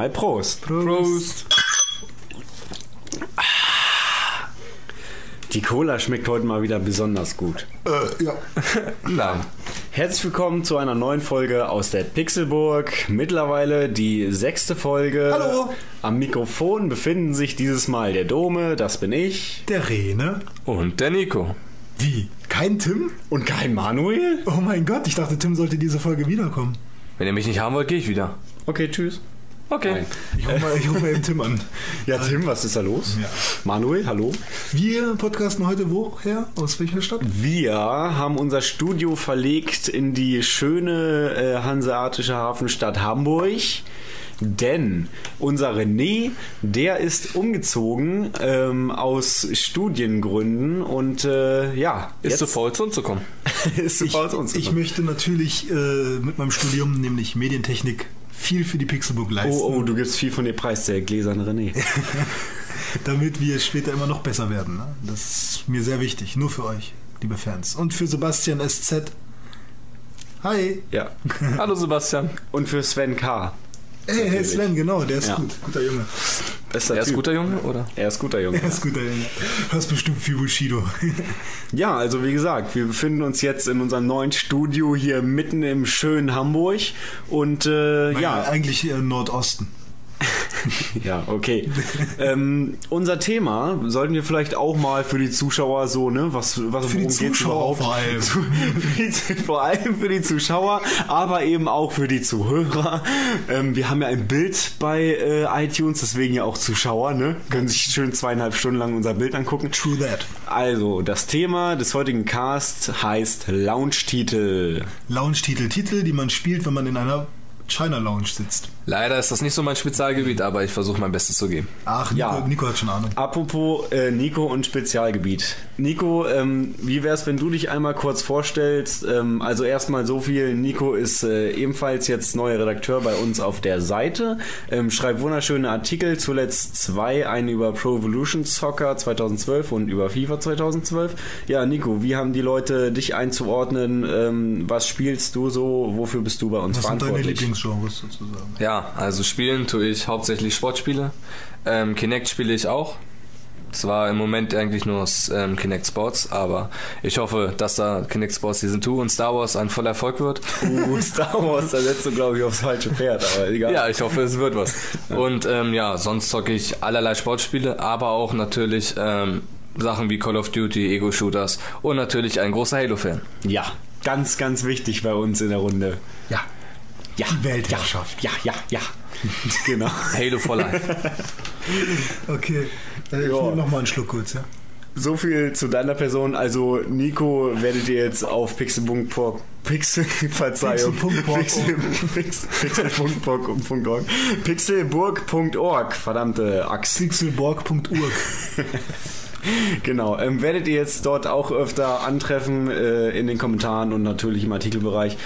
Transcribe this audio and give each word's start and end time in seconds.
dann 0.00 0.06
mal 0.06 0.10
Prost. 0.10 0.62
Prost. 0.62 1.46
Die 5.52 5.60
Cola 5.62 5.98
schmeckt 5.98 6.28
heute 6.28 6.46
mal 6.46 6.62
wieder 6.62 6.78
besonders 6.78 7.36
gut. 7.36 7.66
Äh, 7.84 8.24
ja. 8.24 8.34
Nein. 9.08 9.40
Herzlich 9.90 10.24
willkommen 10.24 10.62
zu 10.64 10.78
einer 10.78 10.94
neuen 10.94 11.20
Folge 11.20 11.68
aus 11.68 11.90
der 11.90 12.04
Pixelburg. 12.04 13.08
Mittlerweile 13.08 13.88
die 13.88 14.32
sechste 14.32 14.76
Folge. 14.76 15.30
Hallo. 15.32 15.74
Am 16.02 16.18
Mikrofon 16.18 16.88
befinden 16.88 17.34
sich 17.34 17.56
dieses 17.56 17.88
Mal 17.88 18.12
der 18.12 18.24
Dome, 18.24 18.76
das 18.76 18.98
bin 18.98 19.10
ich. 19.12 19.64
Der 19.68 19.88
Rene. 19.88 20.40
Und 20.64 21.00
der 21.00 21.10
Nico. 21.10 21.56
Wie? 21.98 22.28
Kein 22.48 22.78
Tim? 22.78 23.10
Und 23.28 23.44
kein 23.44 23.74
Manuel? 23.74 24.38
Oh 24.46 24.60
mein 24.62 24.86
Gott, 24.86 25.06
ich 25.08 25.16
dachte, 25.16 25.36
Tim 25.36 25.56
sollte 25.56 25.76
diese 25.76 25.98
Folge 25.98 26.26
wiederkommen. 26.26 26.78
Wenn 27.18 27.26
ihr 27.26 27.32
mich 27.32 27.46
nicht 27.46 27.58
haben 27.58 27.74
wollt, 27.74 27.88
gehe 27.88 27.98
ich 27.98 28.08
wieder. 28.08 28.36
Okay, 28.66 28.88
tschüss. 28.88 29.20
Okay. 29.72 29.92
Nein. 29.92 30.06
Ich 30.36 30.48
rufe 30.48 30.58
mal, 30.58 30.76
ich 30.76 30.90
ruf 30.90 31.00
mal 31.00 31.10
eben 31.10 31.22
Tim 31.22 31.40
an. 31.40 31.60
Ja, 32.04 32.18
Tim, 32.18 32.44
was 32.44 32.64
ist 32.64 32.74
da 32.74 32.80
los? 32.80 33.16
Ja. 33.22 33.28
Manuel, 33.62 34.04
hallo. 34.04 34.32
Wir 34.72 35.14
podcasten 35.14 35.64
heute 35.64 35.92
woher? 35.92 36.48
Aus 36.56 36.80
welcher 36.80 37.00
Stadt? 37.00 37.20
Wir 37.22 37.74
haben 37.76 38.36
unser 38.36 38.62
Studio 38.62 39.14
verlegt 39.14 39.86
in 39.86 40.12
die 40.12 40.42
schöne 40.42 41.34
äh, 41.36 41.62
hanseatische 41.62 42.34
Hafenstadt 42.34 43.00
Hamburg. 43.00 43.60
Denn 44.40 45.06
unser 45.38 45.72
René, 45.76 46.30
der 46.62 46.96
ist 46.96 47.36
umgezogen 47.36 48.30
ähm, 48.40 48.90
aus 48.90 49.46
Studiengründen 49.52 50.82
und 50.82 51.24
äh, 51.24 51.74
ja, 51.74 52.10
Ist 52.22 52.38
zu 52.38 52.46
faul 52.48 52.72
zu 52.72 52.84
uns 52.84 52.94
zu 52.94 53.02
kommen. 53.02 53.20
ist 53.76 53.98
zu 53.98 54.06
Ich, 54.06 54.12
faul, 54.12 54.30
zu 54.30 54.38
uns 54.38 54.52
zu 54.52 54.58
ich 54.58 54.66
kommen. 54.66 54.78
möchte 54.78 55.02
natürlich 55.02 55.70
äh, 55.70 55.74
mit 55.74 56.38
meinem 56.38 56.50
Studium, 56.50 57.00
nämlich 57.00 57.36
Medientechnik, 57.36 58.06
viel 58.40 58.64
für 58.64 58.78
die 58.78 58.86
Pixelbook 58.86 59.30
leisten, 59.30 59.60
Oh, 59.60 59.76
oh, 59.76 59.82
du 59.82 59.94
gibst 59.94 60.16
viel 60.16 60.32
von 60.32 60.44
dir 60.44 60.54
preis, 60.54 60.86
der 60.86 61.02
gläserne 61.02 61.44
René. 61.44 61.74
damit 63.04 63.40
wir 63.40 63.58
später 63.60 63.92
immer 63.92 64.06
noch 64.06 64.20
besser 64.22 64.50
werden. 64.50 64.78
Ne? 64.78 64.86
Das 65.02 65.20
ist 65.30 65.68
mir 65.68 65.82
sehr 65.82 66.00
wichtig, 66.00 66.36
nur 66.36 66.50
für 66.50 66.64
euch, 66.64 66.92
liebe 67.20 67.36
Fans. 67.36 67.74
Und 67.74 67.94
für 67.94 68.06
Sebastian 68.06 68.66
SZ. 68.66 69.12
Hi. 70.42 70.82
ja. 70.90 71.10
Hallo 71.58 71.74
Sebastian. 71.74 72.30
Und 72.50 72.68
für 72.68 72.82
Sven 72.82 73.16
K. 73.16 73.52
Hey, 74.06 74.28
hey 74.30 74.44
Sven, 74.44 74.74
genau, 74.74 75.04
der 75.04 75.18
ist 75.18 75.28
Ja. 75.28 75.36
gut. 75.36 75.50
Guter 75.64 75.82
Junge. 75.82 76.04
Bester 76.72 76.94
Er 76.94 77.00
ist 77.02 77.08
Typ. 77.08 77.16
guter 77.16 77.32
Junge, 77.32 77.58
oder? 77.60 77.86
Er 77.96 78.08
ist 78.08 78.18
guter 78.18 78.40
Junge. 78.40 78.60
Er 78.62 78.68
ist 78.68 78.80
guter 78.80 79.00
Junge. 79.00 79.26
Hörst 79.70 79.88
bestimmt 79.90 80.18
viel 80.18 80.36
Bushido. 80.36 80.82
Ja, 81.72 81.96
also 81.96 82.24
wie 82.24 82.32
gesagt, 82.32 82.74
wir 82.74 82.86
befinden 82.86 83.22
uns 83.22 83.42
jetzt 83.42 83.66
in 83.68 83.80
unserem 83.80 84.06
neuen 84.06 84.32
Studio 84.32 84.94
hier 84.96 85.22
mitten 85.22 85.62
im 85.62 85.84
schönen 85.86 86.34
Hamburg 86.34 86.80
und 87.28 87.66
äh, 87.66 88.12
Ja, 88.20 88.42
eigentlich 88.44 88.88
äh, 88.90 88.94
Nordosten. 88.98 89.68
Ja, 91.04 91.22
okay. 91.28 91.70
ähm, 92.18 92.76
unser 92.90 93.18
Thema 93.18 93.80
sollten 93.86 94.12
wir 94.12 94.22
vielleicht 94.22 94.54
auch 94.54 94.76
mal 94.76 95.04
für 95.04 95.18
die 95.18 95.30
Zuschauer 95.30 95.88
so, 95.88 96.10
ne? 96.10 96.34
Was, 96.34 96.60
was 96.72 96.86
Für 96.86 96.98
die 96.98 97.08
Zuschauer 97.08 97.74
überhaupt? 97.76 97.78
vor 97.82 97.94
allem. 97.94 98.20
Zu- 98.20 98.42
für 99.22 99.34
die- 99.34 99.42
vor 99.42 99.62
allem 99.62 99.98
für 99.98 100.08
die 100.10 100.20
Zuschauer, 100.20 100.82
aber 101.08 101.44
eben 101.44 101.66
auch 101.68 101.92
für 101.92 102.08
die 102.08 102.20
Zuhörer. 102.20 103.02
Ähm, 103.48 103.74
wir 103.76 103.88
haben 103.88 104.02
ja 104.02 104.08
ein 104.08 104.26
Bild 104.26 104.72
bei 104.78 105.00
äh, 105.02 105.64
iTunes, 105.64 106.00
deswegen 106.00 106.34
ja 106.34 106.44
auch 106.44 106.58
Zuschauer, 106.58 107.14
ne? 107.14 107.36
Können 107.48 107.68
sich 107.68 107.80
schön 107.82 108.12
zweieinhalb 108.12 108.54
Stunden 108.54 108.78
lang 108.78 108.94
unser 108.94 109.14
Bild 109.14 109.34
angucken. 109.34 109.70
True 109.72 109.98
that. 109.98 110.26
Also, 110.46 111.00
das 111.00 111.26
Thema 111.26 111.76
des 111.76 111.94
heutigen 111.94 112.24
Cast 112.26 113.02
heißt 113.02 113.46
Launch-Titel. 113.48 114.84
Lounge-Titel. 115.08 115.68
Titel, 115.68 116.02
die 116.02 116.12
man 116.12 116.28
spielt, 116.28 116.66
wenn 116.66 116.74
man 116.74 116.86
in 116.86 116.96
einer 116.96 117.26
China 117.68 117.98
Lounge 117.98 118.26
sitzt. 118.26 118.68
Leider 118.86 119.18
ist 119.18 119.30
das 119.30 119.42
nicht 119.42 119.54
so 119.54 119.62
mein 119.62 119.76
Spezialgebiet, 119.76 120.40
aber 120.40 120.64
ich 120.64 120.70
versuche 120.72 121.00
mein 121.00 121.12
Bestes 121.12 121.36
zu 121.36 121.48
geben. 121.48 121.68
Ach, 121.84 122.10
Nico, 122.12 122.18
Ja. 122.18 122.44
Nico 122.46 122.66
hat 122.68 122.78
schon 122.78 122.88
Ahnung. 122.88 123.10
Apropos 123.14 123.90
äh, 123.92 124.10
Nico 124.10 124.44
und 124.46 124.66
Spezialgebiet. 124.66 125.56
Nico, 125.76 126.26
ähm, 126.26 126.74
wie 126.78 127.02
wär's, 127.02 127.26
wenn 127.26 127.36
du 127.36 127.50
dich 127.50 127.70
einmal 127.70 127.94
kurz 127.94 128.22
vorstellst? 128.22 129.04
Ähm, 129.04 129.42
also 129.42 129.64
erstmal 129.64 130.06
so 130.06 130.20
viel. 130.20 130.54
Nico 130.54 130.94
ist 130.94 131.22
äh, 131.22 131.52
ebenfalls 131.52 132.08
jetzt 132.08 132.34
neuer 132.36 132.58
Redakteur 132.58 133.00
bei 133.02 133.14
uns 133.14 133.38
auf 133.40 133.60
der 133.60 133.80
Seite. 133.80 134.38
Ähm, 134.70 134.90
schreibt 134.90 135.20
wunderschöne 135.20 135.70
Artikel, 135.70 136.18
zuletzt 136.18 136.76
zwei, 136.76 137.28
einen 137.28 137.48
über 137.48 137.72
Pro 137.72 137.98
Evolution 137.98 138.44
Soccer 138.44 138.96
2012 138.96 139.72
und 139.72 139.88
über 139.88 140.10
FIFA 140.10 140.40
2012. 140.40 141.14
Ja, 141.46 141.64
Nico, 141.66 142.02
wie 142.02 142.16
haben 142.16 142.32
die 142.32 142.40
Leute 142.42 142.92
dich 142.92 143.14
einzuordnen? 143.14 144.04
Ähm, 144.10 144.64
was 144.68 144.86
spielst 144.88 145.36
du 145.36 145.50
so? 145.50 145.92
Wofür 145.96 146.22
bist 146.22 146.42
du 146.42 146.50
bei 146.50 146.58
uns 146.58 146.78
Was 146.78 146.84
sind 146.86 147.02
deine 147.02 147.10
verantwortlich? 147.12 147.40
Lieblingsgenres 147.40 147.98
sozusagen? 147.98 148.54
Ja, 148.58 148.69
also 148.96 149.22
spielen 149.22 149.66
tue 149.66 149.86
ich 149.86 150.08
hauptsächlich 150.08 150.54
Sportspiele. 150.54 151.10
Ähm, 151.66 151.94
Kinect 151.94 152.28
spiele 152.28 152.52
ich 152.52 152.66
auch. 152.66 152.96
Zwar 153.72 154.10
im 154.10 154.16
Moment 154.16 154.52
eigentlich 154.52 154.84
nur 154.84 155.04
ähm, 155.32 155.54
Kinect 155.54 155.86
Sports, 155.86 156.32
aber 156.32 156.70
ich 157.04 157.18
hoffe, 157.18 157.54
dass 157.56 157.76
da 157.76 158.04
Kinect 158.08 158.34
Sports 158.34 158.60
Season 158.60 158.82
2 158.82 158.90
und 158.90 159.08
Star 159.10 159.32
Wars 159.32 159.54
ein 159.54 159.70
voller 159.70 159.90
Erfolg 159.90 160.18
wird. 160.18 160.40
Uh, 160.62 161.00
Star 161.00 161.34
Wars, 161.34 161.70
da 161.70 161.80
setzt 161.80 162.04
du, 162.04 162.10
glaube 162.10 162.38
ich, 162.38 162.42
aufs 162.42 162.60
falsche 162.60 162.90
Pferd, 162.90 163.24
aber 163.36 163.48
egal. 163.48 163.72
Ja, 163.72 163.88
ich 163.88 164.00
hoffe, 164.00 164.22
es 164.22 164.38
wird 164.38 164.56
was. 164.56 164.74
Und 165.08 165.46
ähm, 165.46 165.72
ja, 165.72 165.96
sonst 165.98 166.30
zocke 166.30 166.52
ich 166.52 166.82
allerlei 166.82 167.14
Sportspiele, 167.14 167.78
aber 167.78 168.08
auch 168.08 168.32
natürlich 168.32 168.94
ähm, 168.98 169.42
Sachen 169.76 170.10
wie 170.10 170.18
Call 170.18 170.36
of 170.36 170.50
Duty, 170.50 170.92
Ego-Shooters 170.96 171.60
und 171.82 171.96
natürlich 171.96 172.40
ein 172.40 172.50
großer 172.50 172.78
Halo-Fan. 172.78 173.20
Ja, 173.44 173.72
ganz, 174.02 174.36
ganz 174.36 174.64
wichtig 174.64 175.02
bei 175.02 175.14
uns 175.14 175.40
in 175.40 175.50
der 175.50 175.58
Runde. 175.58 175.98
Ja. 177.16 177.26
Ja, 177.26 177.26
Die 177.36 177.44
Weltherrschaft. 177.44 178.22
Ja, 178.22 178.30
ja, 178.44 178.54
ja. 178.70 178.80
genau. 179.66 179.90
Halo 180.14 180.38
for 180.38 180.56
Life. 180.56 180.80
Okay. 182.28 182.66
Ich 183.06 183.12
Ja. 183.12 183.18
nehme 183.18 183.56
nochmal 183.56 183.78
einen 183.78 183.86
Schluck 183.86 184.08
kurz, 184.08 184.32
ja? 184.32 184.44
So 184.94 185.16
viel 185.16 185.52
zu 185.52 185.68
deiner 185.68 185.94
Person. 185.94 186.34
Also 186.34 186.80
Nico 186.88 187.52
werdet 187.54 187.88
ihr 187.88 188.04
jetzt 188.04 188.24
auf 188.24 188.56
pixel.org 188.56 189.40
Pixel, 189.62 190.04
Verzeihung. 190.30 190.94
Pixel.org. 190.94 191.38
Pixel, 191.38 191.76
Pixel, 192.14 192.48
Pixel.org. 192.60 194.04
Pixelburg.org. 194.44 195.94
Verdammte 195.94 196.68
Axt. 196.68 196.98
Pixelborg.urg. 196.98 198.12
Genau. 199.82 200.18
Ähm, 200.18 200.42
werdet 200.42 200.66
ihr 200.68 200.74
jetzt 200.74 201.06
dort 201.06 201.26
auch 201.26 201.50
öfter 201.52 202.00
antreffen 202.06 202.70
äh, 202.70 203.10
in 203.10 203.26
den 203.26 203.38
Kommentaren 203.38 203.92
und 203.92 204.02
natürlich 204.02 204.44
im 204.44 204.52
Artikelbereich. 204.52 205.16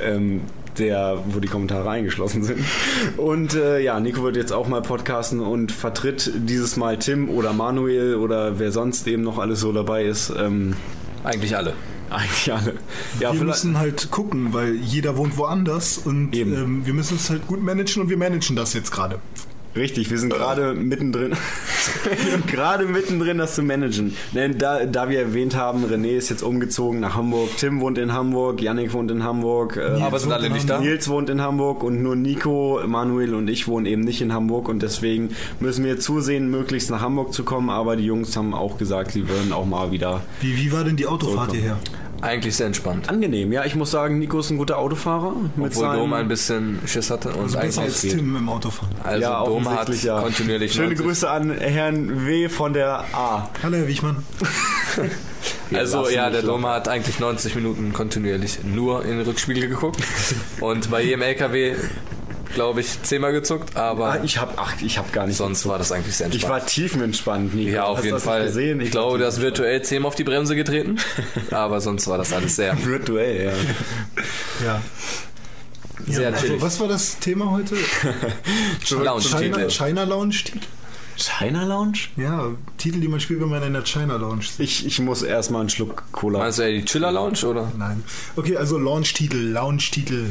Ähm, 0.00 0.42
der, 0.80 1.22
wo 1.28 1.38
die 1.40 1.48
Kommentare 1.48 1.88
eingeschlossen 1.88 2.42
sind. 2.42 2.60
Und 3.16 3.54
äh, 3.54 3.80
ja, 3.80 4.00
Nico 4.00 4.22
wird 4.22 4.36
jetzt 4.36 4.52
auch 4.52 4.66
mal 4.66 4.82
podcasten 4.82 5.40
und 5.40 5.72
vertritt 5.72 6.32
dieses 6.34 6.76
Mal 6.76 6.98
Tim 6.98 7.28
oder 7.28 7.52
Manuel 7.52 8.16
oder 8.16 8.58
wer 8.58 8.72
sonst 8.72 9.06
eben 9.06 9.22
noch 9.22 9.38
alles 9.38 9.60
so 9.60 9.72
dabei 9.72 10.04
ist. 10.04 10.32
Ähm, 10.36 10.74
Eigentlich 11.22 11.56
alle. 11.56 11.74
eigentlich 12.10 12.52
alle. 12.52 12.74
Ja, 13.20 13.32
wir 13.32 13.44
müssen 13.44 13.78
halt 13.78 14.10
gucken, 14.10 14.52
weil 14.52 14.74
jeder 14.74 15.16
wohnt 15.16 15.36
woanders 15.36 15.98
und 15.98 16.34
ähm, 16.36 16.84
wir 16.84 16.92
müssen 16.94 17.16
es 17.16 17.30
halt 17.30 17.46
gut 17.46 17.62
managen 17.62 18.02
und 18.02 18.08
wir 18.08 18.16
managen 18.16 18.56
das 18.56 18.74
jetzt 18.74 18.90
gerade. 18.90 19.20
Richtig, 19.76 20.10
wir 20.10 20.18
sind 20.18 20.32
gerade 20.32 20.74
mittendrin, 20.74 21.34
gerade 22.46 22.86
mittendrin, 22.86 23.38
das 23.38 23.54
zu 23.54 23.62
managen. 23.62 24.14
Denn 24.34 24.58
da, 24.58 24.84
da 24.86 25.08
wir 25.08 25.20
erwähnt 25.20 25.56
haben, 25.56 25.84
René 25.84 26.16
ist 26.16 26.28
jetzt 26.28 26.42
umgezogen 26.42 27.00
nach 27.00 27.16
Hamburg, 27.16 27.50
Tim 27.58 27.80
wohnt 27.80 27.98
in 27.98 28.12
Hamburg, 28.12 28.60
Yannick 28.60 28.92
wohnt 28.92 29.10
in 29.10 29.24
Hamburg, 29.24 29.76
äh, 29.76 30.00
Aber 30.02 30.18
sind 30.18 30.32
alle 30.32 30.50
nicht 30.50 30.68
da? 30.68 30.80
Nils 30.80 31.08
wohnt 31.08 31.30
in 31.30 31.40
Hamburg 31.40 31.82
und 31.82 32.02
nur 32.02 32.16
Nico, 32.16 32.80
Manuel 32.86 33.34
und 33.34 33.48
ich 33.48 33.68
wohnen 33.68 33.86
eben 33.86 34.02
nicht 34.02 34.20
in 34.22 34.32
Hamburg 34.32 34.68
und 34.68 34.82
deswegen 34.82 35.30
müssen 35.60 35.84
wir 35.84 35.98
zusehen, 35.98 36.50
möglichst 36.50 36.90
nach 36.90 37.00
Hamburg 37.00 37.32
zu 37.32 37.44
kommen. 37.44 37.70
Aber 37.70 37.96
die 37.96 38.04
Jungs 38.04 38.36
haben 38.36 38.54
auch 38.54 38.78
gesagt, 38.78 39.12
sie 39.12 39.28
würden 39.28 39.52
auch 39.52 39.66
mal 39.66 39.90
wieder 39.92 40.22
Wie, 40.40 40.56
wie 40.56 40.72
war 40.72 40.84
denn 40.84 40.96
die 40.96 41.06
Autofahrt 41.06 41.52
hierher? 41.52 41.78
Eigentlich 42.22 42.56
sehr 42.56 42.66
entspannt. 42.66 43.08
angenehm. 43.08 43.52
Ja, 43.52 43.64
ich 43.64 43.74
muss 43.74 43.90
sagen, 43.90 44.18
Nico 44.18 44.40
ist 44.40 44.50
ein 44.50 44.58
guter 44.58 44.78
Autofahrer. 44.78 45.34
Mit 45.56 45.72
Obwohl 45.72 45.94
Dom 45.96 46.12
ein 46.12 46.28
bisschen 46.28 46.80
Schiss 46.86 47.10
hatte 47.10 47.30
und 47.30 47.44
Also 47.44 47.58
besser 47.58 47.82
als 47.82 48.00
Tim 48.02 48.36
im 48.36 48.48
Autofahren. 48.48 48.94
Also 49.02 49.22
ja, 49.22 49.44
Dom 49.44 49.70
hat 49.70 50.02
ja. 50.02 50.20
kontinuierlich 50.20 50.72
Schöne 50.72 50.88
90 50.88 51.06
Grüße 51.06 51.30
an 51.30 51.50
Herrn 51.50 52.26
W. 52.26 52.48
von 52.48 52.72
der 52.72 53.04
A. 53.12 53.48
Hallo 53.62 53.76
Herr 53.76 53.88
Wichmann. 53.88 54.24
Also 55.72 56.08
ja, 56.08 56.30
der. 56.30 56.42
Dom 56.42 56.66
hat 56.66 56.88
eigentlich 56.88 57.20
90 57.20 57.54
Minuten 57.54 57.92
kontinuierlich 57.92 58.64
nur 58.64 59.04
in 59.04 59.18
den 59.18 59.20
Rückspiegel 59.20 59.68
geguckt. 59.68 60.00
Und 60.60 60.90
bei 60.90 61.00
jedem 61.02 61.22
LKW 61.22 61.76
glaube 62.54 62.80
ich, 62.80 63.02
zehnmal 63.02 63.32
gezuckt, 63.32 63.76
aber 63.76 64.12
Ah, 64.12 64.20
ich 64.24 64.38
habe 64.38 64.52
ach, 64.56 64.74
ich 64.82 64.98
habe 64.98 65.10
gar 65.12 65.26
nicht. 65.26 65.36
sonst 65.36 65.66
war 65.66 65.78
das 65.78 65.92
eigentlich 65.92 66.16
sehr 66.16 66.28
ich 66.28 66.34
entspannt. 66.34 66.62
war 66.62 66.66
tiefenentspannt. 66.66 67.54
Nico. 67.54 67.70
ja, 67.70 67.84
auf 67.84 67.98
Hast 67.98 68.04
jeden 68.04 68.16
das 68.16 68.24
Fall. 68.24 68.44
Gesehen? 68.46 68.80
Ich 68.80 68.90
glaube, 68.90 69.18
du 69.18 69.26
hast 69.26 69.40
virtuell 69.40 69.82
zehnmal 69.82 70.08
auf 70.08 70.14
die 70.16 70.24
Bremse 70.24 70.54
getreten, 70.56 70.96
aber 71.50 71.80
sonst 71.80 72.06
war 72.08 72.18
das 72.18 72.32
alles 72.32 72.56
sehr, 72.56 72.76
virtuell, 72.84 73.52
ja. 74.60 74.66
Ja. 74.66 74.82
sehr 76.06 76.28
Also, 76.32 76.46
chillig. 76.46 76.62
was 76.62 76.80
war 76.80 76.88
das 76.88 77.18
Thema 77.18 77.50
heute? 77.50 77.76
China, 78.84 79.02
Lounge-Titel. 79.04 79.68
China 79.70 80.04
Lounge 80.04 80.30
Titel? 80.44 80.58
China 81.16 81.64
Lounge? 81.64 81.98
Ja, 82.16 82.46
Titel, 82.78 82.98
die 83.00 83.08
man 83.08 83.20
spielt, 83.20 83.40
wenn 83.42 83.50
man 83.50 83.62
in 83.62 83.74
der 83.74 83.84
China 83.84 84.16
Lounge 84.16 84.42
sitzt. 84.42 84.60
Ich, 84.60 84.86
ich 84.86 84.98
muss 85.00 85.22
erstmal 85.22 85.60
einen 85.60 85.68
Schluck 85.68 86.04
Cola. 86.12 86.38
Meinst 86.38 86.58
du 86.58 86.62
eher 86.62 86.72
die 86.72 86.84
Chiller 86.84 87.12
Lounge 87.12 87.44
oder? 87.46 87.70
Nein. 87.76 88.02
Okay, 88.36 88.56
also 88.56 88.78
Launch-Titel, 88.78 89.36
Lounge-Titel. 89.36 90.30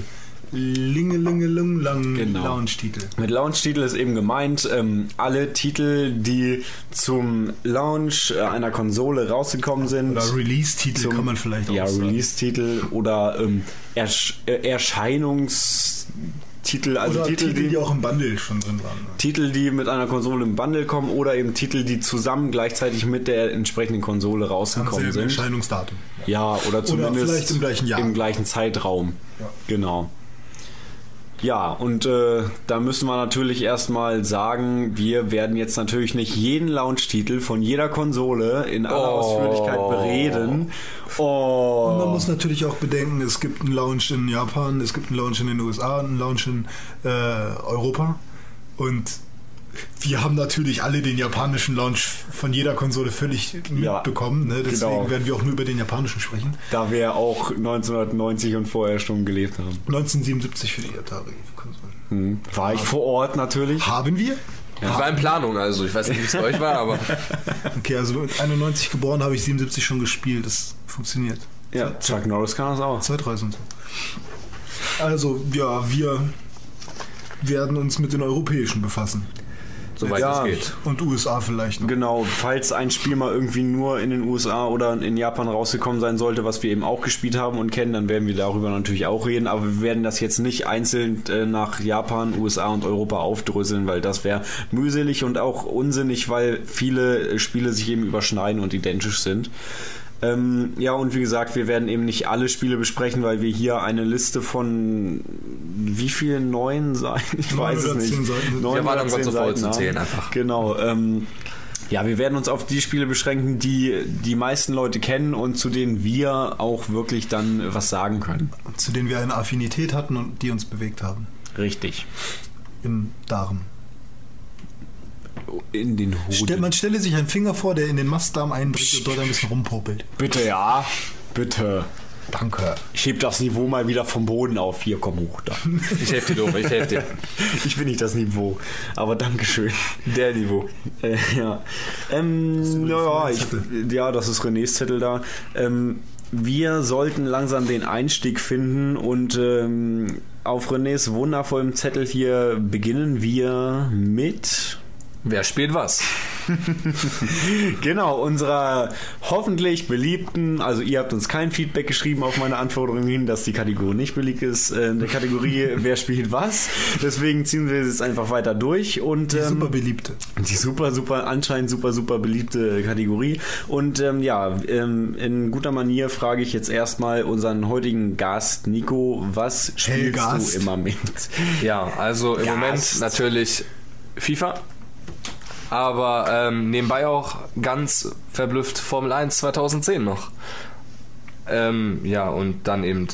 Lingelingelung, 0.51 2.15
Genau. 2.15 2.43
Lounge-Titel. 2.43 3.01
Mit 3.17 3.29
Launch-Titel 3.29 3.81
ist 3.81 3.95
eben 3.95 4.15
gemeint, 4.15 4.67
ähm, 4.71 5.07
alle 5.17 5.53
Titel, 5.53 6.11
die 6.11 6.63
zum 6.91 7.51
Launch 7.63 8.33
äh, 8.35 8.41
einer 8.41 8.71
Konsole 8.71 9.29
rausgekommen 9.29 9.87
sind. 9.87 10.11
Oder 10.11 10.35
Release-Titel 10.35 11.09
kann 11.09 11.25
man 11.25 11.37
vielleicht 11.37 11.69
auch 11.69 11.73
Ja, 11.73 11.87
sagen. 11.87 12.07
Release-Titel 12.07 12.81
oder 12.91 13.39
ähm, 13.39 13.63
Ersch 13.95 14.39
äh, 14.45 14.67
Erscheinungstitel, 14.67 16.97
also 16.97 17.19
Oder 17.19 17.27
Titel, 17.29 17.47
Titel, 17.49 17.61
die, 17.63 17.69
die 17.69 17.77
auch 17.77 17.91
im 17.91 18.01
Bundle 18.01 18.37
schon 18.37 18.59
drin 18.59 18.79
waren. 18.83 18.97
Titel, 19.17 19.51
die 19.51 19.71
mit 19.71 19.87
einer 19.87 20.07
Konsole 20.07 20.43
im 20.45 20.55
Bundle 20.55 20.85
kommen 20.85 21.09
oder 21.09 21.35
eben 21.35 21.53
Titel, 21.53 21.83
die 21.83 21.99
zusammen 21.99 22.51
gleichzeitig 22.51 23.05
mit 23.05 23.27
der 23.27 23.51
entsprechenden 23.53 24.01
Konsole 24.01 24.47
rausgekommen 24.47 25.11
sind. 25.11 25.23
Erscheinungsdatum. 25.23 25.97
Ja, 26.25 26.59
oder 26.67 26.83
zumindest 26.83 27.25
vielleicht 27.25 27.51
im 27.51 27.59
gleichen 27.59 27.87
Jahr. 27.87 27.99
Im 27.99 28.13
gleichen 28.13 28.45
Zeitraum. 28.45 29.13
Ja. 29.39 29.49
Genau. 29.67 30.09
Ja, 31.41 31.71
und 31.71 32.05
äh, 32.05 32.43
da 32.67 32.79
müssen 32.81 33.07
wir 33.07 33.15
natürlich 33.15 33.61
erstmal 33.63 34.25
sagen, 34.25 34.97
wir 34.97 35.31
werden 35.31 35.55
jetzt 35.55 35.77
natürlich 35.77 36.13
nicht 36.13 36.35
jeden 36.35 36.67
Launch-Titel 36.67 37.39
von 37.39 37.61
jeder 37.61 37.87
Konsole 37.87 38.63
in 38.69 38.85
aller 38.85 39.13
Oh. 39.13 39.19
Ausführlichkeit 39.19 39.89
bereden. 39.89 40.71
Und 41.17 41.97
man 41.97 42.07
Oh. 42.07 42.11
muss 42.11 42.27
natürlich 42.27 42.65
auch 42.65 42.75
bedenken, 42.75 43.21
es 43.21 43.39
gibt 43.39 43.61
einen 43.61 43.71
Launch 43.71 44.11
in 44.11 44.27
Japan, 44.27 44.81
es 44.81 44.93
gibt 44.93 45.07
einen 45.11 45.17
Launch 45.17 45.39
in 45.39 45.47
den 45.47 45.61
USA, 45.61 45.99
einen 45.99 46.19
Launch 46.19 46.47
in 46.47 46.65
äh, 47.03 47.07
Europa. 47.07 48.15
Und 48.77 49.09
wir 50.01 50.23
haben 50.23 50.35
natürlich 50.35 50.83
alle 50.83 51.01
den 51.01 51.17
japanischen 51.17 51.75
Launch 51.75 52.07
von 52.31 52.53
jeder 52.53 52.73
Konsole 52.73 53.11
völlig 53.11 53.57
Ja, 53.79 53.95
mitbekommen. 53.95 54.47
Ne? 54.47 54.63
Deswegen 54.63 54.91
genau. 54.91 55.09
werden 55.09 55.25
wir 55.25 55.35
auch 55.35 55.43
nur 55.43 55.53
über 55.53 55.65
den 55.65 55.77
japanischen 55.77 56.19
sprechen. 56.19 56.55
Da 56.71 56.91
wir 56.91 57.15
auch 57.15 57.51
1990 57.51 58.55
und 58.55 58.65
vorher 58.65 58.99
schon 58.99 59.25
gelebt 59.25 59.57
haben. 59.59 59.77
1977 59.87 60.73
für 60.73 60.81
die 60.81 60.97
Atari-Konsolen. 60.97 61.93
Hm. 62.09 62.39
War 62.53 62.73
ich 62.73 62.81
vor 62.81 63.01
Ort 63.01 63.35
natürlich. 63.35 63.85
Haben 63.85 64.17
wir? 64.17 64.35
Ich 64.81 64.87
war 64.87 65.09
in 65.09 65.17
Planung, 65.17 65.57
also 65.57 65.85
ich 65.85 65.93
weiß 65.93 66.07
nicht, 66.07 66.21
wie 66.21 66.25
es 66.25 66.31
bei 66.31 66.43
euch 66.43 66.59
war, 66.59 66.75
aber 66.75 66.97
Okay, 67.77 67.97
also 67.97 68.13
mit 68.13 68.39
91 68.39 68.91
geboren 68.91 69.21
habe 69.21 69.35
ich 69.35 69.43
77 69.43 69.83
schon 69.83 69.99
gespielt. 69.99 70.45
Das 70.45 70.75
funktioniert. 70.87 71.39
Ja, 71.73 71.91
Chuck 71.99 72.25
Norris 72.25 72.55
kann 72.55 72.71
das 72.71 72.79
auch. 72.79 73.01
Zeitreise 73.01 73.45
und 73.45 73.53
so. 73.53 73.59
Also, 75.03 75.43
ja, 75.53 75.89
wir 75.91 76.29
werden 77.41 77.77
uns 77.77 77.99
mit 77.99 78.13
den 78.13 78.21
europäischen 78.21 78.81
befassen. 78.81 79.27
Soweit 79.99 80.21
Ja. 80.21 80.45
es 80.45 80.51
geht. 80.51 80.73
Und 80.85 81.01
USA 81.01 81.41
vielleicht 81.41 81.81
noch. 81.81 81.87
Genau, 81.87 82.23
falls 82.23 82.71
ein 82.71 82.89
Spiel 82.91 83.15
mal 83.15 83.33
irgendwie 83.33 83.63
nur 83.63 83.99
in 83.99 84.09
den 84.09 84.23
USA 84.23 84.67
oder 84.67 84.93
in 84.93 85.17
Japan 85.17 85.47
rausgekommen 85.47 85.99
sein 85.99 86.17
sollte, 86.17 86.43
was 86.45 86.63
wir 86.63 86.71
eben 86.71 86.83
auch 86.83 87.01
gespielt 87.01 87.37
haben 87.37 87.57
und 87.57 87.71
kennen, 87.71 87.93
dann 87.93 88.09
werden 88.09 88.27
wir 88.27 88.35
darüber 88.35 88.69
natürlich 88.69 89.05
auch 89.05 89.27
reden. 89.27 89.47
Aber 89.47 89.63
wir 89.63 89.81
werden 89.81 90.03
das 90.03 90.19
jetzt 90.19 90.39
nicht 90.39 90.67
einzeln 90.67 91.23
äh, 91.29 91.45
nach 91.45 91.79
Japan, 91.79 92.33
USA 92.39 92.67
und 92.67 92.85
Europa 92.85 93.17
aufdröseln, 93.17 93.87
weil 93.87 94.01
das 94.01 94.23
wäre 94.23 94.41
mühselig 94.71 95.23
und 95.23 95.37
auch 95.37 95.63
unsinnig, 95.63 96.29
weil 96.29 96.61
viele 96.65 97.37
Spiele 97.39 97.73
sich 97.73 97.89
eben 97.89 98.03
überschneiden 98.03 98.61
und 98.61 98.73
identisch 98.73 99.19
sind. 99.19 99.49
Ähm, 100.21 100.73
ja, 100.77 100.91
und 100.93 101.15
wie 101.15 101.21
gesagt, 101.21 101.55
wir 101.55 101.67
werden 101.67 101.87
eben 101.87 102.03
nicht 102.05 102.27
alle 102.27 102.49
Spiele 102.49 102.75
besprechen, 102.77 103.23
weil 103.23 103.41
wir 103.41 103.49
hier 103.49 103.81
eine 103.81 104.03
Liste 104.03 104.41
von 104.41 105.21
wie 105.77 106.09
vielen 106.09 106.51
neuen 106.51 106.93
Seiten? 106.95 107.39
Ich 107.39 107.51
Neun 107.51 107.59
weiß 107.59 107.83
es 107.85 107.95
nicht. 107.95 108.13
zehn 108.13 108.25
Seiten. 108.25 108.61
Neun 108.61 108.75
Wir 108.75 108.85
waren 108.85 108.97
irgendwann 108.97 109.23
zehn 109.23 109.31
zu 109.31 109.39
haben. 109.67 109.73
zählen 109.73 109.97
einfach. 109.97 110.31
Genau. 110.31 110.77
Ähm, 110.77 111.27
ja, 111.89 112.05
wir 112.05 112.17
werden 112.17 112.37
uns 112.37 112.49
auf 112.49 112.65
die 112.67 112.81
Spiele 112.81 113.05
beschränken, 113.07 113.57
die 113.59 114.03
die 114.05 114.35
meisten 114.35 114.73
Leute 114.73 114.99
kennen 114.99 115.33
und 115.33 115.55
zu 115.57 115.69
denen 115.69 116.03
wir 116.03 116.55
auch 116.59 116.89
wirklich 116.89 117.29
dann 117.29 117.73
was 117.73 117.89
sagen 117.89 118.19
können. 118.19 118.51
Zu 118.77 118.91
denen 118.91 119.09
wir 119.09 119.19
eine 119.19 119.33
Affinität 119.35 119.93
hatten 119.93 120.17
und 120.17 120.41
die 120.41 120.51
uns 120.51 120.65
bewegt 120.65 121.01
haben. 121.01 121.27
Richtig. 121.57 122.05
Im 122.83 123.11
Darm. 123.27 123.61
In 125.71 125.97
den 125.97 126.15
Hoden. 126.27 126.59
man 126.59 126.71
stelle 126.71 126.99
sich 126.99 127.15
einen 127.15 127.27
Finger 127.27 127.53
vor, 127.53 127.75
der 127.75 127.87
in 127.87 127.97
den 127.97 128.07
Mastdarm 128.07 128.51
eindringt 128.51 128.93
und 128.97 129.07
dort 129.07 129.19
ein 129.19 129.27
bisschen 129.27 129.49
rumpopelt. 129.49 130.05
Bitte, 130.17 130.43
ja. 130.43 130.85
Bitte. 131.33 131.85
Danke. 132.31 132.75
Ich 132.93 133.05
heb 133.05 133.19
das 133.19 133.39
Niveau 133.39 133.67
mal 133.67 133.87
wieder 133.87 134.05
vom 134.05 134.25
Boden 134.25 134.57
auf. 134.57 134.83
Hier, 134.83 134.99
komm 134.99 135.19
hoch 135.19 135.41
da. 135.41 135.55
Ich 136.01 136.11
helfe 136.11 136.33
dir, 136.33 136.41
Dome, 136.41 136.59
ich 136.59 136.69
helfe 136.69 136.87
dir. 136.87 137.03
Ich 137.65 137.77
bin 137.77 137.87
nicht 137.87 138.01
das 138.01 138.15
Niveau, 138.15 138.57
aber 138.95 139.15
Dankeschön. 139.15 139.71
Der 140.05 140.33
Niveau. 140.33 140.69
Äh, 141.01 141.17
ja. 141.37 141.63
Ähm, 142.11 142.87
ja, 142.87 143.23
mein 143.23 143.33
ich, 143.33 143.91
ja, 143.91 144.11
das 144.11 144.27
ist 144.27 144.41
Renés 144.41 144.73
Zettel 144.73 144.99
da. 144.99 145.21
Ähm, 145.55 146.01
wir 146.31 146.83
sollten 146.83 147.25
langsam 147.25 147.67
den 147.67 147.83
Einstieg 147.83 148.39
finden 148.39 148.97
und 148.97 149.37
ähm, 149.37 150.21
auf 150.43 150.71
Renés 150.71 151.11
wundervollem 151.11 151.75
Zettel 151.75 152.05
hier 152.05 152.57
beginnen 152.59 153.21
wir 153.21 153.89
mit 153.91 154.77
Wer 155.23 155.43
spielt 155.43 155.73
was? 155.73 156.01
genau 157.81 158.21
unserer 158.23 158.89
hoffentlich 159.21 159.87
beliebten, 159.87 160.61
also 160.61 160.81
ihr 160.81 160.99
habt 160.99 161.11
uns 161.11 161.27
kein 161.27 161.51
Feedback 161.51 161.87
geschrieben 161.87 162.23
auf 162.23 162.37
meine 162.37 162.55
Anforderungen 162.55 163.05
hin, 163.05 163.25
dass 163.25 163.43
die 163.43 163.51
Kategorie 163.51 163.95
nicht 163.95 164.15
beliebt 164.15 164.41
ist, 164.41 164.71
äh, 164.71 164.87
in 164.87 164.99
der 164.99 165.09
Kategorie 165.09 165.67
wer 165.75 165.97
spielt 165.97 166.31
was. 166.31 166.69
Deswegen 167.03 167.43
ziehen 167.43 167.69
wir 167.69 167.81
es 167.81 167.87
jetzt 167.87 168.01
einfach 168.01 168.29
weiter 168.29 168.55
durch 168.55 169.01
und 169.01 169.33
Die 169.33 169.37
ähm, 169.37 169.49
super 169.49 169.67
beliebte. 169.67 170.13
Die 170.37 170.55
super, 170.55 170.93
super, 170.93 171.27
anscheinend 171.27 171.69
super, 171.69 171.91
super 171.91 172.17
beliebte 172.17 172.81
Kategorie. 172.83 173.41
Und 173.67 173.99
ähm, 173.99 174.23
ja, 174.23 174.57
ähm, 174.67 175.15
in 175.15 175.51
guter 175.51 175.73
Manier 175.73 176.09
frage 176.09 176.41
ich 176.41 176.53
jetzt 176.53 176.69
erstmal 176.69 177.23
unseren 177.23 177.67
heutigen 177.67 178.15
Gast 178.15 178.67
Nico, 178.67 179.25
was 179.33 179.73
spielst 179.75 179.89
Hellgast. 179.89 180.55
du 180.55 180.59
im 180.59 180.65
Moment? 180.65 181.29
Ja, 181.61 181.91
also 181.97 182.37
im 182.37 182.45
Gast. 182.45 182.55
Moment 182.55 182.99
natürlich 183.01 183.65
FIFA. 184.15 184.61
Aber 185.69 186.25
ähm, 186.29 186.71
nebenbei 186.71 187.05
auch 187.05 187.37
ganz 187.61 188.15
verblüfft 188.31 188.79
Formel 188.79 189.11
1 189.11 189.37
2010 189.37 190.03
noch. 190.03 190.31
Ähm, 191.47 192.01
ja, 192.03 192.29
und 192.29 192.67
dann 192.67 192.83
eben 192.83 193.07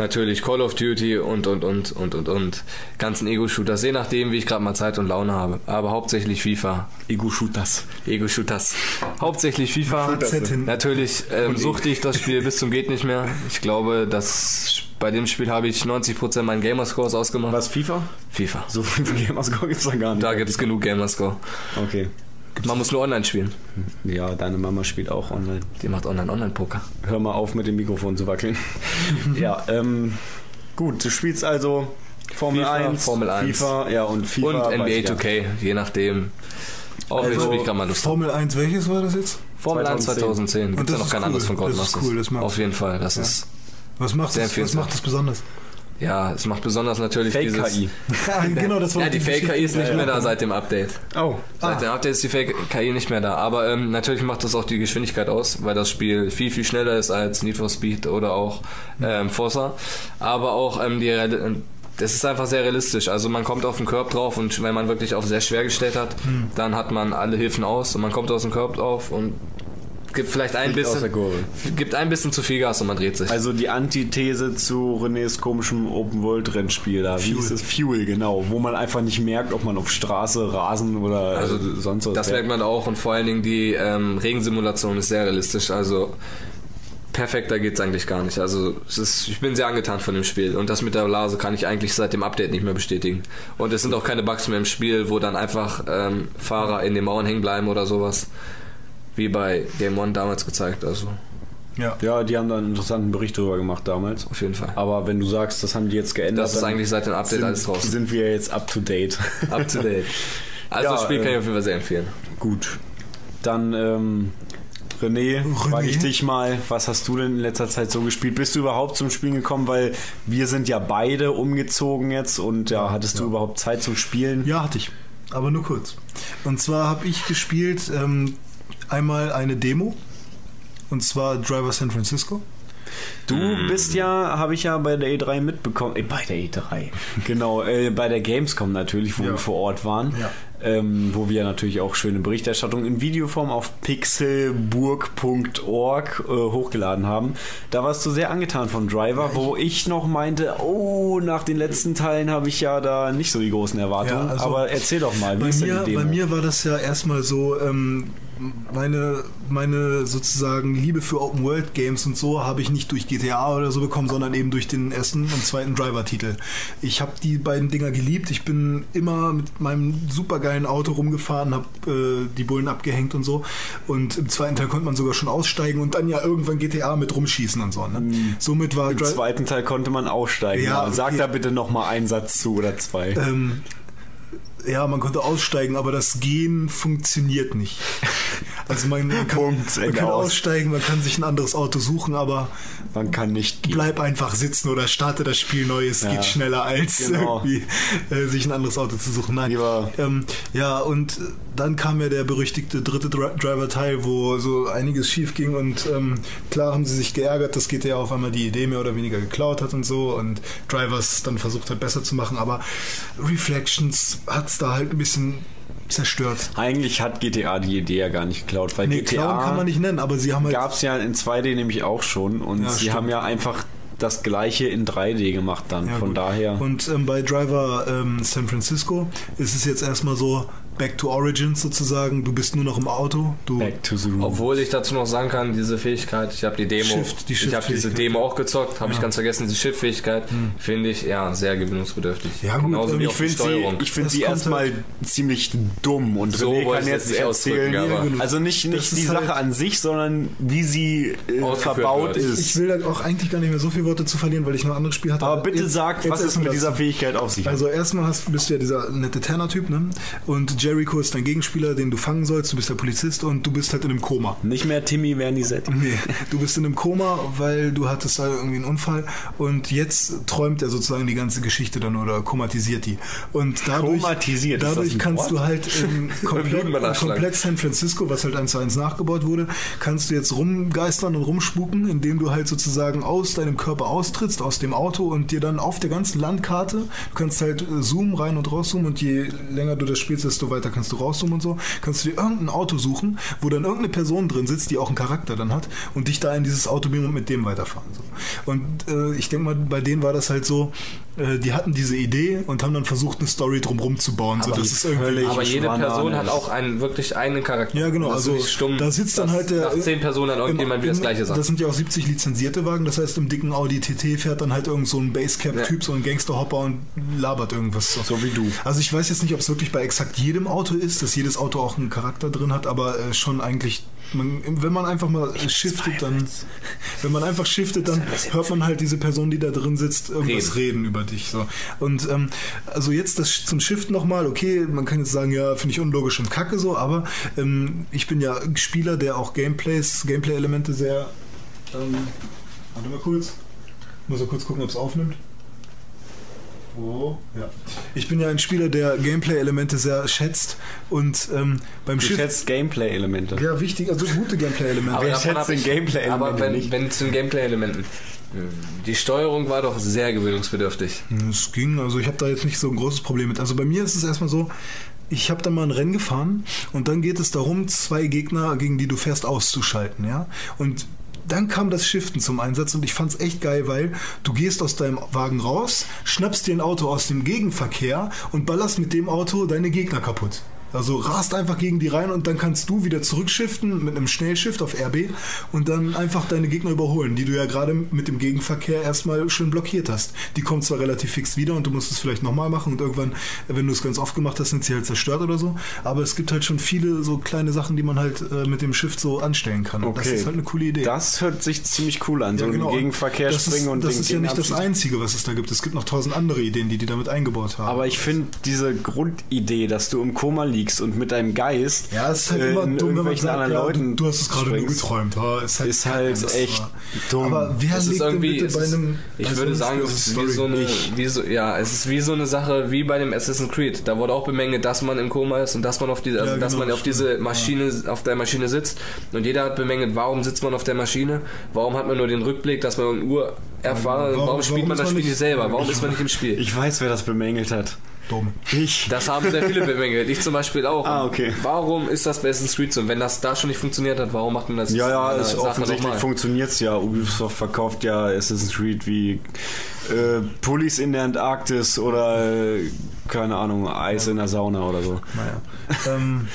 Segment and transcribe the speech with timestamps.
[0.00, 2.64] natürlich Call of Duty und und und und und und
[2.98, 5.60] ganzen Ego-Shooters, je nachdem, wie ich gerade mal Zeit und Laune habe.
[5.66, 6.88] Aber hauptsächlich FIFA.
[7.08, 7.84] Ego-Shooters.
[8.06, 8.74] Ego-Shooters.
[9.20, 10.18] Hauptsächlich FIFA.
[10.66, 13.28] Natürlich ähm, suchte ich das Spiel bis zum geht nicht mehr.
[13.48, 17.52] Ich glaube, dass bei dem Spiel habe ich 90% meinen Gamerscores ausgemacht.
[17.52, 18.02] Was, FIFA?
[18.30, 18.64] FIFA.
[18.68, 20.24] So viel Gamerscore gibt's da gar nicht.
[20.24, 21.36] Da gibt es genug Gamerscore.
[21.76, 22.08] Okay.
[22.64, 23.52] Man muss nur online spielen.
[24.04, 25.60] Ja, deine Mama spielt auch online.
[25.82, 26.80] Die macht Online-Online-Poker.
[27.06, 28.56] Hör mal auf, mit dem Mikrofon zu wackeln.
[29.36, 30.18] ja, ähm,
[30.76, 31.88] gut, du spielst also
[32.34, 33.58] Formel FIFA, 1, Formel 1.
[33.58, 34.68] FIFA, ja, und FIFA.
[34.68, 35.14] Und NBA ich ja.
[35.14, 36.30] 2K, je nachdem.
[37.08, 38.20] Auf welches Also, Spiel kann man Lust haben.
[38.20, 39.38] Formel 1, welches war das jetzt?
[39.58, 40.68] Formel 1 2010.
[40.68, 41.26] Gibt Und es ja das noch ist kein cool.
[41.26, 42.98] anderes von Das ist cool, das mag Auf jeden Fall.
[42.98, 43.46] Das ist,
[43.98, 45.42] Was macht, Sehr das, was macht das besonders?
[46.00, 47.60] Ja, es macht besonders natürlich dieses...
[47.60, 47.90] Fake-KI.
[48.54, 50.90] genau, das war Ja, die Fake-KI ist nicht mehr da seit dem Update.
[51.14, 53.34] Oh, Seit dem Update ist die Fake-KI nicht mehr da.
[53.34, 56.96] Aber ähm, natürlich macht das auch die Geschwindigkeit aus, weil das Spiel viel, viel schneller
[56.96, 58.62] ist als Need for Speed oder auch
[59.02, 59.74] ähm, Forza.
[60.18, 61.62] Aber auch ähm, die Real- ähm,
[61.98, 63.08] das ist einfach sehr realistisch.
[63.08, 65.96] Also man kommt auf den Körb drauf und wenn man wirklich auf sehr schwer gestellt
[65.96, 66.08] hat,
[66.54, 69.34] dann hat man alle Hilfen aus und man kommt aus dem Körb drauf und
[70.14, 71.10] gibt vielleicht ein bisschen,
[71.76, 73.30] gibt ein bisschen zu viel Gas und man dreht sich.
[73.30, 77.18] Also die Antithese zu Renés komischem Open-World-Rennspiel da.
[77.22, 77.44] Wie Fuel.
[77.44, 77.62] ist es?
[77.62, 78.44] Fuel, genau.
[78.48, 82.14] Wo man einfach nicht merkt, ob man auf Straße, Rasen oder Also, äh, sonst was
[82.14, 82.46] Das fährt.
[82.46, 85.70] merkt man auch und vor allen Dingen die ähm, Regensimulation ist sehr realistisch.
[85.70, 86.14] Also
[87.12, 88.38] perfekter geht's eigentlich gar nicht.
[88.38, 91.36] Also es ist, ich bin sehr angetan von dem Spiel und das mit der Blase
[91.38, 93.22] kann ich eigentlich seit dem Update nicht mehr bestätigen.
[93.58, 96.94] Und es sind auch keine Bugs mehr im Spiel, wo dann einfach ähm, Fahrer in
[96.94, 98.28] den Mauern hängen bleiben oder sowas.
[99.20, 100.82] Wie bei Game One damals gezeigt.
[100.82, 101.08] Also
[101.76, 101.94] Ja.
[102.00, 104.26] Ja, die haben da einen interessanten Bericht drüber gemacht damals.
[104.26, 104.72] auf jeden Fall.
[104.76, 107.28] Aber wenn du sagst, das haben die jetzt geändert, Das ist eigentlich seit dem Update
[107.40, 107.90] sind, alles draußen.
[107.90, 109.18] sind wir jetzt up to date.
[109.50, 110.06] Up to date.
[110.70, 112.06] Also Ja, das Spiel kann ich auf jeden Fall sehr empfehlen.
[112.38, 112.78] Gut.
[113.42, 114.30] Dann, ähm,
[115.02, 116.00] René, frage ich René?
[116.02, 118.34] dich mal, was hast du denn in letzter Zeit so gespielt?
[118.36, 119.66] Bist du überhaupt zum Spielen gekommen?
[119.68, 119.92] Weil
[120.26, 124.46] wir sind ja beide umgezogen jetzt und ja, hattest du überhaupt Zeit zum Spielen?
[124.46, 124.90] Ja, hatte ich.
[125.30, 125.96] Aber nur kurz.
[126.44, 128.34] Und zwar habe ich gespielt ähm,
[128.90, 129.94] einmal eine Demo.
[130.90, 132.42] Und zwar Driver San Francisco.
[133.28, 133.36] Du
[133.68, 136.88] bist ja, habe ich ja bei der E3 mitbekommen, äh, bei der E3,
[137.24, 139.28] genau, äh, bei der Gamescom natürlich, wo Ja.
[139.30, 140.28] wir vor Ort waren, Ja.
[140.60, 147.34] ähm, wo wir natürlich auch schöne Berichterstattung in Videoform auf pixelburg.org äh, hochgeladen haben.
[147.70, 151.94] Da warst du sehr angetan vom Driver, wo ich noch meinte, oh, nach den letzten
[151.94, 154.26] Teilen habe ich ja da nicht so die großen Erwartungen.
[154.26, 156.10] Ja, also Aber erzähl doch mal, wie Bei ist mir, denn die bei Demo?
[156.12, 158.10] mir war das ja erstmal so, ähm,
[158.72, 163.54] meine, meine sozusagen Liebe für Open World Games und so habe ich nicht durch GTA
[163.56, 166.36] oder so bekommen, sondern eben durch den ersten und zweiten Driver-Titel.
[166.82, 168.30] Ich habe die beiden Dinger geliebt.
[168.30, 173.44] Ich bin immer mit meinem supergeilen Auto rumgefahren, habe äh, die Bullen abgehängt und so.
[173.86, 177.14] Und im zweiten Teil konnte man sogar schon aussteigen und dann ja irgendwann GTA mit
[177.14, 177.86] rumschießen und so.
[177.86, 178.02] Ne?
[178.38, 180.64] Somit war Im Dri- zweiten Teil konnte man aussteigen.
[180.64, 181.18] Ja, Ja, Sag okay.
[181.18, 183.10] da bitte noch mal einen Satz zu oder zwei.
[183.10, 183.62] Ähm,
[184.66, 187.78] ja, man konnte aussteigen, aber das Gehen funktioniert nicht.
[188.68, 190.26] Also man, man kann, Punkt, man kann aus.
[190.26, 192.48] aussteigen, man kann sich ein anderes Auto suchen, aber
[192.94, 193.72] Man kann nicht gehen.
[193.74, 195.86] bleib einfach sitzen oder starte das Spiel neu.
[195.88, 196.10] Es Ja.
[196.12, 197.38] geht schneller als Genau.
[197.44, 197.64] irgendwie
[198.10, 199.34] äh, sich ein anderes Auto zu suchen.
[199.36, 199.56] Nein.
[199.98, 201.18] Ähm, ja, und
[201.60, 206.16] dann kam ja der berüchtigte dritte Dri Driver-Teil, wo so einiges schief ging und ähm,
[206.50, 209.62] klar haben sie sich geärgert, dass GTA auf einmal die Idee mehr oder weniger geklaut
[209.62, 212.60] hat und so und Drivers dann versucht hat besser zu machen, aber
[213.18, 215.34] Reflections hat es da halt ein bisschen
[215.88, 216.50] zerstört.
[216.54, 219.66] Eigentlich hat GTA die Idee ja gar nicht geklaut, weil Nee, klauen kann GTA man
[219.66, 222.62] nicht nennen, aber sie haben halt gab es ja in 2D nämlich auch schon und
[222.62, 222.94] Ja, sie stimmt.
[222.94, 223.64] haben ja einfach
[223.98, 225.86] das gleiche in 3D gemacht dann.
[225.88, 226.16] Ja, Von gut.
[226.16, 226.58] daher.
[226.60, 230.48] Und ähm, bei Driver ähm, San Francisco ist es jetzt erstmal so
[230.80, 232.24] Back to Origins sozusagen.
[232.24, 233.34] Du bist nur noch im Auto.
[233.44, 234.24] Du Back to the room.
[234.24, 237.54] Obwohl ich dazu noch sagen kann, diese Fähigkeit, ich habe die Demo, Shift, die ich
[237.54, 237.90] habe diese.
[237.90, 239.02] Demo auch gezockt, habe ich Ja.
[239.02, 240.24] ganz vergessen, diese Shift-Fähigkeit,
[240.58, 242.30] finde ich ja sehr gewöhnungsbedürftig.
[242.42, 246.16] Ja, gut, Genauso wie ich ich finde sie, ich find sie erstmal halt- ziemlich dumm
[246.16, 249.30] und So René kann ich jetzt erzählen, aber- also nicht, nicht die ist Sache halt-
[249.30, 252.16] an sich, sondern wie sie äh, verbaut wird.
[252.16, 252.38] ist.
[252.38, 254.64] Ich will da auch eigentlich gar nicht mehr so viele Worte zu verlieren, weil ich
[254.64, 255.26] noch ein anderes Spiel hatte.
[255.26, 256.70] Aber bitte Jetzt- sag, jetzt was es erstmal mit dieser.
[256.70, 257.52] Fähigkeit auf sich hat.
[257.52, 259.90] Also erstmal hast, bist du ja dieser nette Terner-Typ, ne?
[260.26, 262.52] Und Jericho ist dein Gegenspieler, den du fangen sollst.
[262.52, 264.36] Du bist der Polizist und du bist halt in einem Koma.
[264.44, 265.72] Nicht mehr Timmy Vernisetti.
[265.72, 265.98] Nee,
[266.30, 269.04] du bist in einem Koma, weil du hattest da irgendwie einen Unfall
[269.36, 272.98] und jetzt träumt er sozusagen die ganze Geschichte dann oder komatisiert die.
[273.32, 274.00] Und dadurch,
[274.60, 275.30] dadurch kannst Wort?
[275.32, 276.06] du halt im
[276.70, 279.48] mal im komplett San Francisco, was halt eins zu eins nachgebaut wurde,
[279.80, 284.60] kannst du jetzt rumgeistern und rumspuken, indem du halt sozusagen aus deinem Körper austrittst, aus
[284.60, 288.36] dem Auto und dir dann auf der ganzen Landkarte, du kannst halt äh, zoomen, rein
[288.36, 291.56] und rauszoomen und je länger du das spielst, desto weiter kannst du rauszoomen und so,
[291.80, 294.96] kannst du dir irgendein Auto suchen, wo dann irgendeine Person drin sitzt, die auch einen
[294.96, 297.88] Charakter dann hat und dich da in dieses Auto beamen und mit dem weiterfahren.
[297.92, 298.02] So.
[298.50, 300.72] Und äh, ich denke mal, bei denen war das halt so,
[301.16, 304.42] die hatten diese Idee und haben dann versucht, eine Story drumherum zu bauen.
[304.42, 306.30] so, Aber dass es irgendwie völlig- aber jede Person hat ist.
[306.32, 307.78] auch einen wirklich einen Charakter.
[307.78, 310.38] Ja, genau, das ist also stumm, da sitzt dann halt der- Nach zehn Personen dann
[310.38, 311.38] irgendjemand wieder das gleiche sagt.
[311.38, 314.52] Das sind ja auch 70 lizenzierte Wagen, das heißt, im dicken Audi TT fährt dann
[314.52, 315.86] halt irgend so ein Basecap-Typ, Ja.
[315.86, 316.78] so ein Gangsterhopper und
[317.18, 317.92] labert irgendwas.
[317.94, 318.02] So.
[318.02, 318.46] So wie du.
[318.64, 321.36] Also ich weiß jetzt nicht, ob es wirklich bei exakt jedem Auto ist, dass jedes
[321.36, 325.32] Auto auch einen Charakter drin hat, aber äh, schon eigentlich, man, wenn man einfach mal
[325.48, 326.26] shiftet, dann,
[327.02, 330.56] wenn man einfach shiftet, dann hört man halt diese Person, die da drin sitzt, irgendwas
[330.56, 331.28] reden, über dich.
[331.30, 331.46] So.
[331.78, 332.30] Und ähm,
[332.66, 336.18] also jetzt das zum Shift nochmal, okay, man kann jetzt sagen, ja, finde ich unlogisch
[336.20, 337.04] und kacke so, aber
[337.36, 341.08] ähm, ich bin ja Spieler, der auch Gameplays, Gameplay-Elemente sehr
[341.74, 341.96] ähm,
[342.74, 343.34] warte mal kurz.
[344.08, 345.14] Muss mal kurz gucken, ob es aufnimmt.
[346.78, 347.48] Oh, ja.
[347.94, 350.56] Ich bin ja ein Spieler, der Gameplay-Elemente sehr schätzt
[350.88, 352.20] und ähm, beim Du Shift.
[352.20, 353.36] schätzt Gameplay-Elemente.
[353.42, 354.96] Ja, wichtig, also gute Gameplay-Elemente.
[354.96, 357.84] Aber schätzt hab den ich- Gameplay-Elementen Aber wenn, wenn zu den Gameplay-Elementen.
[358.86, 361.02] Die Steuerung war doch sehr gewöhnungsbedürftig.
[361.28, 363.40] Es ging, also ich habe da jetzt nicht so ein großes Problem mit.
[363.40, 364.48] Also bei mir ist es erstmal so,
[365.08, 368.78] ich habe da mal ein Rennen gefahren und dann geht es darum, zwei Gegner, gegen
[368.78, 370.28] die du fährst, auszuschalten, ja.
[370.58, 370.86] Und
[371.30, 374.76] dann kam das Shiften zum Einsatz und ich fand's echt geil, weil du gehst aus
[374.76, 379.46] deinem Wagen raus, schnappst dir ein Auto aus dem Gegenverkehr und ballerst mit dem Auto
[379.46, 380.42] deine Gegner kaputt.
[380.72, 384.62] Also rast einfach gegen die rein und dann kannst du wieder zurückschiften mit einem Schnellshift
[384.62, 385.10] auf RB
[385.52, 389.50] und dann einfach deine Gegner überholen, die du ja gerade mit dem Gegenverkehr erstmal schön
[389.50, 390.12] blockiert hast.
[390.36, 393.12] Die kommen zwar relativ fix wieder und du musst es vielleicht nochmal machen und irgendwann,
[393.48, 395.56] wenn du es ganz oft gemacht hast, sind sie halt zerstört oder so.
[395.84, 398.72] Aber es gibt halt schon viele so kleine Sachen, die man halt äh, mit dem
[398.72, 399.82] Shift so anstellen kann.
[399.84, 400.16] Und das Okay.
[400.16, 400.82] ist halt eine coole Idee.
[400.84, 402.38] Das hört sich ziemlich cool an.
[402.38, 402.70] So Ja, genau.
[402.70, 404.52] im Gegenverkehr das springen ist, und Das den ist ja nicht das.
[404.52, 405.50] Einzige, was es da gibt.
[405.50, 407.68] Es gibt noch tausend andere Ideen, die die damit eingebaut haben.
[407.68, 412.10] Aber ich finde diese Grundidee, dass du im Koma liegst und mit deinem Geist ja,
[412.10, 414.04] es ist halt äh, immer in dumm, wenn man irgendwelchen sagt, anderen ja, Leuten du,
[414.04, 415.16] du hast es gerade nur geträumt.
[415.16, 416.62] Ja, ist halt, Ist halt das echt
[417.10, 417.24] dumm.
[417.32, 418.98] Aber wer Es legt ist denn bitte es bei einem...
[419.18, 422.00] ich bei würde sagen, es ist wie so, eine, wie so, ja, es ist wie
[422.00, 423.86] so eine Sache wie bei dem Assassin's Creed.
[423.88, 426.34] Da wurde auch bemängelt, dass man im Koma ist und dass man auf diese, also
[426.34, 428.78] Ja, dass genau, man auf diese Maschine, auf der Maschine sitzt.
[429.12, 431.20] Und jeder hat bemängelt, warum sitzt man auf der Maschine?
[431.54, 434.12] Warum hat man nur den Rückblick, dass man eine Uhr erfahren?
[434.14, 435.50] Warum- Warum, spielt man das Spiel nicht- selber?
[435.52, 436.30] Warum ist man nicht im Spiel?
[436.40, 437.76] Ich weiß, wer das bemängelt hat.
[438.10, 438.32] Dumm.
[438.52, 438.88] Ich.
[438.90, 440.08] Das haben sehr viele bemängelt.
[440.08, 440.84] Ich zum Beispiel auch.
[440.84, 441.32] Ah, okay.
[441.42, 442.80] Warum ist das bei Assassin's Creed so?
[442.80, 445.30] Und wenn das da schon nicht funktioniert hat, warum macht man das Ja, ja, es
[445.30, 445.98] Sache offensichtlich nochmal?
[445.98, 446.76] funktioniert's ja.
[446.76, 449.20] Ubisoft verkauft ja Assassin's Creed wie
[449.90, 452.68] äh, Pullis in der Antarktis oder äh,
[453.10, 455.00] keine Ahnung, Eis in der Sauna oder so.
[455.14, 455.42] Naja.
[455.94, 456.28] ähm,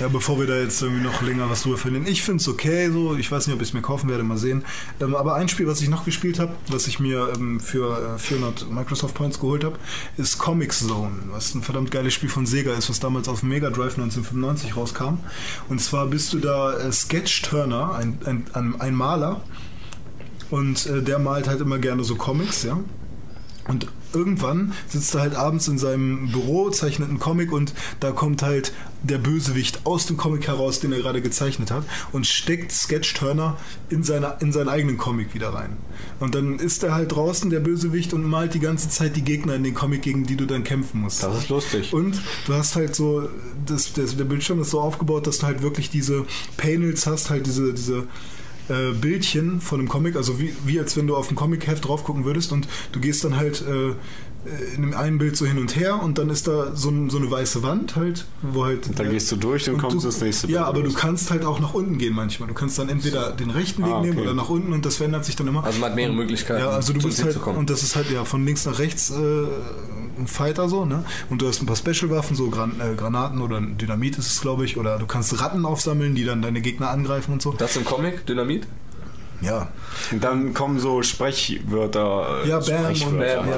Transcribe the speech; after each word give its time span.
ja, 0.00 0.08
bevor 0.08 0.40
wir 0.40 0.46
da 0.46 0.56
jetzt 0.56 0.80
irgendwie 0.80 1.02
noch 1.02 1.20
länger 1.20 1.50
was 1.50 1.62
drüber 1.62 1.76
verlieren. 1.76 2.06
Ich 2.06 2.22
finde 2.22 2.40
es 2.40 2.48
okay 2.48 2.90
so. 2.90 3.14
Ich 3.16 3.30
weiß 3.30 3.46
nicht, 3.46 3.54
ob 3.54 3.60
ich 3.60 3.68
es 3.68 3.74
mir 3.74 3.82
kaufen 3.82 4.08
werde, 4.08 4.24
mal 4.24 4.38
sehen. 4.38 4.64
Ähm, 5.00 5.14
aber 5.14 5.34
ein 5.34 5.48
Spiel, 5.48 5.66
was 5.66 5.82
ich 5.82 5.90
noch 5.90 6.06
gespielt 6.06 6.38
habe, 6.38 6.54
was 6.68 6.86
ich 6.86 7.00
mir 7.00 7.32
ähm, 7.36 7.60
für 7.60 8.14
äh, 8.16 8.18
400 8.18 8.70
Microsoft 8.70 9.14
Points 9.14 9.40
geholt 9.40 9.62
habe, 9.62 9.76
ist 10.16 10.38
Comic 10.38 10.72
Zone. 10.72 11.12
Was 11.30 11.54
ein 11.54 11.62
verdammt 11.62 11.90
geiles 11.90 12.14
Spiel 12.14 12.30
von 12.30 12.46
Sega 12.46 12.72
ist, 12.72 12.88
was 12.88 12.98
damals 12.98 13.28
auf 13.28 13.42
Mega 13.42 13.68
Drive 13.68 13.98
1995 13.98 14.76
rauskam. 14.76 15.18
Und 15.68 15.80
zwar 15.82 16.06
bist 16.06 16.32
du 16.32 16.38
da 16.38 16.72
äh, 16.78 16.90
Sketch 16.92 17.42
Turner, 17.42 17.94
ein, 17.94 18.18
ein, 18.24 18.46
ein, 18.54 18.80
ein 18.80 18.94
Maler. 18.94 19.42
Und 20.50 20.86
äh, 20.86 21.02
der 21.02 21.18
malt 21.18 21.46
halt 21.46 21.60
immer 21.60 21.78
gerne 21.78 22.04
so 22.04 22.16
Comics, 22.16 22.62
ja. 22.62 22.78
Und 23.68 23.86
irgendwann 24.12 24.72
sitzt 24.88 25.14
er 25.14 25.22
halt 25.22 25.34
abends 25.34 25.68
in 25.68 25.78
seinem 25.78 26.30
Büro, 26.32 26.70
zeichnet 26.70 27.08
einen 27.08 27.18
Comic 27.18 27.52
und 27.52 27.74
da 28.00 28.12
kommt 28.12 28.42
halt 28.42 28.72
der 29.02 29.18
Bösewicht 29.18 29.86
aus 29.86 30.06
dem 30.06 30.16
Comic 30.16 30.46
heraus, 30.46 30.80
den 30.80 30.92
er 30.92 30.98
gerade 30.98 31.22
gezeichnet 31.22 31.70
hat 31.70 31.84
und 32.12 32.26
steckt 32.26 32.72
Sketch 32.72 33.14
Turner 33.14 33.56
in, 33.88 34.02
seine, 34.02 34.36
in 34.40 34.52
seinen 34.52 34.68
eigenen 34.68 34.98
Comic 34.98 35.34
wieder 35.34 35.54
rein. 35.54 35.76
Und 36.18 36.34
dann 36.34 36.58
ist 36.58 36.84
er 36.84 36.94
halt 36.94 37.12
draußen, 37.12 37.50
der 37.50 37.60
Bösewicht, 37.60 38.12
und 38.12 38.24
malt 38.24 38.54
die 38.54 38.60
ganze 38.60 38.88
Zeit 38.88 39.16
die 39.16 39.22
Gegner 39.22 39.54
in 39.54 39.64
den 39.64 39.74
Comic, 39.74 40.02
gegen 40.02 40.24
die 40.24 40.36
du 40.36 40.46
dann 40.46 40.64
kämpfen 40.64 41.00
musst. 41.00 41.22
Das 41.22 41.36
ist 41.36 41.48
lustig. 41.48 41.92
Und 41.92 42.20
du 42.46 42.54
hast 42.54 42.76
halt 42.76 42.94
so, 42.94 43.28
das, 43.64 43.92
das, 43.92 44.16
der 44.16 44.24
Bildschirm 44.24 44.60
ist 44.60 44.70
so 44.70 44.80
aufgebaut, 44.80 45.26
dass 45.26 45.38
du 45.38 45.46
halt 45.46 45.62
wirklich 45.62 45.90
diese 45.90 46.26
Panels 46.56 47.06
hast, 47.06 47.30
halt 47.30 47.46
diese, 47.46 47.72
diese 47.72 48.06
äh, 48.70 48.92
Bildchen 48.92 49.60
von 49.60 49.80
einem 49.80 49.88
Comic, 49.88 50.16
also 50.16 50.40
wie, 50.40 50.54
wie 50.64 50.78
als 50.78 50.96
wenn 50.96 51.06
du 51.06 51.16
auf 51.16 51.30
ein 51.30 51.34
Comic-Heft 51.34 51.86
drauf 51.86 52.04
gucken 52.04 52.24
würdest 52.24 52.52
und 52.52 52.68
du 52.92 53.00
gehst 53.00 53.24
dann 53.24 53.36
halt 53.36 53.62
äh, 53.62 53.94
in 54.74 54.80
dem 54.82 54.94
einen 54.96 55.18
Bild 55.18 55.36
so 55.36 55.44
hin 55.44 55.58
und 55.58 55.76
her 55.76 56.02
und 56.02 56.16
dann 56.16 56.30
ist 56.30 56.48
da 56.48 56.74
so, 56.74 56.88
ein, 56.88 57.10
so 57.10 57.18
eine 57.18 57.30
weiße 57.30 57.62
Wand 57.62 57.96
halt, 57.96 58.24
wo 58.40 58.64
halt. 58.64 58.98
Dann 58.98 59.10
gehst 59.10 59.30
du 59.30 59.36
durch 59.36 59.68
und 59.68 59.76
kommst 59.76 60.04
ins 60.06 60.20
nächste 60.22 60.46
Ja, 60.48 60.64
Bild. 60.70 60.78
aber 60.78 60.88
du 60.88 60.94
kannst 60.94 61.30
halt 61.30 61.44
auch 61.44 61.60
nach 61.60 61.74
unten 61.74 61.98
gehen 61.98 62.14
manchmal. 62.14 62.48
Du 62.48 62.54
kannst 62.54 62.78
dann 62.78 62.88
entweder 62.88 63.32
den 63.32 63.50
rechten 63.50 63.84
Weg 63.84 63.92
Ah, 63.92 64.00
nehmen 64.00 64.14
okay. 64.14 64.22
oder 64.22 64.34
nach 64.34 64.48
unten 64.48 64.72
und 64.72 64.86
das 64.86 64.96
verändert 64.96 65.26
sich 65.26 65.36
dann 65.36 65.46
immer. 65.46 65.62
Also 65.64 65.78
man 65.78 65.90
hat 65.90 65.96
mehrere 65.96 66.14
Möglichkeiten, 66.14 66.60
Ja, 66.60 66.70
also 66.70 66.92
du 66.94 67.02
bist 67.02 67.22
halt, 67.22 67.34
zu 67.34 67.38
kommen. 67.40 67.58
und 67.58 67.68
das 67.68 67.82
ist 67.82 67.96
halt 67.96 68.10
ja 68.10 68.24
von 68.24 68.44
links 68.46 68.64
nach 68.64 68.78
rechts 68.78 69.10
äh, 69.10 69.14
ein 70.18 70.26
Fighter 70.26 70.68
so, 70.70 70.84
ne? 70.86 71.04
Und 71.28 71.42
du 71.42 71.46
hast 71.48 71.62
ein 71.62 71.66
paar 71.66 71.76
Special-Waffen, 71.76 72.34
so 72.34 72.48
Gran 72.48 72.80
äh, 72.80 72.94
Granaten 72.94 73.42
oder 73.42 73.60
Dynamit 73.60 74.16
ist 74.16 74.26
es, 74.32 74.40
glaube 74.40 74.64
ich, 74.64 74.78
oder 74.78 74.98
du 74.98 75.06
kannst 75.06 75.38
Ratten 75.40 75.66
aufsammeln, 75.66 76.14
die 76.14 76.24
dann 76.24 76.40
deine 76.40 76.62
Gegner 76.62 76.88
angreifen 76.90 77.32
und 77.34 77.42
so. 77.42 77.52
Das 77.52 77.76
im 77.76 77.84
Comic, 77.84 78.24
Dynamit? 78.26 78.66
Ja. 79.42 79.68
Und 80.12 80.22
dann 80.24 80.52
kommen 80.54 80.78
so 80.80 81.02
Sprechwörter. 81.02 82.42
äh, 82.44 82.48
Ja, 82.48 82.58
Bam 82.60 82.86
und 82.86 82.96
Sprichwörter. 82.96 83.46
ja, 83.48 83.56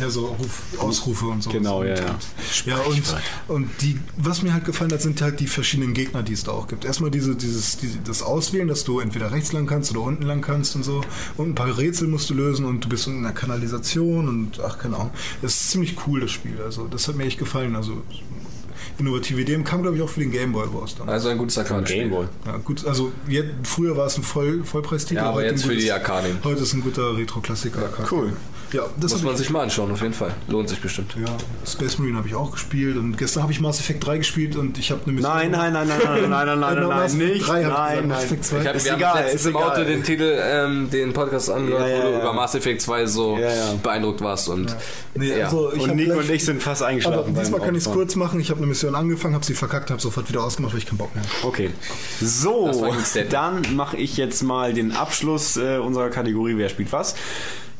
ja, 0.00 0.10
so 0.10 0.26
Ruf, 0.26 0.62
Ausrufe 0.78 1.26
und 1.26 1.42
so. 1.42 1.50
Genau, 1.50 1.82
ja, 1.84 1.94
ja. 1.94 2.18
Ja, 2.66 2.78
und, 2.78 3.02
und 3.48 3.70
die, 3.80 3.98
was 4.16 4.42
mir 4.42 4.52
halt 4.52 4.64
gefallen 4.64 4.92
hat, 4.92 5.02
sind 5.02 5.20
halt 5.22 5.38
die 5.40 5.46
verschiedenen 5.46 5.94
Gegner, 5.94 6.22
die 6.22 6.32
es 6.32 6.44
da 6.44 6.52
auch 6.52 6.66
gibt. 6.66 6.84
Erstmal 6.84 7.10
diese, 7.10 7.36
dieses, 7.36 7.76
diese, 7.76 7.98
das 7.98 8.22
Auswählen, 8.22 8.66
dass 8.66 8.84
du 8.84 9.00
entweder 9.00 9.30
rechts 9.30 9.52
lang 9.52 9.66
kannst 9.66 9.90
oder 9.92 10.00
unten 10.00 10.24
lang 10.24 10.40
kannst 10.40 10.74
und 10.74 10.82
so. 10.82 11.02
Und 11.36 11.50
ein 11.50 11.54
paar 11.54 11.78
Rätsel 11.78 12.08
musst 12.08 12.28
du 12.30 12.34
lösen 12.34 12.64
und 12.66 12.84
du 12.84 12.88
bist 12.88 13.06
in 13.06 13.18
einer 13.18 13.32
Kanalisation 13.32 14.28
und 14.28 14.60
ach, 14.60 14.78
keine 14.78 14.96
Ahnung. 14.96 15.12
Das 15.42 15.54
ist 15.54 15.70
ziemlich 15.70 15.96
cool, 16.06 16.20
das 16.20 16.32
Spiel. 16.32 16.60
Also, 16.64 16.86
das 16.88 17.06
hat 17.06 17.16
mir 17.16 17.24
echt 17.24 17.38
gefallen. 17.38 17.76
Also, 17.76 18.02
innovative 18.98 19.40
Ideen 19.40 19.64
kam, 19.64 19.82
glaube 19.82 19.96
ich, 19.96 20.02
auch 20.02 20.08
für 20.08 20.20
den 20.20 20.30
Gameboy 20.30 20.66
raus. 20.66 20.94
damals. 20.98 21.12
Also 21.14 21.28
ein 21.30 21.38
gutes 21.38 21.58
Arcade-Spiel. 21.58 22.10
Ja, 22.46 22.56
gut, 22.58 22.86
also 22.86 23.12
jetzt, 23.28 23.48
früher 23.64 23.96
war 23.96 24.06
es 24.06 24.16
ein 24.16 24.22
Voll, 24.22 24.62
Vollpreistitel. 24.64 25.16
Ja, 25.20 25.26
aber 25.28 25.36
heute 25.36 25.46
jetzt 25.48 25.62
für 25.62 25.68
gutes- 25.68 25.84
die 25.84 25.92
Arcade. 25.92 26.28
Heute 26.44 26.62
ist 26.62 26.72
ein 26.74 26.82
guter 26.82 27.16
Retro-Klassiker. 27.16 27.88
Cool. 28.10 28.32
Ja, 28.72 28.86
das 28.98 29.12
Muss 29.12 29.22
man 29.22 29.32
ich- 29.34 29.38
sich 29.38 29.50
mal 29.50 29.62
anschauen, 29.62 29.92
auf 29.92 30.02
jeden 30.02 30.14
Fall. 30.14 30.32
Lohnt 30.48 30.68
sich 30.68 30.80
bestimmt. 30.80 31.14
Ja, 31.16 31.30
Space 31.64 31.96
Marine 31.98 32.16
habe 32.18 32.26
ich 32.26 32.34
auch 32.34 32.50
gespielt 32.50 32.96
und 32.96 33.16
gestern 33.16 33.44
habe 33.44 33.52
ich 33.52 33.60
Mass 33.60 33.78
Effect 33.78 34.04
3 34.04 34.18
gespielt 34.18 34.56
und 34.56 34.78
ich 34.78 34.90
habe 34.90 35.02
eine 35.04 35.12
Mission. 35.12 35.32
Nein, 35.32 35.50
nein, 35.52 35.72
nein, 35.72 35.86
nein, 35.86 35.98
nein, 36.02 36.30
nein, 36.30 36.30
nein, 36.30 36.58
nein, 36.60 36.74
nein, 36.88 36.88
nein, 36.88 37.16
nicht. 37.18 37.46
3 37.46 37.62
hab 37.64 37.94
ich 37.94 38.00
Nein, 38.00 38.08
Mass 38.08 38.16
nein. 38.18 38.24
Effect 38.26 38.44
2. 38.46 38.60
Ich 38.62 38.66
hab, 38.66 38.74
Ist 38.74 38.84
wir 38.86 38.96
egal, 38.96 39.10
haben 39.10 39.18
letztens 39.20 39.40
ist 39.42 39.46
im 39.46 39.56
Auto 39.56 39.84
den 39.84 40.02
Titel, 40.02 40.38
ähm, 40.42 40.90
den 40.90 41.12
Podcast 41.12 41.50
angehört, 41.50 41.88
Ja, 41.88 41.88
ja, 41.88 41.98
wo 41.98 42.06
du 42.08 42.12
ja. 42.14 42.20
über 42.22 42.32
Mass 42.32 42.54
Effect 42.56 42.80
2 42.82 43.06
so 43.06 43.38
Ja, 43.38 43.54
ja. 43.54 43.74
beeindruckt 43.80 44.20
warst. 44.22 44.48
Und 44.48 44.76
Nee, 45.14 45.38
ja. 45.38 45.44
also 45.44 45.72
ich 45.72 45.80
Und 45.80 45.96
gleich- 45.96 46.10
und 46.18 46.30
ich 46.30 46.44
sind 46.44 46.60
fast 46.60 46.82
Aber 46.82 46.88
eingeschlafen. 46.90 47.32
diesmal 47.32 47.60
beim 47.60 47.66
kann 47.68 47.74
ich 47.76 47.86
es 47.86 47.92
kurz 47.92 48.16
machen. 48.16 48.40
Ich 48.40 48.50
habe 48.50 48.58
eine 48.58 48.66
Mission 48.66 48.83
angefangen, 48.92 49.34
habe 49.34 49.44
sie 49.44 49.54
verkackt, 49.54 49.90
habe 49.90 50.00
sofort 50.00 50.28
wieder 50.28 50.42
ausgemacht, 50.42 50.72
weil 50.72 50.78
ich 50.78 50.86
keinen 50.86 50.98
Bock 50.98 51.14
mehr 51.14 51.24
habe. 51.24 51.46
Okay. 51.46 51.70
So, 52.20 52.94
dann 53.30 53.62
mache 53.76 53.96
ich 53.96 54.16
jetzt 54.16 54.42
mal 54.42 54.72
den 54.74 54.92
Abschluss 54.92 55.56
äh, 55.56 55.78
unserer 55.78 56.10
Kategorie 56.10 56.56
Wer 56.56 56.68
spielt 56.68 56.92
was. 56.92 57.14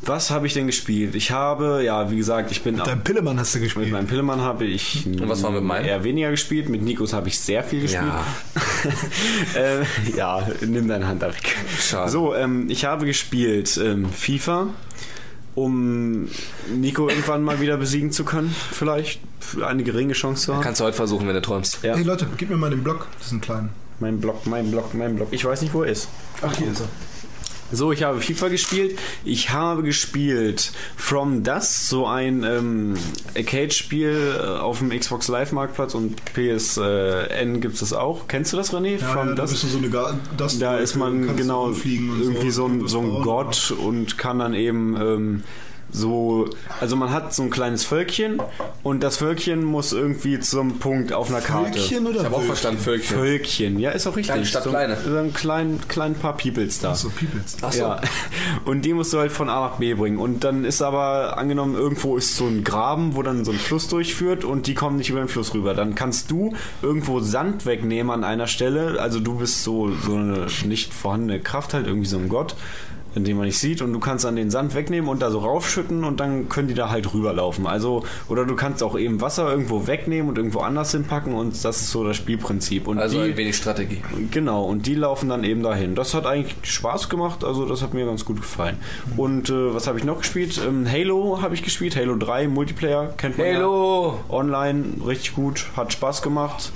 Was 0.06 0.30
habe 0.30 0.46
ich 0.46 0.52
denn 0.52 0.66
gespielt? 0.66 1.14
Ich 1.14 1.30
habe, 1.30 1.82
ja, 1.82 2.10
wie 2.10 2.16
gesagt, 2.16 2.50
ich 2.50 2.62
bin 2.62 2.76
Dein 2.76 3.02
Pillemann 3.02 3.38
hast 3.38 3.54
du 3.54 3.58
mit 3.58 3.64
gespielt. 3.68 3.90
meinem 3.90 4.06
Pillemann 4.06 4.40
habe 4.42 4.64
ich 4.66 5.06
Und 5.06 5.28
was 5.28 5.42
war 5.42 5.50
mit 5.50 5.62
meinem? 5.62 5.86
eher 5.86 6.04
weniger 6.04 6.30
gespielt. 6.30 6.68
Mit 6.68 6.82
Nikos 6.82 7.14
habe 7.14 7.28
ich 7.28 7.38
sehr 7.38 7.62
viel 7.64 7.80
gespielt. 7.80 8.04
Ja. 9.54 9.60
äh, 9.60 9.84
ja, 10.16 10.46
nimm 10.60 10.88
deine 10.88 11.06
Hand 11.06 11.22
da 11.22 11.28
weg. 11.28 11.56
Schade. 11.80 12.10
So, 12.10 12.34
ähm, 12.34 12.68
ich 12.68 12.84
habe 12.84 13.06
gespielt 13.06 13.80
ähm, 13.82 14.10
FIFA, 14.10 14.68
um 15.54 16.28
Nico 16.74 17.08
irgendwann 17.08 17.42
mal 17.42 17.60
wieder 17.60 17.76
besiegen 17.76 18.10
zu 18.12 18.24
können. 18.24 18.54
Vielleicht 18.72 19.20
für 19.40 19.66
eine 19.66 19.82
geringe 19.84 20.14
Chance 20.14 20.46
zu 20.46 20.54
haben. 20.54 20.62
Kannst 20.62 20.80
du 20.80 20.84
heute 20.84 20.96
versuchen, 20.96 21.26
wenn 21.26 21.34
du 21.34 21.42
träumst. 21.42 21.82
Ja. 21.82 21.94
Hey 21.94 22.02
Leute, 22.02 22.26
gib 22.36 22.50
mir 22.50 22.56
mal 22.56 22.70
den 22.70 22.82
Block, 22.82 23.06
diesen 23.22 23.40
kleinen. 23.40 23.70
Mein 24.00 24.20
Block, 24.20 24.46
mein 24.46 24.70
Block, 24.70 24.94
mein 24.94 25.16
Block. 25.16 25.28
Ich 25.30 25.44
weiß 25.44 25.62
nicht, 25.62 25.72
wo 25.72 25.82
er 25.82 25.92
ist. 25.92 26.08
Ach, 26.42 26.54
hier 26.56 26.70
ist 26.70 26.80
er. 26.80 26.88
So, 27.74 27.92
ich 27.92 28.02
habe 28.02 28.20
FIFA 28.20 28.48
gespielt. 28.48 28.98
Ich 29.24 29.50
habe 29.50 29.82
gespielt 29.82 30.72
From 30.96 31.42
Dust, 31.42 31.88
so 31.88 32.06
ein 32.06 32.44
ähm, 32.44 32.94
Arcade-Spiel 33.37 34.37
äh, 34.38 34.46
auf 34.58 34.78
dem 34.78 34.90
Xbox 34.90 35.28
Live 35.28 35.52
Marktplatz 35.52 35.94
und 35.94 36.16
PSN 36.24 37.60
gibt 37.60 37.74
es 37.74 37.80
das 37.80 37.92
auch. 37.92 38.28
Kennst 38.28 38.52
du 38.52 38.56
das, 38.56 38.72
René? 38.72 38.98
Ja, 39.00 39.06
From 39.06 39.28
ja, 39.28 39.34
da 39.34 39.42
Dust? 39.42 39.52
bist 39.52 39.64
du 39.64 39.68
so 39.68 39.78
das 40.37 40.58
Da 40.58 40.76
ist 40.78 40.96
man 40.96 41.37
genau 41.37 41.70
irgendwie 41.70 42.50
so, 42.50 42.66
ein, 42.66 42.84
was 42.84 42.90
so 42.90 43.00
ein. 43.00 43.22
Gott 43.22 43.72
und 43.76 44.18
kann 44.18 44.38
dann 44.38 44.54
eben 44.54 44.96
ähm, 44.96 45.44
so, 45.94 46.50
also 46.80 46.96
man 46.96 47.12
hat 47.12 47.33
so 47.33 47.44
ein 47.44 47.50
kleines 47.50 47.85
Völkchen 47.85 48.42
und 48.83 49.04
das 49.04 49.18
Völkchen 49.18 49.62
muss 49.62 49.92
irgendwie 49.92 50.40
zum 50.40 50.80
Punkt 50.80 51.12
auf 51.12 51.30
einer 51.30 51.40
Karte. 51.40 51.78
Völkchen 51.78 52.07
oder 52.09 52.18
Ich 52.18 52.24
habe 52.24 52.35
auch 52.35 52.42
verstanden, 52.42 52.80
Völkchen. 52.80 53.16
Völkchen, 53.16 53.78
ja, 53.78 53.92
ist 53.92 54.09
auch 54.09 54.16
richtig. 54.16 54.33
Kleine 54.33 54.44
Stadt, 54.44 54.64
so, 54.64 54.70
kleine. 54.70 54.96
So 55.00 55.16
ein 55.16 55.33
klein, 55.33 55.78
klein 55.87 56.14
paar 56.16 56.37
Peoples 56.37 56.80
da. 56.80 56.96
So, 56.96 57.11
Peoples. 57.11 57.59
Ach 57.62 57.72
so. 57.72 57.83
Ja, 57.83 58.00
und 58.64 58.85
die 58.85 58.92
musst 58.92 59.12
du 59.12 59.18
halt 59.18 59.30
von 59.30 59.48
A 59.48 59.68
nach 59.68 59.76
B 59.76 59.94
bringen. 59.94 60.18
Und 60.18 60.42
dann 60.42 60.64
ist 60.64 60.83
aber 60.83 61.38
angenommen, 61.38 61.76
irgendwo 61.76 62.16
ist 62.16 62.37
so 62.37 62.46
ein 62.46 62.64
Graben, 62.64 63.14
wo 63.14 63.22
dann 63.22 63.44
so 63.44 63.52
ein 63.52 63.59
Fluss 63.59 63.87
durchführt 63.87 64.44
und 64.44 64.66
die 64.66 64.74
kommen 64.74 64.96
nicht 64.96 65.11
über 65.11 65.20
den 65.20 65.28
Fluss 65.28 65.54
rüber. 65.54 65.74
Dann 65.74 65.94
kannst 65.94 66.28
du 66.28 66.54
irgendwo 66.83 67.20
Sand 67.20 67.66
wegnehmen 67.66 68.11
an 68.11 68.24
einer 68.24 68.48
Stelle. 68.48 69.00
Also 69.00 69.20
du 69.20 69.38
bist 69.38 69.62
so, 69.62 69.92
so 69.94 70.16
eine 70.16 70.48
nicht 70.64 70.92
vorhandene 70.92 71.38
Kraft, 71.38 71.72
halt 71.72 71.87
irgendwie 71.87 72.09
so 72.09 72.18
ein 72.18 72.28
Gott, 72.28 72.57
dem 73.22 73.37
man 73.37 73.46
nicht 73.46 73.59
sieht. 73.59 73.81
Und 73.83 73.92
du 73.92 74.00
kannst 74.00 74.24
dann 74.24 74.35
den 74.35 74.50
Sand 74.50 74.74
wegnehmen 74.74 75.09
und 75.09 75.22
da 75.22 75.31
so 75.31 75.38
raufschütten 75.38 76.03
und 76.03 76.18
dann 76.18 76.48
können 76.48 76.66
die 76.66 76.74
da 76.74 76.90
halt 76.90 77.14
rüberlaufen. 77.14 77.68
Also, 77.68 78.03
oder 78.29 78.44
du 78.44 78.57
kannst 78.57 78.83
auch 78.83 78.98
eben 78.98 79.20
Wasser 79.20 79.48
irgendwo 79.48 79.87
wegnehmen 79.87 80.29
und 80.29 80.38
irgendwo 80.38 80.61
anders 80.61 80.90
hinpacken 80.90 81.35
und 81.35 81.64
das 81.64 81.83
ist 81.83 81.90
so 81.90 82.03
das 82.03 82.16
Spielprinzip. 82.16 82.88
Und 82.88 82.98
Also 82.98 83.22
die, 83.22 83.31
ein 83.31 83.37
wenig 83.37 83.57
Strategie. 83.57 84.03
Genau, 84.33 84.64
und 84.64 84.87
die 84.87 84.96
laufen 84.96 85.29
dann 85.29 85.44
eben 85.44 85.62
dahin. 85.62 85.94
Das 85.94 86.14
hat 86.14 86.27
eigentlich 86.27 86.57
Spaß 86.62 87.09
gemacht, 87.09 87.44
also 87.44 87.66
das 87.66 87.83
hat 87.83 87.94
mir 87.94 88.07
ganz 88.07 88.24
gut 88.24 88.40
gefallen. 88.40 88.79
Und 89.16 89.50
äh, 89.50 89.74
was 89.74 89.87
habe 89.87 89.98
ich 89.98 90.05
noch 90.05 90.18
gespielt? 90.18 90.61
Ähm, 90.66 90.90
Halo 90.90 91.40
habe 91.42 91.55
ich 91.55 91.62
gespielt, 91.62 91.94
Halo 91.94 92.16
3, 92.16 92.48
Multiplayer, 92.48 93.12
kennt 93.16 93.38
man 93.38 93.46
Halo! 93.46 94.18
ja. 94.29 94.35
Online, 94.35 94.85
richtig 95.07 95.35
gut, 95.35 95.66
hat 95.77 95.92
Spaß 95.92 96.22
gemacht. 96.22 96.72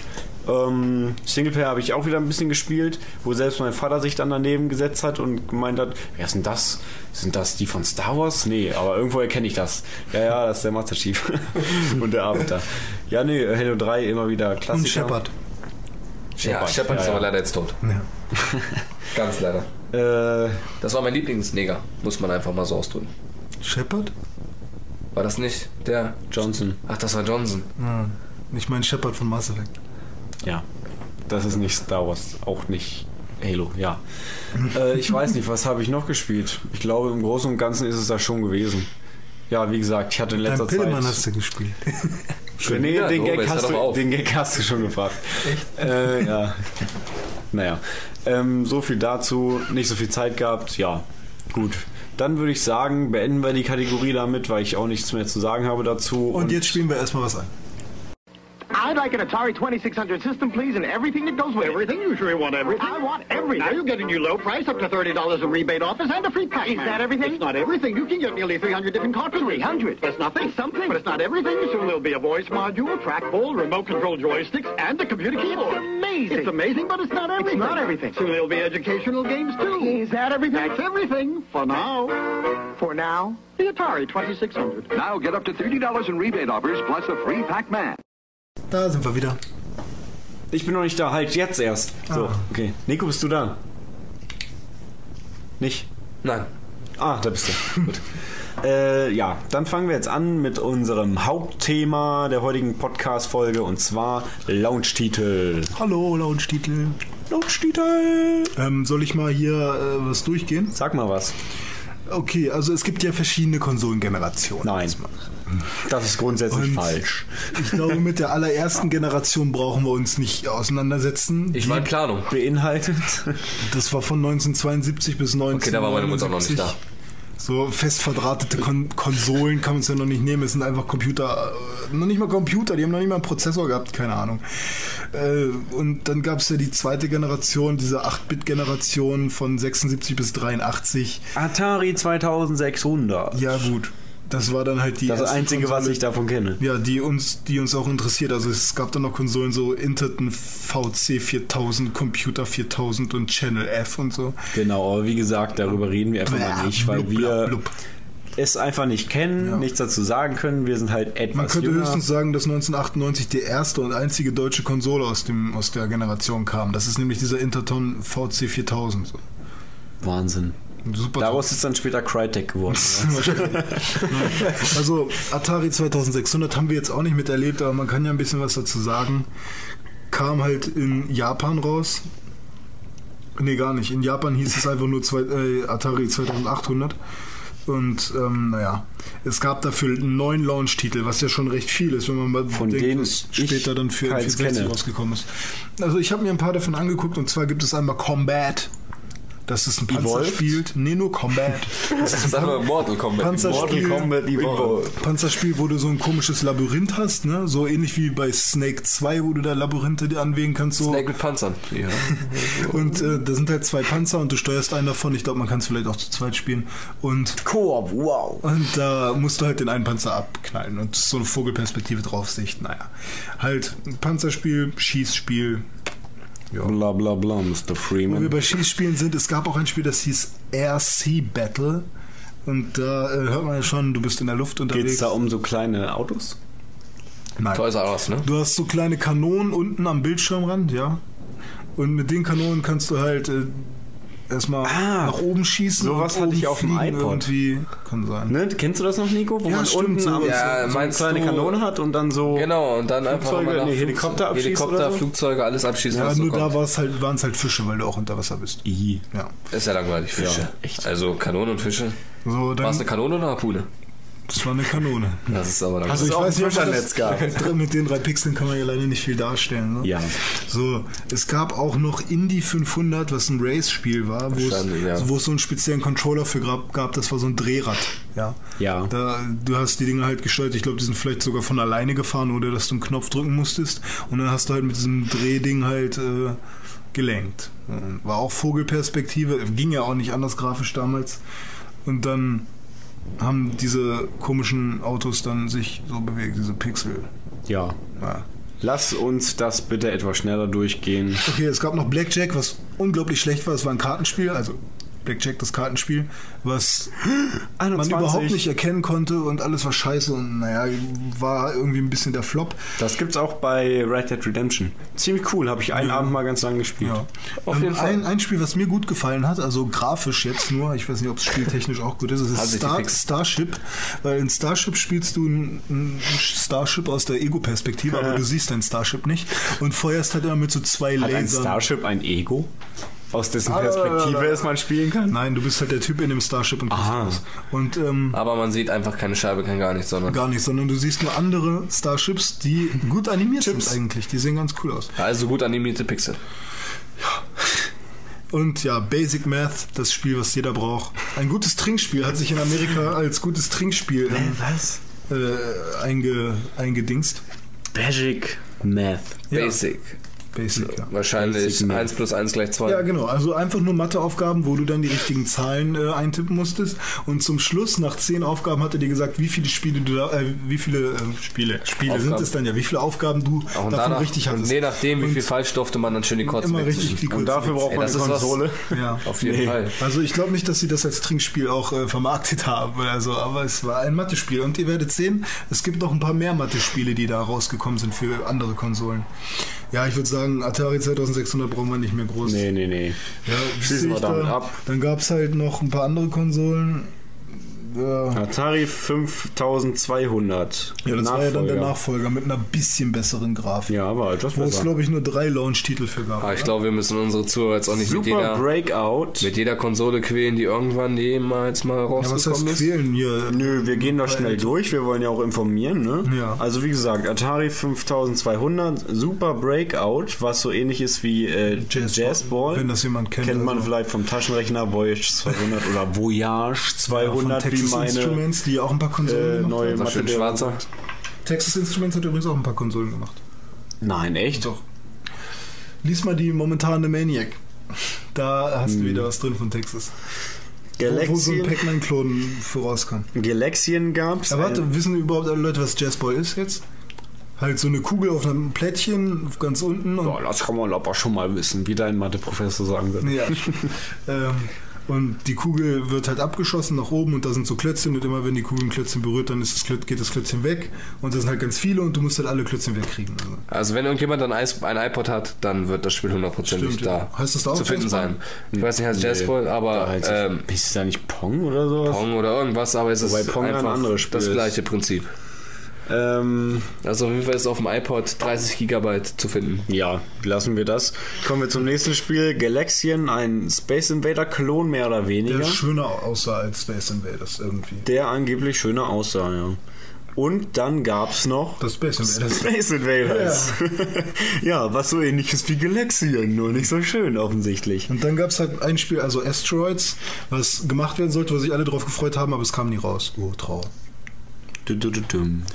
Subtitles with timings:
[0.48, 4.30] Ähm, Singleplayer habe ich auch wieder ein bisschen gespielt, wo selbst mein Vater sich dann
[4.30, 6.80] daneben gesetzt hat und gemeint hat, wer ist denn das?
[7.12, 8.46] Sind das die von Star Wars?
[8.46, 9.82] Nee, aber irgendwo erkenne ich das.
[10.12, 11.30] Ja, ja, das ist der Master Chief
[12.00, 12.62] und der Arbeiter.
[13.10, 14.76] Ja, nee, Halo 3 immer wieder Klassiker.
[14.78, 15.30] Und Shepard.
[16.38, 17.26] Ja, Shepard ist ja, aber ja.
[17.26, 17.74] leider jetzt tot.
[17.82, 18.00] Ja.
[19.16, 19.64] Ganz leider.
[19.92, 23.08] Äh, Das war mein Lieblingsneger, muss man einfach mal so ausdrücken.
[23.60, 24.12] Shepard?
[25.14, 26.14] War das nicht der?
[26.30, 26.76] Johnson.
[26.86, 27.64] Ach, das war Johnson.
[27.80, 28.06] Ja.
[28.56, 29.80] Ich meine Shepard von Mass Effect.
[30.44, 30.62] Ja,
[31.28, 33.06] das ist nicht Star Wars, auch nicht
[33.42, 34.00] Halo, ja.
[34.76, 36.60] äh, ich weiß nicht, was habe ich noch gespielt?
[36.72, 38.84] Ich glaube, im Großen und Ganzen ist es das schon gewesen.
[39.50, 41.12] Ja, wie gesagt, ich hatte in letzter Dein Pillemann Zeit...
[41.12, 41.70] hast du gespielt.
[42.58, 45.14] Schon nee, den, Oh, Gag jetzt hast du, den Gag hast du schon gebracht.
[45.48, 45.88] Echt?
[45.88, 46.54] Äh, ja.
[47.52, 47.78] Naja,
[48.26, 51.04] ähm, so viel dazu, nicht so viel Zeit gehabt, ja,
[51.52, 51.76] gut.
[52.16, 55.38] Dann würde ich sagen, beenden wir die Kategorie damit, weil ich auch nichts mehr zu
[55.38, 56.30] sagen habe dazu.
[56.30, 57.46] Und jetzt spielen wir erstmal was ein.
[58.80, 61.70] I'd like an Atari 2600 system, please, and everything that goes with it.
[61.72, 62.00] Everything?
[62.00, 62.86] You sure you want everything?
[62.86, 63.58] I want everything.
[63.58, 66.30] Now you get a new low price up to $30 in rebate offers and a
[66.30, 66.68] free pack.
[66.68, 67.32] Is that everything?
[67.32, 67.96] It's not everything.
[67.96, 69.46] You can get nearly 300 different cartridges.
[69.48, 70.00] 300?
[70.00, 70.48] That's nothing.
[70.48, 70.86] It's something.
[70.86, 71.58] But it's not everything.
[71.72, 75.76] Soon there'll be a voice module, trackball, remote control joysticks, and a computer keyboard.
[75.76, 76.38] It's amazing.
[76.38, 77.60] It's amazing, but it's not everything.
[77.60, 78.14] It's not everything.
[78.14, 79.80] Soon there'll be educational games, too.
[79.84, 80.68] Is that everything?
[80.68, 81.42] That's everything.
[81.50, 82.06] For now.
[82.78, 83.36] For now?
[83.56, 84.96] The Atari 2600.
[84.96, 87.96] Now get up to $30 in rebate offers plus a free Pac-Man.
[88.70, 89.36] Da sind wir wieder.
[90.50, 91.92] Ich bin noch nicht da, halt jetzt erst.
[92.12, 92.34] So, Ah.
[92.50, 92.72] okay.
[92.86, 93.56] Nico, bist du da?
[95.60, 95.86] Nicht?
[96.22, 96.44] Nein.
[96.98, 97.80] Ah, da bist du.
[97.82, 98.00] Gut.
[98.64, 104.24] Äh, ja, dann fangen wir jetzt an mit unserem Hauptthema der heutigen Podcast-Folge und zwar
[104.48, 105.62] Launch-Titel.
[105.78, 106.88] Hallo, Launch-Titel.
[107.30, 108.44] Launch-Titel!
[108.58, 110.70] Ähm, soll ich mal hier äh, was durchgehen?
[110.72, 111.32] Sag mal was.
[112.10, 114.66] Okay, also es gibt ja verschiedene Konsolengenerationen.
[114.66, 114.82] Nein.
[114.84, 115.10] Erstmal.
[115.90, 117.26] Das ist grundsätzlich Und falsch.
[117.60, 121.54] Ich glaube, mit der allerersten Generation brauchen wir uns nicht auseinandersetzen.
[121.54, 122.22] Ich war in Planung.
[122.30, 122.96] Beinhaltet?
[123.72, 125.68] Das war von 1972 bis 1979.
[125.68, 126.74] Okay, da war meine Mutter noch nicht da.
[127.38, 130.42] So fest verdrahtete Kon Konsolen kann man es ja noch nicht nehmen.
[130.42, 131.52] Es sind einfach Computer,
[131.90, 134.40] äh, noch nicht mal Computer, die haben noch nicht mal einen Prozessor gehabt, keine Ahnung.
[135.12, 141.20] Äh, und dann gab es ja die zweite Generation, diese 8-Bit-Generation von 76 bis 83.
[141.36, 143.40] Atari 2600.
[143.40, 143.92] Ja gut,
[144.30, 146.56] das war dann halt die Das Einzige, was Konsole, ich davon kenne.
[146.60, 148.32] Ja, die uns, die uns auch interessiert.
[148.32, 153.98] Also es gab dann noch Konsolen so Interton VC 4000, Computer 4000 und Channel F
[153.98, 154.34] und so.
[154.54, 157.70] Genau, aber wie gesagt, darüber reden wir einfach mal nicht, weil Blub, wir blub,
[158.36, 159.56] es einfach nicht kennen, Ja.
[159.56, 160.66] nichts dazu sagen können.
[160.66, 161.80] Wir sind halt etwas Man könnte jünger.
[161.80, 166.44] höchstens sagen, dass 1998 die erste und einzige deutsche Konsole aus, dem, aus der Generation
[166.44, 166.72] kam.
[166.72, 169.08] Das ist nämlich dieser Interton VC 4000.
[169.08, 169.18] So.
[170.02, 170.52] Wahnsinn.
[170.94, 171.20] Super.
[171.20, 172.76] Daraus ist dann später Crytek geworden.
[174.76, 178.40] Also Atari 2600 haben wir jetzt auch nicht miterlebt, aber man kann ja ein bisschen
[178.40, 179.24] was dazu sagen.
[180.10, 182.02] Kam halt in Japan raus.
[183.40, 183.90] Nee, gar nicht.
[183.90, 186.94] In Japan hieß es einfach nur zwei, äh, Atari 2800.
[187.66, 188.86] Und ähm, naja,
[189.24, 192.70] es gab dafür neun Launch-Titel, was ja schon recht viel ist, wenn man mal Von
[192.70, 194.68] denkt, denen was später dann für keins 64 kenne.
[194.70, 195.26] rausgekommen ist.
[195.80, 198.70] Also ich habe mir ein paar davon angeguckt und zwar gibt es einmal Combat.
[199.48, 200.34] Das ist ein Panzer Evolved?
[200.34, 200.72] spielt.
[200.76, 201.60] Nee, nur Combat.
[201.98, 203.24] Das ist ein mal Mortal Kombat.
[203.24, 205.02] Panzerspiel, Mortal Kombat Evolved.
[205.02, 207.48] Panzerspiel, wo du so ein komisches Labyrinth hast, ne?
[207.48, 210.78] So ähnlich wie bei Snake 2, wo du da Labyrinthe dir anwählen kannst.
[210.78, 210.90] So.
[210.90, 211.54] Snake mit Panzern.
[211.70, 211.88] Ja.
[212.72, 215.14] Und äh, da sind halt zwei Panzer und du steuerst einen davon.
[215.14, 216.66] Ich glaube, man kann es vielleicht auch zu zweit spielen.
[217.00, 218.38] Und, Koop, wow.
[218.42, 222.62] und da musst du halt den einen Panzer abknallen und so eine Vogelperspektive Draufsicht.
[222.62, 222.90] Naja,
[223.38, 225.62] halt Panzerspiel, Schießspiel.
[226.52, 227.42] Bla bla bla, Mr.
[227.42, 228.30] Wo wir Freeman.
[228.30, 231.84] bei Schießspielen sind, es gab auch ein Spiel, das hieß Air Sea Battle.
[232.46, 234.84] Und da äh, hört man ja schon, du bist in der Luft unterwegs.
[234.84, 236.38] Geht es da um so kleine Autos?
[237.38, 237.54] Nein.
[237.54, 238.16] Toys R Us, ne?
[238.24, 240.98] Du hast so kleine Kanonen unten am Bildschirmrand, ja.
[241.76, 243.42] Und mit den Kanonen kannst du halt äh,
[244.30, 245.86] erstmal Ah, nach oben schießen.
[245.86, 247.28] sowas und hatte ich oben auf dem fliegen iPod.
[247.28, 247.58] Irgendwie.
[247.88, 248.28] Kann sein.
[248.30, 248.48] Ne?
[248.48, 249.42] Kennst du das noch, Nico?
[249.42, 252.10] Wo Ja, man stimmt, unten so- am- Ja, so, eine kleine Kanone hat und dann
[252.10, 252.34] so.
[252.34, 254.96] Genau, und dann einfach Flugzeuge, mal nach nee, Helikopter abschießt Helikopter, oder so?
[254.98, 257.86] Flugzeuge, alles abschießen, Ja, was so nur da halt, waren es halt Fische, weil du
[257.86, 258.60] auch unter Wasser bist.
[258.66, 259.00] I.
[259.14, 259.28] Ja.
[259.50, 260.40] Ist ja langweilig, Fische.
[260.42, 260.86] Ja, echt.
[260.86, 261.92] Also Kanone und Fische.
[262.24, 263.64] So, War es eine Kanone oder eine Harpune?
[264.28, 265.10] Das war eine Kanone.
[265.26, 265.90] Das ist aber langweilig.
[265.92, 267.54] Also ich auch weiß ein nicht, das- gab.
[267.54, 269.80] Mit den drei Pixeln kann man ja leider nicht viel darstellen.
[269.80, 269.88] Ne?
[269.88, 270.02] Ja.
[270.46, 275.08] So, es gab auch noch Indy 500, was ein Race-Spiel war, wo es, ja.
[275.08, 277.78] wo es so einen speziellen Controller für gab, gab, das war so ein Drehrad.
[278.16, 278.34] Ja.
[278.58, 278.86] Ja.
[278.86, 281.94] Da, du hast die Dinge halt gesteuert, ich glaube, die sind vielleicht sogar von alleine
[281.94, 283.80] gefahren, oder dass du einen Knopf drücken musstest.
[284.10, 286.34] Und dann hast du halt mit diesem Drehding halt äh,
[286.92, 287.50] gelenkt.
[288.02, 291.20] War auch Vogelperspektive, ging ja auch nicht anders grafisch damals.
[291.86, 292.46] Und dann
[293.20, 297.04] haben diese komischen Autos dann sich so bewegt, diese Pixel.
[297.46, 297.74] Ja.
[298.00, 298.24] Ja.
[298.60, 301.16] Lass uns das bitte etwas schneller durchgehen.
[301.28, 303.54] Okay, es gab noch Blackjack, was unglaublich schlecht war.
[303.54, 304.54] Es war ein Kartenspiel, also
[305.08, 306.04] Blackjack, das Kartenspiel,
[306.44, 306.90] was
[307.58, 307.92] man 21.
[307.98, 310.70] überhaupt nicht erkennen konnte und alles war scheiße und naja,
[311.18, 312.54] war irgendwie ein bisschen der Flop.
[312.78, 314.72] Das gibt's auch bei Red Dead Redemption.
[314.96, 316.90] Ziemlich cool, habe ich einen Abend mal ganz lang gespielt.
[316.90, 317.06] Ja.
[317.46, 317.88] Auf Ähm, jeden Fall.
[317.90, 321.10] Ein, ein Spiel, was mir gut gefallen hat, also grafisch jetzt nur, ich weiß nicht,
[321.10, 323.58] ob es spieltechnisch auch gut ist, es ist die Star, Starship,
[324.02, 328.60] weil in Starship spielst du ein, ein Starship aus der Ego-Perspektive, aber du siehst dein
[328.62, 329.26] Starship nicht
[329.60, 331.42] und feuerst halt immer mit so zwei Hat ein Lasern.
[331.42, 332.46] Starship ein Ego?
[333.12, 335.10] Aus dessen Ah, Perspektive es man spielen kann?
[335.10, 337.08] Nein, du bist halt der Typ in dem Starship und Aha.
[337.50, 340.12] Und ähm, Aber man sieht einfach keine Scheibe, kein gar nichts, sondern.
[340.12, 344.08] gar nicht, sondern du siehst nur andere Starships, die gut animiert sind eigentlich.
[344.08, 344.90] Die sehen ganz cool aus.
[344.98, 346.16] Also gut animierte Pixel.
[348.30, 350.92] Und ja, Basic Math, das Spiel, was jeder braucht.
[351.16, 354.80] Ein gutes Trinkspiel hat sich in Amerika als gutes Trinkspiel ähm, Was?
[355.10, 357.22] äh, einge, eingedingst.
[357.72, 359.00] Basic Math.
[359.30, 359.40] Ja.
[359.46, 359.80] Basic.
[360.38, 360.86] Basic, ja.
[360.90, 361.76] Wahrscheinlich Basic Math.
[361.78, 362.70] 1 plus 1 gleich 2.
[362.70, 363.04] Ja, genau.
[363.06, 366.76] Also einfach nur Matheaufgaben, wo du dann die richtigen Zahlen äh, eintippen musstest.
[367.06, 370.12] Und zum Schluss, nach zehn Aufgaben, hat er dir gesagt, wie viele Spiele du da,
[370.12, 372.10] äh, wie viele äh, Spiele, Spiele Aufgaben.
[372.10, 374.52] sind es dann ja, wie viele Aufgaben du Auch und davon danach, richtig und hattest.
[374.52, 377.08] je nachdem, wie Und viel falsch durfte man dann schön die Kurzen immer richtig die
[377.08, 378.50] Und dafür braucht man eine was- Konsole.
[378.76, 378.98] Ja.
[379.04, 379.46] Auf jeden Nee.
[379.46, 379.70] Fall.
[379.80, 383.12] Also ich glaube nicht, dass sie das als Trinkspiel auch äh, vermarktet haben oder so,
[383.12, 384.40] aber es war ein Mathe-Spiel.
[384.40, 387.94] Und ihr werdet sehen, es gibt noch ein paar mehr Mathe-Spiele, die da rausgekommen sind
[387.94, 389.04] für andere Konsolen.
[389.70, 392.32] Ja, ich würde sagen, Atari 2600 brauchen wir nicht mehr groß.
[392.32, 392.88] Nee, nee, nee.
[393.26, 394.36] Ja, Schließen wir damit da.
[394.36, 394.52] ab.
[394.66, 396.84] Dann gab es halt noch ein paar andere Konsolen.
[397.76, 400.74] Ja, Atari 5200.
[400.86, 401.68] ja das war ja dann der Nachfolger.
[401.68, 403.76] Nachfolger mit einer bisschen besseren Grafik.
[403.76, 406.22] Ja, aber etwas Wo es, glaube ich, nur drei Launch-Titel für gab.
[406.22, 409.12] Aber ich glaube, wir müssen unsere Zuhörer jetzt auch nicht mit Super jeder, Breakout.
[409.22, 412.58] mit jeder Konsole quälen, die irgendwann jemals mal ja, was heißt rausgekommen ist.
[412.58, 413.22] quälen hier?
[413.32, 414.72] Nö, wir gehen da schnell durch.
[414.72, 416.04] Wir wollen ja auch informieren, ne?
[416.16, 416.36] Ja.
[416.38, 422.56] Also wie gesagt, Atari 5200, Super Breakout, was so ähnlich ist wie äh, Jazzball, Jazzball.
[422.56, 423.66] wenn das jemand kennt, Kennt man also.
[423.68, 428.70] vielleicht vom Taschenrechner Voyage 200 oder Voyage 200, von wie Texas meine Instruments, die auch
[428.70, 430.52] ein paar Konsolen äh, gemacht neue Mathe schön schwarzer.
[431.24, 433.20] Texas Instruments hat übrigens auch ein paar Konsolen gemacht.
[433.80, 434.44] Nein, echt?
[434.44, 434.62] Doch.
[435.82, 437.28] Lies mal die momentane Maniac.
[438.14, 439.92] Da hast du wieder was drin von Texas.
[440.80, 443.04] Wo, wo so ein Pac-Man-Klon vorauskam.
[443.14, 444.32] Galaxian gab's.
[444.32, 446.62] Aber warte, wissen überhaupt alle Leute, was Jazzball ist jetzt?
[447.40, 450.94] Halt so eine Kugel auf einem Plättchen ganz unten und Boah, das kann man aber
[450.94, 453.10] schon mal wissen, wie dein Mathe-Professor sagen würde.
[453.10, 453.24] Ja.
[454.08, 454.34] ähm,
[454.88, 458.24] und die Kugel wird halt abgeschossen nach oben und da sind so Klötzchen und immer
[458.24, 460.70] wenn die Kugel ein Klötzchen berührt, dann ist das geht das Klötzchen weg
[461.02, 463.14] und da sind halt ganz viele und du musst halt alle Klötzchen wegkriegen.
[463.20, 463.36] Also.
[463.46, 467.18] Also wenn irgendjemand ein, Eis- ein iPod hat, dann wird das Spiel hundertprozentig da ja.
[467.18, 468.16] Heißt das da auch zu finden sein.
[468.52, 471.44] Ich weiß nicht, heißt Nee, Jazzball, aber da heißt ähm, es, ist da nicht Pong
[471.44, 471.96] oder sowas?
[471.96, 474.32] Pong oder irgendwas, aber es Wobei ist Pong ja ein einfach anderes Spiel das ist.
[474.32, 475.04] gleiche Prinzip.
[475.90, 479.62] Ähm, Also auf jeden Fall ist auf dem iPod 30 Gigabyte zu finden.
[479.72, 480.92] ja, lassen wir das.
[481.26, 482.34] Kommen wir zum nächsten Spiel.
[482.34, 485.38] Galaxian, ein Space Invader-Klon mehr oder weniger.
[485.38, 487.76] Der schöner aussah als Space Invaders irgendwie.
[487.86, 489.56] der angeblich schöner aussah, ja.
[490.14, 492.38] Und dann gab's noch Das Space Invaders.
[492.40, 493.52] Space Invaders.
[494.42, 494.74] Ja.
[494.74, 497.88] was so ähnlich ist wie Galaxian, nur nicht so schön offensichtlich.
[497.88, 499.96] Und dann gab es halt ein Spiel, also Asteroids,
[500.28, 503.12] was gemacht werden sollte, wo sich alle drauf gefreut haben, aber es kam nie raus.
[503.16, 503.60] Oh, Trauer.
[503.60, 504.57] Du, du, du, dum.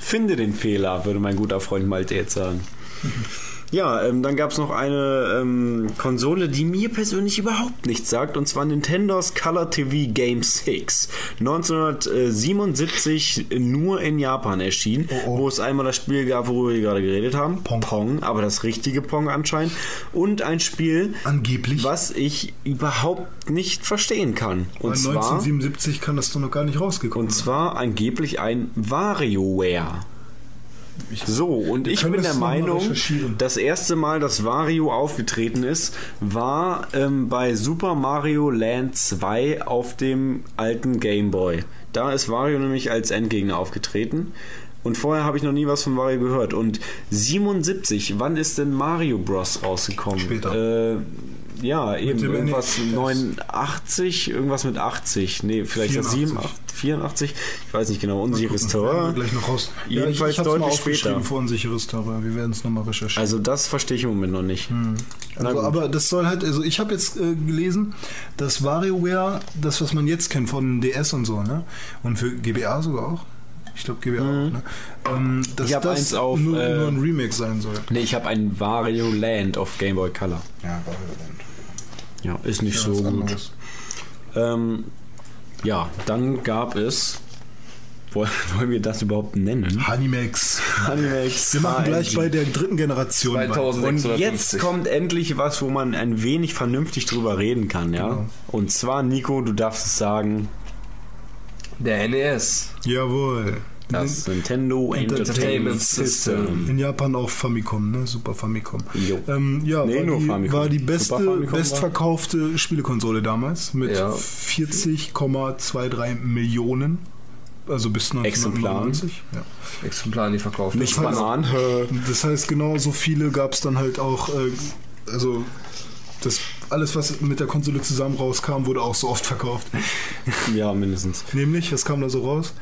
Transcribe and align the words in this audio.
Finde 0.00 0.36
den 0.36 0.54
Fehler, 0.54 1.04
würde 1.04 1.20
mein 1.20 1.36
guter 1.36 1.60
Freund 1.60 1.86
Malte 1.86 2.14
jetzt 2.14 2.34
sagen. 2.34 2.60
Ja, 3.74 4.02
ähm, 4.04 4.22
dann 4.22 4.36
gab 4.36 4.52
es 4.52 4.58
noch 4.58 4.70
eine 4.70 5.40
ähm, 5.40 5.88
Konsole, 5.98 6.48
die 6.48 6.64
mir 6.64 6.90
persönlich 6.90 7.40
überhaupt 7.40 7.86
nichts 7.86 8.08
sagt, 8.08 8.36
und 8.36 8.46
zwar 8.46 8.64
Nintendos 8.64 9.34
Color 9.34 9.68
TV 9.68 10.12
Game 10.12 10.44
6. 10.44 11.08
1977 11.40 13.46
nur 13.58 14.00
in 14.00 14.20
Japan 14.20 14.60
erschienen, 14.60 15.08
oh. 15.26 15.38
wo 15.38 15.48
es 15.48 15.58
einmal 15.58 15.84
das 15.84 15.96
Spiel 15.96 16.24
gab, 16.24 16.46
worüber 16.46 16.72
wir 16.72 16.82
gerade 16.82 17.02
geredet 17.02 17.34
haben. 17.34 17.64
Pong. 17.64 18.22
aber 18.22 18.42
das 18.42 18.62
richtige 18.62 19.02
Pong 19.02 19.28
anscheinend. 19.28 19.72
Und 20.12 20.42
ein 20.42 20.60
Spiel, 20.60 21.14
Angeblich. 21.24 21.82
was 21.82 22.12
ich 22.12 22.54
überhaupt 22.62 23.50
nicht 23.50 23.84
verstehen 23.84 24.36
kann. 24.36 24.66
Und 24.78 24.90
Weil 24.90 24.98
zwar, 24.98 25.14
1977 25.14 26.00
kann 26.00 26.14
das 26.14 26.32
doch 26.32 26.38
noch 26.38 26.52
gar 26.52 26.62
nicht 26.62 26.80
rausgekommen 26.80 27.26
und 27.26 27.32
zwar 27.32 27.74
angeblich 27.74 28.38
ein 28.38 28.70
WarioWare. 28.76 30.04
So, 31.26 31.48
und 31.48 31.88
ich 31.88 32.02
bin 32.02 32.22
der 32.22 32.34
Meinung, 32.34 32.92
das 33.38 33.56
erste 33.56 33.96
Mal, 33.96 34.20
dass 34.20 34.44
Wario 34.44 34.92
aufgetreten 34.92 35.62
ist, 35.62 35.96
war 36.20 36.88
ähm, 36.92 37.28
bei 37.28 37.54
Super 37.54 37.94
Mario 37.94 38.50
Land 38.50 38.96
2 38.96 39.62
auf 39.62 39.96
dem 39.96 40.44
alten 40.56 41.00
Game 41.00 41.30
Boy. 41.30 41.64
Da 41.92 42.12
ist 42.12 42.28
Wario 42.28 42.58
nämlich 42.58 42.90
als 42.90 43.10
Endgegner 43.10 43.58
aufgetreten. 43.58 44.32
Und 44.82 44.98
vorher 44.98 45.24
habe 45.24 45.36
ich 45.36 45.42
noch 45.42 45.52
nie 45.52 45.66
was 45.66 45.82
von 45.82 45.96
Wario 45.96 46.20
gehört. 46.20 46.52
Und 46.52 46.78
77, 47.10 48.18
wann 48.18 48.36
ist 48.36 48.58
denn 48.58 48.72
Mario 48.72 49.18
Bros. 49.18 49.62
rausgekommen? 49.62 50.20
Später. 50.20 50.92
Äh, 50.92 50.96
ja, 51.64 51.96
eben 51.96 52.20
dem 52.20 52.34
irgendwas 52.34 52.78
NES. 52.78 52.92
89, 52.94 54.30
irgendwas 54.30 54.64
mit 54.64 54.78
80. 54.78 55.42
Nee, 55.42 55.64
vielleicht 55.64 55.96
das 55.96 56.14
84. 56.14 56.50
87, 56.50 56.74
84. 56.74 57.34
Ich 57.68 57.74
weiß 57.74 57.88
nicht 57.88 58.00
genau, 58.00 58.22
unsicheres 58.22 58.66
Terrain. 58.66 59.14
gleich 59.14 59.32
noch 59.32 59.48
raus. 59.48 59.70
Ja, 59.88 60.06
ich, 60.06 60.20
ich 60.20 60.36
deutlich 60.36 60.74
später. 60.74 61.20
für 61.20 61.34
unsicheres 61.34 61.86
Terrain. 61.86 62.24
Wir 62.24 62.34
werden 62.34 62.52
es 62.52 62.64
nochmal 62.64 62.84
recherchieren. 62.84 63.20
Also 63.20 63.38
das 63.38 63.66
verstehe 63.66 63.96
ich 63.96 64.04
im 64.04 64.10
Moment 64.10 64.32
noch 64.32 64.42
nicht. 64.42 64.68
Na 64.70 65.48
Also, 65.48 65.60
aber 65.62 65.88
das 65.88 66.08
soll 66.08 66.26
halt, 66.26 66.44
also 66.44 66.62
ich 66.62 66.78
habe 66.80 66.92
jetzt 66.92 67.16
äh, 67.16 67.34
gelesen, 67.34 67.94
dass 68.36 68.62
WarioWare, 68.62 69.40
das 69.60 69.80
was 69.80 69.92
man 69.94 70.06
jetzt 70.06 70.30
kennt 70.30 70.50
von 70.50 70.80
DS 70.80 71.12
und 71.12 71.24
so, 71.24 71.42
ne? 71.42 71.64
Und 72.02 72.18
für 72.18 72.30
GBA 72.30 72.82
sogar 72.82 73.08
auch. 73.08 73.24
Ich 73.76 73.84
glaube 73.84 74.00
GBA 74.00 74.22
auch, 74.22 74.50
ne? 74.52 74.62
Ähm, 75.12 75.42
dass 75.56 75.68
Mhm. 75.68 75.74
Ich 75.74 75.80
das 75.80 75.98
eins 75.98 76.14
auf, 76.14 76.38
nur, 76.38 76.60
äh, 76.62 76.76
nur 76.76 76.88
ein 76.88 77.00
Remake 77.00 77.32
sein 77.32 77.60
soll. 77.60 77.74
Nee, 77.90 78.00
ich 78.00 78.14
habe 78.14 78.28
ein 78.28 78.58
Wario 78.60 79.10
Land 79.10 79.58
auf 79.58 79.78
Game 79.78 79.96
Boy 79.96 80.10
Color. 80.10 80.40
Ja, 80.62 80.80
WarioLand. 80.86 81.33
Ja, 82.24 82.38
ist 82.42 82.62
nicht 82.62 82.74
Ja, 82.74 82.92
so 82.94 83.02
gut. 83.02 83.50
Ähm, 84.34 84.84
ja, 85.62 85.88
dann 86.06 86.42
gab 86.42 86.74
es. 86.74 87.20
Woll- 88.12 88.28
Wollen 88.56 88.70
wir 88.70 88.80
das 88.80 89.02
überhaupt 89.02 89.36
nennen? 89.36 89.86
Hanimex. 89.86 90.60
Animex. 90.86 91.54
Wir 91.54 91.60
machen 91.60 91.84
gleich 91.84 92.14
bei 92.16 92.28
der 92.28 92.44
dritten 92.44 92.76
Generation. 92.76 93.34
weiter. 93.36 93.54
2000. 93.54 93.86
Und 93.86 94.18
jetzt 94.18 94.58
kommt 94.58 94.86
endlich 94.86 95.36
was, 95.36 95.62
wo 95.62 95.68
man 95.70 95.94
ein 95.94 96.22
wenig 96.22 96.54
vernünftig 96.54 97.06
drüber 97.06 97.38
reden 97.38 97.68
kann, 97.68 97.92
ja? 97.94 98.08
Genau. 98.08 98.26
Und 98.48 98.70
zwar, 98.72 99.02
Nico, 99.02 99.40
du 99.40 99.52
darfst 99.52 99.86
es 99.86 99.98
sagen, 99.98 100.48
Der 101.78 102.08
NES. 102.08 102.70
Jawohl. 102.84 103.58
Das 103.88 104.26
Nintendo 104.26 104.92
Entertainment 104.94 105.80
System. 105.80 106.68
In 106.68 106.78
Japan 106.78 107.14
auch 107.14 107.30
Famicom, 107.30 107.90
ne? 107.90 108.06
Super 108.06 108.34
Famicom. 108.34 108.80
Jo. 108.94 109.18
Ähm, 109.28 109.62
ja, 109.64 109.84
Nee, 109.84 109.96
war, 109.98 110.04
nur 110.04 110.18
die, 110.18 110.26
Famicom. 110.26 110.58
war 110.58 110.68
die 110.68 110.78
beste, 110.78 111.14
Famicom 111.16 111.46
war- 111.52 111.58
bestverkaufte 111.58 112.58
Spielekonsole 112.58 113.22
damals 113.22 113.74
mit 113.74 113.92
Ja. 113.92 114.10
40,23 114.10 116.16
Millionen. 116.24 116.98
Also 117.66 117.88
bis 117.88 118.10
Exemplaren. 118.10 118.88
1999. 118.92 119.22
Ja. 119.32 119.42
Exemplar 119.86 120.28
nie 120.30 120.38
verkauft. 120.38 120.76
Nicht 120.76 120.96
Das 120.96 121.02
heißt- 121.04 121.14
Bananen. 121.14 121.46
Das 122.06 122.22
heißt, 122.24 122.48
genau 122.48 122.76
so 122.76 122.92
viele 122.92 123.30
gab 123.30 123.54
es 123.54 123.60
dann 123.60 123.78
halt 123.78 123.98
auch. 123.98 124.28
Äh, 124.28 124.50
also 125.10 125.44
das 126.22 126.40
alles, 126.70 126.94
was 126.96 127.20
mit 127.22 127.40
der 127.40 127.46
Konsole 127.46 127.80
zusammen 127.80 128.16
rauskam, 128.16 128.66
wurde 128.66 128.82
auch 128.82 128.94
so 128.94 129.08
oft 129.08 129.24
verkauft. 129.24 129.66
Ja, 130.54 130.74
mindestens. 130.74 131.24
Nämlich, 131.32 131.72
was 131.72 131.84
kam 131.86 132.02
da 132.02 132.10
so 132.10 132.20
raus? 132.22 132.52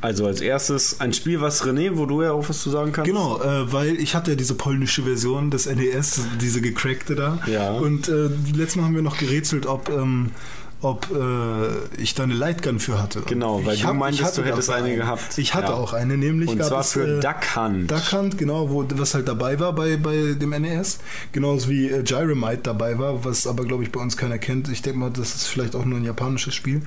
Also 0.00 0.26
als 0.26 0.40
erstes 0.40 1.00
ein 1.00 1.12
Spiel, 1.12 1.40
was 1.40 1.64
René, 1.64 1.96
wo 1.96 2.06
du 2.06 2.22
ja 2.22 2.32
auch 2.32 2.48
was 2.48 2.60
zu 2.62 2.70
sagen 2.70 2.92
kannst. 2.92 3.08
Genau, 3.08 3.40
äh, 3.40 3.72
weil 3.72 3.96
ich 3.96 4.14
hatte 4.14 4.32
ja 4.32 4.36
diese 4.36 4.54
polnische 4.54 5.02
Version 5.02 5.50
des 5.50 5.66
NES, 5.66 6.22
diese 6.40 6.60
gecrackte 6.60 7.14
da. 7.14 7.38
Ja. 7.46 7.72
Und 7.72 8.08
äh, 8.08 8.28
letztes 8.54 8.76
Mal 8.76 8.84
haben 8.84 8.94
wir 8.94 9.02
noch 9.02 9.18
gerätselt, 9.18 9.66
ob, 9.66 9.88
ähm, 9.88 10.30
ob 10.80 11.08
äh, 11.10 12.00
ich 12.00 12.14
da 12.14 12.22
eine 12.22 12.34
Lightgun 12.34 12.78
für 12.78 13.02
hatte. 13.02 13.22
Genau, 13.22 13.64
weil 13.64 13.74
ich 13.74 13.82
du 13.82 13.88
hab- 13.88 13.96
meintest, 13.96 14.38
du 14.38 14.44
hättest 14.44 14.70
eine 14.70 14.94
gehabt. 14.94 15.36
Ich 15.36 15.54
hatte 15.54 15.72
Ja. 15.72 15.74
auch 15.74 15.92
eine, 15.92 16.16
nämlich 16.16 16.50
Und 16.50 16.62
zwar 16.62 16.80
es, 16.82 16.92
für 16.92 17.18
äh, 17.18 17.20
Duck 17.20 17.56
Hunt. 17.56 17.90
Duck 17.90 18.12
Hunt, 18.12 18.38
genau, 18.38 18.70
wo, 18.70 18.84
was 18.94 19.14
halt 19.14 19.26
dabei 19.26 19.58
war 19.58 19.72
bei, 19.72 19.96
bei 19.96 20.34
dem 20.34 20.50
NES. 20.50 21.00
Genauso 21.32 21.68
wie 21.68 21.88
äh, 21.88 22.02
Gyromite 22.04 22.60
dabei 22.62 22.98
war, 22.98 23.24
was 23.24 23.46
aber, 23.46 23.64
glaube 23.64 23.82
ich, 23.82 23.90
bei 23.90 24.00
uns 24.00 24.16
keiner 24.16 24.38
kennt. 24.38 24.68
Ich 24.68 24.82
denke 24.82 24.98
mal, 25.00 25.10
das 25.10 25.34
ist 25.34 25.46
vielleicht 25.48 25.74
auch 25.74 25.84
nur 25.84 25.98
ein 25.98 26.04
japanisches 26.04 26.54
Spiel. 26.54 26.82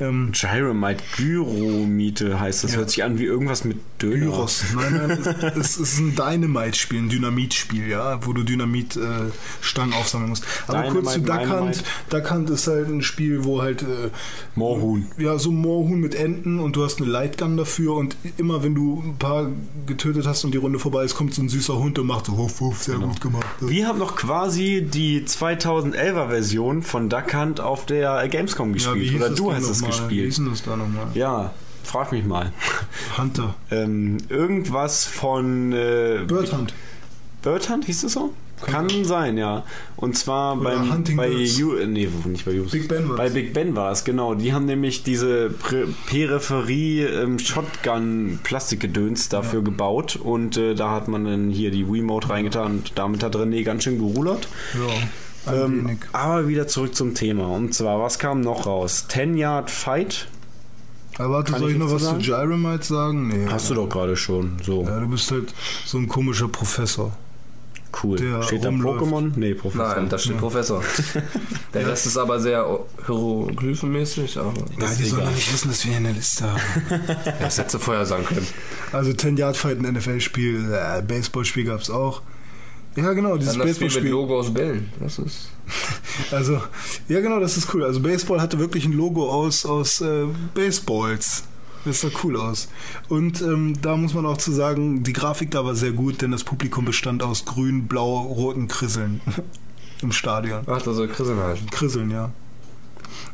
Ähm, 0.00 0.32
Gyromite, 0.32 1.02
Gyromiete 1.16 2.40
heißt 2.40 2.64
das. 2.64 2.72
Ja. 2.72 2.78
Hört 2.78 2.90
sich 2.90 3.04
an 3.04 3.18
wie 3.18 3.24
irgendwas 3.26 3.64
mit 3.64 3.78
Döner. 4.00 4.16
Gyros. 4.26 4.64
Nein, 4.74 4.94
nein, 5.08 5.52
es, 5.60 5.76
ist 5.78 5.98
ein 5.98 6.16
Dynamite-Spiel, 6.16 7.00
ein 7.00 7.08
Dynamitspiel, 7.10 7.86
ja, 7.86 8.24
wo 8.26 8.32
du 8.32 8.42
Dynamit-Stangen 8.42 9.92
äh, 9.92 9.96
aufsammeln 9.96 10.30
musst. 10.30 10.44
Aber 10.66 10.84
kurz 10.90 11.12
zu 11.12 11.20
Dynamite, 11.20 11.46
Duck 11.48 11.60
Hunt. 11.60 11.74
Dynamite. 11.76 11.82
Duck 12.08 12.30
Hunt 12.30 12.50
ist 12.50 12.66
halt 12.66 12.88
ein 12.88 13.02
Spiel, 13.02 13.19
wo 13.42 13.62
halt 13.62 13.82
äh, 13.82 14.10
Moorhuhn. 14.54 15.06
ja, 15.18 15.38
so 15.38 15.50
ein 15.50 15.56
Moorhuhn 15.56 16.00
mit 16.00 16.14
Enten 16.14 16.58
und 16.58 16.76
du 16.76 16.84
hast 16.84 17.00
eine 17.00 17.10
Lightgun 17.10 17.56
dafür 17.56 17.94
und 17.94 18.16
immer 18.36 18.62
wenn 18.62 18.74
du 18.74 19.02
ein 19.04 19.16
paar 19.18 19.48
getötet 19.86 20.26
hast 20.26 20.44
und 20.44 20.52
die 20.52 20.58
Runde 20.58 20.78
vorbei 20.78 21.04
ist, 21.04 21.14
kommt 21.14 21.34
so 21.34 21.42
ein 21.42 21.48
süßer 21.48 21.78
Hund 21.78 21.98
und 21.98 22.06
macht 22.06 22.26
so 22.26 22.36
Wuff, 22.36 22.60
Wuff, 22.60 22.82
sehr 22.82 22.96
gut 22.96 23.20
gemacht. 23.20 23.46
Wir 23.60 23.86
haben 23.86 23.98
noch 23.98 24.16
quasi 24.16 24.86
die 24.88 25.22
2011er 25.22 26.28
Version 26.28 26.82
von 26.82 27.08
Duck 27.08 27.34
Hunt 27.34 27.60
auf 27.60 27.86
der 27.86 28.26
Gamescom 28.28 28.72
gespielt. 28.72 29.16
Oder 29.16 29.28
das 29.28 29.38
du 29.38 29.52
hast 29.52 29.68
es 29.68 29.80
mal? 29.80 29.88
Wie 29.88 29.90
gespielt. 29.90 30.26
hieß 30.26 30.36
denn 30.36 30.50
das 30.50 30.62
da 30.62 30.76
nochmal? 30.76 31.06
Ja, 31.14 31.52
frag 31.82 32.12
mich 32.12 32.24
mal. 32.24 32.52
Hunter. 33.18 33.54
Ähm, 33.70 34.18
irgendwas 34.28 35.04
von 35.04 35.72
äh, 35.72 36.24
Bird 36.26 36.52
Hunt. 36.52 36.74
Bird 37.42 37.68
Hunt 37.70 37.84
hieß 37.84 38.04
es 38.04 38.12
so? 38.12 38.32
Kann 38.66 39.04
sein, 39.04 39.38
ja. 39.38 39.64
Und 39.96 40.16
zwar 40.16 40.56
beim 40.56 40.92
Hunting 40.92 41.16
bei 41.16 41.28
Birds. 41.28 41.60
U, 41.62 41.74
nee, 41.86 42.08
nicht 42.26 42.44
bei. 42.44 42.52
Big 42.52 42.88
Ben 42.88 43.08
war's. 43.08 43.16
Bei 43.16 43.28
Big 43.30 43.52
Ben 43.52 43.76
war 43.76 43.92
es, 43.92 44.04
genau. 44.04 44.34
Die 44.34 44.52
haben 44.52 44.66
nämlich 44.66 45.02
diese 45.02 45.50
Prä 45.50 45.84
Peripherie 46.06 47.02
ähm, 47.04 47.38
Shotgun 47.38 48.38
Plastikgedöns 48.42 49.28
dafür 49.28 49.62
gebaut 49.62 50.16
und 50.16 50.56
äh, 50.56 50.74
da 50.74 50.90
hat 50.90 51.08
man 51.08 51.24
dann 51.24 51.50
hier 51.50 51.70
die 51.70 51.90
Wiimote 51.90 52.30
reingetan 52.30 52.72
und 52.72 52.92
damit 52.96 53.22
hat 53.22 53.34
René 53.36 53.62
ganz 53.64 53.84
schön 53.84 53.98
gerudert. 53.98 54.48
Ja, 54.74 55.52
Ähm, 55.52 55.98
aber 56.12 56.48
wieder 56.48 56.66
zurück 56.68 56.94
zum 56.94 57.14
Thema. 57.14 57.46
Und 57.48 57.74
zwar, 57.74 58.00
was 58.00 58.18
kam 58.18 58.40
noch 58.42 58.66
raus? 58.66 59.06
10 59.08 59.36
Yard 59.36 59.70
Fight? 59.70 60.28
Aber 61.18 61.34
warte, 61.34 61.52
kann 61.52 61.60
soll 61.60 61.70
ich 61.70 61.76
ich 61.76 61.82
noch 61.82 61.92
was 61.92 62.04
zu 62.04 62.18
Gyromite 62.18 62.84
sagen? 62.84 63.28
Nee. 63.28 63.46
Hast 63.50 63.68
du 63.70 63.74
doch 63.74 63.88
gerade 63.88 64.16
schon. 64.16 64.56
So, 64.64 64.84
Ja, 64.84 65.00
du 65.00 65.08
bist 65.08 65.30
halt 65.30 65.52
so 65.84 65.98
ein 65.98 66.08
komischer 66.08 66.48
Professor. 66.48 67.12
Cool. 68.02 68.16
der 68.16 68.42
Steht 68.42 68.64
da. 68.64 68.68
Pokémon? 68.68 69.32
Nee, 69.36 69.54
Professor. 69.54 69.94
Nein, 69.94 70.08
da 70.08 70.18
steht 70.18 70.38
Professor. 70.38 70.82
Der 71.74 71.86
Rest 71.86 72.06
ist 72.06 72.16
aber 72.16 72.40
sehr 72.40 72.66
hieroglyphenmäßig, 73.06 74.38
aber 74.38 74.52
Ja, 74.78 74.94
die 74.94 75.04
sollen 75.04 75.24
doch 75.24 75.34
nicht 75.34 75.52
wissen, 75.52 75.68
dass 75.68 75.84
wir 75.84 75.90
hier 75.90 75.98
eine 75.98 76.12
Liste 76.12 76.50
haben. 76.50 76.60
das 77.40 77.58
hätte 77.58 77.78
vorher 77.78 78.06
sagen 78.06 78.24
können. 78.24 78.46
Also 78.92 79.12
10 79.12 79.36
Yard 79.36 79.56
Fight, 79.56 79.78
ein 79.78 79.94
NFL-Spiel, 79.94 80.72
äh, 80.72 81.02
Baseballspiel 81.02 81.64
gab 81.64 81.80
es 81.80 81.90
auch. 81.90 82.22
Ja, 82.96 83.12
genau, 83.12 83.36
dieses 83.36 83.56
Dann 83.56 83.66
das 83.66 83.76
Spiel 83.76 83.86
mit 83.86 83.94
Baseballspiel. 83.94 84.10
Logo 84.10 84.38
aus 84.40 84.52
Bällen. 84.52 84.92
Das 85.00 85.18
ist. 85.18 85.50
Also, 86.32 86.60
ja, 87.08 87.20
genau, 87.20 87.40
das 87.40 87.56
ist 87.56 87.72
cool. 87.72 87.84
Also 87.84 88.00
Baseball 88.00 88.40
hatte 88.40 88.58
wirklich 88.58 88.84
ein 88.84 88.92
Logo 88.92 89.30
aus, 89.30 89.64
aus 89.64 90.00
äh, 90.00 90.26
Baseballs. 90.54 91.44
Das 91.84 92.02
sah 92.02 92.08
cool 92.22 92.36
aus. 92.36 92.68
Und 93.08 93.40
ähm, 93.40 93.80
da 93.80 93.96
muss 93.96 94.12
man 94.14 94.26
auch 94.26 94.36
zu 94.36 94.52
sagen, 94.52 95.02
die 95.02 95.12
Grafik 95.12 95.50
da 95.50 95.64
war 95.64 95.74
sehr 95.74 95.92
gut, 95.92 96.20
denn 96.20 96.30
das 96.30 96.44
Publikum 96.44 96.84
bestand 96.84 97.22
aus 97.22 97.44
grün, 97.44 97.86
blau, 97.86 98.18
roten 98.18 98.68
Krisseln 98.68 99.20
im 100.02 100.12
Stadion. 100.12 100.60
Ach, 100.66 100.82
das 100.82 100.96
soll 100.96 101.08
Chrisen 101.08 101.38
heißen. 101.38 101.70
Krisseln, 101.70 102.10
ja. 102.10 102.30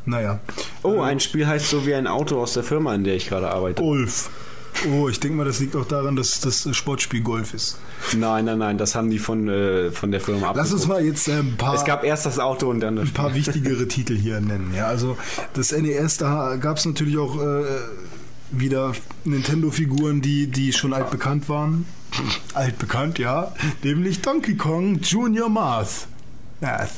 Naja. 0.05 0.39
Oh, 0.83 1.01
ein 1.01 1.19
Spiel 1.19 1.45
heißt 1.45 1.69
so 1.69 1.85
wie 1.85 1.93
ein 1.93 2.07
Auto 2.07 2.41
aus 2.41 2.53
der 2.53 2.63
Firma, 2.63 2.95
in 2.95 3.03
der 3.03 3.15
ich 3.15 3.27
gerade 3.27 3.51
arbeite. 3.51 3.81
Golf. 3.81 4.29
Oh, 4.91 5.09
ich 5.09 5.19
denke 5.19 5.37
mal, 5.37 5.43
das 5.45 5.59
liegt 5.59 5.75
auch 5.75 5.85
daran, 5.85 6.15
dass 6.15 6.39
das 6.39 6.67
Sportspiel 6.75 7.21
Golf 7.21 7.53
ist. 7.53 7.79
Nein, 8.15 8.45
nein, 8.45 8.59
nein, 8.59 8.77
das 8.77 8.95
haben 8.95 9.09
die 9.09 9.17
von, 9.17 9.47
äh, 9.49 9.91
von 9.91 10.11
der 10.11 10.21
Firma 10.21 10.53
Lass 10.55 10.71
uns 10.71 10.83
abgeguckt. 10.83 11.03
mal 11.03 11.05
jetzt 11.05 11.27
äh, 11.27 11.39
ein 11.39 11.57
paar. 11.57 11.73
Es 11.73 11.83
gab 11.83 12.03
erst 12.03 12.25
das 12.27 12.37
Auto 12.37 12.69
und 12.69 12.79
dann 12.79 12.95
das 12.95 13.07
ein 13.07 13.13
paar 13.13 13.33
wichtigere 13.33 13.87
Titel 13.87 14.15
hier 14.15 14.39
nennen. 14.39 14.73
Ja, 14.75 14.87
also 14.87 15.17
das 15.53 15.71
NES, 15.71 16.17
da 16.17 16.57
gab 16.57 16.77
es 16.77 16.85
natürlich 16.85 17.17
auch 17.17 17.41
äh, 17.41 17.63
wieder 18.51 18.93
Nintendo-Figuren, 19.25 20.21
die, 20.21 20.47
die 20.47 20.73
schon 20.73 20.93
altbekannt 20.93 21.49
waren. 21.49 21.85
altbekannt, 22.53 23.19
ja. 23.19 23.53
Nämlich 23.83 24.21
Donkey 24.21 24.55
Kong 24.55 24.99
Junior 25.01 25.49
Math. 25.49 26.07
Math. 26.61 26.91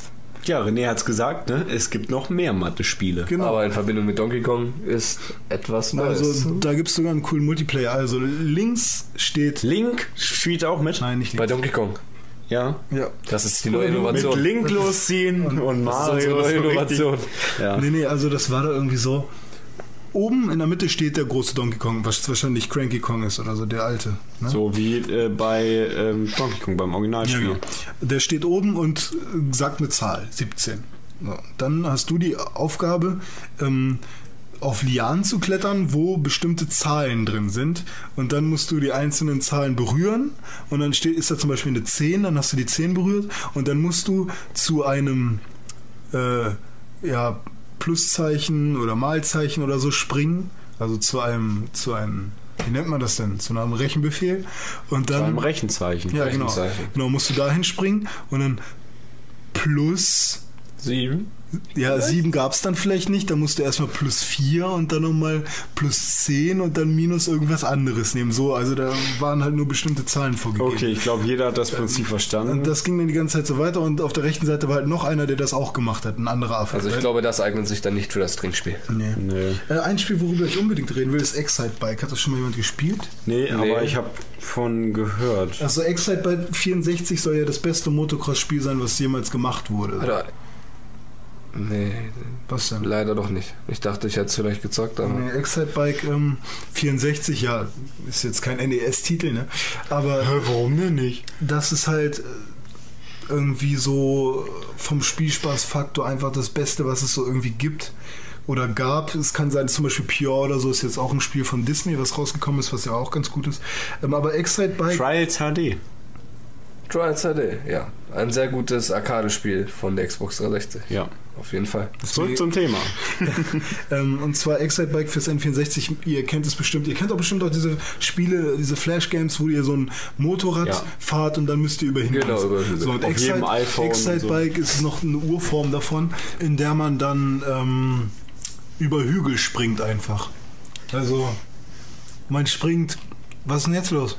Ja, 0.46 0.62
René 0.64 0.88
hat's 0.88 1.04
gesagt, 1.04 1.50
ne? 1.50 1.66
Es 1.70 1.90
gibt 1.90 2.10
noch 2.10 2.30
mehr 2.30 2.54
Mathe-Spiele. 2.54 3.26
Genau. 3.28 3.46
Aber 3.48 3.66
in 3.66 3.72
Verbindung 3.74 4.06
mit 4.06 4.18
Donkey 4.18 4.42
Kong 4.42 4.74
ist 4.88 5.20
etwas 5.50 5.92
Neues. 5.94 6.20
also 6.20 6.52
da 6.56 6.74
gibt 6.74 6.88
es 6.88 6.96
sogar 6.96 7.12
einen 7.12 7.22
coolen 7.22 7.44
Multiplayer. 7.46 7.92
Also 7.92 8.20
links 8.20 9.10
steht. 9.16 9.64
Link 9.64 10.08
spielt 10.16 10.64
auch 10.64 10.82
mit. 10.82 11.02
Nein, 11.02 11.20
nicht 11.20 11.36
bei 11.36 11.46
links. 11.46 11.52
Donkey 11.52 11.70
Kong. 11.70 12.00
Ja. 12.48 12.78
Ja. 12.90 13.10
Das 13.30 13.44
ist 13.46 13.66
die 13.66 13.70
neue 13.70 13.90
Mit 13.90 13.98
Innovation. 13.98 14.40
Link 14.40 14.70
losziehen 14.72 15.60
und 15.60 15.86
Das 15.86 15.96
ist 15.96 16.08
Mario. 16.08 16.14
unsere 16.14 16.32
neue 16.32 16.42
so 16.42 16.80
richtig- 16.80 17.00
Innovation. 17.00 17.18
Ja. 17.62 17.78
Nee, 17.78 17.90
nee, 17.90 18.06
also 18.06 18.30
das 18.30 18.50
war 18.50 18.64
da 18.64 18.70
irgendwie 18.70 18.98
so. 18.98 19.28
Oben 20.14 20.50
in 20.50 20.60
der 20.60 20.68
Mitte 20.68 20.90
steht 20.90 21.18
der 21.18 21.26
große 21.26 21.54
Donkey 21.56 21.78
Kong, 21.78 22.04
was 22.06 22.28
wahrscheinlich 22.28 22.70
Cranky 22.70 23.00
Kong 23.00 23.24
ist 23.24 23.40
oder 23.40 23.56
so, 23.56 23.66
der 23.66 23.84
alte. 23.84 24.16
Ne? 24.40 24.50
So 24.50 24.76
wie 24.76 24.98
äh, 24.98 25.30
bei 25.30 25.64
ähm, 25.66 26.32
Donkey 26.38 26.60
Kong 26.60 26.78
beim 26.78 26.90
Ja, 26.90 26.96
Originalspiel. 26.96 27.42
genau. 27.42 27.60
Der 28.02 28.20
steht 28.20 28.46
oben 28.46 28.76
und 28.76 29.16
sagt 29.52 29.80
eine 29.80 29.90
Zahl, 29.90 30.28
17. 30.32 30.84
So. 31.24 31.38
Dann 31.58 31.86
hast 31.86 32.10
du 32.10 32.18
die 32.18 32.36
Aufgabe, 32.38 33.20
ähm, 33.62 34.00
auf 34.62 34.84
Lianen 34.84 35.24
zu 35.24 35.40
klettern, 35.40 35.94
wo 35.94 36.18
bestimmte 36.18 36.68
Zahlen 36.68 37.26
drin 37.26 37.50
sind. 37.50 37.86
Und 38.18 38.34
dann 38.34 38.46
musst 38.46 38.72
du 38.72 38.80
die 38.82 38.92
einzelnen 38.92 39.40
Zahlen 39.40 39.76
berühren. 39.78 40.32
Und 40.70 40.82
dann 40.82 40.94
steht, 40.94 41.16
ist 41.18 41.32
da 41.32 41.38
zum 41.38 41.50
Beispiel 41.50 41.72
eine 41.72 41.84
10, 41.86 42.24
dann 42.24 42.38
hast 42.38 42.52
du 42.52 42.58
die 42.58 42.66
10 42.66 42.94
berührt. 42.94 43.32
Und 43.54 43.68
dann 43.70 43.80
musst 43.82 44.08
du 44.10 44.28
zu 44.54 44.84
einem 44.86 45.40
äh, 46.12 46.50
ja, 47.08 47.40
Pluszeichen 47.80 48.78
oder 48.78 48.96
Malzeichen 48.96 49.64
oder 49.64 49.80
so 49.80 49.92
springen. 49.92 50.52
Also 50.78 50.98
zu 50.98 51.20
einem, 51.20 51.68
zu 51.74 51.94
einem, 51.94 52.32
wie 52.66 52.72
nennt 52.72 52.88
man 52.88 53.00
das 53.00 53.16
denn? 53.16 53.40
Zu 53.40 53.58
einem 53.58 53.74
Rechenbefehl. 53.74 54.46
Und 54.90 55.10
dann. 55.10 55.22
Beim 55.22 55.38
Rechenzeichen. 55.40 56.16
ja, 56.16 56.26
genau. 56.26 56.46
Rechenzeichen. 56.46 56.88
Genau, 56.94 57.10
musst 57.10 57.30
du 57.30 57.34
da 57.34 57.52
hinspringen 57.52 58.08
und 58.30 58.40
dann 58.40 58.62
plus 59.54 60.44
Sieben. 60.78 61.32
Ja, 61.76 62.00
sieben 62.00 62.32
gab 62.32 62.54
es 62.54 62.62
dann 62.62 62.76
vielleicht 62.76 63.10
nicht. 63.10 63.30
Da 63.32 63.36
musst 63.36 63.58
du 63.60 63.64
erstmal 63.64 63.90
plus 63.90 64.24
vier 64.24 64.68
und 64.68 64.92
dann 64.92 65.02
nochmal 65.02 65.44
plus 65.76 66.24
zehn 66.24 66.62
und 66.62 66.78
dann 66.78 66.96
minus 66.96 67.28
irgendwas 67.28 67.64
anderes 67.64 68.14
nehmen. 68.14 68.32
So, 68.32 68.54
also 68.54 68.76
da 68.76 68.94
waren 69.20 69.44
halt 69.44 69.56
nur 69.56 69.68
bestimmte 69.68 70.06
Zahlen 70.06 70.36
vorgegeben. 70.36 70.72
Okay, 70.72 70.88
ich 70.88 71.02
glaube, 71.02 71.26
jeder 71.26 71.48
hat 71.48 71.58
das 71.58 71.72
Prinzip 71.72 72.08
verstanden. 72.08 72.52
Und 72.52 72.68
das 72.68 72.84
ging 72.84 72.98
dann 72.98 73.08
die 73.08 73.14
ganze 73.14 73.38
Zeit 73.38 73.48
so 73.48 73.58
weiter 73.58 73.82
und 73.82 74.02
auf 74.02 74.14
der 74.14 74.24
rechten 74.24 74.46
Seite 74.46 74.68
war 74.68 74.76
halt 74.76 74.88
noch 74.88 75.04
einer, 75.04 75.26
der 75.26 75.36
das 75.38 75.54
auch 75.54 75.74
gemacht 75.74 76.06
hat, 76.06 76.18
ein 76.20 76.28
anderer 76.28 76.60
Affe. 76.60 76.78
Also 76.78 76.90
ich 76.90 77.00
glaube, 77.00 77.22
das 77.22 77.42
eignet 77.42 77.68
sich 77.68 77.82
dann 77.82 77.96
nicht 77.96 78.14
für 78.14 78.20
das 78.20 78.36
Trinkspiel. 78.36 78.76
Nee. 78.90 79.16
Nee. 79.18 79.56
Äh, 79.74 79.80
ein 79.80 79.98
Spiel, 79.98 80.22
worüber 80.22 80.46
ich 80.46 80.58
unbedingt 80.58 80.96
reden 80.96 81.12
will, 81.12 81.22
ist 81.22 81.36
Excite 81.36 81.72
Bike. 81.80 82.04
Hat 82.04 82.12
das 82.12 82.20
schon 82.20 82.34
mal 82.34 82.38
jemand 82.38 82.56
gespielt? 82.58 83.02
Nee, 83.26 83.50
aber 83.52 83.66
Nee. 83.66 83.84
ich 83.86 83.96
habe 83.96 84.10
von 84.40 84.94
gehört. 84.94 85.62
Also 85.62 85.82
Excite 85.82 86.22
Bike 86.22 86.56
64 86.56 87.22
soll 87.22 87.38
ja 87.38 87.46
das 87.46 87.60
beste 87.60 87.90
Motocross-Spiel 87.90 88.62
sein, 88.62 88.80
was 88.82 88.98
jemals 89.00 89.32
gemacht 89.32 89.72
wurde. 89.72 89.98
Oder? 89.98 90.26
Nee, 91.54 91.92
Was 92.48 92.70
denn? 92.70 92.84
leider 92.84 93.16
doch 93.16 93.30
nicht. 93.30 93.56
Ich 93.68 93.80
dachte, 93.80 94.08
ich 94.08 94.16
hätte 94.18 94.28
es 94.28 94.36
vielleicht 94.36 94.62
gezockt, 94.62 95.00
aber. 95.00 95.10
Nee, 95.10 95.32
Excite 95.32 95.68
Bike 95.68 96.04
ähm, 96.04 96.38
64, 96.74 97.42
ja, 97.42 97.68
ist 98.08 98.24
jetzt 98.24 98.42
kein 98.42 98.58
NES-Titel, 98.58 99.34
ne? 99.34 99.48
Aber 99.90 100.24
warum 100.46 100.78
denn 100.78 100.96
nicht? 100.96 101.26
das 101.40 101.72
ist 101.72 101.88
halt 101.88 102.20
äh, 102.20 102.24
irgendwie 103.30 103.76
so 103.76 104.48
vom 104.78 105.02
Spielspaßfaktor 105.02 106.06
einfach 106.06 106.32
das 106.32 106.50
Beste, 106.50 106.86
was 106.86 107.02
es 107.02 107.14
so 107.14 107.26
irgendwie 107.26 107.52
gibt 107.52 107.94
oder 108.46 108.68
gab. 108.68 109.14
Es 109.16 109.34
kann 109.34 109.52
sein, 109.52 109.68
zum 109.68 109.84
Beispiel 109.84 110.06
Pure 110.06 110.46
oder 110.46 110.60
so 110.60 110.70
ist 110.72 110.82
jetzt 110.82 110.98
auch 110.98 111.12
ein 111.12 111.22
Spiel 111.22 111.46
von 111.46 111.66
Disney, 111.66 111.98
was 112.00 112.18
rausgekommen 112.18 112.60
ist, 112.60 112.74
was 112.74 112.86
ja 112.86 112.94
auch 112.94 113.12
ganz 113.12 113.32
gut 113.32 113.48
ist. 113.48 113.62
Ähm, 114.04 114.14
aber 114.14 114.36
Excite 114.36 114.70
Bike, 114.70 114.98
Trials 114.98 115.38
HD. 115.38 115.78
Trials 116.90 117.22
HD, 117.22 117.60
ja. 117.68 117.88
Ein 118.14 118.32
sehr 118.32 118.48
gutes 118.48 118.92
Arcade-Spiel 118.92 119.68
von 119.68 119.96
der 119.96 120.08
Xbox 120.08 120.38
360. 120.38 120.82
Ja. 120.90 121.08
Auf 121.40 121.54
jeden 121.54 121.66
Fall. 121.66 121.90
Zurück 122.06 122.36
zum 122.38 122.52
Thema. 122.52 122.78
ähm, 123.92 124.22
und 124.22 124.36
zwar 124.36 124.60
Excite 124.60 124.88
Bike 124.88 125.10
fürs 125.10 125.30
N64, 125.30 125.96
ihr 126.06 126.26
kennt 126.26 126.46
es 126.46 126.54
bestimmt, 126.56 126.88
ihr 126.88 126.96
kennt 126.96 127.12
auch 127.14 127.18
bestimmt 127.18 127.44
auch 127.44 127.50
diese 127.50 127.78
Spiele, 128.00 128.56
diese 128.58 128.76
Flash-Games, 128.76 129.40
wo 129.40 129.48
ihr 129.48 129.64
so 129.64 129.74
ein 129.76 129.90
Motorrad 130.18 130.68
Ja. 130.68 130.84
fahrt 131.00 131.38
und 131.38 131.48
dann 131.48 131.62
müsst 131.62 131.82
ihr 131.82 131.90
über 131.90 132.02
Hindernisse. 132.02 132.48
Genau, 132.50 132.62
über. 132.62 132.78
So, 132.78 132.92
und 132.92 133.06
Auf 133.06 133.12
Excite, 133.12 133.34
jedem 133.36 133.44
iPhone 133.46 133.86
Excite 133.88 134.20
so. 134.20 134.28
Bike 134.28 134.58
ist 134.58 134.82
noch 134.82 135.02
eine 135.02 135.18
Urform 135.18 135.72
davon, 135.72 136.14
in 136.40 136.58
der 136.58 136.74
man 136.74 136.98
dann 136.98 137.42
ähm, 137.50 138.12
über 138.80 139.02
Hügel 139.04 139.38
springt 139.38 139.80
einfach. 139.82 140.30
Also, 140.92 141.30
man 142.28 142.48
springt. 142.48 142.98
Was 143.46 143.60
ist 143.60 143.68
denn 143.68 143.74
jetzt 143.76 143.92
los? 143.92 144.18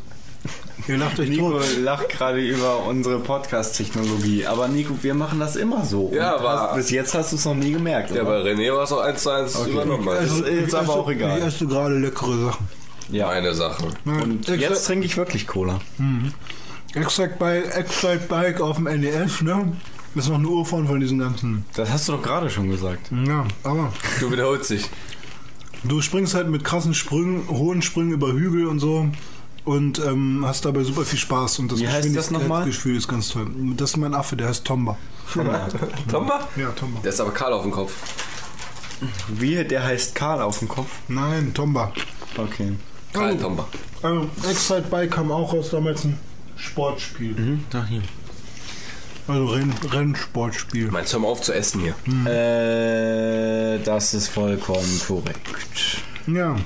Ihr 0.89 0.97
lacht 0.99 1.19
euch 1.21 1.29
Nico 1.29 1.51
tot. 1.53 1.65
lacht 1.81 2.09
gerade 2.09 2.41
über 2.41 2.85
unsere 2.87 3.19
Podcast-Technologie. 3.19 4.47
Aber 4.47 4.69
Nico, 4.69 4.95
wir 5.03 5.15
machen 5.15 5.39
das 5.41 5.57
immer 5.57 5.85
so. 5.85 6.11
Ja, 6.15 6.35
Und 6.35 6.41
aber- 6.41 6.61
hast, 6.71 6.77
bis 6.77 6.91
jetzt 6.91 7.15
hast 7.15 7.33
du 7.33 7.37
es 7.37 7.45
noch 7.45 7.55
nie 7.55 7.73
gemerkt. 7.73 8.11
Ja, 8.11 8.23
oder? 8.23 8.43
bei 8.43 8.51
René 8.53 8.73
war 8.75 8.85
es 8.85 8.93
auch 8.93 9.01
1 9.01 9.23
zu 9.23 9.31
1 9.31 9.67
übernommen. 9.67 10.09
Also- 10.09 10.45
ist 10.45 10.69
ich 10.69 10.75
aber 10.75 10.95
auch 10.95 11.09
egal. 11.11 11.39
Ich 11.39 11.45
esse 11.45 11.67
gerade 11.67 11.99
leckere 11.99 12.37
Sachen. 12.47 12.69
ja. 13.11 13.27
Meine 13.27 13.55
Sache. 13.55 13.85
Und 14.05 14.49
Excite- 14.49 14.55
jetzt 14.61 14.87
trinke 14.87 15.07
ich 15.07 15.17
wirklich 15.17 15.47
Cola. 15.47 15.79
Bike, 17.39 17.77
Excite 17.77 18.21
Bike 18.29 18.61
auf 18.61 18.77
dem 18.77 18.85
NES, 18.87 19.43
ne? 19.43 19.73
Das 20.15 20.25
ist 20.25 20.31
noch 20.31 20.39
eine 20.39 20.49
Urform 20.49 20.89
von 20.89 20.99
diesen 20.99 21.19
ganzen. 21.21 21.65
Das 21.77 21.89
hast 21.91 22.09
du 22.09 22.13
doch 22.13 22.23
gerade 22.23 22.51
schon 22.51 22.69
gesagt. 22.69 23.11
Ja, 23.29 23.47
aber 23.63 23.93
Du 24.19 24.33
wiederholst 24.33 24.71
dich. 24.71 24.87
du 25.85 26.01
springst 26.03 26.35
halt 26.35 26.49
mit 26.49 26.65
krassen 26.65 26.95
Sprüngen, 26.95 27.49
hohen 27.49 27.81
Sprüngen 27.81 28.13
über 28.13 28.33
Hügel 28.33 28.67
und 28.67 28.81
so 28.81 29.07
und 29.65 29.99
ähm, 29.99 30.45
hast 30.47 30.65
dabei 30.65 30.83
super 30.85 31.05
viel 31.05 31.19
Spaß. 31.19 31.59
Und 31.61 31.73
das 31.73 31.81
Wie 31.81 31.89
heißt 31.89 32.15
das 32.15 32.31
nochmal? 32.31 32.65
Gefühl 32.65 32.97
ist 32.97 33.09
ganz 33.09 33.29
toll. 33.29 33.47
Das 33.77 33.91
ist 33.91 33.97
mein 33.97 34.15
Affe, 34.15 34.37
der 34.37 34.49
heißt 34.49 34.65
Tomba. 34.65 34.97
Tomba? 35.33 36.49
Ja, 36.57 36.71
Tomba. 36.71 37.01
Der 37.01 37.11
ist 37.11 37.21
aber 37.21 37.31
kahl 37.33 37.53
auf 37.53 37.63
dem 37.63 37.71
Kopf. 37.71 37.93
Wie, 39.29 39.63
der 39.65 39.85
heißt 39.85 40.15
Karl 40.15 40.43
auf 40.43 40.59
dem 40.59 40.69
Kopf? 40.69 40.91
Nein, 41.09 41.55
Tomba. 41.55 41.93
Okay. 42.37 42.73
Karl 43.13 43.39
Tomba. 43.39 43.67
Also, 44.03 44.29
Excite 44.49 44.89
Bike 44.91 45.11
kam 45.11 45.33
auch 45.33 45.53
aus 45.53 45.71
damals 45.71 46.05
ein 46.05 46.19
Sportspiel. 46.57 47.33
Mhm, 47.33 47.65
da 47.71 47.85
hier. 47.85 48.03
Also 49.27 49.47
Renn 49.47 49.73
Rennsportspiel. 49.91 50.91
Meinst 50.91 51.13
du, 51.13 51.17
hör 51.17 51.23
mal 51.23 51.29
auf 51.29 51.41
zu 51.41 51.53
essen 51.53 51.83
hier? 51.83 51.95
Äh, 52.31 53.79
das 53.85 54.13
ist 54.15 54.29
vollkommen 54.29 55.01
korrekt. 55.07 56.03
Ja. 56.27 56.57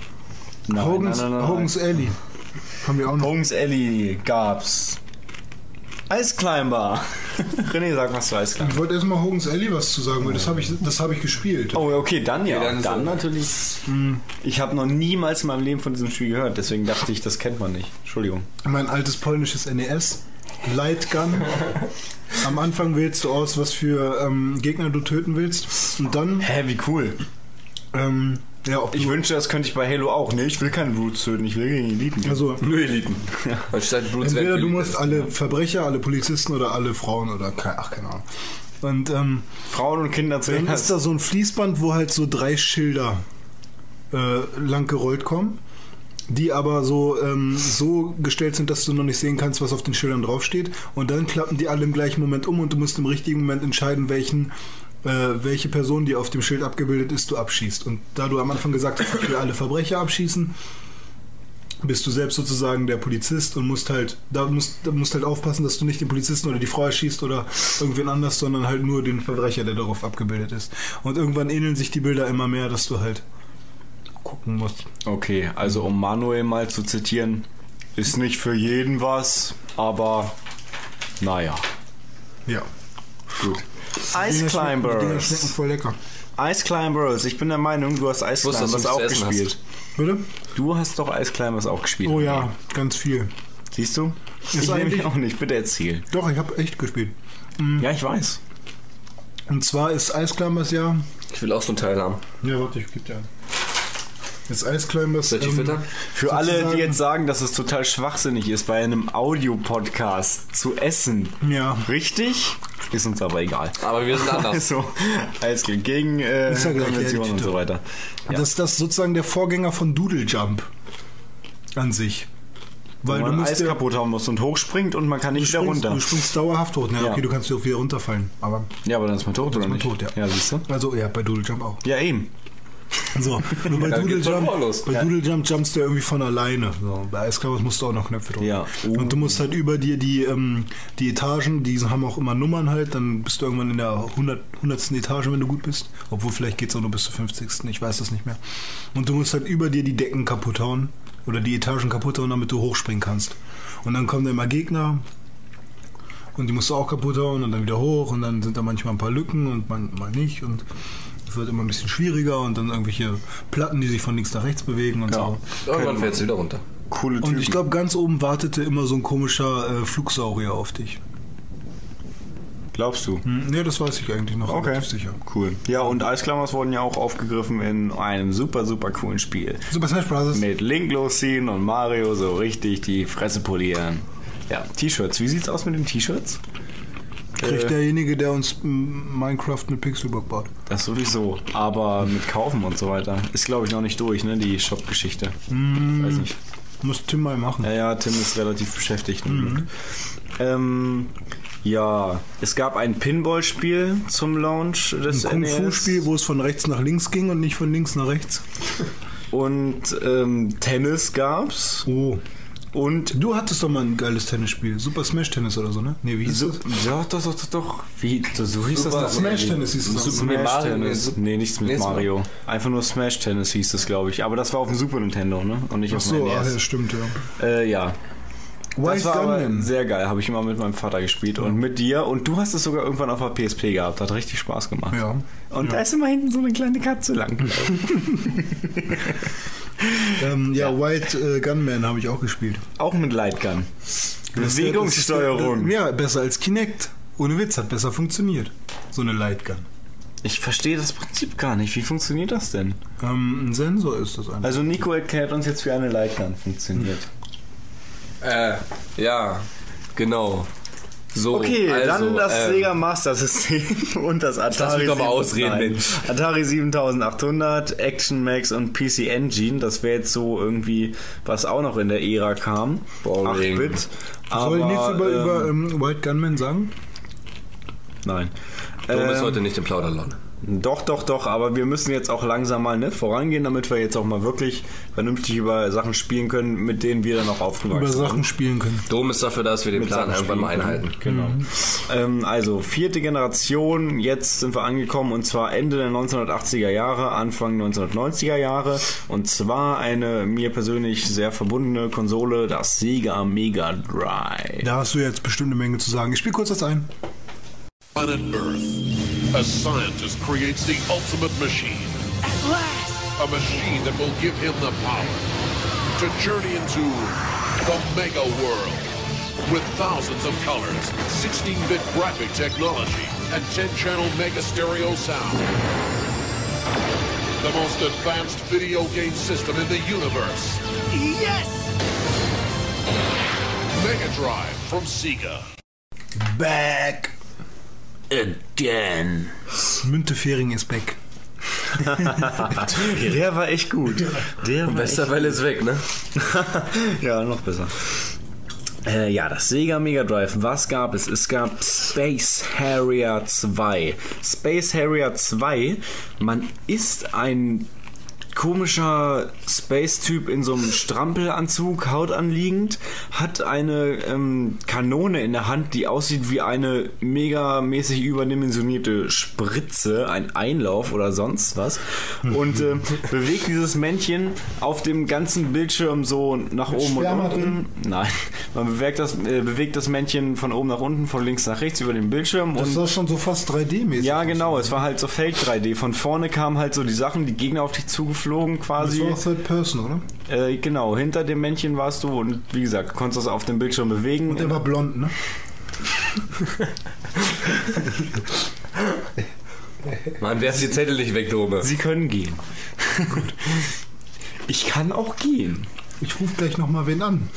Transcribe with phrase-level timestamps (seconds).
[0.66, 1.48] Nein, Hogan's, nein, nein, nein.
[1.48, 2.08] Hogan's Alley.
[2.86, 3.26] Haben wir auch noch.
[3.26, 4.98] Hogan's Alley gab's.
[6.08, 7.02] Eisclimber.
[7.72, 8.72] René, sag was zu Eisclimber.
[8.72, 11.20] Ich wollte erstmal Hogan's Alley was zu sagen, weil das habe ich, das hab ich
[11.20, 11.74] gespielt.
[11.74, 12.58] Oh, okay, dann ja.
[12.58, 13.78] Okay, dann dann natürlich.
[14.42, 17.38] Ich habe noch niemals in meinem Leben von diesem Spiel gehört, deswegen dachte ich, das
[17.38, 17.90] kennt man nicht.
[18.02, 18.42] Entschuldigung.
[18.64, 20.24] Mein altes polnisches NES.
[20.74, 21.42] Lightgun.
[22.46, 26.00] Am Anfang wählst du aus, was für ähm, Gegner du töten willst.
[26.00, 27.14] Und dann, Hä, wie cool.
[27.94, 30.32] ähm, ja, ob Ich du, wünschte, das könnte ich bei Halo auch.
[30.32, 32.28] Nee, ich will keine Brutes töten, ich will gegen Eliten.
[32.28, 33.14] also, Nur Eliten.
[33.70, 38.22] Bluts entweder du musst alle Verbrecher, alle Polizisten oder alle Frauen oder, ach, keine Ahnung.
[38.82, 40.82] Und, ähm, Frauen und Kinder Dann zuerst.
[40.82, 43.18] ist da so ein Fließband, wo halt so drei Schilder
[44.12, 45.58] äh, lang gerollt kommen,
[46.28, 49.82] die aber so, ähm, so gestellt sind, dass du noch nicht sehen kannst, was auf
[49.82, 50.70] den Schildern draufsteht.
[50.94, 53.62] Und dann klappen die alle im gleichen Moment um und du musst im richtigen Moment
[53.62, 54.52] entscheiden, welchen
[55.04, 57.86] welche Person, die auf dem Schild abgebildet ist, du abschießt.
[57.86, 60.54] Und da du am Anfang gesagt hast, ich will alle Verbrecher abschießen,
[61.82, 65.64] bist du selbst sozusagen der Polizist und musst halt, da musst, da musst halt aufpassen,
[65.64, 67.46] dass du nicht den Polizisten oder die Frau erschießt oder
[67.80, 70.72] irgendwen anders, sondern halt nur den Verbrecher, der darauf abgebildet ist.
[71.02, 73.22] Und irgendwann ähneln sich die Bilder immer mehr, dass du halt
[74.22, 74.86] gucken musst.
[75.04, 77.44] Okay, also um Manuel mal zu zitieren,
[77.96, 80.32] ist nicht für jeden was, aber
[81.20, 81.54] naja.
[82.46, 82.62] Ja.
[83.42, 83.62] Gut.
[83.94, 85.50] Die Dinger schmecken Climbers.
[85.50, 85.94] voll lecker.
[86.38, 89.58] Ice Climbers, ich bin der Meinung, du hast Ice Climbers du auch gespielt.
[89.96, 90.18] Bitte?
[90.56, 92.10] Du hast doch Ice Climbers auch gespielt.
[92.10, 93.28] Oh ja, ganz viel.
[93.70, 94.12] Siehst du?
[94.42, 96.02] Ist ich nämlich auch nicht, bitte erzähl.
[96.12, 97.10] Doch, ich habe echt gespielt.
[97.80, 98.40] Ja, ich weiß.
[99.48, 100.96] Und zwar ist Ice Climbers ja.
[101.32, 102.16] Ich will auch so einen Teil haben.
[102.42, 103.28] Ja, warte, ich gebe dir einen.
[104.50, 105.28] Ist Ice Climbers.
[105.30, 105.82] Füttern?
[106.12, 110.76] Für alle, die sozusagen- jetzt sagen, dass es total schwachsinnig ist, bei einem Audiopodcast zu
[110.76, 111.28] essen.
[111.48, 111.76] Ja.
[111.88, 112.54] Richtig?
[112.92, 113.72] Ist uns aber egal.
[113.82, 114.52] Aber wir sind anders.
[114.54, 114.84] Also,
[115.40, 115.78] alles klar.
[115.78, 117.54] Gegen äh, Ist ja gleich Konvention ehrlich, und so du.
[117.54, 117.80] weiter.
[118.30, 118.36] Ja.
[118.38, 120.62] Das, das ist sozusagen der Vorgänger von Doodle Jump
[121.74, 122.28] an sich.
[123.02, 125.34] Weil Wo du man musst Eis ja- kaputt haben muss und hochspringt und man kann
[125.34, 125.94] du nicht wieder springst, runter.
[125.94, 126.90] du springst dauerhaft hoch.
[126.90, 127.12] Ja, Ja.
[127.12, 128.30] okay, du kannst ja auch wieder runterfallen.
[128.40, 129.82] Aber Ja, aber dann ist man tot, oder man nicht?
[129.86, 130.08] tot, ja.
[130.16, 130.60] Ja, siehst du?
[130.68, 131.76] also ja, bei Doodle Jump auch.
[131.84, 132.28] Ja, eben.
[133.20, 134.50] So, nur bei Ja, Doodle Jump,
[134.86, 136.72] bei Doodle Jump jumpst du ja irgendwie von alleine.
[136.80, 138.46] So, bei Eisklammers musst du auch noch Knöpfe drücken.
[138.46, 138.66] Ja.
[138.88, 140.64] Und du musst halt über dir die, ähm,
[140.98, 144.40] die Etagen, die haben auch immer Nummern halt, dann bist du irgendwann in der 100,
[144.56, 144.92] 100.
[144.92, 145.90] Etage, wenn du gut bist.
[146.10, 147.70] Obwohl vielleicht geht's auch nur bis zur 50.
[147.70, 148.36] Ich weiß das nicht mehr.
[148.94, 150.88] Und du musst halt über dir die Decken kaputt hauen
[151.26, 153.36] oder die Etagen kaputt hauen, damit du hochspringen kannst.
[153.84, 154.98] Und dann kommen da immer Gegner
[156.36, 158.62] und die musst du auch kaputt hauen und dann wieder hoch und dann sind da
[158.62, 161.03] manchmal ein paar Lücken und manchmal nicht und es
[161.36, 163.14] wird immer ein bisschen schwieriger und dann irgendwelche
[163.50, 165.38] Platten, die sich von links nach rechts bewegen und so.
[165.66, 166.60] Irgendwann fällst du wieder runter.
[166.90, 167.34] Coole Typen.
[167.34, 171.00] Und ich glaube, ganz oben wartete immer so ein komischer äh, Flugsaurier auf dich.
[172.74, 173.20] Glaubst du?
[173.22, 174.80] Hm, nee, das weiß ich eigentlich noch Okay.
[174.80, 175.14] sicher.
[175.32, 175.54] Cool.
[175.68, 179.56] Ja, und Eisklammers wurden ja auch aufgegriffen in einem super, super coolen Spiel.
[179.70, 180.38] Super Smash Bros.
[180.38, 184.00] Mit Link losziehen und Mario so richtig die Fresse polieren.
[184.50, 185.20] Ja, T-Shirts.
[185.20, 186.40] Wie sieht's aus mit den T-Shirts?
[187.38, 190.46] Kriegt derjenige, der uns Minecraft mit Pixelburg baut.
[190.68, 191.38] Das sowieso.
[191.52, 194.36] Aber mit Kaufen und so weiter ist, glaube ich, noch nicht durch, ne?
[194.36, 195.30] Die Shop-Geschichte.
[195.48, 196.36] Weiß nicht.
[196.82, 197.64] Muss Tim mal machen.
[197.64, 199.24] Ja, ja, Tim ist relativ beschäftigt.
[199.26, 199.66] Mhm.
[200.38, 201.06] Ähm,
[201.62, 205.56] ja, es gab ein Pinball-Spiel zum Launch des Ein NES.
[205.56, 208.42] Kung-Fu-Spiel, wo es von rechts nach links ging und nicht von links nach rechts.
[209.30, 211.84] Und ähm, Tennis gab's.
[211.86, 212.18] Oh.
[212.74, 214.78] Und Du hattest doch mal ein geiles Tennisspiel.
[214.80, 215.94] Super Smash Tennis oder so, ne?
[216.02, 216.84] Nee, wie hieß so, das?
[216.84, 217.84] ja, doch, doch, doch, doch.
[218.00, 219.20] Wie, so hieß Super das doch.
[219.20, 220.04] Smash Tennis hieß es.
[220.04, 221.12] Super Smash Mario- Tennis.
[221.16, 222.22] nee, Nee, nichts mit nee, Mario.
[222.46, 224.24] Einfach nur Smash Tennis hieß es, glaube ich.
[224.24, 225.56] Aber das war auf dem Super Nintendo, ne?
[225.70, 226.60] Und nicht Ach auf so, dem ah, ja, NES.
[226.60, 227.46] stimmt, ja.
[227.46, 227.94] Äh, ja.
[228.76, 230.08] White das war aber sehr geil.
[230.08, 232.06] Habe ich immer mit meinem Vater gespielt und mit dir.
[232.06, 234.00] Und du hast es sogar irgendwann auf der PSP gehabt.
[234.00, 234.94] Hat richtig Spaß gemacht.
[234.98, 235.14] Ja.
[235.50, 237.36] Und da ist immer hinten so eine kleine Katze lang.
[240.22, 242.56] Ähm, ja, White äh, Gunman habe ich auch gespielt.
[242.78, 243.64] Auch mit Lightgun.
[244.34, 245.68] Bewegungssteuerung.
[245.68, 246.90] ja, besser als Kinect.
[247.18, 248.50] Ohne Witz, hat besser funktioniert.
[248.90, 249.56] So eine Lightgun.
[250.22, 251.76] Ich verstehe das Prinzip gar nicht.
[251.76, 252.74] Wie funktioniert das denn?
[253.02, 254.44] Ähm, ein Sensor ist das einfach.
[254.44, 256.98] Also Nico erklärt uns jetzt, wie eine Lightgun funktioniert.
[258.22, 258.54] Äh,
[258.96, 259.40] ja,
[259.96, 260.46] genau.
[261.14, 263.62] So, Okay, also, dann das ähm, Sega Master System
[264.04, 265.58] und das Atari, mich doch mal ausreden.
[265.58, 265.90] Mensch.
[266.08, 269.60] Atari 7800, Action Max und PC Engine.
[269.60, 270.94] Das wäre jetzt so irgendwie,
[271.24, 272.80] was auch noch in der Ära kam.
[273.04, 273.56] Boring.
[273.56, 273.88] 8-Bit.
[274.32, 276.72] Soll ich nichts über, ähm, über ähm, White Gunman sagen?
[278.06, 278.28] Nein.
[278.88, 280.23] Du bist Ähm, heute nicht im Plauderlaune.
[280.46, 283.96] Doch, doch, doch, aber wir müssen jetzt auch langsam mal ne, vorangehen, damit wir jetzt
[283.96, 284.64] auch mal wirklich
[284.94, 288.00] vernünftig über Sachen spielen können, mit denen wir dann auch aufgewachsen Über sind.
[288.00, 288.78] Sachen spielen können.
[288.88, 290.90] Dom ist dafür, dass wir den mit Plan Sachen irgendwann mal einhalten.
[291.00, 291.46] können.
[291.88, 292.00] Genau.
[292.04, 297.60] Ähm, also vierte Generation, jetzt sind wir angekommen und zwar Ende der 1980er Jahre, Anfang
[297.60, 304.64] 1990er Jahre und zwar eine mir persönlich sehr verbundene Konsole, das Sega Mega Drive.
[304.64, 306.12] Da hast du jetzt bestimmt eine Menge zu sagen.
[306.12, 306.88] Ich spiele kurz das ein.
[307.94, 309.34] Planet Earth.
[309.36, 311.86] A scientist creates the ultimate machine.
[312.24, 313.22] At last!
[313.22, 315.06] A machine that will give him the power
[316.02, 316.82] to journey into
[317.62, 318.74] the mega world.
[319.52, 320.90] With thousands of colors,
[321.22, 325.38] 16-bit graphic technology, and 10-channel mega stereo sound.
[327.46, 330.58] The most advanced video game system in the universe.
[330.92, 331.46] Yes!
[333.86, 335.44] Mega Drive from Sega.
[336.36, 337.13] Back.
[338.14, 339.30] Again.
[339.84, 340.96] Müntefering ist back.
[341.84, 344.04] Der war echt gut.
[344.46, 345.76] Der war echt Westerwelle ist weg, ne?
[347.00, 347.66] ja, noch besser.
[348.86, 350.36] Äh, ja, das Sega Mega Drive.
[350.36, 351.08] Was gab es?
[351.08, 353.94] Es gab Space Harrier 2.
[354.22, 355.78] Space Harrier 2.
[356.20, 357.66] Man ist ein
[358.34, 362.78] komischer Space-Typ in so einem Strampelanzug, hautanliegend,
[363.10, 370.34] hat eine ähm, Kanone in der Hand, die aussieht wie eine megamäßig überdimensionierte Spritze, ein
[370.34, 371.78] Einlauf oder sonst was
[372.22, 372.76] und äh,
[373.10, 374.30] bewegt dieses Männchen
[374.60, 377.66] auf dem ganzen Bildschirm so nach oben und unten.
[377.88, 378.08] Nein,
[378.54, 381.80] man bewegt das, äh, bewegt das Männchen von oben nach unten, von links nach rechts
[381.80, 384.02] über den Bildschirm Das und sah schon so fast 3D-mäßig.
[384.02, 385.76] ja, genau, es war halt so Fake 3D.
[385.76, 388.23] Von vorne kamen halt so die Sachen, die Gegner auf dich zugeflogen
[388.58, 389.00] Das quasi.
[389.02, 390.48] war Third Person, oder?
[390.48, 393.88] Äh, genau, hinter dem Männchen warst du und wie gesagt, konntest das auf dem Bildschirm
[393.88, 394.34] bewegen.
[394.36, 395.10] Der war blond, ne?
[400.20, 401.62] Mann, werf die Zettel nicht weg, Dome.
[401.62, 402.34] Sie können gehen.
[404.46, 405.66] Ich kann auch gehen.
[406.00, 407.28] Ich rufe gleich nochmal wen an.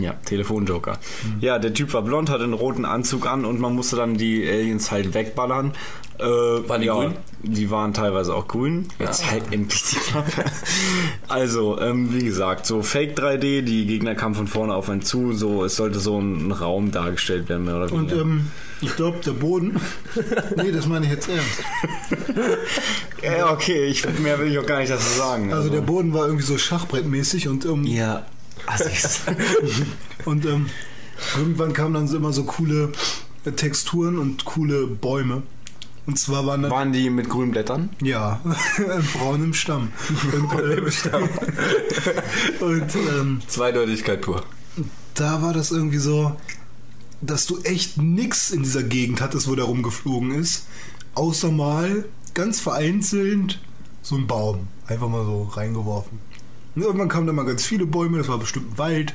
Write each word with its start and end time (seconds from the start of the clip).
Ja, 0.00 0.14
Telefonjoker. 0.24 0.98
Ja, 1.40 1.58
der 1.58 1.74
Typ 1.74 1.92
war 1.94 2.02
blond, 2.02 2.30
hatte 2.30 2.44
einen 2.44 2.54
roten 2.54 2.84
Anzug 2.84 3.26
an 3.26 3.44
und 3.44 3.60
man 3.60 3.74
musste 3.74 3.96
dann 3.96 4.16
die 4.16 4.46
Aliens 4.48 4.90
halt 4.90 5.14
wegballern. 5.14 5.72
Äh, 6.18 6.22
waren 6.68 6.80
die 6.82 6.88
grün? 6.88 7.14
Die 7.42 7.70
waren 7.70 7.94
teilweise 7.94 8.34
auch 8.34 8.46
grün. 8.46 8.88
Jetzt 8.98 9.30
halt 9.30 9.44
endlich 9.52 9.82
die 9.84 9.96
Klappe. 9.96 10.44
Also, 11.28 11.80
ähm, 11.80 12.12
wie 12.12 12.22
gesagt, 12.24 12.66
so 12.66 12.82
Fake 12.82 13.18
3D, 13.18 13.62
die 13.62 13.86
Gegner 13.86 14.14
kamen 14.14 14.34
von 14.34 14.46
vorne 14.46 14.74
auf 14.74 14.90
einen 14.90 15.00
zu, 15.00 15.32
so 15.32 15.64
es 15.64 15.76
sollte 15.76 15.98
so 15.98 16.18
ein 16.18 16.52
Raum 16.52 16.90
dargestellt 16.90 17.48
werden, 17.48 17.64
mehr 17.64 17.76
oder 17.76 17.90
Und 17.92 18.10
weniger. 18.10 18.20
ähm, 18.20 18.48
ich 18.82 18.94
glaube, 18.96 19.18
der 19.24 19.30
Boden. 19.32 19.80
nee, 20.56 20.70
das 20.72 20.86
meine 20.86 21.06
ich 21.06 21.12
jetzt 21.12 21.28
ernst. 21.30 21.62
ja, 23.22 23.50
okay, 23.52 23.84
ich, 23.86 24.06
mehr 24.18 24.38
will 24.38 24.48
ich 24.52 24.58
auch 24.58 24.66
gar 24.66 24.80
nicht 24.80 24.90
dazu 24.90 25.08
sagen. 25.16 25.52
Also 25.52 25.70
der 25.70 25.80
Boden 25.82 26.12
war 26.12 26.26
irgendwie 26.26 26.44
so 26.44 26.58
schachbrettmäßig 26.58 27.48
und 27.48 27.64
ähm, 27.64 27.84
Ja, 27.84 28.26
Assis. 28.66 29.22
Und 30.24 30.44
ähm, 30.46 30.66
irgendwann 31.36 31.72
kamen 31.72 31.94
dann 31.94 32.08
so 32.08 32.16
immer 32.16 32.32
so 32.32 32.44
coole 32.44 32.92
Texturen 33.56 34.18
und 34.18 34.44
coole 34.44 34.86
Bäume. 34.86 35.42
Und 36.06 36.18
zwar 36.18 36.46
waren 36.46 36.62
dann, 36.62 36.70
Waren 36.70 36.92
die 36.92 37.08
mit 37.10 37.28
grünen 37.28 37.52
Blättern? 37.52 37.90
ja, 38.02 38.40
ein 38.78 39.08
braunem 39.14 39.54
Stamm. 39.54 39.92
Und, 40.42 41.06
ähm, 41.12 41.28
und 42.60 42.94
ähm, 42.96 43.42
Zweideutigkeit 43.46 44.20
pur. 44.20 44.42
da 45.14 45.42
war 45.42 45.52
das 45.52 45.70
irgendwie 45.70 45.98
so, 45.98 46.36
dass 47.20 47.46
du 47.46 47.60
echt 47.62 47.98
nix 47.98 48.50
in 48.50 48.62
dieser 48.62 48.82
Gegend 48.82 49.20
hattest, 49.20 49.48
wo 49.48 49.54
der 49.54 49.66
rumgeflogen 49.66 50.32
ist. 50.32 50.66
Außer 51.14 51.50
mal 51.50 52.04
ganz 52.34 52.60
vereinzelt 52.60 53.60
so 54.02 54.16
ein 54.16 54.26
Baum. 54.26 54.68
Einfach 54.86 55.08
mal 55.08 55.24
so 55.24 55.44
reingeworfen. 55.44 56.18
Und 56.74 56.82
irgendwann 56.82 57.08
kamen 57.08 57.26
da 57.26 57.32
mal 57.32 57.44
ganz 57.44 57.64
viele 57.64 57.86
Bäume, 57.86 58.18
das 58.18 58.28
war 58.28 58.38
bestimmt 58.38 58.72
ein 58.72 58.78
Wald. 58.78 59.14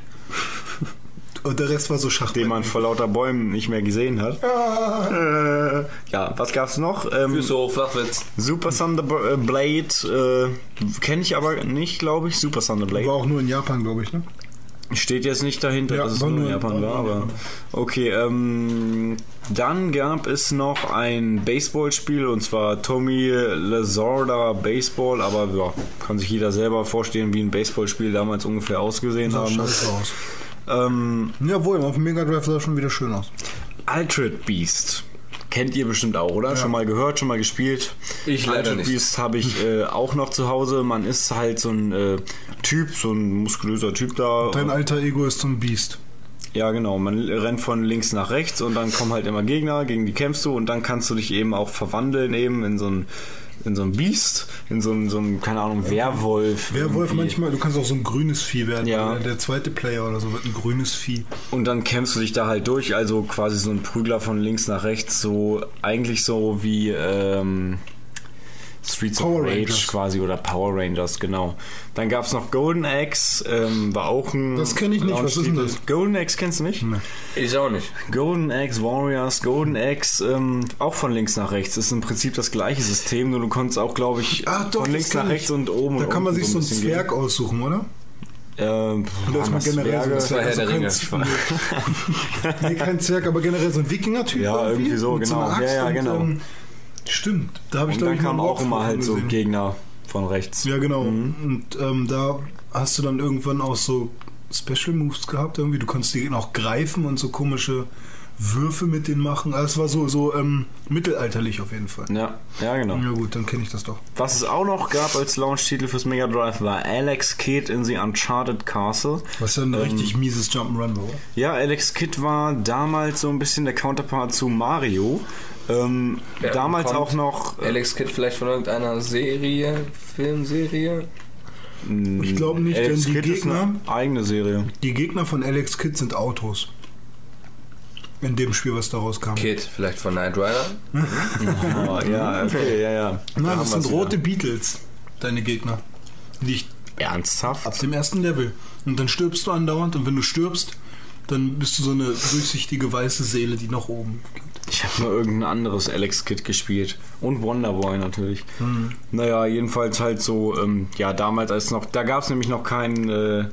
Und 1.43 1.59
der 1.59 1.69
Rest 1.69 1.91
war 1.91 1.99
so 1.99 2.09
Schachbrett. 2.09 2.37
Den 2.37 2.47
man 2.49 2.63
vor 2.63 2.81
lauter 2.81 3.07
Bäumen 3.07 3.51
nicht 3.51 3.69
mehr 3.69 3.83
gesehen 3.83 4.19
hat. 4.19 4.41
Äh, 4.41 5.85
ja, 6.11 6.33
was 6.37 6.51
gab's 6.53 6.77
noch? 6.79 7.05
Ähm, 7.13 7.33
Füße 7.33 7.53
hoch, 7.53 7.71
Flachwitz. 7.71 8.25
Super 8.35 8.71
Thunder 8.71 9.03
äh, 9.03 9.37
Blade 9.37 10.49
äh, 10.81 10.99
kenne 11.01 11.21
ich 11.21 11.37
aber 11.37 11.63
nicht, 11.63 11.99
glaube 11.99 12.29
ich. 12.29 12.39
Super 12.39 12.61
Thunder 12.61 12.87
Blade. 12.87 13.05
War 13.05 13.13
auch 13.13 13.27
nur 13.27 13.41
in 13.41 13.47
Japan, 13.47 13.83
glaube 13.83 14.01
ich, 14.01 14.11
ne? 14.11 14.23
Steht 14.91 15.25
jetzt 15.25 15.41
nicht 15.41 15.63
dahinter, 15.63 15.95
Ja, 15.95 16.03
dass 16.03 16.13
es 16.13 16.19
nur 16.21 16.37
in 16.37 16.47
Japan 16.47 16.81
war 16.81 16.95
aber 16.95 17.27
okay. 17.71 18.09
Ähm, 18.09 19.17
dann 19.53 19.91
gab 19.91 20.27
es 20.27 20.51
noch 20.51 20.91
ein 20.93 21.43
Baseballspiel 21.43 22.27
und 22.27 22.41
zwar 22.41 22.81
Tommy 22.81 23.29
Lasorda 23.29 24.53
Baseball, 24.53 25.21
aber 25.21 25.47
ja, 25.55 25.73
kann 26.05 26.19
sich 26.19 26.29
jeder 26.29 26.51
selber 26.51 26.85
vorstellen, 26.85 27.33
wie 27.33 27.41
ein 27.41 27.49
Baseballspiel 27.51 28.11
damals 28.11 28.45
ungefähr 28.45 28.79
ausgesehen 28.79 29.31
Sah 29.31 29.39
haben 29.45 29.57
muss. 29.57 29.87
aus. 29.87 30.13
Ähm, 30.67 31.31
Jawohl, 31.39 31.81
auf 31.83 31.95
dem 31.95 32.03
Mega 32.03 32.23
Drive 32.23 32.45
sah 32.45 32.59
schon 32.59 32.77
wieder 32.77 32.89
schön 32.89 33.11
aus. 33.13 33.31
Altered 33.87 34.45
Beast. 34.45 35.03
Kennt 35.55 35.73
ihr 35.77 35.87
bestimmt 35.87 36.17
auch, 36.17 36.31
oder? 36.31 36.57
Schon 36.57 36.71
mal 36.71 36.85
gehört, 36.85 37.17
schon 37.17 37.29
mal 37.29 37.37
gespielt? 37.37 37.95
Ich 38.25 38.45
leider 38.45 38.57
Altered 38.57 38.77
nicht. 38.79 38.89
Beast 38.89 39.17
habe 39.17 39.37
ich 39.37 39.63
äh, 39.63 39.85
auch 39.85 40.13
noch 40.13 40.29
zu 40.29 40.49
Hause. 40.49 40.83
Man 40.83 41.05
ist 41.05 41.31
halt 41.31 41.61
so 41.61 41.69
ein 41.69 41.93
äh, 41.93 42.17
Typ, 42.61 42.93
so 42.93 43.13
ein 43.13 43.35
muskulöser 43.35 43.93
Typ 43.93 44.17
da. 44.17 44.51
Dein 44.51 44.69
alter 44.69 44.97
Ego 44.97 45.23
ist 45.23 45.39
so 45.39 45.47
ein 45.47 45.61
Biest. 45.61 45.97
Ja, 46.53 46.71
genau. 46.71 46.99
Man 46.99 47.29
rennt 47.29 47.61
von 47.61 47.85
links 47.85 48.11
nach 48.11 48.31
rechts 48.31 48.61
und 48.61 48.75
dann 48.75 48.91
kommen 48.91 49.13
halt 49.13 49.27
immer 49.27 49.43
Gegner, 49.43 49.85
gegen 49.85 50.05
die 50.05 50.11
kämpfst 50.11 50.43
du 50.43 50.53
und 50.53 50.65
dann 50.65 50.83
kannst 50.83 51.09
du 51.09 51.15
dich 51.15 51.31
eben 51.31 51.53
auch 51.53 51.69
verwandeln 51.69 52.33
eben 52.33 52.65
in 52.65 52.77
so 52.77 52.89
ein 52.89 53.05
in 53.65 53.75
so 53.75 53.83
ein 53.83 53.93
Biest, 53.93 54.47
in 54.69 54.81
so 54.81 54.91
ein, 54.91 55.09
so 55.09 55.17
ein 55.17 55.41
keine 55.41 55.61
Ahnung, 55.61 55.89
Werwolf. 55.89 56.73
Werwolf 56.73 56.95
irgendwie. 56.95 57.15
manchmal, 57.15 57.51
du 57.51 57.57
kannst 57.57 57.77
auch 57.77 57.85
so 57.85 57.95
ein 57.95 58.03
grünes 58.03 58.41
Vieh 58.41 58.67
werden. 58.67 58.87
Ja. 58.87 59.15
Der 59.15 59.37
zweite 59.37 59.71
Player 59.71 60.07
oder 60.07 60.19
so 60.19 60.31
wird 60.31 60.45
ein 60.45 60.53
grünes 60.53 60.93
Vieh. 60.93 61.25
Und 61.51 61.65
dann 61.65 61.83
kämpfst 61.83 62.15
du 62.15 62.19
dich 62.19 62.33
da 62.33 62.47
halt 62.47 62.67
durch, 62.67 62.95
also 62.95 63.23
quasi 63.23 63.57
so 63.57 63.71
ein 63.71 63.81
Prügler 63.81 64.19
von 64.19 64.39
links 64.39 64.67
nach 64.67 64.83
rechts, 64.83 65.21
so 65.21 65.65
eigentlich 65.81 66.23
so 66.23 66.63
wie 66.63 66.89
ähm, 66.89 67.79
Streets 68.87 69.19
Power 69.19 69.41
of 69.41 69.45
Rage 69.47 69.59
Rangers. 69.61 69.87
quasi 69.87 70.19
oder 70.19 70.37
Power 70.37 70.75
Rangers, 70.75 71.19
genau. 71.19 71.55
Dann 71.95 72.09
gab's 72.09 72.33
noch 72.33 72.51
Golden 72.51 72.85
Axe, 72.85 73.43
ähm, 73.47 73.93
war 73.95 74.09
auch 74.09 74.33
ein. 74.33 74.57
Das 74.57 74.75
kenn 74.75 74.91
ich 74.93 75.03
nicht, 75.03 75.15
was 75.23 75.37
ist 75.37 75.47
denn 75.47 75.55
das? 75.55 75.85
Golden 75.85 76.15
Axe 76.15 76.37
kennst 76.37 76.59
du 76.59 76.63
nicht? 76.63 76.85
Ich 77.35 77.57
auch 77.57 77.69
nicht. 77.69 77.91
Golden 78.11 78.51
Axe 78.51 78.81
Warriors, 78.83 79.41
Golden 79.41 79.75
Axe, 79.75 80.25
ähm, 80.25 80.65
auch 80.79 80.93
von 80.93 81.11
links 81.11 81.35
nach 81.37 81.51
rechts. 81.51 81.77
Ist 81.77 81.91
im 81.91 82.01
Prinzip 82.01 82.35
das 82.35 82.51
gleiche 82.51 82.81
System, 82.81 83.31
nur 83.31 83.39
du 83.39 83.47
konntest 83.47 83.79
auch, 83.79 83.93
glaube 83.93 84.21
ich, 84.21 84.47
Ach 84.47 84.69
doch, 84.69 84.83
von 84.83 84.91
links 84.91 85.13
nach 85.13 85.25
ich. 85.25 85.31
rechts 85.31 85.51
und 85.51 85.69
oben 85.69 85.97
Da 85.97 86.03
und 86.05 86.09
kann 86.09 86.23
man 86.23 86.35
sich 86.35 86.45
so 86.45 86.57
ein 86.57 86.61
einen 86.61 86.69
bisschen 86.69 86.83
Zwerg 86.83 87.11
aussuchen, 87.11 87.61
oder? 87.61 87.77
gehen. 87.77 87.85
Ähm, 88.57 89.05
Oder 89.29 89.41
ist 89.41 89.51
man 89.51 89.61
generell 89.63 90.21
so 90.21 90.35
ein 90.35 90.43
Herr 90.43 90.55
der 90.55 90.65
kein 90.67 91.27
nee, 92.61 92.75
kein 92.75 92.99
Zwerg, 92.99 93.27
aber 93.27 93.41
generell 93.41 93.71
so 93.71 93.79
ein 93.81 93.89
Wikinger-Typ. 93.89 94.41
Ja, 94.41 94.69
irgendwie 94.69 94.95
so, 94.95 95.17
mit 95.17 95.27
genau. 95.27 95.41
einer 95.49 95.65
Ja, 95.65 95.73
ja, 95.73 95.87
und, 95.87 95.93
genau. 95.93 96.15
ähm, 96.21 96.41
stimmt, 97.09 97.61
da 97.71 97.79
habe 97.79 97.91
ich 97.91 97.97
glaube 97.97 98.11
dann 98.11 98.17
ich 98.17 98.23
mal 98.23 98.29
kamen 98.29 98.39
auch 98.39 98.61
immer 98.61 98.83
halt 98.83 99.03
so 99.03 99.15
gesehen. 99.15 99.27
Gegner 99.29 99.75
von 100.07 100.25
rechts. 100.25 100.63
Ja, 100.63 100.77
genau. 100.77 101.03
Mhm. 101.03 101.35
Und 101.43 101.77
ähm, 101.79 102.07
da 102.07 102.39
hast 102.73 102.97
du 102.97 103.03
dann 103.03 103.19
irgendwann 103.19 103.61
auch 103.61 103.75
so 103.75 104.09
Special 104.51 104.95
Moves 104.95 105.27
gehabt 105.27 105.57
irgendwie. 105.57 105.79
Du 105.79 105.85
konntest 105.85 106.13
die 106.13 106.29
auch 106.31 106.53
greifen 106.53 107.05
und 107.05 107.19
so 107.19 107.29
komische 107.29 107.87
Würfe 108.37 108.85
mit 108.85 109.07
denen 109.07 109.21
machen. 109.21 109.53
Also 109.53 109.65
es 109.65 109.77
war 109.77 109.87
so, 109.87 110.07
so 110.07 110.35
ähm, 110.35 110.65
mittelalterlich 110.89 111.61
auf 111.61 111.71
jeden 111.71 111.87
Fall. 111.87 112.05
Ja, 112.11 112.37
ja, 112.61 112.75
genau. 112.77 112.97
Ja 112.97 113.11
gut, 113.11 113.35
dann 113.35 113.45
kenne 113.45 113.63
ich 113.63 113.69
das 113.69 113.83
doch. 113.83 113.97
Was 114.17 114.35
es 114.35 114.43
auch 114.43 114.65
noch 114.65 114.89
gab 114.89 115.15
als 115.15 115.37
Launch-Titel 115.37 115.87
fürs 115.87 116.05
Mega 116.05 116.27
Drive 116.27 116.61
war 116.61 116.83
Alex 116.85 117.37
Kidd 117.37 117.71
in 117.71 117.85
the 117.85 117.95
Uncharted 117.97 118.65
Castle. 118.65 119.21
Was 119.39 119.55
ja 119.55 119.63
ein 119.63 119.73
richtig 119.73 120.17
mieses 120.17 120.51
Jump'n'Run 120.51 120.95
war. 120.97 121.03
oder? 121.05 121.13
Ja, 121.35 121.53
Alex 121.53 121.93
Kidd 121.93 122.21
war 122.21 122.53
damals 122.53 123.21
so 123.21 123.29
ein 123.29 123.39
bisschen 123.39 123.65
der 123.65 123.73
Counterpart 123.75 124.33
zu 124.33 124.49
Mario. 124.49 125.21
Ähm, 125.69 126.19
Ja, 126.41 126.51
damals 126.51 126.91
auch 126.91 127.13
noch. 127.13 127.57
äh, 127.59 127.65
Alex 127.67 127.95
Kidd 127.95 128.09
vielleicht 128.11 128.37
von 128.37 128.49
irgendeiner 128.49 128.99
Serie, 129.01 129.85
Filmserie? 130.15 131.07
Ich 132.21 132.35
glaube 132.35 132.61
nicht, 132.61 132.77
denn 132.77 132.85
Alex 132.85 133.05
die 133.05 133.13
Kidd 133.13 133.27
ist 133.27 133.43
Gegner, 133.43 133.61
eine 133.85 133.95
eigene 133.95 134.23
Serie. 134.23 134.65
die 134.81 134.93
Gegner 134.95 135.25
von 135.25 135.43
Alex 135.43 135.77
Kidd 135.77 135.95
sind 135.97 136.15
Autos. 136.15 136.69
In 138.21 138.35
dem 138.35 138.53
Spiel, 138.53 138.73
was 138.75 138.89
daraus 138.89 139.19
kam. 139.19 139.35
Kid, 139.35 139.61
vielleicht 139.61 139.99
von 139.99 140.13
Knight 140.13 140.37
Rider? 140.37 140.65
Oh, 141.87 141.99
ja, 142.09 142.43
okay, 142.43 142.81
ja, 142.81 142.91
ja. 142.91 143.21
Nein, 143.35 143.57
das 143.59 143.71
sind 143.71 143.89
rote 143.91 144.17
Beatles, 144.17 144.79
deine 145.19 145.41
Gegner. 145.41 145.79
Nicht 146.41 146.69
wieder. 146.95 147.11
Ernsthaft? 147.11 147.67
ab 147.67 147.77
dem 147.79 147.93
ersten 147.93 148.21
Level. 148.21 148.53
Und 148.85 148.99
dann 148.99 149.07
stirbst 149.07 149.47
du 149.47 149.51
andauernd 149.51 149.95
und 149.95 150.05
wenn 150.05 150.15
du 150.15 150.21
stirbst, 150.21 150.77
dann 151.27 151.57
bist 151.57 151.79
du 151.79 151.83
so 151.83 151.91
eine 151.91 152.05
durchsichtige 152.05 152.91
weiße 152.91 153.23
Seele, 153.23 153.57
die 153.57 153.67
nach 153.67 153.89
oben 153.89 154.21
geht. 154.33 154.43
Ich 154.69 154.83
habe 154.83 155.03
nur 155.03 155.11
irgendein 155.11 155.49
anderes 155.49 155.89
Alex 155.89 156.25
Kidd 156.25 156.43
gespielt. 156.43 156.97
Und 157.21 157.41
Wonderboy 157.41 157.97
natürlich. 157.97 158.43
Mhm. 158.59 158.91
Naja, 159.11 159.45
jedenfalls 159.45 159.99
halt 159.99 160.21
so, 160.21 160.57
ähm, 160.59 160.87
ja, 160.97 161.13
damals 161.13 161.51
als 161.51 161.71
noch, 161.71 161.85
da 161.85 162.03
gab 162.03 162.23
es 162.23 162.29
nämlich 162.29 162.47
noch 162.47 162.63
keinen, 162.63 163.09
äh, 163.09 163.49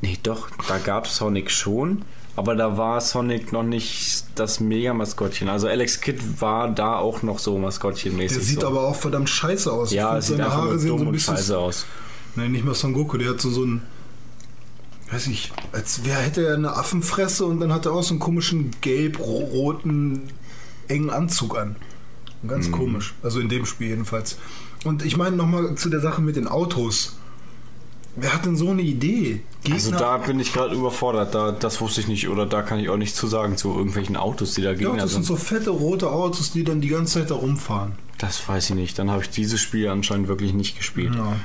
nee, 0.00 0.18
doch, 0.22 0.48
da 0.68 0.78
gab 0.78 1.06
es 1.06 1.16
Sonic 1.16 1.50
schon, 1.50 2.02
aber 2.36 2.56
da 2.56 2.76
war 2.76 3.00
Sonic 3.00 3.52
noch 3.52 3.62
nicht 3.62 4.24
das 4.34 4.58
Mega-Maskottchen. 4.60 5.48
Also 5.48 5.68
Alex 5.68 6.00
Kidd 6.00 6.20
war 6.40 6.70
da 6.70 6.96
auch 6.96 7.22
noch 7.22 7.38
so 7.38 7.56
Maskottchenmäßig. 7.58 8.38
Der 8.38 8.46
sieht 8.46 8.60
so. 8.60 8.66
aber 8.66 8.88
auch 8.88 8.96
verdammt 8.96 9.30
scheiße 9.30 9.72
aus. 9.72 9.92
Ja, 9.92 10.20
sieht 10.20 10.38
seine 10.38 10.52
Haare 10.52 10.78
sehen 10.78 10.98
so 10.98 11.04
ein 11.04 11.12
bisschen. 11.12 11.36
scheiße 11.36 11.56
aus. 11.56 11.86
Nein, 12.34 12.52
nicht 12.52 12.64
mal 12.64 12.74
Son 12.74 12.92
Goku, 12.92 13.16
der 13.18 13.30
hat 13.30 13.40
so, 13.40 13.50
so 13.50 13.62
einen. 13.62 13.82
Weiß 15.10 15.28
ich, 15.28 15.52
als 15.72 16.00
wer 16.04 16.16
hätte 16.16 16.44
er 16.44 16.54
eine 16.54 16.76
Affenfresse 16.76 17.44
und 17.44 17.60
dann 17.60 17.72
hat 17.72 17.86
er 17.86 17.92
auch 17.92 18.02
so 18.02 18.14
einen 18.14 18.20
komischen 18.20 18.72
gelb-roten 18.80 20.22
engen 20.88 21.10
Anzug 21.10 21.56
an. 21.56 21.76
Mhm. 22.42 22.48
Ganz 22.48 22.72
komisch. 22.72 23.14
Also 23.22 23.38
in 23.38 23.48
dem 23.48 23.64
Spiel 23.64 23.88
jedenfalls. 23.88 24.38
Und 24.84 25.04
ich 25.04 25.16
meine 25.16 25.36
nochmal 25.36 25.76
zu 25.76 25.88
der 25.88 26.00
Sache 26.00 26.20
mit 26.20 26.36
den 26.36 26.48
Autos. 26.48 27.16
Wer 28.16 28.32
hat 28.32 28.44
denn 28.46 28.56
so 28.56 28.70
eine 28.70 28.82
Idee? 28.82 29.40
Also 29.70 29.90
da 29.90 30.18
bin 30.18 30.38
ich 30.38 30.52
gerade 30.52 30.74
überfordert. 30.74 31.34
Da, 31.34 31.50
das 31.52 31.80
wusste 31.80 32.00
ich 32.00 32.08
nicht 32.08 32.28
oder 32.28 32.46
da 32.46 32.62
kann 32.62 32.78
ich 32.78 32.88
auch 32.88 32.96
nichts 32.96 33.16
zu 33.18 33.26
sagen 33.26 33.56
zu 33.56 33.74
irgendwelchen 33.76 34.16
Autos, 34.16 34.54
die 34.54 34.62
da 34.62 34.70
ja, 34.70 34.76
Gegner 34.76 34.96
das 35.02 35.12
sind 35.12 35.24
sind. 35.24 35.36
so 35.38 35.42
fette 35.42 35.70
rote 35.70 36.10
Autos, 36.10 36.52
die 36.52 36.62
dann 36.64 36.80
die 36.80 36.88
ganze 36.88 37.20
Zeit 37.20 37.30
da 37.30 37.34
rumfahren. 37.34 37.92
Das 38.18 38.48
weiß 38.48 38.70
ich 38.70 38.76
nicht. 38.76 38.98
Dann 38.98 39.10
habe 39.10 39.22
ich 39.22 39.30
dieses 39.30 39.60
Spiel 39.60 39.88
anscheinend 39.88 40.28
wirklich 40.28 40.52
nicht 40.52 40.76
gespielt. 40.78 41.14
Ja. 41.16 41.36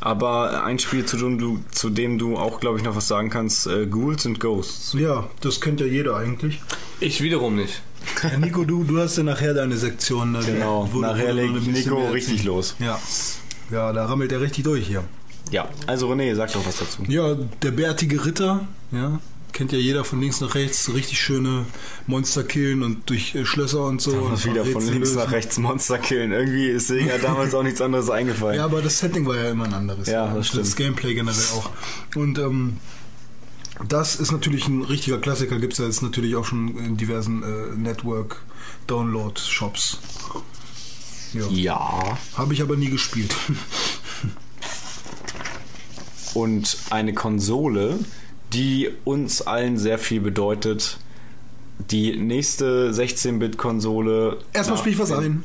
Aber 0.00 0.62
ein 0.64 0.78
Spiel, 0.78 1.04
zu 1.06 1.16
dem 1.16 1.38
du, 1.38 1.58
zu 1.72 1.90
dem 1.90 2.18
du 2.18 2.36
auch, 2.36 2.60
glaube 2.60 2.78
ich, 2.78 2.84
noch 2.84 2.94
was 2.94 3.08
sagen 3.08 3.30
kannst, 3.30 3.66
äh, 3.66 3.86
Ghouls 3.86 4.26
and 4.26 4.38
Ghosts. 4.38 4.92
Ja, 4.98 5.28
das 5.40 5.60
kennt 5.60 5.80
ja 5.80 5.86
jeder 5.86 6.16
eigentlich. 6.16 6.60
Ich 7.00 7.20
wiederum 7.22 7.56
nicht. 7.56 7.82
Ja, 8.22 8.38
Nico, 8.38 8.64
du, 8.64 8.84
du 8.84 8.98
hast 9.00 9.16
ja 9.16 9.24
nachher 9.24 9.54
deine 9.54 9.76
Sektion. 9.76 10.34
da, 10.34 10.40
Genau, 10.40 10.88
wo- 10.92 11.00
nachher 11.00 11.32
legt 11.32 11.66
Nico 11.66 12.08
richtig 12.10 12.44
los. 12.44 12.76
Ja. 12.78 12.98
ja, 13.72 13.92
da 13.92 14.06
rammelt 14.06 14.30
er 14.30 14.40
richtig 14.40 14.64
durch 14.64 14.86
hier. 14.86 15.02
Ja, 15.50 15.68
also 15.86 16.10
René, 16.12 16.34
sag 16.34 16.52
doch 16.52 16.66
was 16.66 16.78
dazu. 16.78 17.02
Ja, 17.08 17.34
der 17.62 17.70
bärtige 17.70 18.24
Ritter, 18.24 18.66
ja, 18.92 19.18
kennt 19.52 19.72
ja 19.72 19.78
jeder 19.78 20.04
von 20.04 20.20
links 20.20 20.40
nach 20.40 20.54
rechts, 20.54 20.92
richtig 20.92 21.20
schöne 21.20 21.64
Monster 22.06 22.44
killen 22.44 22.82
und 22.82 23.08
durch 23.10 23.34
äh, 23.34 23.44
Schlösser 23.46 23.84
und 23.86 24.00
so. 24.02 24.12
und 24.12 24.44
wieder 24.44 24.64
von 24.64 24.82
links 24.84 25.10
lösen. 25.10 25.16
nach 25.16 25.30
rechts 25.32 25.58
Monster 25.58 25.98
killen. 25.98 26.32
Irgendwie 26.32 26.66
ist 26.68 26.88
Sega 26.88 27.18
damals 27.18 27.54
auch 27.54 27.62
nichts 27.62 27.80
anderes 27.80 28.10
eingefallen. 28.10 28.56
Ja, 28.56 28.64
aber 28.66 28.82
das 28.82 28.98
Setting 28.98 29.24
war 29.26 29.36
ja 29.36 29.50
immer 29.50 29.64
ein 29.64 29.72
anderes. 29.74 30.06
Ja, 30.06 30.26
das 30.26 30.36
Und 30.36 30.44
stimmt. 30.46 30.66
Das 30.66 30.76
Gameplay 30.76 31.14
generell 31.14 31.44
auch. 31.56 31.70
Und 32.14 32.38
ähm, 32.38 32.76
Das 33.88 34.16
ist 34.16 34.32
natürlich 34.32 34.66
ein 34.68 34.82
richtiger 34.82 35.18
Klassiker, 35.18 35.58
gibt 35.58 35.72
es 35.74 35.78
ja 35.78 35.84
jetzt 35.86 36.02
natürlich 36.02 36.36
auch 36.36 36.44
schon 36.44 36.76
in 36.78 36.96
diversen 36.96 37.42
äh, 37.42 37.74
Network-Download-Shops. 37.76 39.98
Ja. 41.34 41.46
Ja. 41.50 42.18
Habe 42.36 42.54
ich 42.54 42.62
aber 42.62 42.76
nie 42.76 42.88
gespielt. 42.90 43.34
Und 46.38 46.76
eine 46.90 47.14
Konsole, 47.14 47.98
die 48.52 48.90
uns 49.02 49.42
allen 49.42 49.76
sehr 49.76 49.98
viel 49.98 50.20
bedeutet. 50.20 50.98
Die 51.90 52.16
nächste 52.16 52.92
16-Bit-Konsole. 52.92 54.38
Erstmal 54.52 54.78
spiele 54.78 54.94
ich 54.94 55.00
was 55.00 55.10
ein. 55.10 55.42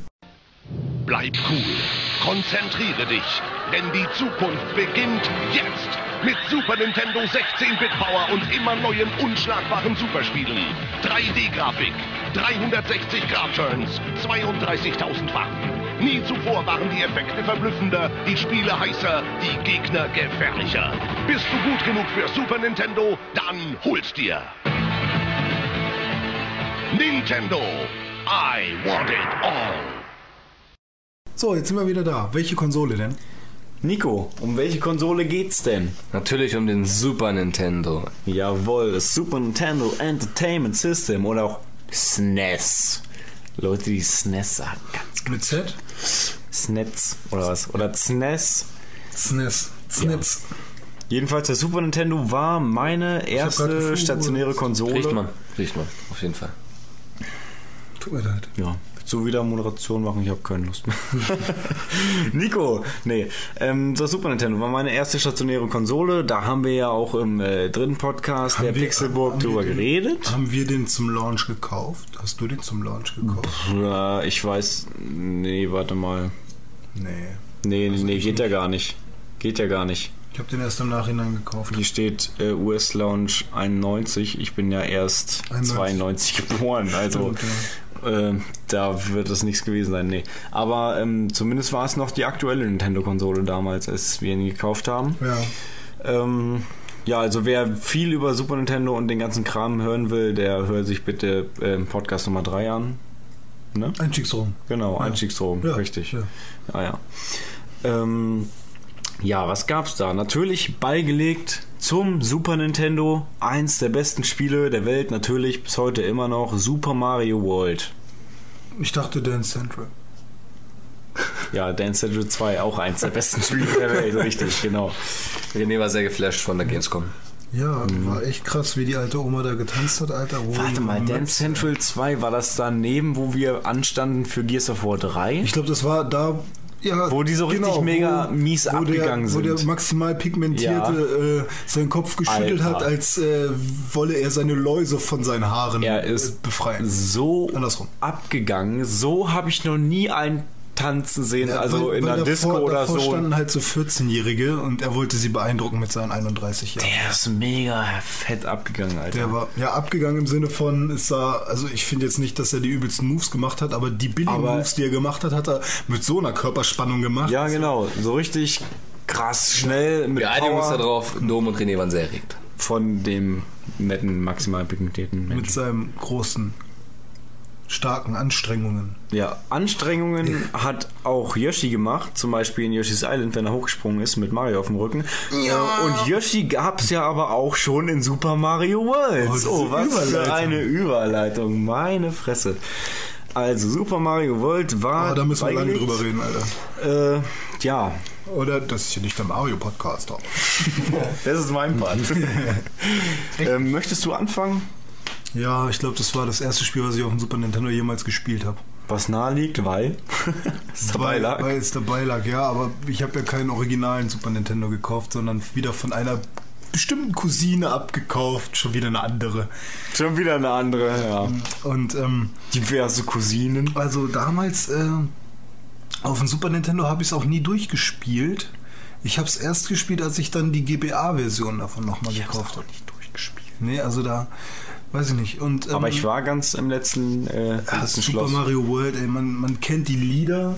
Bleib 1.07 1.33
cool. 1.49 1.75
Konzentriere 2.23 3.07
dich. 3.07 3.23
Denn 3.71 3.85
die 3.91 4.05
Zukunft 4.15 4.75
beginnt 4.75 5.23
jetzt. 5.51 5.97
Mit 6.23 6.37
Super 6.51 6.77
Nintendo 6.77 7.21
16-Bit-Power 7.21 8.27
und 8.31 8.43
immer 8.55 8.75
neuen 8.75 9.09
unschlagbaren 9.19 9.95
Superspielen. 9.95 10.61
3D-Grafik, 11.01 11.93
360 12.35 13.27
Grad-Turns, 13.29 13.99
32.000 14.23 15.33
Watt. 15.33 15.82
Nie 16.03 16.21
zuvor 16.25 16.65
waren 16.65 16.89
die 16.89 17.01
Effekte 17.01 17.41
verblüffender, 17.45 18.11
die 18.27 18.35
Spiele 18.35 18.77
heißer, 18.77 19.23
die 19.41 19.57
Gegner 19.63 20.09
gefährlicher. 20.09 20.91
Bist 21.27 21.45
du 21.49 21.69
gut 21.69 21.81
genug 21.85 22.05
für 22.13 22.27
Super 22.35 22.57
Nintendo? 22.57 23.17
Dann 23.33 23.77
hol's 23.85 24.11
dir. 24.11 24.41
Nintendo. 26.97 27.61
I 28.27 28.75
want 28.85 29.09
it 29.09 29.27
all. 29.41 29.75
So, 31.35 31.55
jetzt 31.55 31.69
sind 31.69 31.77
wir 31.77 31.87
wieder 31.87 32.03
da. 32.03 32.29
Welche 32.33 32.55
Konsole 32.55 32.95
denn? 32.97 33.15
Nico, 33.81 34.29
um 34.41 34.57
welche 34.57 34.79
Konsole 34.79 35.23
geht's 35.23 35.63
denn? 35.63 35.93
Natürlich 36.11 36.57
um 36.57 36.67
den 36.67 36.83
Super 36.83 37.31
Nintendo. 37.31 38.09
Jawohl, 38.25 38.91
das 38.91 39.13
Super 39.13 39.39
Nintendo 39.39 39.93
Entertainment 39.99 40.75
System 40.75 41.25
oder 41.25 41.45
auch 41.45 41.59
SNES. 41.91 43.03
Leute, 43.57 43.85
die 43.85 44.01
SNES 44.01 44.55
sagen, 44.57 44.81
ganz 44.91 45.29
Mit 45.29 45.43
Z? 45.43 45.75
SNES 46.51 47.17
oder 47.31 47.47
was? 47.47 47.73
Oder 47.73 47.93
SNES. 47.93 48.65
SNES. 49.15 49.71
SNES. 49.89 50.41
Jedenfalls 51.09 51.47
der 51.47 51.55
Super 51.55 51.81
Nintendo 51.81 52.31
war 52.31 52.59
meine 52.59 53.27
erste 53.27 53.95
stationäre 53.95 54.53
Konsole. 54.55 54.95
Riecht 54.95 55.11
man, 55.11 55.29
riecht 55.57 55.75
man, 55.75 55.87
auf 56.09 56.21
jeden 56.21 56.33
Fall. 56.33 56.49
Tut 57.99 58.13
mir 58.13 58.21
leid. 58.21 58.47
Ja, 58.57 58.75
du 59.11 59.25
wieder 59.25 59.43
Moderation 59.43 60.03
machen? 60.03 60.21
Ich 60.23 60.29
habe 60.29 60.39
keine 60.43 60.65
Lust 60.67 60.85
mehr. 60.87 60.95
Nico, 62.33 62.83
nee, 63.05 63.27
ähm, 63.59 63.95
das 63.95 64.11
Super 64.11 64.29
Nintendo 64.29 64.59
war 64.59 64.69
meine 64.69 64.93
erste 64.93 65.19
stationäre 65.19 65.67
Konsole. 65.67 66.23
Da 66.23 66.43
haben 66.45 66.63
wir 66.63 66.73
ja 66.73 66.89
auch 66.89 67.15
im 67.15 67.39
äh, 67.39 67.69
dritten 67.69 67.97
Podcast 67.97 68.57
Haben 68.59 68.65
der 68.65 68.75
wir- 68.75 68.83
Pixelburg 68.83 69.39
drüber 69.39 69.63
den- 69.63 69.75
geredet. 69.77 70.31
Haben 70.31 70.51
wir 70.51 70.65
den 70.65 70.87
zum 70.87 71.09
Launch 71.09 71.47
gekauft? 71.47 72.07
Hast 72.21 72.39
du 72.41 72.47
den 72.47 72.61
zum 72.61 72.83
Launch 72.83 73.15
gekauft? 73.15 73.49
Ja, 73.75 74.21
ich 74.23 74.43
weiß, 74.43 74.87
nee, 74.99 75.67
warte 75.71 75.95
mal. 75.95 76.31
Nee. 76.95 77.09
Nee, 77.65 77.89
Also 77.89 78.05
nee, 78.05 78.19
geht 78.19 78.39
ja 78.39 78.47
gar 78.47 78.67
nicht. 78.67 78.95
Geht 79.39 79.57
ja 79.59 79.67
gar 79.67 79.85
nicht. 79.85 80.11
Ich 80.33 80.39
habe 80.39 80.49
den 80.49 80.61
erst 80.61 80.79
im 80.79 80.89
Nachhinein 80.89 81.35
gekauft. 81.35 81.75
Hier 81.75 81.85
steht 81.85 82.31
äh, 82.39 82.51
US 82.53 82.95
Launch 82.95 83.45
91. 83.53 84.39
Ich 84.39 84.53
bin 84.53 84.71
ja 84.71 84.81
erst 84.81 85.43
91. 85.51 85.75
92 85.75 86.47
geboren, 86.47 86.89
also 86.95 87.33
Stimmt, 87.35 88.39
äh, 88.39 88.41
da 88.67 89.09
wird 89.13 89.29
das 89.29 89.43
nichts 89.43 89.63
gewesen 89.63 89.91
sein. 89.91 90.07
Nee. 90.07 90.23
Aber 90.51 90.99
ähm, 90.99 91.31
zumindest 91.31 91.71
war 91.71 91.85
es 91.85 91.97
noch 91.97 92.09
die 92.11 92.25
aktuelle 92.25 92.65
Nintendo-Konsole 92.65 93.43
damals, 93.43 93.87
als 93.87 94.21
wir 94.21 94.33
ihn 94.33 94.45
gekauft 94.45 94.87
haben. 94.87 95.15
Ja. 95.21 95.37
Ähm, 96.03 96.63
ja, 97.05 97.19
also 97.19 97.45
wer 97.45 97.75
viel 97.77 98.11
über 98.11 98.33
Super 98.33 98.55
Nintendo 98.55 98.97
und 98.97 99.07
den 99.09 99.19
ganzen 99.19 99.43
Kram 99.43 99.81
hören 99.81 100.09
will, 100.09 100.33
der 100.33 100.67
hört 100.67 100.87
sich 100.87 101.03
bitte 101.03 101.47
ähm, 101.61 101.85
Podcast 101.85 102.25
Nummer 102.25 102.41
3 102.41 102.71
an. 102.71 102.97
Ne? 103.75 103.93
Einstiegsraum. 103.99 104.55
Genau, 104.67 104.95
Ja. 104.99 105.05
Einstiegsdrom, 105.05 105.61
Ja, 105.63 105.75
richtig. 105.75 106.11
ja. 106.13 106.23
Ja, 106.73 106.83
ja. 106.83 106.99
Ähm, 107.83 108.47
ja, 109.23 109.47
was 109.47 109.67
gab's 109.67 109.95
da? 109.95 110.13
Natürlich 110.13 110.77
beigelegt 110.79 111.63
zum 111.79 112.21
Super 112.21 112.57
Nintendo. 112.57 113.25
Eins 113.39 113.79
der 113.79 113.89
besten 113.89 114.23
Spiele 114.23 114.69
der 114.69 114.85
Welt, 114.85 115.11
natürlich 115.11 115.63
bis 115.63 115.77
heute 115.77 116.01
immer 116.01 116.27
noch. 116.27 116.57
Super 116.57 116.93
Mario 116.93 117.41
World. 117.41 117.91
Ich 118.79 118.91
dachte 118.91 119.21
Dance 119.21 119.51
Central. 119.51 119.87
Ja, 121.53 121.71
Dance 121.71 121.99
Central 121.99 122.27
2, 122.27 122.61
auch 122.63 122.79
eins 122.79 123.01
der 123.01 123.09
besten 123.09 123.43
Spiele 123.43 123.67
der 123.77 123.91
Welt, 123.91 124.15
richtig, 124.23 124.63
genau. 124.63 124.91
René 125.53 125.77
war 125.77 125.87
sehr 125.91 126.01
geflasht 126.01 126.41
von 126.41 126.57
der 126.57 126.65
Gamescom. 126.65 127.03
Ja, 127.51 127.85
war 128.05 128.23
echt 128.23 128.43
krass, 128.45 128.77
wie 128.77 128.85
die 128.85 128.95
alte 128.95 129.23
Oma 129.23 129.43
da 129.43 129.53
getanzt 129.53 130.01
hat, 130.01 130.09
Alter. 130.09 130.39
Mhm. 130.39 130.57
Warte 130.57 130.81
mal, 130.81 131.05
Dance 131.05 131.35
Central 131.35 131.77
2, 131.77 132.21
war 132.21 132.31
das 132.31 132.55
daneben, 132.55 133.15
wo 133.15 133.35
wir 133.35 133.67
anstanden 133.67 134.25
für 134.25 134.43
Gears 134.43 134.71
of 134.71 134.83
War 134.83 134.97
3? 134.97 135.41
Ich 135.43 135.51
glaube, 135.51 135.67
das 135.67 135.83
war 135.83 136.03
da. 136.03 136.39
Ja, 136.83 136.95
genau, 136.95 137.11
Wo 137.11 137.23
die 137.23 137.33
so 137.35 137.45
richtig 137.47 137.81
mega 137.81 138.27
mies 138.27 138.65
wo 138.71 138.77
abgegangen 138.77 139.25
der, 139.27 139.33
Wo 139.35 139.41
sind. 139.41 139.59
der 139.59 139.65
maximal 139.65 140.15
pigmentierte 140.15 141.45
äh, 141.47 141.51
seinen 141.65 141.89
Kopf 141.89 142.15
geschüttelt 142.17 142.61
Alter. 142.61 142.75
hat, 142.79 142.83
als 142.83 143.17
äh, 143.17 143.49
wolle 143.93 144.15
er 144.15 144.29
seine 144.31 144.53
Läuse 144.53 144.99
von 144.99 145.23
seinen 145.23 145.45
Haaren 145.49 145.81
Er 145.81 146.03
äh, 146.03 146.11
ist 146.13 146.41
befreien. 146.43 146.87
so 146.89 147.49
Andersrum. 147.53 147.87
abgegangen. 148.01 148.83
So 148.85 149.31
habe 149.31 149.49
ich 149.49 149.63
noch 149.63 149.77
nie 149.77 150.09
einen 150.09 150.43
tanzen 150.75 151.23
sehen, 151.23 151.49
Ja, 151.49 151.59
also 151.59 151.89
weil- 151.89 151.97
in 151.99 152.05
weil 152.05 152.15
der 152.17 152.25
Disco 152.25 152.47
davor, 152.53 152.63
oder 152.63 152.73
davor 152.81 152.99
so. 152.99 153.11
standen 153.11 153.35
halt 153.35 153.51
so 153.51 153.59
14-Jährige 153.59 154.57
und 154.59 154.81
er 154.81 154.95
wollte 154.95 155.17
sie 155.17 155.29
beeindrucken 155.29 155.79
mit 155.79 155.91
seinen 155.91 156.11
31 156.11 156.75
Jahren. 156.75 156.87
Der 156.87 157.11
ist 157.11 157.27
mega 157.29 157.85
fett 158.03 158.45
abgegangen, 158.45 158.97
Alter. 158.97 159.17
Der 159.17 159.31
war 159.31 159.47
ja 159.55 159.71
abgegangen 159.73 160.17
im 160.21 160.27
Sinne 160.27 160.47
von, 160.47 160.89
es 160.91 161.07
sah, 161.07 161.33
also 161.47 161.67
ich 161.71 161.85
finde 161.85 162.05
jetzt 162.05 162.17
nicht, 162.17 162.39
dass 162.39 162.53
er 162.53 162.59
die 162.59 162.69
übelsten 162.69 163.07
Moves 163.07 163.29
gemacht 163.29 163.61
hat, 163.61 163.73
aber 163.73 163.89
die 163.91 164.07
billigen 164.07 164.33
Aber- 164.33 164.55
Moves, 164.55 164.73
die 164.75 164.83
er 164.83 164.89
gemacht 164.89 165.23
hat, 165.23 165.31
hat 165.33 165.47
er 165.47 165.61
mit 165.87 166.03
so 166.03 166.19
einer 166.19 166.31
Körperspannung 166.31 167.01
gemacht. 167.01 167.29
ja, 167.29 167.47
genau. 167.47 167.87
So 168.01 168.13
richtig 168.15 168.61
krass, 169.05 169.53
schnell, 169.55 170.07
mit 170.07 170.19
Wir 170.21 170.31
einigen 170.31 170.55
uns 170.55 170.69
darauf, 170.69 171.15
Dom 171.21 171.47
und 171.47 171.57
René 171.57 171.77
waren 171.77 171.91
sehr 171.91 172.03
erregt. 172.03 172.35
von 172.57 173.03
dem 173.03 173.43
netten, 173.77 174.23
maximal 174.23 174.65
pigmentierten 174.65 175.27
Mit 175.27 175.37
Menschen. 175.37 175.51
seinen 175.53 175.93
großen, 175.99 176.53
starken 177.73 178.15
Anstrengungen. 178.15 178.95
Ja, 179.11 179.37
Anstrengungen 179.49 180.49
hat 180.53 180.87
auch 181.03 181.35
Yoshi 181.35 181.69
gemacht, 181.69 182.17
zum 182.17 182.31
Beispiel 182.31 182.65
in 182.65 182.73
Yoshi's 182.73 183.03
Island, 183.03 183.35
wenn 183.35 183.45
er 183.45 183.53
hochgesprungen 183.53 184.01
ist 184.01 184.17
mit 184.17 184.31
Mario 184.31 184.59
auf 184.59 184.67
dem 184.67 184.75
Rücken. 184.75 185.03
Ja. 185.45 185.79
Und 185.83 186.07
Yoshi 186.07 186.45
gab's 186.45 186.89
ja 186.89 187.03
aber 187.03 187.31
auch 187.31 187.55
schon 187.55 187.89
in 187.89 188.01
Super 188.01 188.35
Mario 188.35 188.85
World. 188.85 189.29
Oh, 189.31 189.35
so, 189.35 189.71
was 189.71 189.87
für 189.93 190.09
Überleitung. 190.09 190.33
eine 190.33 190.61
Überleitung, 190.61 191.65
meine 191.65 192.11
Fresse. 192.11 192.57
Also, 193.33 193.67
Super 193.67 193.99
Mario 193.99 194.39
World 194.39 194.83
war. 194.83 195.07
Aber 195.07 195.15
da 195.15 195.25
müssen 195.25 195.47
wir 195.47 195.53
lange 195.53 195.73
drüber 195.73 195.99
reden, 195.99 196.21
Alter. 196.21 197.17
Äh, 197.17 197.21
ja, 197.61 197.91
Oder 198.35 198.61
das 198.61 198.83
ist 198.83 198.91
hier 198.93 199.03
nicht 199.03 199.17
der 199.17 199.25
Mario-Podcast. 199.25 200.11
doch. 200.11 200.19
das 201.25 201.39
ist 201.39 201.51
mein 201.51 201.77
Part. 201.77 201.99
ähm, 203.39 203.71
möchtest 203.71 204.05
du 204.05 204.13
anfangen? 204.13 204.61
Ja, 205.33 205.69
ich 205.69 205.79
glaube, 205.79 205.97
das 205.97 206.13
war 206.15 206.25
das 206.25 206.41
erste 206.41 206.63
Spiel, 206.63 206.83
was 206.83 206.95
ich 206.95 207.03
auf 207.03 207.09
dem 207.09 207.19
Super 207.19 207.37
Nintendo 207.37 207.69
jemals 207.69 208.05
gespielt 208.05 208.45
habe. 208.45 208.57
Was 208.87 209.09
nahe 209.09 209.33
liegt, 209.33 209.63
weil 209.63 209.97
es 210.73 210.87
dabei 210.87 211.17
lag. 211.17 211.41
Weil 211.41 211.57
es 211.57 211.71
dabei 211.71 212.03
lag, 212.03 212.25
ja, 212.25 212.43
aber 212.43 212.71
ich 212.87 213.01
habe 213.01 213.19
ja 213.19 213.25
keinen 213.25 213.49
originalen 213.49 214.09
Super 214.09 214.29
Nintendo 214.29 214.69
gekauft, 214.69 215.13
sondern 215.13 215.41
wieder 215.53 215.73
von 215.73 215.93
einer 215.93 216.19
bestimmten 216.71 217.13
Cousine 217.13 217.69
abgekauft, 217.69 218.57
schon 218.57 218.73
wieder 218.73 218.87
eine 218.87 219.01
andere. 219.01 219.47
Schon 219.93 220.17
wieder 220.17 220.35
eine 220.35 220.49
andere, 220.49 221.03
ja. 221.07 221.29
Und 221.63 221.95
ähm, 221.95 222.31
Diverse 222.53 223.03
Cousinen. 223.03 223.71
also 223.75 224.07
damals 224.07 224.69
äh, 224.69 224.89
auf 226.01 226.19
dem 226.19 226.27
Super 226.27 226.49
Nintendo 226.49 226.85
habe 226.85 227.01
ich 227.03 227.09
es 227.09 227.13
auch 227.13 227.25
nie 227.25 227.41
durchgespielt. 227.41 228.49
Ich 229.03 229.17
habe 229.17 229.27
es 229.27 229.37
erst 229.37 229.69
gespielt, 229.69 230.01
als 230.01 230.17
ich 230.17 230.31
dann 230.31 230.51
die 230.51 230.65
GBA-Version 230.65 231.59
davon 231.59 231.85
nochmal 231.85 232.13
gekauft 232.13 232.57
habe. 232.57 232.65
nicht 232.67 232.89
durchgespielt. 232.89 233.47
Nee, 233.59 233.79
also 233.79 234.01
da 234.01 234.27
Weiß 234.93 235.09
ich 235.09 235.15
nicht. 235.15 235.41
Und, 235.41 235.67
ähm, 235.67 235.75
Aber 235.75 235.89
ich 235.89 236.03
war 236.03 236.21
ganz 236.21 236.53
im 236.53 236.69
letzten, 236.69 237.25
äh, 237.25 237.61
ah, 237.65 237.79
letzten 237.79 237.79
ja, 237.79 237.87
Super 237.87 238.01
Schloss. 238.03 238.31
Mario 238.31 238.67
World, 238.67 238.95
ey, 238.95 239.07
man, 239.07 239.33
man 239.33 239.59
kennt 239.59 239.87
die 239.87 239.95
Lieder. 239.95 240.55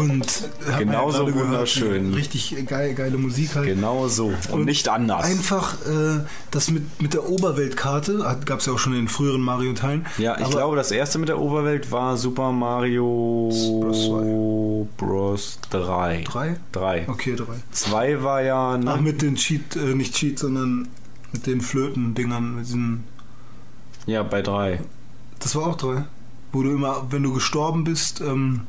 Und 0.00 0.48
Genauso 0.78 1.26
gehört, 1.26 1.46
wunderschön. 1.46 2.14
Richtig 2.14 2.56
geil, 2.66 2.94
geile 2.94 3.18
Musik 3.18 3.54
halt. 3.54 3.66
Genau 3.66 4.08
so. 4.08 4.32
Und, 4.50 4.64
nicht 4.64 4.88
anders. 4.88 5.24
Einfach 5.24 5.74
äh, 5.86 6.24
das 6.50 6.70
mit, 6.70 7.00
mit 7.00 7.14
der 7.14 7.28
Oberweltkarte, 7.28 8.38
gab 8.44 8.60
es 8.60 8.66
ja 8.66 8.72
auch 8.72 8.78
schon 8.78 8.92
in 8.94 9.00
den 9.00 9.08
früheren 9.08 9.40
Mario-Teilen. 9.40 10.06
ja, 10.18 10.38
ich 10.38 10.50
glaube, 10.50 10.76
das 10.76 10.90
erste 10.90 11.18
mit 11.18 11.28
der 11.28 11.38
Oberwelt 11.38 11.90
war 11.90 12.16
Super 12.16 12.52
Mario 12.52 13.50
Bros. 13.50 14.88
Bros. 14.96 15.58
3. 15.70 16.24
Drei? 16.24 16.56
3. 16.72 17.08
Okay, 17.08 17.36
drei. 17.36 17.54
2 17.72 18.22
war 18.22 18.42
ja. 18.42 18.78
Ne? 18.78 18.92
Ach, 18.94 19.00
mit 19.00 19.22
den 19.22 19.36
Cheat, 19.36 19.76
äh, 19.76 19.94
nicht 19.94 20.14
Cheat, 20.14 20.38
sondern 20.38 20.88
mit 21.32 21.46
den 21.46 21.60
Flöten-Dingern, 21.60 22.56
mit 22.56 22.66
diesen. 22.66 23.04
ja, 24.06 24.22
bei 24.22 24.42
3. 24.42 24.80
Das 25.38 25.54
war 25.56 25.66
auch 25.66 25.76
drei. 25.76 26.04
Wo 26.52 26.62
du 26.62 26.70
immer, 26.70 27.06
wenn 27.10 27.22
du 27.22 27.32
gestorben 27.32 27.84
bist, 27.84 28.20
ähm, 28.20 28.62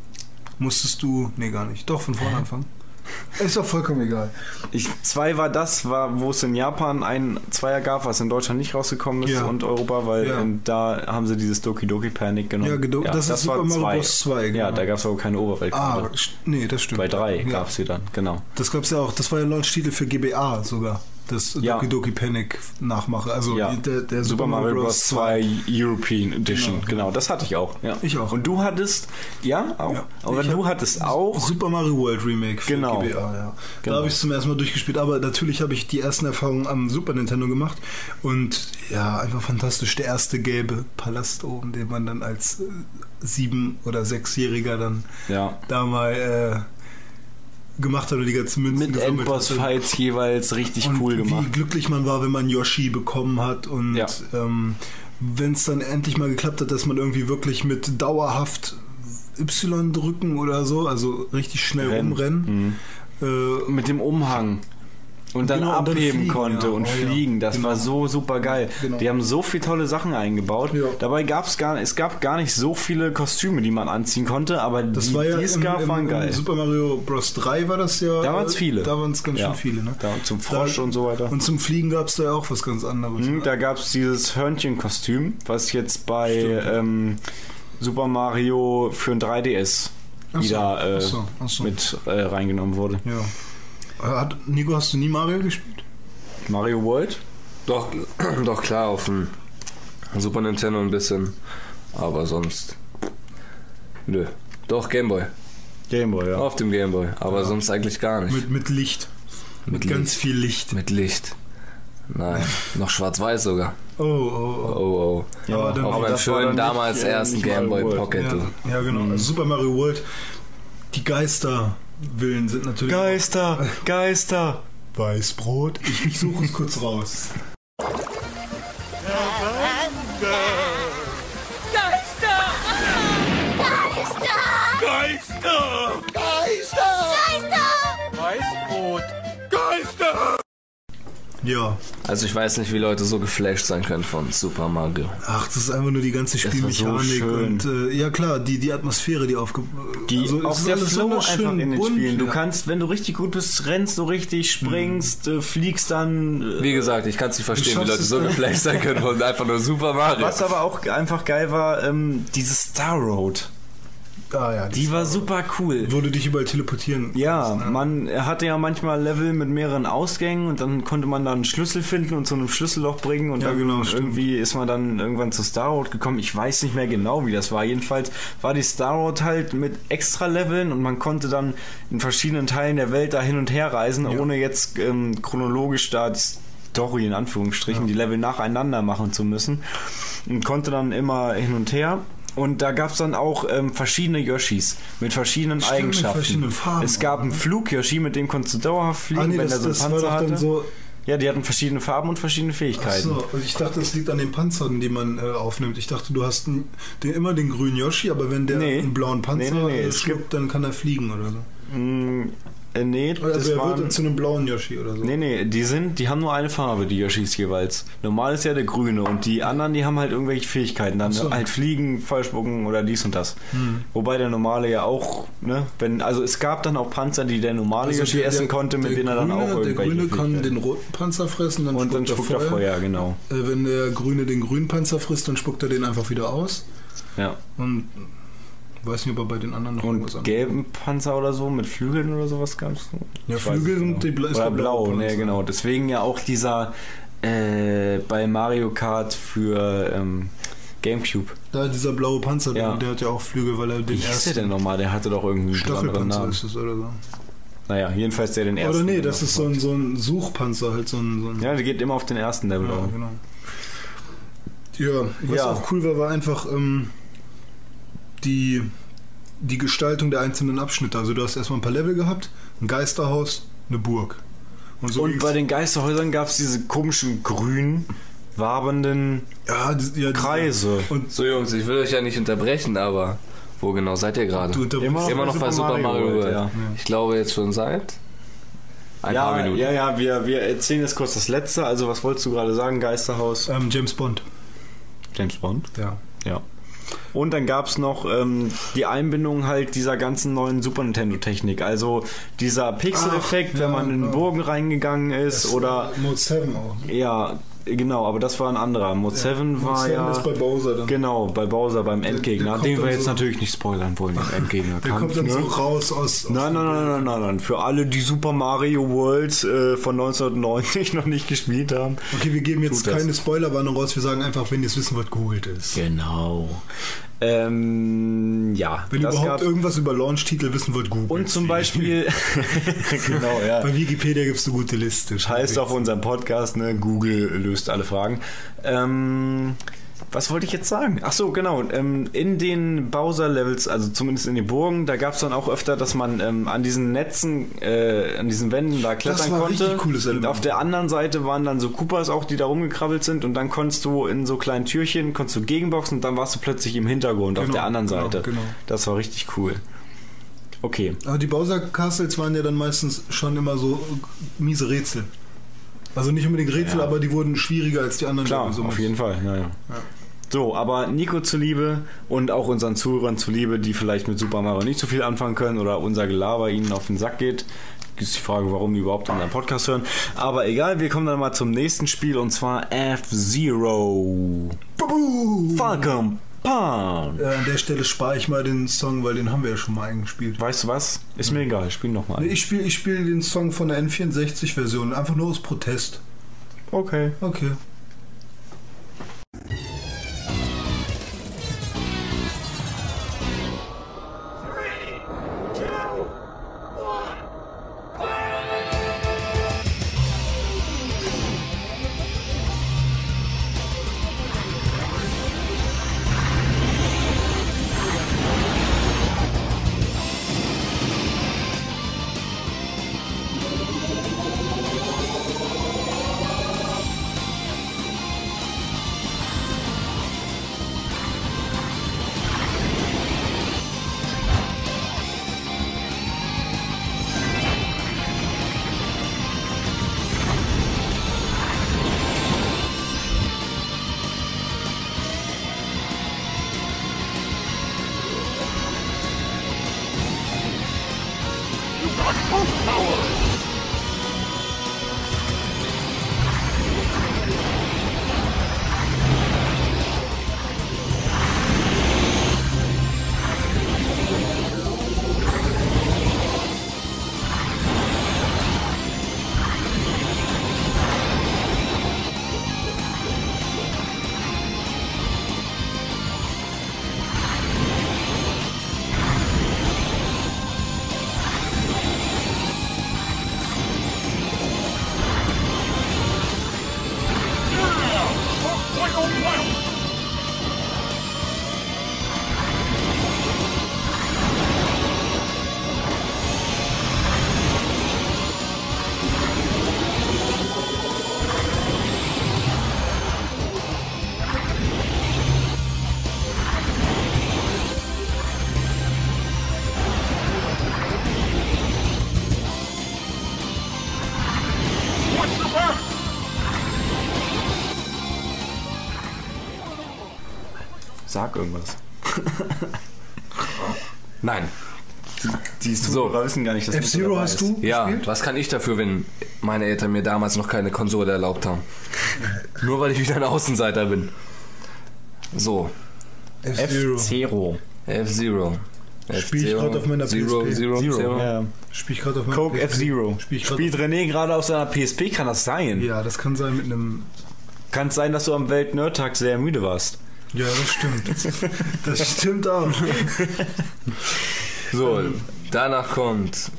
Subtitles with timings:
[0.61, 1.31] musstest du.
[1.37, 1.89] Nee, gar nicht.
[1.89, 2.65] Doch, von vorne anfangen.
[3.43, 4.29] Ist doch vollkommen egal.
[4.71, 8.59] Ich, zwei war das, war, wo es in Japan ein Zweier gab, was in Deutschland
[8.59, 9.45] nicht rausgekommen ist Ja.
[9.45, 10.39] und Europa, weil Ja.
[10.39, 12.69] ähm, da haben sie dieses Doki Doki Panic genommen.
[12.71, 13.95] Ja, gedo- das ist Super Mario zwei.
[13.95, 14.19] Bros.
[14.19, 14.71] 2, Ja, genau.
[14.71, 16.15] da gab es aber keine Ah, Oberweltkarte.
[16.15, 16.99] st- nee, das stimmt.
[16.99, 17.49] Bei drei ja.
[17.49, 18.43] gab es sie dann, genau.
[18.55, 19.11] Das gab's ja auch.
[19.13, 21.01] Das war ja Launch-Titel für GBA sogar.
[21.27, 21.75] Das Ja.
[21.75, 23.31] Doki Doki Panic Nachmache.
[23.33, 23.73] Also Ja.
[23.73, 24.99] der, der Super Mario Bros.
[25.07, 27.77] 2 European Edition, genau, das hatte ich auch.
[27.81, 27.95] Ja.
[28.01, 28.31] Ich auch.
[28.33, 29.07] Und du hattest,
[29.41, 29.93] ja, auch.
[29.93, 30.03] Ja.
[30.23, 31.39] Aber Ich du hattest auch.
[31.39, 32.99] Super Mario World Remake für Genau.
[32.99, 33.29] GBA, ja.
[33.31, 33.53] Genau.
[33.83, 36.67] Da habe ich es zum ersten Mal durchgespielt, aber natürlich habe ich die ersten Erfahrungen
[36.67, 37.77] am Super Nintendo gemacht
[38.23, 39.95] und ja, einfach fantastisch.
[39.95, 42.63] Der erste gelbe Palast oben, den man dann als äh,
[43.21, 45.57] sieben- oder sechsjähriger dann Ja.
[45.67, 46.59] da mal äh,
[47.79, 49.19] gemacht hat und die ganzen Münzen Mit gesammelt.
[49.21, 51.53] Endboss-Fights jeweils richtig und cool wie gemacht.
[51.53, 54.05] glücklich man war, wenn man Yoshi bekommen hat und Ja.
[54.33, 54.75] ähm,
[55.19, 58.75] wenn es dann endlich mal geklappt hat, dass man irgendwie wirklich mit dauerhaft
[59.39, 62.11] Y drücken oder so, also richtig schnell Rennen.
[62.11, 62.75] rumrennen.
[63.21, 64.59] Äh, Mit dem Umhang.
[65.33, 66.73] Und dann Genau, und dann abheben konnte ja.
[66.73, 67.39] und Oh, fliegen.
[67.39, 67.69] Das Genau.
[67.69, 68.69] war so super geil.
[68.81, 68.97] Genau.
[68.97, 70.73] Die haben so viele tolle Sachen eingebaut.
[70.73, 70.81] Ja.
[70.99, 74.61] Dabei gab es gar, es gab gar nicht so viele Kostüme, die man anziehen konnte,
[74.61, 76.33] aber das die, war ja die es gab, waren geil.
[76.33, 77.33] Super Mario Bros.
[77.33, 78.21] 3 war das ja.
[78.21, 78.83] Da waren's viele.
[78.83, 79.47] Da waren es ganz Ja.
[79.47, 79.95] schön viele, ne?
[79.99, 81.31] Da, zum Frosch und so weiter.
[81.31, 83.25] Und zum Fliegen gab es da ja auch was ganz anderes.
[83.25, 83.41] Hm, ne?
[83.43, 87.15] Da gab es dieses Hörnchenkostüm, was jetzt bei ähm,
[87.79, 89.89] Super Mario für ein 3DS
[90.33, 91.63] Ach so, wieder äh, so, ach so.
[91.63, 92.99] mit äh, reingenommen wurde.
[93.05, 93.13] Ja.
[94.01, 95.83] Hat, Nico, hast du nie Mario gespielt?
[96.47, 97.19] Mario World?
[97.65, 97.87] Doch,
[98.45, 99.27] doch klar, auf dem
[100.17, 101.33] Super Nintendo ein bisschen.
[101.93, 102.75] Aber sonst.
[104.07, 104.25] Nö.
[104.67, 105.23] Doch, Gameboy.
[105.89, 106.37] Gameboy, ja.
[106.37, 107.07] Auf dem Gameboy.
[107.19, 108.33] Aber sonst eigentlich gar nicht.
[108.33, 109.07] Mit, mit Licht.
[109.65, 110.21] Mit, Mit ganz Licht.
[110.21, 110.73] viel Licht.
[110.73, 111.35] Mit Licht.
[112.07, 112.43] Nein,
[112.75, 113.73] noch schwarz-weiß sogar.
[113.97, 114.73] Oh, oh, oh.
[114.75, 115.25] Oh, oh.
[115.47, 117.97] Ja, Aber dann- Auf meinem schönen damals äh, ersten nicht Game Boy Mario World.
[118.11, 118.25] Pocket.
[118.65, 119.01] Ja, ja genau.
[119.11, 120.01] Also Super Mario World.
[120.95, 121.03] Die
[122.01, 122.93] Geisterwillen sind natürlich.
[122.93, 124.63] Geister, Geister.
[124.95, 125.79] Weißbrot.
[125.83, 127.29] Ich, ich suche es kurz raus.
[141.43, 141.77] Ja.
[142.07, 145.09] Also ich weiß nicht, wie Leute so geflasht sein können von Super Mario.
[145.25, 147.45] Ach, das ist einfach nur die ganze war so Spielmechanik schön.
[147.45, 149.63] und äh, ja klar, die, die Atmosphäre, die aufge...
[150.09, 152.17] Die, also, es auch ist der Flow einfach in den bunt, Spielen.
[152.17, 152.31] Du ja.
[152.31, 156.41] kannst, wenn du richtig gut bist, rennst du richtig, springst, äh, fliegst dann.
[156.41, 159.21] Äh, Wie gesagt, ich kann es nicht verstehen, wie Leute so geflasht sein können von
[159.21, 160.25] einfach nur Super Mario.
[160.25, 163.49] was aber auch einfach geil war, ähm, diese Star Road.
[164.33, 165.87] Ah, ja, Die war super cool.
[165.87, 167.65] Du dich überall teleportieren Ja, ne?
[167.65, 171.83] man hatte ja manchmal Level mit mehreren Ausgängen und dann konnte man dann einen Schlüssel
[171.83, 175.31] finden und zu einem Schlüsselloch bringen und Ja, dann genau, irgendwie ist man dann irgendwann
[175.31, 176.19] zu Star Road gekommen.
[176.19, 177.63] Ich weiß nicht mehr genau, wie das war.
[177.63, 178.11] Jedenfalls
[178.41, 181.53] war die Star Road halt mit extra Leveln und man konnte dann
[181.89, 186.09] in verschiedenen Teilen der Welt da hin und her reisen, ohne jetzt ähm, chronologisch da
[186.09, 186.19] die
[186.71, 189.61] Story in Anführungsstrichen, die Level nacheinander machen zu müssen
[190.27, 191.99] und konnte dann immer hin und her.
[192.35, 196.17] Und da gab es dann auch ähm, verschiedene Yoshis mit verschiedenen Stimmt, mit Eigenschaften.
[196.19, 199.49] verschiedenen Farben es gab einen Flug-Yoshi, mit dem konntest du dauerhaft fliegen, Ah, nee, wenn
[199.49, 200.37] das, er so einen Panzer hatte.
[200.37, 200.65] so...
[201.07, 203.09] Ja, die hatten verschiedene Farben und verschiedene Fähigkeiten.
[203.09, 205.79] Achso, also ich dachte, das liegt an den Panzern, die man äh, aufnimmt.
[205.79, 206.65] Ich dachte, du hast einen,
[207.01, 208.77] den, immer den grünen Yoshi, aber wenn der Nee.
[208.79, 211.37] einen blauen Panzer Nee, nee, nee, äh, schluckt, dann kann er fliegen oder so.
[212.73, 215.03] Äh, nee, Oder das er waren, wird zu einem blauen Yoshi oder so.
[215.03, 217.85] nee, nee, die sind, die haben nur eine Farbe, die Yoshis jeweils.
[218.01, 221.25] Normal ist ja der grüne und die anderen, die haben halt irgendwelche Fähigkeiten, dann so.
[221.25, 221.33] Hm.
[221.33, 223.35] halt fliegen, Fallspucken oder dies und das.
[223.93, 227.53] Wobei der normale ja auch, ne, wenn, also es gab dann auch Panzer, die der
[227.53, 229.91] normale Also Yoshi der- essen der- konnte, mit der denen er dann auch Der irgendwelche
[229.91, 233.17] Grüne kann den roten Panzer fressen, dann und dann spuckt er Feuer, genau.
[233.29, 236.65] Äh, wenn der Grüne den grünen Panzer frisst, dann spuckt er den einfach wieder aus.
[237.17, 237.35] Ja.
[237.57, 237.89] Und
[238.83, 241.65] weiß nicht, ob er bei den anderen noch Und anderes- gelben Panzer oder so mit
[241.67, 242.89] Flügeln oder sowas gab es?
[243.27, 245.43] Ja, Flügel sind die bla- ist Oder der blaue blau, ne, genau.
[245.43, 246.73] Deswegen ja auch dieser
[247.21, 250.29] äh, bei Mario Kart für ähm,
[250.81, 251.27] Gamecube.
[251.51, 252.75] Da dieser blaue Panzer, Ja.
[252.75, 254.77] der, hat ja auch Flügel, weil er Wie den hieß der ersten denn nochmal?
[254.79, 255.53] Der hatte doch irgendwie
[256.19, 256.31] Namen.
[256.31, 256.85] ist es oder so.
[257.67, 258.75] Naja, jedenfalls der den ersten.
[258.77, 259.05] Oder nee, genau.
[259.05, 261.21] das ist so ein, so ein Suchpanzer, halt so ein.
[261.21, 262.67] So ein Ja, der geht immer auf den ersten Level.
[262.67, 262.91] Ja, auf.
[262.91, 263.09] genau.
[264.77, 265.51] Ja, was Ja.
[265.51, 266.89] auch cool war, war einfach ähm,
[268.23, 268.63] die
[269.43, 270.97] die Gestaltung der einzelnen Abschnitte.
[270.99, 272.29] Also du hast erstmal ein paar Level gehabt,
[272.61, 274.17] ein Geisterhaus, eine Burg.
[274.81, 277.85] Und, so Und bei den Geisterhäusern gab es diese komischen grün
[278.35, 280.79] wabernden ja, das, ja, Kreise.
[280.89, 283.17] Und So Jungs, ich will euch ja nicht unterbrechen, aber
[283.59, 284.53] wo genau seid ihr gerade?
[284.77, 286.31] Immer noch Immer noch bei Super Mario World.
[286.33, 286.51] ja.
[286.75, 287.93] Ich glaube jetzt schon seit
[289.03, 289.59] ein paar Ja, Minuten.
[289.59, 291.65] ja, ja, wir, wir erzählen jetzt kurz das letzte.
[291.65, 292.79] Also, was wolltest du gerade sagen?
[292.79, 293.49] Geisterhaus?
[293.49, 294.21] ähm, James Bond.
[295.15, 295.67] James Bond?
[295.77, 295.97] Ja.
[296.25, 296.41] Ja.
[297.13, 301.61] Und dann gab es noch ähm, die Einbindung halt dieser ganzen neuen Super Nintendo-Technik.
[301.61, 302.03] Also
[302.39, 304.13] dieser Pixel-Effekt, Ach, wenn ja, man in den genau.
[304.13, 305.51] Bogen reingegangen ist.
[305.53, 306.75] oder Mode 7 auch.
[306.85, 306.93] ne?
[306.93, 308.95] ja, genau, aber das war ein anderer.
[308.95, 310.11] Mode 7 Mode war 7 ja.
[310.11, 310.87] ist bei Bowser dann.
[310.87, 314.33] Genau, bei Bowser beim Endgegner, kommt den wir jetzt so- natürlich nicht spoilern wollen, den
[314.37, 314.79] Endgegner.
[314.81, 316.25] Der kommt dann so raus aus.
[316.25, 317.39] aus Nein, nein, nein, nein, nein, nein.
[317.39, 321.97] Für alle, die Super Mario World äh, von 1990 noch nicht gespielt haben.
[322.13, 323.95] Okay, wir geben jetzt keine Spoilerwarnung raus.
[323.95, 325.75] Wir sagen einfach, wenn ihr es wissen wollt, googelt es.
[325.75, 326.49] Genau.
[327.23, 332.07] Ähm, ja, Wenn ihr das überhaupt irgendwas über Launch-Titel wissen wollt, googelt Und zum Beispiel,
[333.07, 333.61] genau, ja.
[333.61, 335.15] Bei Wikipedia gibt es eine gute Liste.
[335.17, 338.21] Heißt auf unserem Podcast, ne, Google löst alle Fragen.
[338.63, 339.55] Ähm,
[340.11, 340.99] was wollte ich jetzt sagen?
[341.03, 341.63] Ach so, genau.
[341.71, 345.77] Ähm, in den Bowser-Levels, also zumindest in den Burgen, da gab es dann auch öfter,
[345.77, 349.63] dass man ähm, an diesen Netzen, äh, an diesen Wänden da klettern war ein konnte.
[349.63, 350.27] richtig cooles und Element.
[350.27, 353.49] auf der anderen Seite waren dann so Koopas auch, die da rumgekrabbelt sind und dann
[353.49, 356.87] konntest du in so kleinen Türchen, konntest du gegenboxen und dann warst du plötzlich im
[356.87, 358.21] Hintergrund auf Genau, der anderen genau, Seite.
[358.23, 358.41] genau.
[358.67, 359.55] Das war richtig cool.
[360.63, 360.95] Okay.
[361.05, 363.79] Aber die Bowser Castles waren ja dann meistens schon immer so
[364.37, 365.05] miese Rätsel.
[365.95, 366.85] Also nicht unbedingt Rätsel, Ja.
[366.85, 368.25] aber die wurden schwieriger als die anderen.
[368.27, 369.17] Klar, auf jeden Fall.
[369.25, 369.51] Ja, ja.
[370.29, 374.79] So, aber Nico zuliebe und auch unseren Zuhörern zuliebe, die vielleicht mit Super Mario nicht
[374.79, 377.43] so viel anfangen können oder unser Gelaber ihnen auf den Sack geht,
[377.97, 379.81] ist die Frage, warum die überhaupt unseren Podcast hören.
[380.15, 384.49] Aber egal, wir kommen dann mal zum nächsten Spiel und zwar F-Zero.
[385.57, 387.19] Falcon Punch.
[387.19, 389.75] Äh, an der Stelle spare ich mal den Song, weil den haben wir ja schon
[389.75, 390.39] mal eingespielt.
[390.39, 391.01] Weißt du was?
[391.17, 392.21] Ist mir egal, spiel nochmal.
[392.21, 396.01] Nee, Ich spiele ich spiel den Song von der N64-Version, einfach nur aus Protest.
[396.71, 397.11] Okay.
[397.21, 397.51] Okay.
[521.21, 521.77] Sag irgendwas.
[524.23, 524.47] Nein.
[525.61, 527.41] Die Zuhörer wissen gar nicht, dass F-Zero dabei hast ist.
[527.41, 527.59] du?
[527.61, 528.07] Ja, gespielt?
[528.07, 529.05] was kann ich dafür, wenn
[529.41, 531.61] meine Eltern mir damals noch keine Konsole erlaubt haben?
[532.63, 534.09] Nur weil ich wieder ein Außenseiter bin.
[535.37, 535.69] So,
[536.41, 536.95] F-Zero.
[536.95, 537.57] F-Zero.
[537.85, 538.57] F-Zero.
[539.19, 540.55] Spiel ich grad auf meiner Zero, PSP.
[540.55, 540.95] Zero, Zero.
[540.97, 541.19] Zero.
[541.19, 541.45] Ja.
[541.71, 542.63] Spiel ich gerade auf meinem Coke PSP.
[542.63, 543.17] F-Zero.
[543.19, 545.11] Spiel Spielt René gerade auf seiner PSP?
[545.11, 545.83] Kann das sein?
[545.83, 547.03] Ja, das kann sein mit einem.
[547.69, 549.99] Kann es sein, dass du am Welt-Nerd-Tag sehr müde warst?
[550.33, 551.51] Ja, das stimmt.
[551.85, 552.71] Das stimmt auch.
[554.71, 555.01] So,
[555.51, 556.51] danach kommt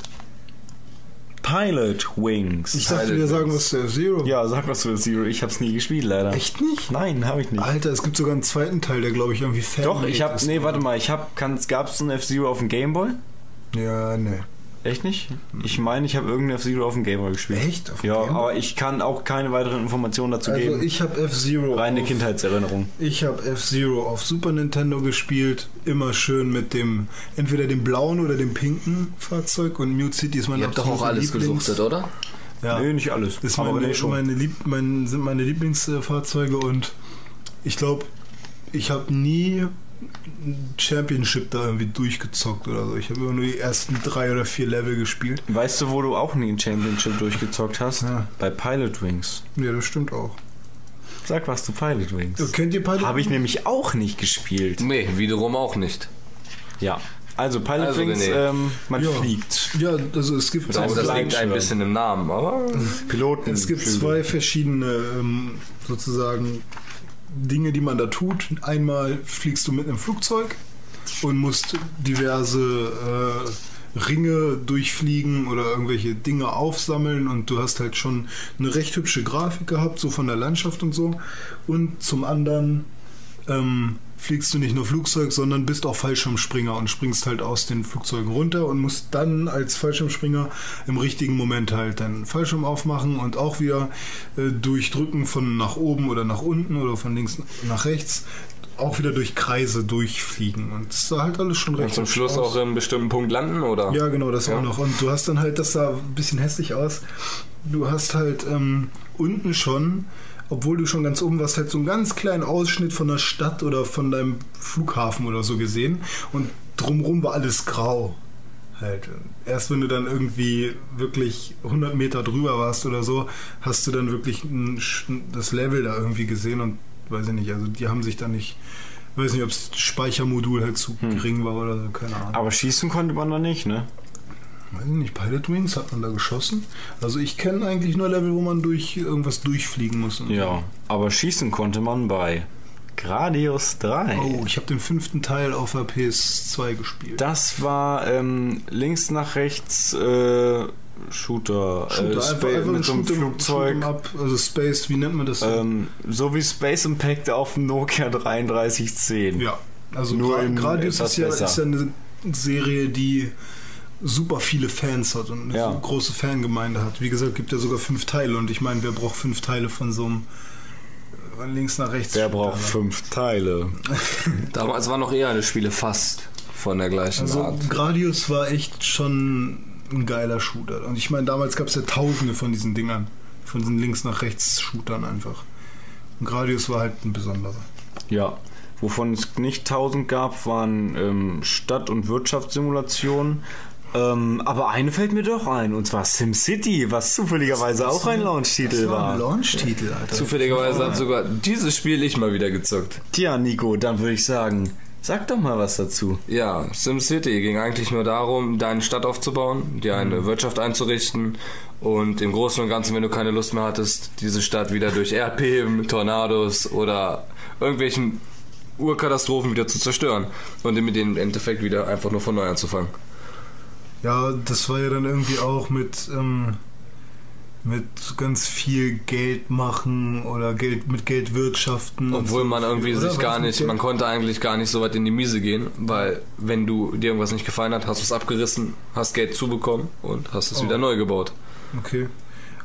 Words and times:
Pilot 1.42 2.08
Wings. 2.16 2.74
Ich 2.74 2.86
dachte, 2.86 3.16
wir 3.16 3.26
sagen 3.26 3.52
was 3.52 3.68
zu 3.68 3.78
F-Zero. 3.78 4.24
Ja, 4.24 4.46
sag 4.46 4.68
was 4.68 4.80
zu 4.80 4.92
F-Zero. 4.92 5.24
Ich 5.24 5.42
hab's 5.42 5.60
nie 5.60 5.72
gespielt, 5.72 6.04
leider. 6.04 6.32
Echt 6.32 6.60
nicht? 6.60 6.90
Nein, 6.90 7.26
habe 7.26 7.40
ich 7.42 7.50
nicht. 7.50 7.62
Alter, 7.62 7.90
es 7.90 8.02
gibt 8.02 8.16
sogar 8.16 8.32
einen 8.32 8.42
zweiten 8.42 8.80
Teil, 8.80 9.00
der 9.00 9.10
glaube 9.10 9.34
ich 9.34 9.42
irgendwie 9.42 9.62
Fan 9.62 9.84
Doch, 9.84 10.04
ich 10.04 10.22
hab, 10.22 10.40
nee, 10.42 10.62
warte 10.62 10.78
mal, 10.78 10.96
ich 10.96 11.10
hab, 11.10 11.34
kann, 11.36 11.58
gab's 11.68 12.00
einen 12.00 12.10
F-Zero 12.10 12.48
auf 12.48 12.58
dem 12.58 12.68
Gameboy? 12.68 13.10
Ja, 13.74 14.16
nee. 14.16 14.40
Echt 14.84 15.04
nicht? 15.04 15.28
Ich 15.62 15.78
meine, 15.78 16.06
ich 16.06 16.16
habe 16.16 16.28
irgendein 16.28 16.56
F-Zero 16.56 16.84
auf 16.84 16.94
dem 16.94 17.04
Gameboy 17.04 17.30
gespielt. 17.32 17.60
Echt? 17.64 17.92
Auf 17.92 18.00
dem 18.00 18.08
Ja, 18.08 18.16
aber 18.16 18.56
ich 18.56 18.74
kann 18.74 19.00
auch 19.00 19.22
keine 19.22 19.52
weiteren 19.52 19.80
Informationen 19.82 20.32
dazu 20.32 20.50
Also 20.50 20.60
geben. 20.70 20.82
ich 20.82 21.00
habe 21.00 21.22
F-Zero. 21.22 21.74
Reine 21.74 22.00
auf- 22.02 22.08
Kindheitserinnerung. 22.08 22.88
Ich 22.98 23.22
habe 23.22 23.44
F-Zero 23.44 24.02
auf 24.02 24.24
Super 24.24 24.50
Nintendo 24.50 25.00
gespielt, 25.00 25.68
immer 25.84 26.12
schön 26.12 26.50
mit 26.50 26.74
dem, 26.74 27.06
entweder 27.36 27.66
dem 27.68 27.84
blauen 27.84 28.18
oder 28.18 28.34
dem 28.34 28.54
pinken 28.54 29.14
Fahrzeug 29.18 29.78
und 29.78 29.96
Mute 29.96 30.16
City 30.16 30.38
ist 30.38 30.48
mein 30.48 30.58
Ihr 30.58 30.66
habt 30.66 30.78
doch 30.78 30.88
auch 30.88 31.02
alles 31.02 31.26
Lieblings- 31.32 31.32
gesuchtet, 31.32 31.78
oder? 31.78 32.08
Ja, 32.62 32.80
Nee, 32.80 32.92
nicht 32.92 33.10
alles. 33.10 33.38
das 33.40 33.56
meine, 33.58 33.80
nee, 33.80 33.94
schon. 33.94 34.10
meine 34.10 34.32
Lieb, 34.34 34.52
mein, 34.66 35.06
sind 35.06 35.20
meine 35.20 35.42
Lieblingsfahrzeuge 35.44 36.56
und 36.56 36.92
ich 37.64 37.76
glaube, 37.76 38.04
ich 38.72 38.90
habe 38.90 39.12
nie 39.14 39.66
Championship 40.78 41.50
da 41.50 41.66
irgendwie 41.66 41.86
durchgezockt 41.86 42.66
oder 42.68 42.86
so. 42.86 42.96
Ich 42.96 43.10
habe 43.10 43.20
immer 43.20 43.32
nur 43.32 43.44
die 43.44 43.58
ersten 43.58 43.98
drei 44.02 44.32
oder 44.32 44.44
vier 44.44 44.66
Level 44.66 44.96
gespielt. 44.96 45.42
Weißt 45.48 45.80
du, 45.80 45.90
wo 45.90 46.02
du 46.02 46.16
auch 46.16 46.34
nie 46.34 46.50
ein 46.50 46.58
Championship 46.58 47.18
durchgezockt 47.18 47.80
hast? 47.80 48.02
Ja. 48.02 48.26
Bei 48.38 48.50
Pilot 48.50 49.02
Wings. 49.02 49.42
Ja, 49.56 49.72
das 49.72 49.84
stimmt 49.84 50.12
auch. 50.12 50.34
Sag 51.24 51.46
was 51.46 51.64
zu 51.64 51.72
Pilot 51.72 52.16
Wings. 52.16 52.38
So, 52.38 52.48
kennt 52.48 52.74
ihr 52.74 52.82
Pilot 52.82 53.02
Habe 53.02 53.20
ich 53.20 53.28
nämlich 53.28 53.66
auch 53.66 53.94
nicht 53.94 54.18
gespielt. 54.18 54.80
Nee, 54.80 55.08
wiederum 55.16 55.54
auch 55.54 55.76
nicht. 55.76 56.08
Ja. 56.80 57.00
Also 57.36 57.60
Pilot 57.60 57.86
Also, 57.86 58.00
Wings, 58.02 58.20
René. 58.22 58.50
ähm, 58.50 58.70
man 58.88 59.02
Ja. 59.02 59.10
fliegt. 59.10 59.70
Ja, 59.78 59.96
also 60.14 60.36
es 60.36 60.50
gibt, 60.50 60.76
Also 60.76 60.94
das 60.94 61.16
liegt 61.16 61.34
ein 61.36 61.50
bisschen 61.50 61.80
im 61.80 61.92
Namen, 61.92 62.30
aber 62.30 62.66
Piloten. 63.08 63.52
Es 63.52 63.66
gibt 63.66 63.80
Flügel. 63.82 64.00
zwei 64.00 64.24
verschiedene 64.24 64.86
ähm, 65.18 65.52
sozusagen 65.88 66.62
Dinge, 67.34 67.72
die 67.72 67.80
man 67.80 67.98
da 67.98 68.06
tut. 68.06 68.48
Einmal 68.62 69.18
fliegst 69.24 69.66
du 69.68 69.72
mit 69.72 69.86
einem 69.86 69.98
Flugzeug 69.98 70.56
und 71.22 71.38
musst 71.38 71.76
diverse 71.98 72.92
äh, 73.96 73.98
Ringe 73.98 74.56
durchfliegen 74.56 75.48
oder 75.48 75.64
irgendwelche 75.64 76.14
Dinge 76.14 76.52
aufsammeln 76.52 77.28
und 77.28 77.50
du 77.50 77.58
hast 77.58 77.80
halt 77.80 77.96
schon 77.96 78.28
eine 78.58 78.74
recht 78.74 78.96
hübsche 78.96 79.22
Grafik 79.22 79.66
gehabt, 79.66 79.98
so 79.98 80.08
von 80.10 80.26
der 80.26 80.36
Landschaft 80.36 80.82
und 80.82 80.94
so. 80.94 81.20
Und 81.66 82.02
zum 82.02 82.24
anderen 82.24 82.84
ähm, 83.48 83.98
fliegst 84.22 84.54
du 84.54 84.58
nicht 84.58 84.74
nur 84.74 84.86
Flugzeug, 84.86 85.32
sondern 85.32 85.66
bist 85.66 85.84
auch 85.84 85.96
Fallschirmspringer 85.96 86.76
und 86.76 86.88
springst 86.88 87.26
halt 87.26 87.42
aus 87.42 87.66
den 87.66 87.82
Flugzeugen 87.82 88.30
runter 88.30 88.66
und 88.66 88.78
musst 88.78 89.08
dann 89.10 89.48
als 89.48 89.74
Fallschirmspringer 89.76 90.48
im 90.86 90.96
richtigen 90.96 91.36
Moment 91.36 91.72
halt 91.72 91.98
deinen 91.98 92.24
Fallschirm 92.24 92.64
aufmachen 92.64 93.18
und 93.18 93.36
auch 93.36 93.58
wieder 93.58 93.88
äh, 94.36 94.50
durchdrücken 94.52 95.26
von 95.26 95.56
nach 95.56 95.76
oben 95.76 96.08
oder 96.08 96.22
nach 96.22 96.40
unten 96.40 96.76
oder 96.76 96.96
von 96.96 97.16
links 97.16 97.38
nach 97.68 97.84
rechts 97.84 98.24
auch 98.78 98.98
wieder 98.98 99.10
durch 99.12 99.34
Kreise 99.34 99.82
durchfliegen 99.84 100.70
und 100.72 100.88
das 100.88 101.08
sah 101.08 101.22
halt 101.24 101.38
alles 101.40 101.58
schon 101.58 101.74
recht 101.74 101.88
und 101.88 101.94
zum 101.94 102.06
Schluss 102.06 102.38
aus. 102.38 102.52
auch 102.52 102.54
in 102.56 102.62
einem 102.62 102.74
bestimmten 102.74 103.08
Punkt 103.08 103.30
landen, 103.32 103.62
oder? 103.62 103.92
Ja, 103.92 104.06
genau, 104.08 104.30
das 104.30 104.46
Ja. 104.46 104.58
auch 104.58 104.62
noch. 104.62 104.78
Und 104.78 105.00
du 105.00 105.10
hast 105.10 105.28
dann 105.28 105.40
halt, 105.40 105.58
das 105.58 105.72
sah 105.72 105.90
ein 105.90 106.14
bisschen 106.14 106.38
hässlich 106.38 106.74
aus. 106.74 107.02
Du 107.64 107.90
hast 107.90 108.14
halt 108.14 108.46
ähm, 108.48 108.88
unten 109.18 109.52
schon, 109.52 110.06
obwohl 110.52 110.76
du 110.76 110.84
schon 110.84 111.02
ganz 111.02 111.22
oben 111.22 111.38
warst, 111.38 111.56
halt 111.56 111.70
so 111.70 111.78
einen 111.78 111.86
ganz 111.86 112.14
kleinen 112.14 112.42
Ausschnitt 112.42 112.92
von 112.92 113.08
der 113.08 113.16
Stadt 113.16 113.62
oder 113.62 113.86
von 113.86 114.10
deinem 114.10 114.36
Flughafen 114.52 115.24
oder 115.26 115.42
so 115.42 115.56
gesehen. 115.56 116.02
Und 116.30 116.50
drumrum 116.76 117.22
war 117.22 117.32
alles 117.32 117.64
grau. 117.64 118.14
Halt. 118.78 119.08
Erst 119.46 119.70
wenn 119.70 119.80
du 119.80 119.86
dann 119.86 120.06
irgendwie 120.06 120.74
wirklich 120.94 121.54
100 121.64 121.94
Meter 121.94 122.22
drüber 122.22 122.58
warst 122.58 122.84
oder 122.84 123.02
so, 123.02 123.30
hast 123.62 123.86
du 123.86 123.92
dann 123.92 124.10
wirklich 124.10 124.44
ein, 124.44 124.78
das 125.32 125.52
Level 125.52 125.84
da 125.84 125.96
irgendwie 125.96 126.26
gesehen 126.26 126.60
und 126.60 126.78
weiß 127.08 127.28
ich 127.28 127.32
nicht, 127.32 127.50
also 127.50 127.66
die 127.68 127.88
haben 127.88 128.02
sich 128.02 128.18
da 128.18 128.28
nicht, 128.28 128.58
weiß 129.16 129.32
nicht, 129.32 129.42
ob 129.42 129.48
das 129.48 129.70
Speichermodul 129.74 130.62
halt 130.62 130.76
zu 130.76 130.96
gering 131.00 131.46
war 131.46 131.54
oder 131.54 131.78
so, 131.78 131.88
keine 131.90 132.14
Ahnung. 132.16 132.34
Aber 132.34 132.50
schießen 132.50 132.90
konnte 132.90 133.14
man 133.14 133.30
da 133.30 133.38
nicht, 133.38 133.64
ne? 133.64 133.86
Weiß 134.72 134.84
ich 134.84 134.90
nicht, 134.90 135.14
Pilot 135.14 135.50
Wings 135.50 135.76
hat 135.76 135.92
man 135.92 136.02
da 136.02 136.08
geschossen? 136.08 136.64
Also 137.00 137.18
ich 137.18 137.36
kenne 137.36 137.66
eigentlich 137.66 137.96
nur 137.96 138.08
Level, 138.08 138.32
wo 138.32 138.40
man 138.40 138.62
durch 138.62 138.96
irgendwas 138.96 139.40
durchfliegen 139.42 140.00
muss. 140.00 140.20
und 140.20 140.30
Ja. 140.30 140.62
Aber 140.88 141.10
schießen 141.10 141.50
konnte 141.50 141.80
man 141.80 142.08
bei 142.08 142.46
Gradius 142.96 143.78
3. 143.78 144.14
so. 144.16 144.22
Oh, 144.22 144.44
ich 144.46 144.56
habe 144.56 144.66
den 144.66 144.78
fünften 144.80 145.22
Teil 145.22 145.52
auf 145.52 145.72
der 145.72 145.82
PS2 145.82 146.74
gespielt. 146.74 147.20
Das 147.20 147.60
war 147.60 148.06
ähm, 148.06 148.62
links 148.70 149.10
nach 149.10 149.34
rechts 149.34 149.92
äh, 149.92 150.66
Shooter, 151.10 151.88
Shooter, 151.90 151.90
äh, 151.90 152.06
einfach, 152.06 152.48
einfach 152.48 152.48
ein 152.48 152.72
mit 152.72 152.84
so 152.84 152.92
einem 152.92 153.06
Flugzeug. 153.06 153.84
Up, 153.84 154.08
also 154.18 154.36
Space, 154.36 154.88
wie 154.88 154.96
nennt 154.96 155.14
man 155.14 155.26
das? 155.26 155.42
Ähm, 155.42 155.88
so 156.08 156.34
wie 156.34 156.42
Space 156.42 156.84
Impact 156.84 157.28
auf 157.28 157.54
dem 157.54 157.66
Nokia 157.66 158.08
3310. 158.08 159.40
ja, 159.40 159.58
also 159.94 160.14
nur 160.14 160.42
Gradius 160.54 161.00
ist 161.00 161.16
ja, 161.16 161.28
ist 161.28 161.56
ja 161.58 161.64
eine 161.64 161.88
Serie, 162.32 162.88
die 162.88 163.32
super 164.02 164.40
viele 164.40 164.68
Fans 164.68 165.14
hat 165.14 165.30
und 165.30 165.42
eine 165.50 165.56
Ja. 165.56 165.70
große 165.70 166.12
Fangemeinde 166.12 166.82
hat. 166.84 167.00
Wie 167.00 167.08
gesagt, 167.10 167.34
gibt 167.34 167.52
ja 167.52 167.58
sogar 167.58 167.78
fünf 167.78 168.04
Teile 168.04 168.36
und 168.36 168.50
ich 168.50 168.60
meine, 168.60 168.82
wer 168.82 168.92
braucht 168.92 169.16
fünf 169.16 169.40
Teile 169.40 169.68
von 169.68 169.92
so 169.92 170.06
einem 170.06 170.22
äh, 171.40 171.46
links 171.46 171.78
nach 171.78 171.92
rechts? 171.92 172.14
Wer 172.14 172.28
braucht 172.28 172.56
ne? 172.56 172.62
fünf 172.62 173.08
Teile? 173.10 173.68
Damals 174.52 174.88
waren 174.88 175.00
noch 175.00 175.12
eher 175.12 175.28
alle 175.28 175.42
Spiele 175.42 175.70
fast 175.70 176.28
von 176.54 176.78
der 176.78 176.88
gleichen 176.90 177.22
Also 177.22 177.42
Art. 177.44 177.70
Gradius 177.70 178.28
war 178.30 178.48
echt 178.50 178.84
schon 178.84 179.58
ein 179.92 180.06
geiler 180.06 180.40
Shooter. 180.40 180.86
Und 180.86 180.96
ich 180.96 181.10
meine, 181.10 181.24
damals 181.26 181.54
gab 181.56 181.66
es 181.68 181.74
ja 181.74 181.82
tausende 181.82 182.34
von 182.34 182.52
diesen 182.52 182.74
Dingern. 182.74 183.08
Von 183.44 183.60
diesen 183.60 183.78
links 183.78 184.04
nach 184.04 184.22
rechts 184.22 184.60
Shootern 184.60 185.04
einfach. 185.04 185.42
Und 186.18 186.26
Gradius 186.26 186.68
war 186.70 186.80
halt 186.80 187.04
ein 187.04 187.12
besonderer. 187.12 187.54
Ja. 188.08 188.38
Wovon 188.80 189.12
es 189.12 189.36
nicht 189.38 189.60
1000 189.70 190.08
gab, 190.08 190.46
waren 190.46 190.96
ähm, 190.96 191.42
Stadt- 191.42 191.90
und 191.90 192.08
Wirtschaftssimulationen. 192.08 193.42
Ähm, 193.94 194.40
aber 194.44 194.70
eine 194.70 194.90
fällt 194.90 195.12
mir 195.12 195.22
doch 195.22 195.46
ein, 195.46 195.74
und 195.74 195.86
zwar 195.86 196.04
SimCity, 196.04 196.90
was 196.90 197.14
zufälligerweise 197.14 197.88
auch 197.88 198.06
ein 198.06 198.22
Launch-Titel 198.22 198.88
war 198.88 198.98
war. 198.98 199.12
ein 199.12 199.18
Launch-Titel, 199.18 199.92
Alter. 199.92 200.14
Zufälligerweise 200.14 200.84
hat 200.86 200.96
sogar 200.96 201.24
dieses 201.24 201.76
Spiel 201.76 202.02
ich 202.02 202.16
mal 202.16 202.32
wieder 202.32 202.50
gezockt. 202.50 203.00
Tja, 203.12 203.36
Nico, 203.36 203.76
dann 203.76 203.98
würde 203.98 204.14
ich 204.14 204.24
sagen, 204.24 204.70
sag 205.02 205.26
doch 205.28 205.36
mal 205.36 205.58
was 205.58 205.76
dazu. 205.76 206.18
Ja, 206.26 206.66
SimCity 206.72 207.40
ging 207.42 207.58
eigentlich 207.58 207.90
nur 207.90 208.04
darum, 208.04 208.58
deine 208.58 208.80
Stadt 208.80 209.04
aufzubauen, 209.04 209.80
dir 209.82 209.96
eine 209.96 210.24
Wirtschaft 210.24 210.58
einzurichten 210.58 211.36
und 211.80 212.22
im 212.22 212.32
Großen 212.32 212.62
und 212.62 212.70
Ganzen, 212.70 212.94
wenn 212.94 213.02
du 213.02 213.10
keine 213.10 213.30
Lust 213.30 213.52
mehr 213.52 213.64
hattest, 213.64 214.10
diese 214.20 214.40
Stadt 214.40 214.72
wieder 214.72 214.90
durch 214.90 215.12
Erdbeben, 215.12 215.86
Tornados 215.88 216.70
oder 216.70 217.24
irgendwelchen 217.60 218.20
Urkatastrophen 218.78 219.50
wieder 219.50 219.66
zu 219.66 219.78
zerstören 219.78 220.26
und 220.62 220.74
mit 220.82 220.96
denen 220.96 221.16
im 221.16 221.22
Endeffekt 221.22 221.62
wieder 221.62 221.88
einfach 221.88 222.10
nur 222.10 222.20
von 222.20 222.34
neu 222.34 222.48
anzufangen. 222.48 222.88
Ja, 224.02 224.32
das 224.32 224.68
war 224.68 224.80
ja 224.80 224.90
dann 224.90 225.04
irgendwie 225.04 225.38
auch 225.38 225.70
mit, 225.70 226.08
ähm, 226.12 226.54
mit 227.64 227.84
ganz 228.16 228.48
viel 228.48 228.98
Geld 229.06 229.48
machen 229.50 230.24
oder 230.26 230.54
Geld 230.54 230.90
mit 230.90 231.06
Geld 231.06 231.34
wirtschaften. 231.34 232.12
Obwohl 232.12 232.42
so. 232.42 232.48
man 232.48 232.64
irgendwie 232.64 232.96
Oder 232.96 233.10
sich 233.10 233.18
gar 233.20 233.38
nicht, 233.38 233.64
man 233.64 233.78
konnte 233.78 234.04
eigentlich 234.06 234.40
gar 234.40 234.56
nicht 234.56 234.70
so 234.70 234.80
weit 234.80 234.96
in 234.96 235.04
die 235.04 235.12
Miese 235.12 235.40
gehen, 235.40 235.68
weil 235.78 236.20
wenn 236.38 236.66
du 236.66 236.96
dir 236.96 237.08
irgendwas 237.08 237.30
nicht 237.32 237.44
gefallen 237.46 237.72
hat, 237.72 237.86
hast 237.86 238.00
du 238.00 238.04
es 238.04 238.10
abgerissen, 238.12 238.74
hast 238.96 239.14
Geld 239.14 239.36
zubekommen 239.36 239.88
und 240.02 240.32
hast 240.32 240.50
es 240.50 240.60
Oh. 240.60 240.64
wieder 240.64 240.78
neu 240.78 240.96
gebaut. 240.96 241.32
Okay. 241.78 242.08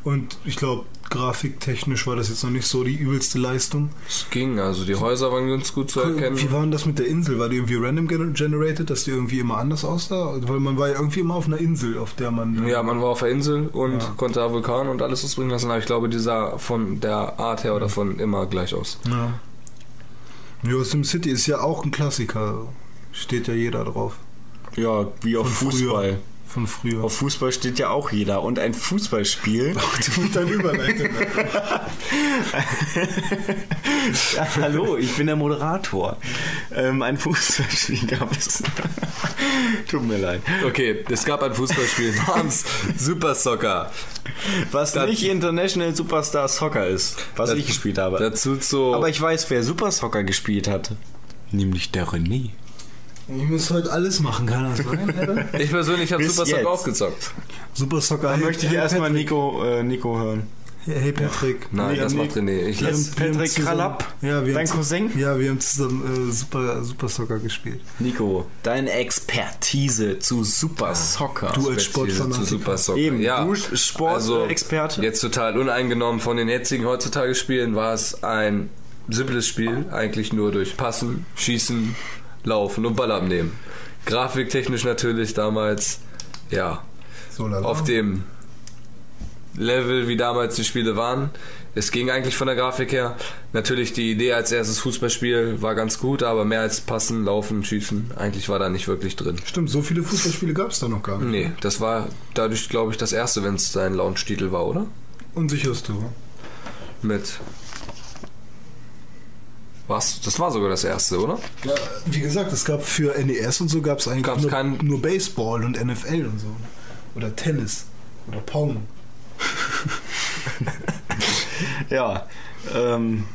Und 0.04 0.38
ich 0.46 0.56
glaube, 0.56 0.86
grafiktechnisch 1.10 2.06
war 2.08 2.16
das 2.16 2.30
jetzt 2.30 2.44
noch 2.44 2.50
nicht 2.52 2.68
so 2.68 2.84
die 2.84 2.96
übelste 2.96 3.40
Leistung. 3.40 3.90
Es 4.08 4.26
ging, 4.30 4.60
also 4.60 4.86
die 4.86 4.96
Häuser 4.96 5.32
waren 5.32 5.50
ganz 5.50 5.74
gut 5.74 5.90
zu 5.92 6.02
erkennen. 6.02 6.38
Wie 6.40 6.52
war 6.52 6.62
denn 6.62 6.72
das 6.72 6.86
mit 6.86 7.00
der 7.00 7.08
Insel? 7.08 7.40
War 7.40 7.50
die 7.50 7.58
irgendwie 7.58 7.76
random 7.76 8.08
gener- 8.08 8.34
generated, 8.34 8.90
dass 8.90 9.04
die 9.06 9.12
irgendwie 9.12 9.40
immer 9.40 9.58
anders 9.58 9.84
aussah? 9.86 10.36
Weil 10.42 10.60
man 10.60 10.78
war 10.78 10.90
ja 10.90 10.96
irgendwie 10.96 11.22
immer 11.22 11.36
auf 11.36 11.46
einer 11.48 11.58
Insel, 11.58 11.98
auf 11.98 12.14
der 12.16 12.32
man. 12.32 12.68
Ja, 12.68 12.84
man 12.84 13.02
war 13.02 13.10
auf 13.10 13.20
der 13.20 13.30
Insel 13.30 13.68
und 13.68 14.02
Ja. 14.02 14.14
konnte 14.18 14.40
da 14.40 14.52
Vulkan 14.52 14.88
und 14.90 15.02
alles 15.02 15.24
ausbringen 15.24 15.52
lassen, 15.52 15.70
aber 15.70 15.80
ich 15.80 15.86
glaube, 15.86 16.10
die 16.10 16.20
sah 16.20 16.58
von 16.58 17.00
der 17.00 17.40
Art 17.40 17.64
her 17.64 17.76
oder 17.76 17.90
von 17.90 18.20
immer 18.20 18.46
gleich 18.46 18.74
aus. 18.74 19.00
Ja. 19.10 19.40
Ja, 20.64 20.84
SimCity 20.84 21.30
ist 21.30 21.48
ja 21.48 21.60
auch 21.62 21.84
ein 21.86 21.92
Klassiker. 21.92 22.68
Steht 23.12 23.48
ja 23.48 23.54
jeder 23.54 23.86
drauf. 23.86 24.16
Ja, 24.76 25.08
wie 25.22 25.38
auf 25.38 25.48
Von 25.52 25.72
Fußball. 25.72 26.10
früher. 26.10 26.20
Von 26.48 26.66
früher. 26.66 27.04
Auf 27.04 27.18
Fußball 27.18 27.52
steht 27.52 27.78
ja 27.78 27.90
auch 27.90 28.12
jeder. 28.12 28.42
Und 28.42 28.58
ein 28.58 28.74
Fußballspiel. 28.74 29.76
mit 30.18 30.36
deiner 30.36 30.50
Überleitung. 30.52 31.10
ja, 34.36 34.48
hallo, 34.62 34.98
ich 34.98 35.16
bin 35.16 35.28
der 35.28 35.36
Moderator. 35.36 36.18
Ähm, 36.74 37.02
ein 37.02 37.18
Fußballspiel 37.18 38.08
gab 38.08 38.32
es. 38.32 38.64
Tut 39.90 40.04
mir 40.08 40.18
leid. 40.18 40.42
Okay, 40.66 41.04
es 41.10 41.26
gab 41.26 41.44
ein 41.44 41.54
Fußballspiel 41.54 42.16
namens 42.28 42.64
Super 42.98 43.36
Soccer. 43.36 43.92
Was 44.72 44.94
Da- 44.94 45.06
nicht 45.06 45.24
International 45.24 45.96
Superstar 45.96 46.48
Soccer 46.48 46.88
ist, 46.88 47.18
was 47.36 47.52
ich 47.52 47.68
gespielt 47.68 47.98
habe. 47.98 48.18
Dazu 48.20 48.56
so. 48.60 48.96
Aber 48.96 49.10
ich 49.10 49.20
weiß, 49.20 49.50
wer 49.50 49.64
Super 49.64 49.92
Soccer 49.92 50.24
gespielt 50.24 50.68
hat. 50.68 50.92
Nämlich 51.52 51.92
der 51.92 52.08
René. 52.08 52.52
Ich 53.30 53.44
muss 53.50 53.70
heute 53.72 53.92
alles 53.92 54.20
machen, 54.22 54.46
kann 54.46 54.64
das 54.64 54.78
sein? 54.86 55.14
Alter? 55.18 55.60
Ich 55.60 55.70
persönlich 55.70 56.14
habe 56.14 56.24
Super 56.24 56.46
Soccer 56.46 56.58
jetzt. 56.60 56.68
auch 56.68 56.84
gezockt. 56.84 57.32
Super 57.74 58.02
Soccer. 58.02 58.30
Dann 58.30 58.38
Hey, 58.40 58.46
möchte 58.46 58.66
ich 58.66 58.72
hey, 58.72 58.78
erstmal. 58.80 59.10
Nico, 59.12 59.64
äh, 59.66 59.84
Nico 59.84 60.18
hören. 60.18 60.44
Hey 60.86 61.12
Patrick. 61.12 61.68
Nein, 61.74 61.96
Nee, 61.96 62.00
das 62.00 62.14
macht 62.14 62.32
René. 62.38 62.66
Ich 62.68 62.80
lass, 62.80 63.12
Patrick 63.12 63.54
Kralapp, 63.56 64.06
Ja, 64.22 64.40
dein 64.40 64.68
Cousin? 64.70 65.12
Ja, 65.20 65.38
wir 65.38 65.50
haben 65.50 65.60
zusammen 65.60 66.30
äh, 66.30 66.32
Super, 66.32 66.82
Super 66.82 67.10
Soccer 67.10 67.40
gespielt. 67.40 67.82
Nico, 68.00 68.46
deine 68.64 68.92
Expertise 68.92 70.20
zu 70.20 70.46
Super 70.46 70.96
Soccer. 70.96 71.52
Du 71.54 71.70
als 71.70 71.84
zu 71.84 71.90
Sportfanatiker. 71.90 72.46
Super 72.46 72.78
Soccer. 72.78 73.00
Eben, 73.00 73.20
ja. 73.20 73.44
du 73.44 73.56
Sportexperte. 73.56 74.96
Also, 74.96 75.02
jetzt 75.02 75.20
total 75.20 75.58
uneingenommen 75.58 76.22
von 76.22 76.38
den 76.38 76.48
jetzigen 76.48 76.86
heutzutage 76.86 77.36
Spielen 77.36 77.76
war 77.76 77.94
es 77.94 78.24
ein 78.24 78.70
simples 79.10 79.46
Spiel, 79.46 79.86
eigentlich 79.92 80.32
nur 80.32 80.54
durch 80.54 80.78
Passen, 80.78 81.26
Schießen, 81.36 81.96
Laufen 82.48 82.86
und 82.86 82.96
Ball 82.96 83.12
abnehmen. 83.12 83.52
Grafiktechnisch 84.06 84.86
natürlich 84.86 85.34
damals, 85.34 86.00
ja, 86.50 86.84
So 87.30 87.46
auf 87.46 87.84
dem 87.84 88.24
Level, 89.56 90.08
wie 90.08 90.16
damals 90.16 90.56
die 90.56 90.64
Spiele 90.64 90.96
waren. 90.96 91.30
Es 91.76 91.92
ging 91.92 92.10
eigentlich 92.10 92.36
von 92.36 92.48
der 92.48 92.56
Grafik 92.56 92.92
her. 92.92 93.18
Natürlich 93.54 93.94
die 93.94 94.12
Idee 94.12 94.34
als 94.34 94.52
erstes 94.52 94.80
Fußballspiel 94.80 95.62
war 95.62 95.76
ganz 95.76 96.00
gut, 96.00 96.24
aber 96.24 96.46
mehr 96.46 96.62
als 96.62 96.82
Passen, 96.82 97.26
Laufen, 97.26 97.64
Schießen, 97.64 98.12
eigentlich 98.16 98.50
war 98.50 98.58
da 98.60 98.70
nicht 98.70 98.88
wirklich 98.88 99.16
drin. 99.16 99.36
Stimmt, 99.46 99.70
so 99.70 99.82
viele 99.82 100.02
Fußballspiele 100.02 100.54
gab 100.54 100.72
es 100.72 100.80
da 100.80 100.88
noch 100.88 101.04
gar 101.04 101.20
nicht. 101.20 101.30
Nee, 101.30 101.52
das 101.62 101.82
war 101.82 102.08
dadurch, 102.34 102.70
glaube 102.70 102.92
ich, 102.92 102.98
das 102.98 103.12
erste, 103.12 103.44
wenn 103.44 103.56
es 103.56 103.72
sein 103.72 103.94
Launch-Titel 103.94 104.52
war, 104.52 104.66
oder? 104.66 104.88
Unsicherste. 105.36 105.94
wa? 105.94 106.10
Mit. 107.04 107.40
Was? 109.88 110.20
Das 110.22 110.38
war 110.40 110.52
sogar 110.52 110.70
das 110.70 110.84
erste, 110.84 111.20
oder? 111.22 111.40
Ja, 111.64 111.74
wie 112.08 112.20
gesagt, 112.20 112.52
es 112.52 112.66
gab 112.66 112.84
für 112.84 113.14
NES 113.24 113.62
und 113.62 113.70
so 113.70 113.82
gab 113.82 114.00
es 114.00 114.08
eigentlich 114.08 114.24
Gab's 114.24 114.42
nur, 114.42 114.52
kein- 114.52 114.78
nur 114.84 115.02
Baseball 115.02 115.64
und 115.64 115.82
NFL 115.82 116.26
und 116.26 116.40
so. 116.40 116.48
Oder 117.16 117.36
Tennis. 117.36 117.86
Oder 118.28 118.40
Pong. 118.42 118.84
Ja, 121.90 122.28
ähm, 122.76 123.26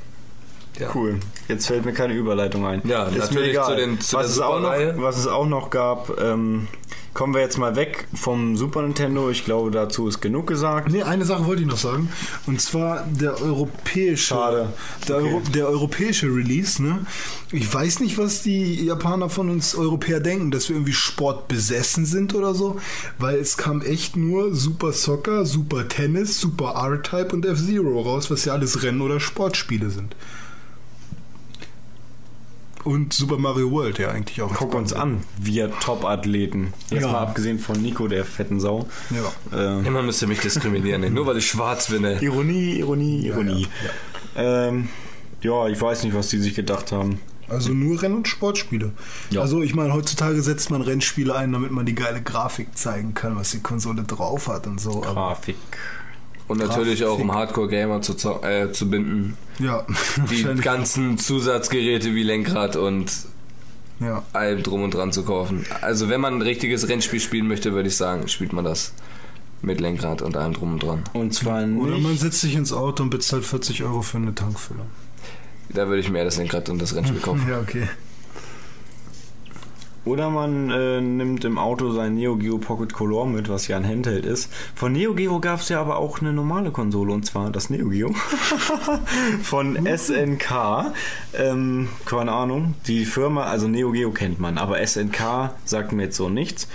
Ja. 0.82 0.90
cool. 0.94 1.18
Jetzt 1.48 1.66
fällt 1.66 1.84
mir 1.84 1.92
keine 1.92 2.14
Überleitung 2.14 2.64
ein. 2.66 2.82
Ja, 2.84 3.04
Ist 3.04 3.12
mir 3.12 3.18
natürlich 3.20 3.50
egal. 3.50 3.70
zu 3.70 3.76
den- 3.76 4.00
zu 4.00 4.16
was, 4.16 4.26
der 4.26 4.30
es 4.36 4.40
auch 4.40 4.60
noch, 4.60 5.02
was 5.02 5.18
es 5.18 5.26
auch 5.26 5.46
noch 5.46 5.70
gab, 5.70 6.18
ähm, 6.20 6.68
kommen 7.14 7.34
wir 7.34 7.42
jetzt 7.42 7.58
mal 7.58 7.76
weg 7.76 8.06
vom 8.14 8.56
Super 8.56 8.80
Nintendo. 8.82 9.28
Ich 9.28 9.44
glaube, 9.44 9.70
dazu 9.70 10.08
ist 10.08 10.22
genug 10.22 10.46
gesagt. 10.46 10.90
Nee, 10.90 11.02
eine 11.02 11.26
Sache 11.26 11.44
wollte 11.46 11.60
ich 11.60 11.68
noch 11.68 11.76
sagen. 11.76 12.08
Und 12.46 12.60
zwar 12.62 13.04
der 13.10 13.38
europäische. 13.42 14.16
Schade. 14.34 14.72
Der, 15.08 15.16
Okay. 15.18 15.26
Euro, 15.26 15.42
der 15.54 15.68
europäische 15.68 16.26
Release, 16.28 16.82
ne? 16.82 17.00
Ich 17.50 17.72
weiß 17.72 18.00
nicht, 18.00 18.16
was 18.16 18.42
die 18.42 18.86
Japaner 18.86 19.28
von 19.28 19.50
uns 19.50 19.74
Europäer 19.74 20.20
denken, 20.20 20.50
dass 20.50 20.70
wir 20.70 20.76
irgendwie 20.76 20.94
sportbesessen 20.94 22.06
sind 22.06 22.34
oder 22.34 22.54
so. 22.54 22.78
Weil 23.18 23.36
es 23.36 23.58
kam 23.58 23.82
echt 23.82 24.16
nur 24.16 24.54
Super 24.54 24.92
Soccer, 24.92 25.44
Super 25.44 25.88
Tennis, 25.88 26.40
Super 26.40 26.74
R-Type 26.76 27.34
und 27.34 27.44
F-Zero 27.44 28.00
raus, 28.00 28.30
was 28.30 28.46
ja 28.46 28.54
alles 28.54 28.82
Rennen- 28.82 29.02
oder 29.02 29.20
Sportspiele 29.20 29.90
sind. 29.90 30.16
Und 32.84 33.12
Super 33.12 33.38
Mario 33.38 33.70
World 33.70 33.98
ja 33.98 34.08
eigentlich 34.10 34.42
auch. 34.42 34.52
Guck 34.54 34.74
uns 34.74 34.92
an, 34.92 35.22
wir 35.38 35.70
Top-Athleten. 35.80 36.72
Jetzt 36.90 37.02
Ja. 37.02 37.12
mal 37.12 37.18
abgesehen 37.20 37.58
von 37.58 37.80
Nico, 37.80 38.08
der 38.08 38.24
fetten 38.24 38.58
Sau. 38.60 38.86
Ja. 39.10 39.80
Äh, 39.80 39.86
Immer 39.86 40.02
müsst 40.02 40.20
ihr 40.22 40.28
mich 40.28 40.40
diskriminieren, 40.40 41.12
nur 41.14 41.26
weil 41.26 41.36
ich 41.36 41.46
schwarz 41.46 41.88
bin. 41.88 42.04
Ey. 42.04 42.22
Ironie, 42.24 42.78
Ironie, 42.78 43.26
Ironie. 43.26 43.68
Ähm, 44.36 44.88
ja, 45.42 45.68
ich 45.68 45.80
weiß 45.80 46.02
nicht, 46.04 46.14
was 46.14 46.28
die 46.28 46.38
sich 46.38 46.54
gedacht 46.54 46.90
haben. 46.92 47.20
Also 47.48 47.72
nur 47.72 48.00
Renn- 48.02 48.14
und 48.14 48.28
Sportspiele. 48.28 48.92
Ja. 49.30 49.42
Also 49.42 49.62
ich 49.62 49.74
meine, 49.74 49.92
heutzutage 49.92 50.40
setzt 50.42 50.70
man 50.70 50.80
Rennspiele 50.80 51.34
ein, 51.34 51.52
damit 51.52 51.70
man 51.70 51.84
die 51.84 51.94
geile 51.94 52.22
Grafik 52.22 52.76
zeigen 52.78 53.12
kann, 53.14 53.36
was 53.36 53.50
die 53.50 53.60
Konsole 53.60 54.04
drauf 54.04 54.48
hat 54.48 54.66
und 54.66 54.80
so. 54.80 55.02
Aber 55.04 55.12
Grafik. 55.12 55.56
Und 56.48 56.58
natürlich 56.58 57.04
auch 57.04 57.18
um 57.18 57.32
Hardcore-Gamer 57.34 58.02
zu, 58.02 58.14
äh, 58.42 58.70
zu 58.72 58.90
binden. 58.90 59.36
ja, 59.58 59.86
Die 60.30 60.42
ganzen 60.60 61.16
Zusatzgeräte 61.18 62.14
wie 62.14 62.22
Lenkrad 62.22 62.76
und 62.76 63.10
Ja. 64.00 64.22
allem 64.32 64.62
drum 64.62 64.82
und 64.82 64.92
dran 64.94 65.12
zu 65.12 65.22
kaufen. 65.24 65.64
Also 65.80 66.08
wenn 66.08 66.20
man 66.20 66.34
ein 66.34 66.42
richtiges 66.42 66.88
Rennspiel 66.88 67.20
spielen 67.20 67.48
möchte, 67.48 67.72
würde 67.72 67.88
ich 67.88 67.96
sagen, 67.96 68.28
spielt 68.28 68.52
man 68.52 68.64
das 68.64 68.92
mit 69.62 69.80
Lenkrad 69.80 70.22
und 70.22 70.36
allem 70.36 70.52
drum 70.54 70.72
und 70.74 70.82
dran. 70.82 71.04
Und 71.12 71.32
zwar 71.32 71.62
Oder 71.62 71.98
man 71.98 72.10
nicht. 72.12 72.20
setzt 72.20 72.40
sich 72.40 72.54
ins 72.56 72.72
Auto 72.72 73.04
und 73.04 73.10
bezahlt 73.10 73.44
40 73.44 73.84
Euro 73.84 74.02
für 74.02 74.16
eine 74.18 74.34
Tankfüllung. 74.34 74.86
Da 75.68 75.86
würde 75.86 76.00
ich 76.00 76.10
mehr 76.10 76.24
das 76.24 76.36
Lenkrad 76.36 76.68
und 76.68 76.82
das 76.82 76.94
Rennspiel 76.96 77.20
kaufen. 77.22 77.46
Ja, 77.48 77.60
okay. 77.60 77.88
Oder 80.04 80.30
man 80.30 80.68
äh, 80.70 81.00
nimmt 81.00 81.44
im 81.44 81.58
Auto 81.58 81.92
sein 81.92 82.14
Neo 82.16 82.34
Geo 82.36 82.58
Pocket 82.58 82.92
Color 82.92 83.26
mit, 83.26 83.48
was 83.48 83.68
ja 83.68 83.76
ein 83.76 83.86
Handheld 83.86 84.26
ist. 84.26 84.52
Von 84.74 84.92
Neo 84.92 85.14
Geo 85.14 85.38
gab 85.38 85.60
es 85.60 85.68
ja 85.68 85.80
aber 85.80 85.98
auch 85.98 86.20
eine 86.20 86.32
normale 86.32 86.72
Konsole 86.72 87.12
und 87.12 87.24
zwar 87.24 87.50
das 87.50 87.70
Neo 87.70 87.88
Geo 87.88 88.12
von 89.42 89.78
SNK. 89.86 90.92
Ähm, 91.34 91.88
keine 92.04 92.32
Ahnung, 92.32 92.74
die 92.88 93.04
Firma, 93.04 93.44
also 93.44 93.68
Neo 93.68 93.92
Geo 93.92 94.10
kennt 94.10 94.40
man, 94.40 94.58
aber 94.58 94.84
SNK 94.84 95.50
sagt 95.64 95.92
mir 95.92 96.04
jetzt 96.04 96.16
so 96.16 96.28
nichts. 96.28 96.66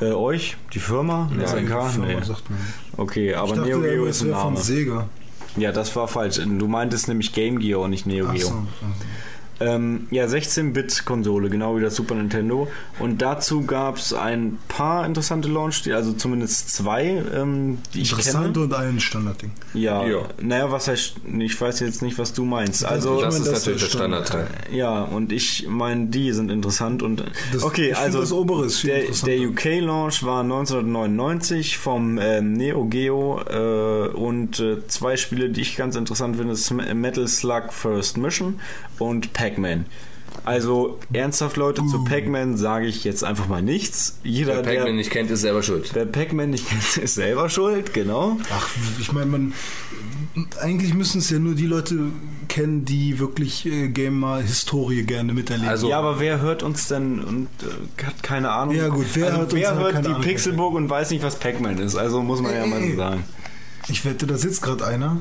Äh, 0.00 0.12
euch, 0.12 0.58
die 0.74 0.78
Firma? 0.78 1.30
SNK? 1.32 1.90
Firma 1.90 2.06
Nee. 2.06 2.22
sagt 2.22 2.50
man. 2.50 2.58
Okay, 2.98 3.34
aber 3.34 3.54
dachte, 3.56 3.68
Neo 3.68 3.80
Geo 3.80 4.04
es 4.06 4.16
ist 4.16 4.22
ein 4.24 4.28
wäre 4.28 4.40
von 4.40 4.52
Name. 4.54 4.64
Sega. 4.64 5.08
Ja, 5.56 5.72
das 5.72 5.96
war 5.96 6.06
falsch. 6.08 6.36
Du 6.36 6.68
meintest 6.68 7.08
nämlich 7.08 7.32
Game 7.32 7.58
Gear 7.58 7.80
und 7.80 7.88
nicht 7.90 8.06
Neo 8.06 8.26
Ach 8.28 8.34
Geo. 8.34 8.48
so. 8.48 8.62
Ähm, 9.58 10.06
ja, 10.10 10.26
16-Bit-Konsole, 10.26 11.48
genau 11.48 11.76
wie 11.76 11.80
das 11.80 11.96
Super 11.96 12.14
Nintendo. 12.14 12.68
Und 12.98 13.22
dazu 13.22 13.62
gab 13.64 13.96
es 13.96 14.12
ein 14.12 14.58
paar 14.68 15.06
interessante 15.06 15.48
Launch, 15.48 15.90
also 15.92 16.12
zumindest 16.12 16.70
zwei, 16.74 17.22
ähm, 17.34 17.78
die 17.94 18.02
ich 18.02 18.10
Interessant 18.10 18.52
kenne. 18.54 18.64
und 18.66 18.74
ein 18.74 19.00
Standardding. 19.00 19.50
Ja, 19.74 20.06
Ja. 20.06 20.18
naja, 20.40 20.70
was 20.70 20.88
heißt, 20.88 21.14
ich 21.38 21.60
weiß 21.60 21.80
jetzt 21.80 22.02
nicht, 22.02 22.18
was 22.18 22.32
du 22.32 22.44
meinst. 22.44 22.84
Also, 22.84 23.20
das 23.20 23.36
ist 23.38 23.46
das 23.46 23.66
natürlich 23.66 23.82
der. 23.82 23.88
Standardteil. 23.88 24.46
ja, 24.72 25.02
und 25.02 25.32
ich 25.32 25.66
meine, 25.68 26.06
die 26.06 26.32
sind 26.32 26.50
interessant 26.50 27.02
und 27.02 27.24
Das- 27.52 27.62
okay, 27.62 27.92
also 27.94 28.20
das 28.20 28.32
obere 28.32 28.66
ist 28.66 28.84
der, 28.84 29.04
der 29.24 29.40
UK 29.48 29.80
Launch 29.80 30.22
war 30.22 30.42
1999 30.42 31.78
vom 31.78 32.18
ähm, 32.18 32.52
Neo 32.52 32.84
Geo 32.86 33.40
äh, 33.48 34.08
und 34.08 34.60
äh, 34.60 34.86
zwei 34.88 35.16
Spiele, 35.16 35.50
die 35.50 35.60
ich 35.62 35.76
ganz 35.76 35.96
interessant 35.96 36.36
finde, 36.36 36.52
ist 36.52 36.70
Metal 36.70 37.26
Slug 37.28 37.72
First 37.72 38.16
Mission 38.18 38.60
und 38.98 39.34
Pac-Man. 39.46 39.86
Also 40.44 40.98
ernsthaft 41.12 41.56
Leute 41.56 41.84
zu 41.86 42.04
Pac-Man 42.04 42.56
sage 42.56 42.86
ich 42.86 43.04
jetzt 43.04 43.24
einfach 43.24 43.48
mal 43.48 43.62
nichts. 43.62 44.18
Jeder 44.22 44.56
Wer 44.56 44.62
der 44.62 44.70
Pac-Man 44.74 44.96
nicht 44.96 45.10
kennt, 45.10 45.30
ist 45.30 45.40
selber 45.40 45.62
schuld. 45.62 45.90
Wer 45.94 46.04
Pac-Man 46.06 46.50
nicht 46.50 46.68
kennt, 46.68 46.96
ist 47.02 47.14
selber 47.14 47.48
schuld, 47.48 47.94
genau. 47.94 48.36
Ach, 48.52 48.68
ich 49.00 49.12
meine, 49.12 49.26
man. 49.26 49.52
Eigentlich 50.60 50.92
müssen 50.92 51.18
es 51.18 51.30
ja 51.30 51.38
nur 51.38 51.54
die 51.54 51.64
Leute 51.66 51.98
kennen, 52.48 52.84
die 52.84 53.18
wirklich 53.18 53.64
äh, 53.64 53.88
Gamer-Historie 53.88 55.04
gerne 55.04 55.32
miterleben. 55.32 55.68
Also- 55.68 55.88
ja, 55.88 55.98
aber 55.98 56.20
wer 56.20 56.40
hört 56.42 56.62
uns 56.62 56.88
denn 56.88 57.20
und 57.24 57.48
äh, 57.62 58.04
hat 58.04 58.22
keine 58.22 58.50
Ahnung? 58.50 58.74
Ja, 58.74 58.88
gut, 58.88 59.06
wer 59.14 59.26
also 59.26 59.38
hört 59.38 59.52
uns, 59.52 59.62
wer 59.62 59.70
hat 59.70 59.78
hört 59.78 60.04
die 60.04 60.08
Ahnung. 60.10 60.20
Pixelburg 60.20 60.74
und 60.74 60.90
weiß 60.90 61.10
nicht, 61.10 61.24
was 61.24 61.36
Pac-Man 61.36 61.78
ist? 61.78 61.96
Also 61.96 62.22
muss 62.22 62.42
man 62.42 62.54
ja 62.54 62.66
mal 62.66 62.82
so 62.86 62.96
sagen. 62.96 63.24
ich 63.88 64.04
wette, 64.04 64.26
da 64.26 64.36
sitzt 64.36 64.60
gerade 64.62 64.86
einer, 64.86 65.18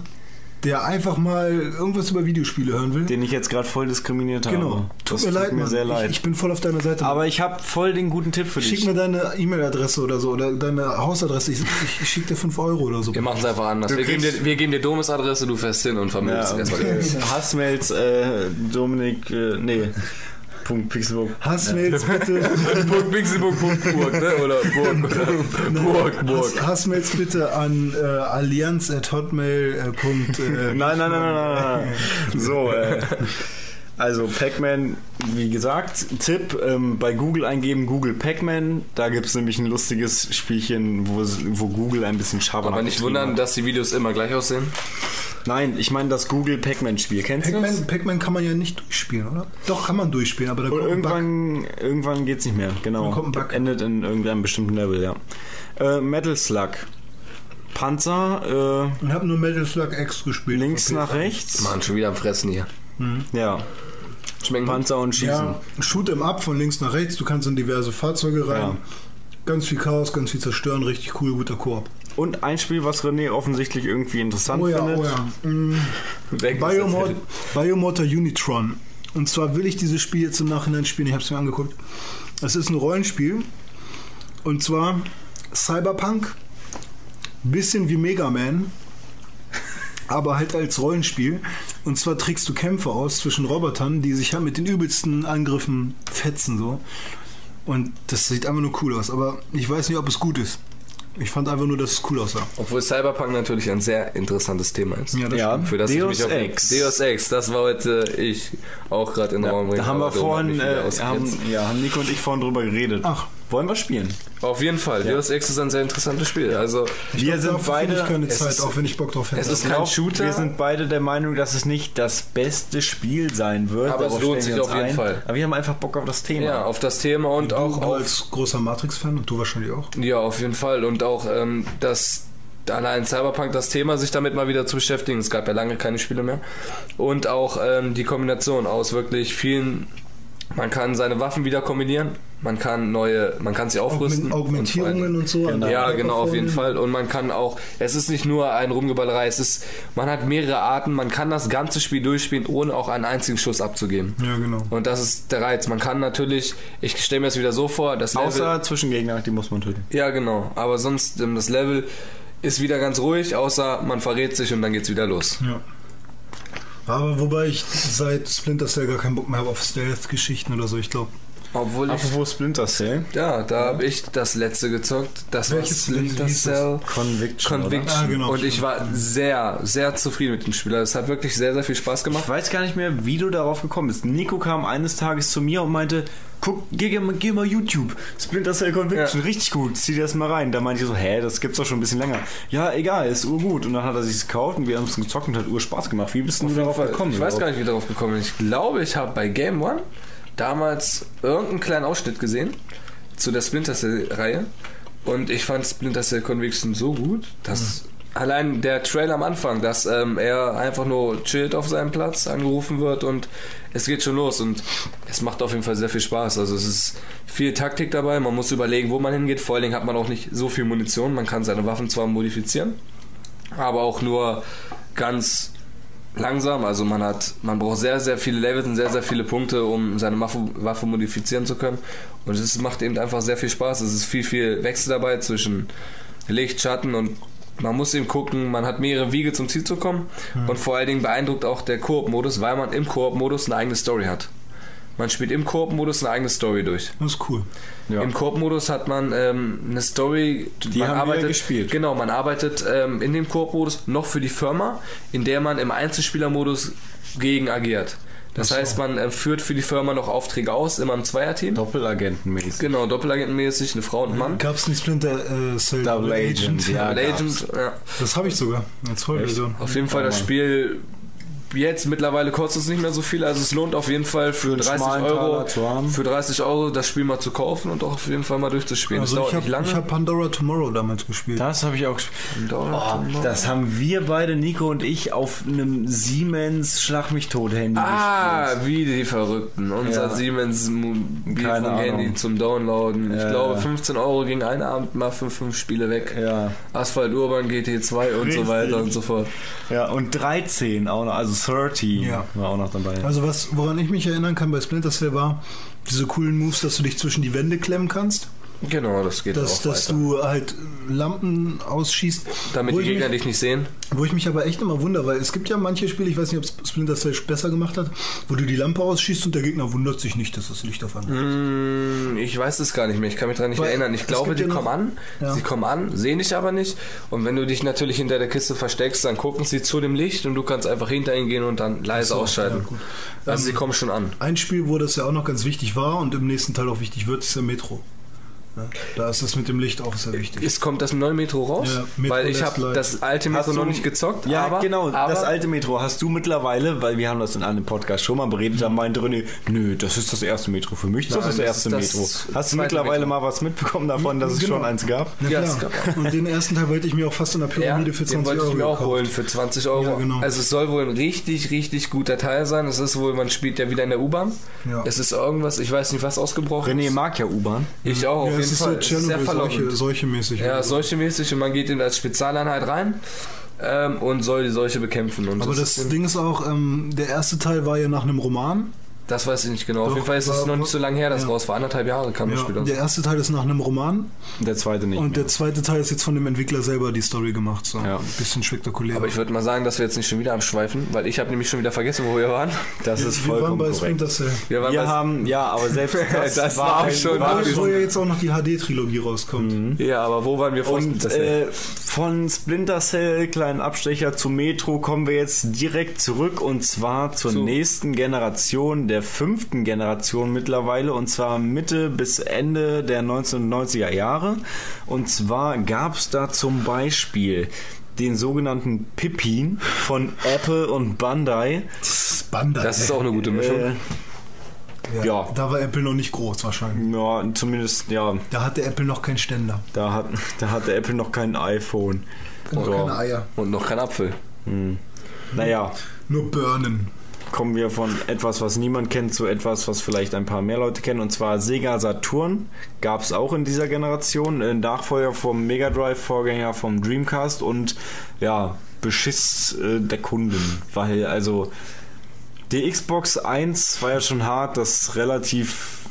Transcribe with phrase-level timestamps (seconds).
[0.66, 3.06] der einfach mal irgendwas über Videospiele hören will.
[3.06, 4.58] Den ich jetzt gerade voll diskriminiert habe.
[4.58, 4.90] genau.
[5.06, 5.70] Tut das mir leid, mir Mann.
[5.70, 6.10] sehr leid.
[6.10, 7.06] Ich, ich bin voll auf deiner Seite.
[7.06, 8.70] aber ich habe voll den guten Tipp für dich.
[8.70, 11.52] Schick mir deine E-Mail-Adresse oder so oder deine Hausadresse.
[11.52, 11.62] Ich,
[12.02, 13.14] ich, schicke dir 5 Euro oder so.
[13.14, 13.92] Wir machen es einfach anders.
[13.92, 16.60] Du Wir geben, dir, wir geben dir Domes Adresse, du fährst hin und vermittelst ja,
[16.60, 17.32] erstmal.
[17.32, 19.90] Hassmails, äh, Dominik, äh, nee,
[20.66, 21.30] Punkt Pixelburg.
[21.40, 22.42] Hassmails bitte.
[23.12, 24.36] Pixelburg.burg, ne?
[24.44, 26.54] Oder Burg, oder Burg, Burg.
[26.58, 29.76] Hass, Hassmails bitte an äh, allianz.hotmail.
[29.76, 31.94] Äh, Punkt, äh, Nein, nein, nein, nein, nein, nein.
[32.40, 33.00] So, äh,
[33.98, 34.98] also Pac-Man,
[35.34, 40.36] wie gesagt, Tipp, ähm, bei Google eingeben, Google Pac-Man, da gibt es nämlich ein lustiges
[40.36, 41.24] Spielchen, wo,
[41.60, 43.40] wo Google ein bisschen Schabernack Aber nicht wundern, hat.
[43.40, 44.64] dass die Videos immer gleich aussehen.
[45.48, 47.82] Nein, ich meine das Google Pac-Man-Spiel, kennst du das?
[47.86, 49.46] Pac-Man Pac kann man ja nicht durchspielen, oder?
[49.68, 51.12] Doch, kann man durchspielen, aber da kommt ein Bug.
[51.12, 53.04] irgendwann, irgendwann geht's nicht mehr, genau.
[53.04, 53.54] Dann kommt ein Bug.
[53.54, 55.16] Endet in irgendeinem bestimmten Level, ja.
[55.80, 56.72] Äh, Metal Slug.
[57.76, 60.60] Panzer, Und habe nur Metal Slug X äh, gespielt.
[60.60, 61.62] links nach rechts.
[61.62, 62.66] Mann, schon wieder am Fressen hier.
[63.34, 63.60] Ja.
[64.44, 65.30] Schmecken Panzer und Schießen.
[65.46, 67.16] Ja, shoot em up von links nach rechts.
[67.16, 68.62] Du kannst in diverse Fahrzeuge rein.
[68.62, 68.78] Ja.
[69.46, 70.84] Ganz viel Chaos, ganz viel zerstören.
[70.84, 71.90] Richtig cool, guter Koop.
[72.16, 74.98] Und ein Spiel, was René offensichtlich irgendwie interessant Oh ja, findet.
[75.00, 75.28] oh ja.
[76.50, 78.76] Jetzt- Biomotor Unitron.
[79.14, 81.08] Und zwar will ich dieses Spiel jetzt im Nachhinein spielen.
[81.08, 81.74] Ich habe es mir angeguckt.
[82.42, 83.44] Es ist ein Rollenspiel.
[84.44, 85.02] Und zwar
[85.54, 86.36] Cyberpunk.
[87.44, 88.72] Bisschen wie Mega Man.
[90.08, 91.42] Aber halt als Rollenspiel.
[91.84, 95.96] Und zwar trägst du Kämpfe aus zwischen Robotern, die sich halt mit den übelsten Angriffen
[96.12, 96.58] fetzen.
[96.58, 96.80] so.
[97.66, 99.10] Und das sieht einfach nur cool aus.
[99.10, 100.60] Aber ich weiß nicht, ob es gut ist.
[101.18, 102.46] Ich fand einfach nur, dass es cool aussah.
[102.58, 105.16] Obwohl Cyberpunk natürlich ein sehr interessantes Thema ist.
[105.16, 106.70] Ja, das Ja, Für das Deus ich mich auf Ex.
[106.70, 108.52] Deus Ex, das wollte ich
[108.90, 109.78] auch gerade in den Raum bringen.
[109.78, 113.02] Da haben wir vorhin, äh, haben, ja, haben Nico und ich vorhin drüber geredet.
[113.04, 113.28] Ach.
[113.52, 114.12] Wollen wir spielen?
[114.42, 116.56] Auf jeden Fall, Deus Ex ist ein sehr interessantes Spiel.
[116.56, 117.94] Also Wir glaub, sind beide.
[117.94, 119.42] ich keine es Zeit, ist- auch wenn ich Bock drauf hätte.
[119.42, 120.24] es ist kein glaub, Shooter.
[120.26, 123.92] Wir sind beide der Meinung, dass es nicht das beste Spiel sein wird.
[123.92, 124.96] Aber es Darauf lohnt stellen sich wir uns auf jeden ein.
[124.96, 125.22] Fall.
[125.26, 126.46] Aber wir haben einfach Bock auf das Thema.
[126.46, 129.72] ja, auf das Thema und du, auch du auf als großer Matrix-Fan und du wahrscheinlich
[129.72, 129.90] auch.
[130.00, 130.84] Ja, auf jeden Fall.
[130.84, 132.26] Und auch, ähm, dass
[132.70, 135.20] allein Cyberpunk das Thema, sich damit mal wieder zu beschäftigen.
[135.20, 136.40] Es gab ja lange keine Spiele mehr.
[136.98, 139.86] Und auch ähm, die Kombination aus wirklich vielen.
[140.56, 142.10] Man kann seine Waffen wieder kombinieren.
[142.42, 144.32] Man kann neue, man kann sie aufrüsten.
[144.32, 145.48] Augment- Augmentierungen und so.
[145.48, 146.50] an der Ja, genau, auf jeden.
[146.50, 146.78] Fall.
[146.78, 149.66] Und man kann auch, es ist nicht nur ein Rumgeballerei, es ist,
[149.96, 153.60] man hat mehrere Arten, man kann das ganze Spiel durchspielen, ohne auch einen einzigen Schuss
[153.62, 154.14] abzugeben.
[154.24, 154.62] Ja, genau.
[154.70, 155.68] Und das ist der Reiz.
[155.68, 159.32] Man kann natürlich, ich stelle mir das wieder so vor, das Level, Außer Zwischengegner, die
[159.32, 159.84] muss man töten.
[159.90, 160.52] ja, genau.
[160.56, 161.86] Aber sonst, ähm, das Level
[162.44, 165.40] ist wieder ganz ruhig, außer man verrät sich und dann geht's wieder los.
[165.44, 165.62] Ja.
[166.88, 170.78] Aber wobei ich seit Splinter Cell gar keinen Bock mehr habe auf Stealth-Geschichten oder so.
[170.78, 171.10] Ich glaube,
[171.54, 173.06] Obwohl ich, Apropos Splinter Cell.
[173.14, 175.26] ja, da habe ich das letzte gezockt.
[175.32, 176.28] Das Welches- war Splinter?
[176.28, 177.88] Cell Conviction, Conviction.
[177.90, 178.04] oder?
[178.04, 180.74] Ah, genau, und ich war sehr, sehr zufrieden mit dem Spiel.
[180.76, 182.28] Es hat wirklich sehr, sehr viel Spaß Ich gemacht.
[182.30, 184.04] weiß gar nicht mehr, wie du darauf gekommen bist.
[184.06, 186.06] Nico kam eines Tages zu mir und meinte,
[186.46, 187.96] guck, geh, geh, mal- geh mal YouTube.
[188.20, 189.26] Splinter Cell Conviction, Ja.
[189.26, 189.76] richtig gut.
[189.76, 190.52] Zieh dir das mal rein.
[190.52, 192.20] Da meinte ich so, hä, das gibt's doch schon ein bisschen länger.
[192.50, 193.66] Ja, egal, ist urgut.
[193.66, 195.90] Und dann hat er sich gekauft und wir haben es gezockt und hat ur Spaß
[195.90, 196.14] gemacht.
[196.14, 197.12] Wie bist denn du darauf gekommen?
[197.12, 198.22] ich weiß gar nicht, wie ich darauf gekommen bin.
[198.22, 199.82] Ich glaube, ich habe bei Game One
[200.36, 202.54] damals irgendeinen kleinen Ausschnitt gesehen
[203.16, 204.46] zu der Splinter Cell-Reihe.
[205.06, 207.86] Und ich fand Splinter Cell Conviction so gut, dass
[208.16, 212.80] allein der Trailer am Anfang, dass ähm, er einfach nur chillt auf seinem Platz, angerufen
[212.80, 213.28] wird und
[213.74, 214.40] es geht schon los.
[214.40, 214.64] Und
[215.08, 216.40] es macht auf jeden Fall sehr viel Spaß.
[216.40, 216.98] Also es ist
[217.28, 219.42] viel Taktik dabei, man muss überlegen, wo man hingeht.
[219.42, 221.14] Vor allen Dingen hat man auch nicht so viel Munition.
[221.14, 222.76] Man kann seine Waffen zwar modifizieren,
[223.58, 224.44] aber auch nur
[224.96, 225.52] ganz
[226.16, 226.64] langsam.
[226.64, 230.00] Also man hat, man braucht sehr, sehr viele Levels und sehr, sehr viele Punkte, um
[230.00, 231.80] seine Waffe, Waffe modifizieren zu können.
[232.26, 233.82] Und es macht eben einfach sehr viel Spaß.
[233.82, 235.68] Es ist viel, viel Wechsel dabei zwischen
[236.30, 237.18] Licht, Schatten und
[237.62, 240.08] man muss eben gucken, man hat mehrere Wege zum Ziel zu kommen.
[240.48, 244.06] Und vor allen Dingen beeindruckt auch der Koop-Modus, weil man im Koop-Modus eine eigene Story
[244.06, 244.30] hat.
[244.98, 246.92] Man spielt im Koop-Modus eine eigene Story durch.
[247.00, 247.44] das ist cool.
[247.90, 248.02] Ja.
[248.02, 251.70] Im Koop-Modus hat man ähm, eine Story, Die man haben wir arbeitet, gespielt.
[251.72, 254.80] Genau, man arbeitet ähm, in dem Koop-Modus noch für die Firma,
[255.12, 256.72] in der man im Einzelspieler-Modus
[257.20, 257.98] gegen agiert.
[258.36, 261.56] Das heißt, man äh, führt für die Firma noch Aufträge aus, immer im Zweierteam.
[261.56, 262.60] Doppelagentenmäßig.
[262.60, 264.38] Genau, Doppelagentenmäßig, eine Frau und ein Mann.
[264.38, 266.90] Gab es nicht Splinter äh, Cell Double Agent, ja.
[266.90, 267.14] Double.
[267.14, 267.74] Agent, ja.
[268.00, 269.56] Das habe ich sogar als Vollversion.
[269.60, 270.82] Auf jeden Fall das Spiel.
[271.56, 274.50] Jetzt mittlerweile kostet es nicht mehr so viel, also es lohnt auf jeden Fall für
[274.54, 275.90] einen 30 schmalen Euro Taler zu haben.
[275.90, 279.02] für 30 Euro das Spiel mal zu kaufen und auch auf jeden Fall mal durchzuspielen.
[279.02, 281.40] Also das ich habe hab Pandora Tomorrow damals gespielt.
[281.40, 282.52] Das habe ich auch gespielt.
[282.54, 287.80] Oh, das haben wir beide, Nico und ich, auf einem Siemens Schlag mich tot Handy
[287.80, 289.72] Ah, wie die Verrückten.
[289.72, 290.10] Unser Ja.
[290.10, 292.16] Siemens Keine Mobilfunk-Handy Ahnung.
[292.16, 293.14] zum Downloaden.
[293.14, 293.30] Ich Ja.
[293.30, 296.16] glaube, 15 Euro ging ein Abend mal für fünf Spiele weg.
[296.20, 296.52] Ja.
[296.74, 298.46] Asphalt Urban GT2 und Richtig.
[298.46, 299.28] so weiter und so fort.
[299.70, 302.26] Ja, und 13 auch noch, also 13 Ja.
[302.34, 303.04] war auch noch dabei.
[303.04, 305.44] Also was, woran ich mich erinnern kann bei Splinter Cell war,
[305.90, 308.28] diese coolen Moves, dass du dich zwischen die Wände klemmen kannst,
[308.70, 310.00] Genau, das geht dass, auch dass weiter.
[310.00, 310.56] du halt
[310.88, 312.28] Lampen ausschießt.
[312.54, 313.66] Damit die Gegner mich, dich nicht sehen.
[313.92, 316.32] Wo ich mich aber echt immer wundere, weil es gibt ja manche Spiele, ich weiß
[316.32, 317.90] nicht, ob Splinter Cell besser gemacht hat,
[318.28, 320.96] wo du die Lampe ausschießt und der Gegner wundert sich nicht, dass das Licht auf
[320.96, 321.22] einmal ist.
[321.22, 323.10] Hm, Ich weiß es gar nicht mehr.
[323.10, 323.94] Ich kann mich daran nicht Weil erinnern.
[323.94, 324.92] Ich glaube, die ja kommen an.
[325.22, 325.34] Ja.
[325.34, 326.78] Sie kommen an, sehen dich aber nicht.
[327.10, 330.26] Und wenn du dich natürlich hinter der Kiste versteckst, dann gucken sie zu dem Licht
[330.26, 332.66] und du kannst einfach hinter ihnen gehen und dann leise so, ausschalten.
[332.70, 334.14] ja, also Ähm, sie kommen schon an.
[334.20, 336.80] Ein Spiel, wo das ja auch noch ganz wichtig war und im nächsten Teil auch
[336.80, 337.82] wichtig wird, ist ja Metro.
[338.58, 338.64] Ja,
[338.96, 340.42] da ist es mit dem Licht auch sehr wichtig.
[340.44, 343.56] Es kommt das neue Metro raus, Ja, Metro weil ich habe das alte Metro Hast
[343.56, 344.26] noch du- nicht gezockt.
[344.28, 347.44] Ja, aber, genau, aber das alte Metro hast du mittlerweile, weil wir haben das in
[347.44, 350.76] einem Podcast schon mal beredet, da meinte René, nö, das ist das erste Metro.
[350.76, 352.36] Für mich ist das Nein, das das erste ist das Metro.
[352.40, 353.22] Hast du mittlerweile Metro.
[353.22, 354.56] mal was mitbekommen davon, dass es Genau.
[354.56, 355.12] schon eins gab?
[355.22, 357.50] Ja, Ja, es gab Und den ersten Teil wollte ich mir auch fast in der
[357.50, 358.90] Ja, Pyramide für 20 den wollte Euro ich mir auch gekauft.
[358.90, 359.84] holen für 20 Euro.
[359.84, 360.20] Ja, genau.
[360.22, 362.68] Also es soll wohl ein richtig, richtig guter Teil sein.
[362.68, 364.32] Es ist wohl, man spielt ja wieder in der U-Bahn.
[364.70, 364.84] Ja.
[364.86, 366.94] Es ist irgendwas, ich weiß nicht, was ausgebrochen René ist.
[366.94, 367.66] mag ja U-Bahn.
[367.84, 368.74] Ich auch, auf ja, jeden ist Fall.
[368.82, 370.40] so ist sehr Chernobyl, solche, solche mäßig.
[370.40, 372.96] Ja, solche mäßig und man geht in als Spezialeinheit rein
[373.62, 375.28] ähm, und soll die Solche bekämpfen.
[375.28, 378.20] Und Aber das ist, Ding ist auch, ähm, der erste Teil war ja nach einem
[378.20, 378.74] Roman.
[379.08, 379.82] Das weiß ich nicht genau.
[379.84, 381.28] Auf Doch, jeden Fall ist war- es noch nicht so lange her, dass ja.
[381.28, 381.56] raus war.
[381.58, 382.66] Anderthalb Jahre kam das Ja, Spiel aus.
[382.68, 384.06] der erste Teil ist nach einem Roman
[384.40, 384.98] Der zweite nicht.
[384.98, 385.14] und mehr.
[385.14, 387.66] der zweite Teil ist jetzt von dem Entwickler selber die Story gemacht.
[387.66, 387.78] So.
[387.80, 387.98] Ja.
[387.98, 388.96] Ein bisschen spektakulär.
[388.98, 391.20] Aber ich würde mal sagen, dass wir jetzt nicht schon wieder am Schweifen, weil ich
[391.20, 392.50] habe nämlich schon wieder vergessen, wo wir waren.
[392.84, 393.78] das ist wir waren vollkommen bei korrekt.
[393.82, 394.32] Splinter Cell.
[394.50, 397.42] Wir waren Wir bei- haben, ja, aber selbst das, Das war auch ein- schon war
[397.56, 399.80] Wo ja jetzt auch noch die HD-Trilogie rauskommt.
[399.80, 401.44] ja, aber wo waren wir vor Und Splinter Cell?
[401.44, 407.12] äh, von Splinter Cell, kleinen Abstecher zu Metro, kommen wir jetzt direkt zurück und zwar
[407.14, 413.92] zur Zu- nächsten Generation, der fünften Generation mittlerweile und zwar Mitte bis Ende der 1990er
[413.92, 414.38] Jahre.
[414.86, 417.48] Und zwar gab es da zum Beispiel
[418.00, 421.64] den sogenannten Pippin von Apple und Bandai.
[422.32, 422.64] Bandai.
[422.64, 423.60] Das ist auch eine gute Mischung.
[423.60, 423.74] Äh,
[425.04, 425.28] ja.
[425.34, 426.94] Da war Apple noch nicht groß wahrscheinlich.
[426.94, 429.62] ja, zumindest, ja, Da hatte Apple noch keinen Ständer.
[429.74, 430.08] da, hat,
[430.40, 432.04] da hatte Apple noch kein iPhone.
[432.52, 432.78] Und Ja.
[432.78, 433.26] keine Eier.
[433.36, 434.14] Und noch kein Apfel.
[435.34, 435.72] Naja,
[436.08, 436.88] Nur Birnen.
[437.32, 440.82] Kommen wir von etwas, was niemand kennt, zu etwas, was vielleicht ein paar mehr Leute
[440.82, 441.00] kennen.
[441.00, 442.50] Und zwar Sega Saturn
[442.82, 444.42] gab es auch in dieser Generation.
[444.42, 447.76] Ein Nachfolger vom Mega Drive, Vorgänger vom Dreamcast und
[448.20, 450.62] ja, Beschiss äh, der Kunden.
[450.74, 451.52] Weil also
[452.52, 455.86] die Xbox 1 war ja schon hart, dass relativ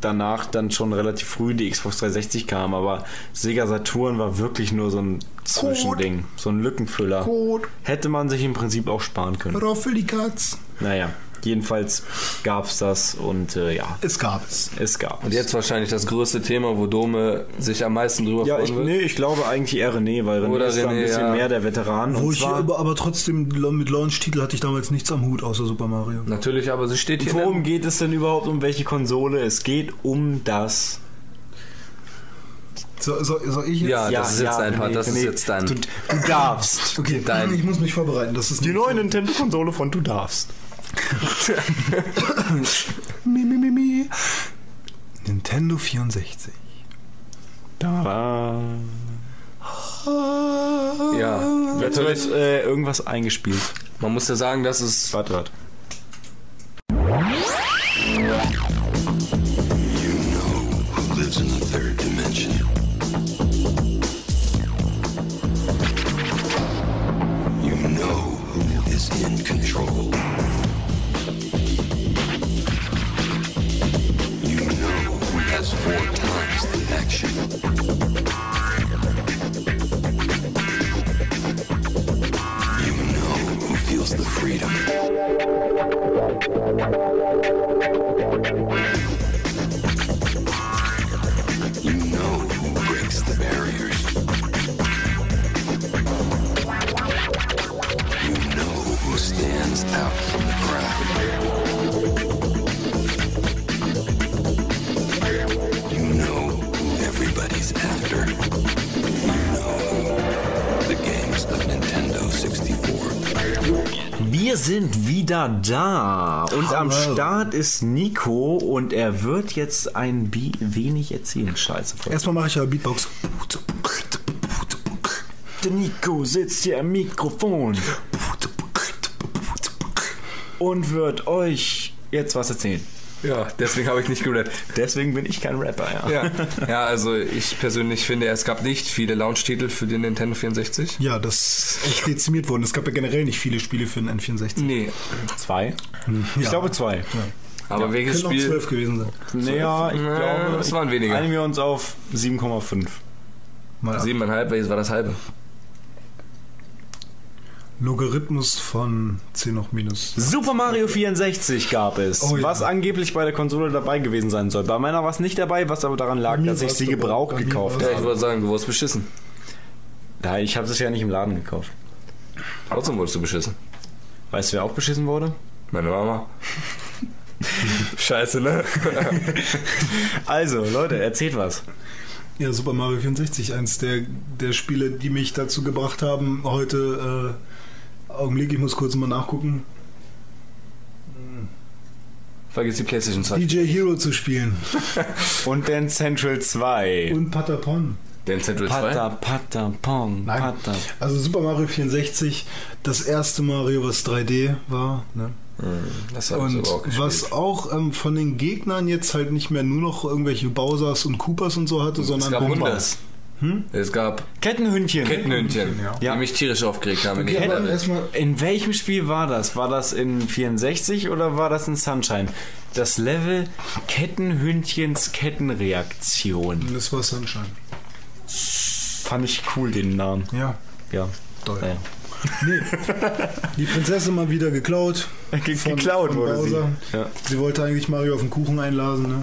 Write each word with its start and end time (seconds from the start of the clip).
danach 0.00 0.46
dann 0.46 0.70
schon 0.70 0.92
relativ 0.92 1.28
früh 1.28 1.54
die 1.54 1.70
Xbox 1.70 1.98
360 1.98 2.46
kam, 2.46 2.74
aber 2.74 3.04
Sega 3.32 3.66
Saturn 3.66 4.18
war 4.18 4.38
wirklich 4.38 4.72
nur 4.72 4.90
so 4.90 5.00
ein 5.00 5.18
Zwischending, 5.44 6.24
so 6.36 6.50
ein 6.50 6.60
Lückenfüller. 6.60 7.22
Code. 7.22 7.68
Hätte 7.82 8.08
man 8.08 8.28
sich 8.28 8.44
im 8.44 8.52
Prinzip 8.52 8.88
auch 8.88 9.00
sparen 9.00 9.38
können. 9.38 9.56
Rauf 9.56 9.88
die 9.94 10.06
Katz. 10.06 10.58
Naja, 10.80 11.10
jedenfalls 11.44 12.02
gab's 12.44 12.78
das 12.78 13.14
und 13.14 13.56
äh, 13.56 13.74
ja, 13.74 13.96
Es 14.00 14.18
gab 14.18 14.46
es. 14.48 14.70
es 14.78 14.98
gab 14.98 15.22
Und 15.24 15.30
es. 15.30 15.34
jetzt 15.36 15.54
wahrscheinlich 15.54 15.90
das 15.90 16.06
größte 16.06 16.42
Thema, 16.42 16.76
wo 16.76 16.86
Dome 16.86 17.46
sich 17.58 17.84
am 17.84 17.94
meisten 17.94 18.24
drüber 18.26 18.44
Ja, 18.46 18.54
freuen 18.56 18.66
ich, 18.68 18.74
wird. 18.74 18.86
nee, 18.86 18.98
ich 18.98 19.16
glaube 19.16 19.46
eigentlich 19.46 19.80
eher 19.80 19.94
René, 19.94 20.24
weil 20.26 20.44
René 20.44 20.48
Oder 20.50 20.66
ist 20.66 20.78
da 20.78 20.88
ein 20.88 20.96
René, 20.96 21.02
bisschen 21.02 21.20
ja. 21.26 21.32
mehr 21.32 21.48
der 21.48 21.62
Veteran. 21.64 22.14
Wo 22.16 22.26
Und 22.26 22.32
ich 22.34 22.40
zwar, 22.40 22.56
aber, 22.56 22.78
aber 22.78 22.94
trotzdem 22.96 23.48
mit 23.48 23.88
Launch-Titel 23.90 24.40
hatte 24.42 24.54
ich 24.54 24.60
damals 24.60 24.90
nichts 24.90 25.10
am 25.12 25.24
Hut 25.26 25.42
außer 25.42 25.64
Super 25.64 25.86
Mario. 25.88 26.20
Natürlich, 26.26 26.70
aber 26.70 26.86
sie 26.88 26.96
steht 26.98 27.22
hier. 27.22 27.34
worum 27.34 27.62
geht 27.62 27.84
es 27.84 27.98
denn 27.98 28.12
überhaupt 28.12 28.46
um 28.46 28.60
welche 28.62 28.84
Konsole? 28.84 29.40
Es 29.40 29.62
geht 29.62 29.92
um 30.02 30.42
das. 30.44 31.00
So, 33.00 33.22
so, 33.22 33.38
soll 33.46 33.68
ich 33.68 33.80
jetzt? 33.82 33.90
Ja, 33.90 34.10
das 34.10 34.34
ist 34.34 34.40
jetzt 34.42 34.58
dein 34.58 34.74
Part, 34.74 34.94
das 34.94 35.06
ist 35.08 35.22
jetzt 35.22 35.48
dein. 35.48 35.66
Du, 35.66 35.74
du 35.74 36.26
darfst. 36.26 36.98
Okay, 36.98 37.22
Dein- 37.24 37.54
ich 37.54 37.62
muss 37.62 37.78
mich 37.78 37.94
vorbereiten. 37.94 38.34
Das 38.34 38.50
ist 38.50 38.64
Die 38.64 38.72
neue 38.72 38.94
Nintendo-Konsole 38.94 39.72
von 39.72 39.90
Du 39.92 40.00
darfst. 40.00 40.48
Mi, 43.24 43.44
mi, 43.44 43.56
mi, 43.56 43.70
mi. 43.70 44.08
Nintendo 45.26 45.76
64. 45.76 46.52
Da. 47.78 48.52
Ja, 51.18 51.40
Jetzt 51.80 51.96
natürlich. 51.96 52.28
wird 52.28 52.34
äh, 52.34 52.62
irgendwas 52.62 53.06
eingespielt. 53.06 53.60
Man 54.00 54.12
muss 54.12 54.28
ja 54.28 54.36
sagen, 54.36 54.62
dass 54.62 54.80
es 54.80 55.12
Warte, 55.12 55.34
warte. 55.34 55.50
in 61.30 61.46
the 61.46 61.58
wieder 115.48 115.60
da 115.62 116.44
und 116.54 116.72
am 116.72 116.90
Hallo. 116.90 117.12
Start 117.14 117.54
ist 117.54 117.82
Nico 117.82 118.56
und 118.56 118.92
er 118.92 119.22
wird 119.22 119.52
jetzt 119.52 119.96
ein 119.96 120.30
bi- 120.30 120.52
wenig 120.60 121.12
erzählen. 121.12 121.56
Scheiße. 121.56 121.96
Erstmal 122.10 122.34
mache 122.34 122.46
ich 122.48 122.54
ja 122.56 122.64
Beatbox. 122.64 123.08
Der 125.64 125.70
Nico 125.72 126.24
sitzt 126.24 126.62
hier 126.64 126.80
am 126.80 126.90
Mikrofon 126.92 127.76
und 130.58 130.90
wird 130.92 131.26
euch 131.26 131.94
jetzt 132.10 132.34
was 132.34 132.50
erzählen. 132.50 132.80
Ja, 133.22 133.48
deswegen 133.58 133.88
habe 133.88 134.00
ich 134.00 134.08
nicht 134.08 134.22
gerappt. 134.22 134.50
Deswegen 134.76 135.14
bin 135.14 135.26
ich 135.26 135.40
kein 135.40 135.56
Rapper, 135.56 135.88
ja. 136.08 136.10
Ja. 136.10 136.30
ja, 136.68 136.84
also 136.84 137.16
ich 137.16 137.58
persönlich 137.58 138.04
finde, 138.06 138.28
es 138.28 138.44
gab 138.44 138.62
nicht 138.62 138.86
viele 138.86 139.14
Launch-Titel 139.14 139.68
für 139.68 139.86
den 139.86 140.02
Nintendo 140.02 140.34
64. 140.36 140.98
Ja, 141.00 141.18
das 141.18 141.34
ist 141.34 141.86
echt 141.86 142.06
dezimiert 142.06 142.48
worden. 142.48 142.62
Es 142.62 142.72
gab 142.72 142.86
ja 142.86 142.92
generell 142.92 143.24
nicht 143.24 143.38
viele 143.40 143.58
Spiele 143.60 143.86
für 143.86 144.00
den 144.00 144.08
N64. 144.20 144.60
Nee, 144.62 144.90
Zwei? 145.36 145.74
Ich 146.36 146.44
Ja. 146.44 146.50
glaube 146.50 146.70
zwei. 146.70 147.02
aber 147.68 147.92
welches 147.92 148.22
Können 148.22 148.26
auch 148.26 148.30
Spiel? 148.30 148.46
zwölf 148.46 148.68
gewesen 148.68 148.98
sein. 149.00 149.08
Naja, 149.32 149.90
ich 149.92 150.00
Äh, 150.00 150.04
glaube, 150.04 150.58
es 150.60 150.72
waren 150.72 150.90
weniger. 150.90 151.16
einigen 151.16 151.32
wir 151.32 151.42
uns 151.42 151.58
auf 151.58 151.94
7,5. 152.14 152.86
Mal 153.80 153.96
ab. 153.96 154.02
Siebeneinhalb, 154.02 154.50
welches 154.50 154.68
war 154.68 154.76
das 154.76 154.90
halbe? 154.90 155.14
Logarithmus 157.80 158.58
von 158.58 159.20
10 159.34 159.58
hoch 159.58 159.68
minus. 159.72 160.14
Super 160.16 160.52
Mario 160.54 160.88
64 160.88 161.70
gab 161.70 161.98
es, 161.98 162.22
Oh 162.24 162.36
ja. 162.36 162.42
was 162.42 162.62
angeblich 162.62 163.14
bei 163.14 163.22
der 163.24 163.32
Konsole 163.32 163.70
dabei 163.70 164.00
gewesen 164.00 164.30
sein 164.30 164.50
soll. 164.50 164.64
Bei 164.64 164.78
meiner 164.80 165.02
war 165.04 165.10
es 165.10 165.20
nicht 165.20 165.38
dabei, 165.38 165.68
was 165.68 165.84
aber 165.84 165.96
daran 165.96 166.18
lag, 166.18 166.42
dass 166.44 166.60
ich 166.62 166.72
sie 166.72 166.86
gebraucht 166.86 167.36
gekauft 167.36 167.76
war's 167.76 167.82
Ja, 167.84 167.90
ich 167.90 167.96
habe. 167.96 168.06
wollte 168.06 168.20
sagen, 168.20 168.40
du 168.42 168.48
wurdest 168.48 168.66
beschissen. 168.66 169.06
Nein, 170.22 170.44
ich 170.44 170.56
habe 170.56 170.66
es 170.66 170.76
ja 170.78 170.90
nicht 170.90 171.02
im 171.02 171.10
Laden 171.10 171.36
gekauft. 171.36 171.70
Trotzdem 172.68 172.98
wurdest 172.98 173.14
du 173.14 173.20
beschissen. 173.20 173.54
Weißt 174.32 174.52
du, 174.52 174.56
wer 174.56 174.64
auch 174.64 174.72
beschissen 174.72 175.06
wurde? 175.06 175.32
Meine 175.70 175.90
Mama. 175.90 176.26
Scheiße, 177.96 178.40
ne? 178.40 178.64
Also, 180.26 180.64
Leute, 180.64 180.98
erzählt 181.00 181.36
was. 181.36 181.62
Ja, 182.38 182.52
Super 182.52 182.72
Mario 182.72 182.98
64, 182.98 183.54
eins 183.54 183.78
der, 183.78 184.02
der 184.40 184.52
Spiele, 184.52 184.90
die 184.90 185.10
mich 185.10 185.32
dazu 185.32 185.62
gebracht 185.62 186.02
haben, 186.02 186.40
heute, 186.44 187.34
äh, 187.36 187.57
Augenblick, 188.18 188.52
ich 188.52 188.58
muss 188.58 188.76
kurz 188.76 188.94
mal 188.94 189.06
nachgucken, 189.06 189.62
Vergiss 192.50 192.76
die 192.76 192.82
PlayStation 192.82 193.22
2. 193.22 193.38
DJ 193.38 193.66
Hero 193.66 193.94
zu 193.94 194.12
spielen. 194.12 194.56
Und 195.44 195.68
dann 195.68 195.88
Central 195.88 196.40
2. 196.40 197.12
Und 197.14 197.30
Patapon. 197.30 197.96
Den 198.26 198.40
Central 198.40 198.68
2? 198.68 198.80
Pata, 198.80 199.08
Pata, 199.10 199.72
Pong, 199.80 200.24
Nein. 200.24 200.40
Pata. 200.40 200.74
Also 200.98 201.18
Super 201.18 201.40
Mario 201.40 201.66
64, 201.66 202.46
das 202.82 203.02
erste 203.02 203.42
Mario, 203.42 203.84
was 203.84 204.04
3D 204.04 204.56
war. 204.66 205.04
Ne? 205.14 205.30
Das 206.14 206.30
habe 206.30 206.48
ich 206.48 206.56
Und 206.56 206.68
auch 206.68 206.82
gespielt. 206.82 207.04
was 207.04 207.32
auch 207.32 207.72
ähm, 207.72 207.92
von 207.92 208.14
den 208.14 208.36
Gegnern 208.38 208.86
jetzt 208.88 209.14
halt 209.14 209.32
nicht 209.32 209.50
mehr 209.50 209.62
nur 209.62 209.80
noch 209.80 210.04
irgendwelche 210.04 210.48
Bowsers 210.48 211.04
und 211.06 211.18
Koopas 211.18 211.56
und 211.56 211.68
so 211.68 211.82
hatte, 211.82 212.02
sondern 212.02 212.30
gab 212.32 212.42
Pumbas. 213.40 213.64
Es 213.72 213.92
gab 213.92 214.24
Kettenhündchen. 214.40 215.04
Kettenhündchen, 215.06 215.80
Ja. 216.00 216.12
die 216.14 216.18
mich 216.18 216.32
tierisch 216.32 216.62
aufgeregt 216.62 217.04
haben. 217.06 217.26
in 217.26 217.28
Okay, 217.36 217.98
In 218.12 218.40
welchem 218.40 218.72
Spiel 218.72 219.08
war 219.08 219.26
das? 219.26 219.54
War 219.56 219.68
das 219.68 219.92
in 219.92 220.22
64 220.28 221.08
oder 221.10 221.36
war 221.36 221.50
das 221.50 221.68
in 221.68 221.76
Sunshine? 221.76 222.26
Das 222.74 222.98
Level 222.98 223.48
Kettenhündchens 223.86 225.12
Kettenreaktion. 225.12 226.66
Das 226.74 226.92
war 226.92 227.02
Sunshine. 227.02 227.46
Fand 228.26 229.24
ich 229.24 229.42
cool, 229.56 229.70
den 229.70 229.96
Namen. 229.96 230.24
Ja, 230.32 230.56
Ja. 230.92 231.08
toll. 231.44 231.58
Naja. 231.60 231.76
Nee. 232.44 232.60
Die 233.56 233.64
Prinzessin 233.64 234.14
mal 234.14 234.28
wieder 234.28 234.50
geklaut. 234.50 235.06
Ge 235.44 235.54
Von- 235.54 235.76
geklaut 235.76 236.08
von 236.12 236.16
wurde 236.18 236.42
sie. 236.42 236.50
Bowser. 236.50 236.68
Ja. 236.92 237.06
Sie 237.28 237.38
wollte 237.38 237.62
eigentlich 237.62 237.88
Mario 237.88 238.14
auf 238.14 238.20
den 238.20 238.30
Kuchen 238.30 238.58
einladen. 238.58 239.02
Ne? 239.08 239.22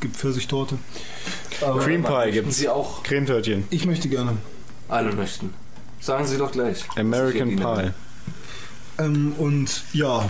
Gibt 0.00 0.16
Pfirsichtorte. 0.16 0.76
Aber 0.76 1.47
Cream 1.60 2.02
Pie 2.02 2.32
gibt's. 2.32 2.56
Sie 2.56 2.68
auch 2.68 3.02
Cremetörtchen. 3.02 3.64
ich 3.70 3.86
möchte 3.86 4.08
gerne. 4.08 4.36
alle 4.88 5.12
möchten. 5.12 5.54
Sagen 6.00 6.26
Sie 6.26 6.36
doch 6.38 6.52
gleich. 6.52 6.84
American 6.96 7.56
Pie. 7.56 7.90
Ähm, 8.98 9.32
und 9.38 9.82
ja, 9.92 10.28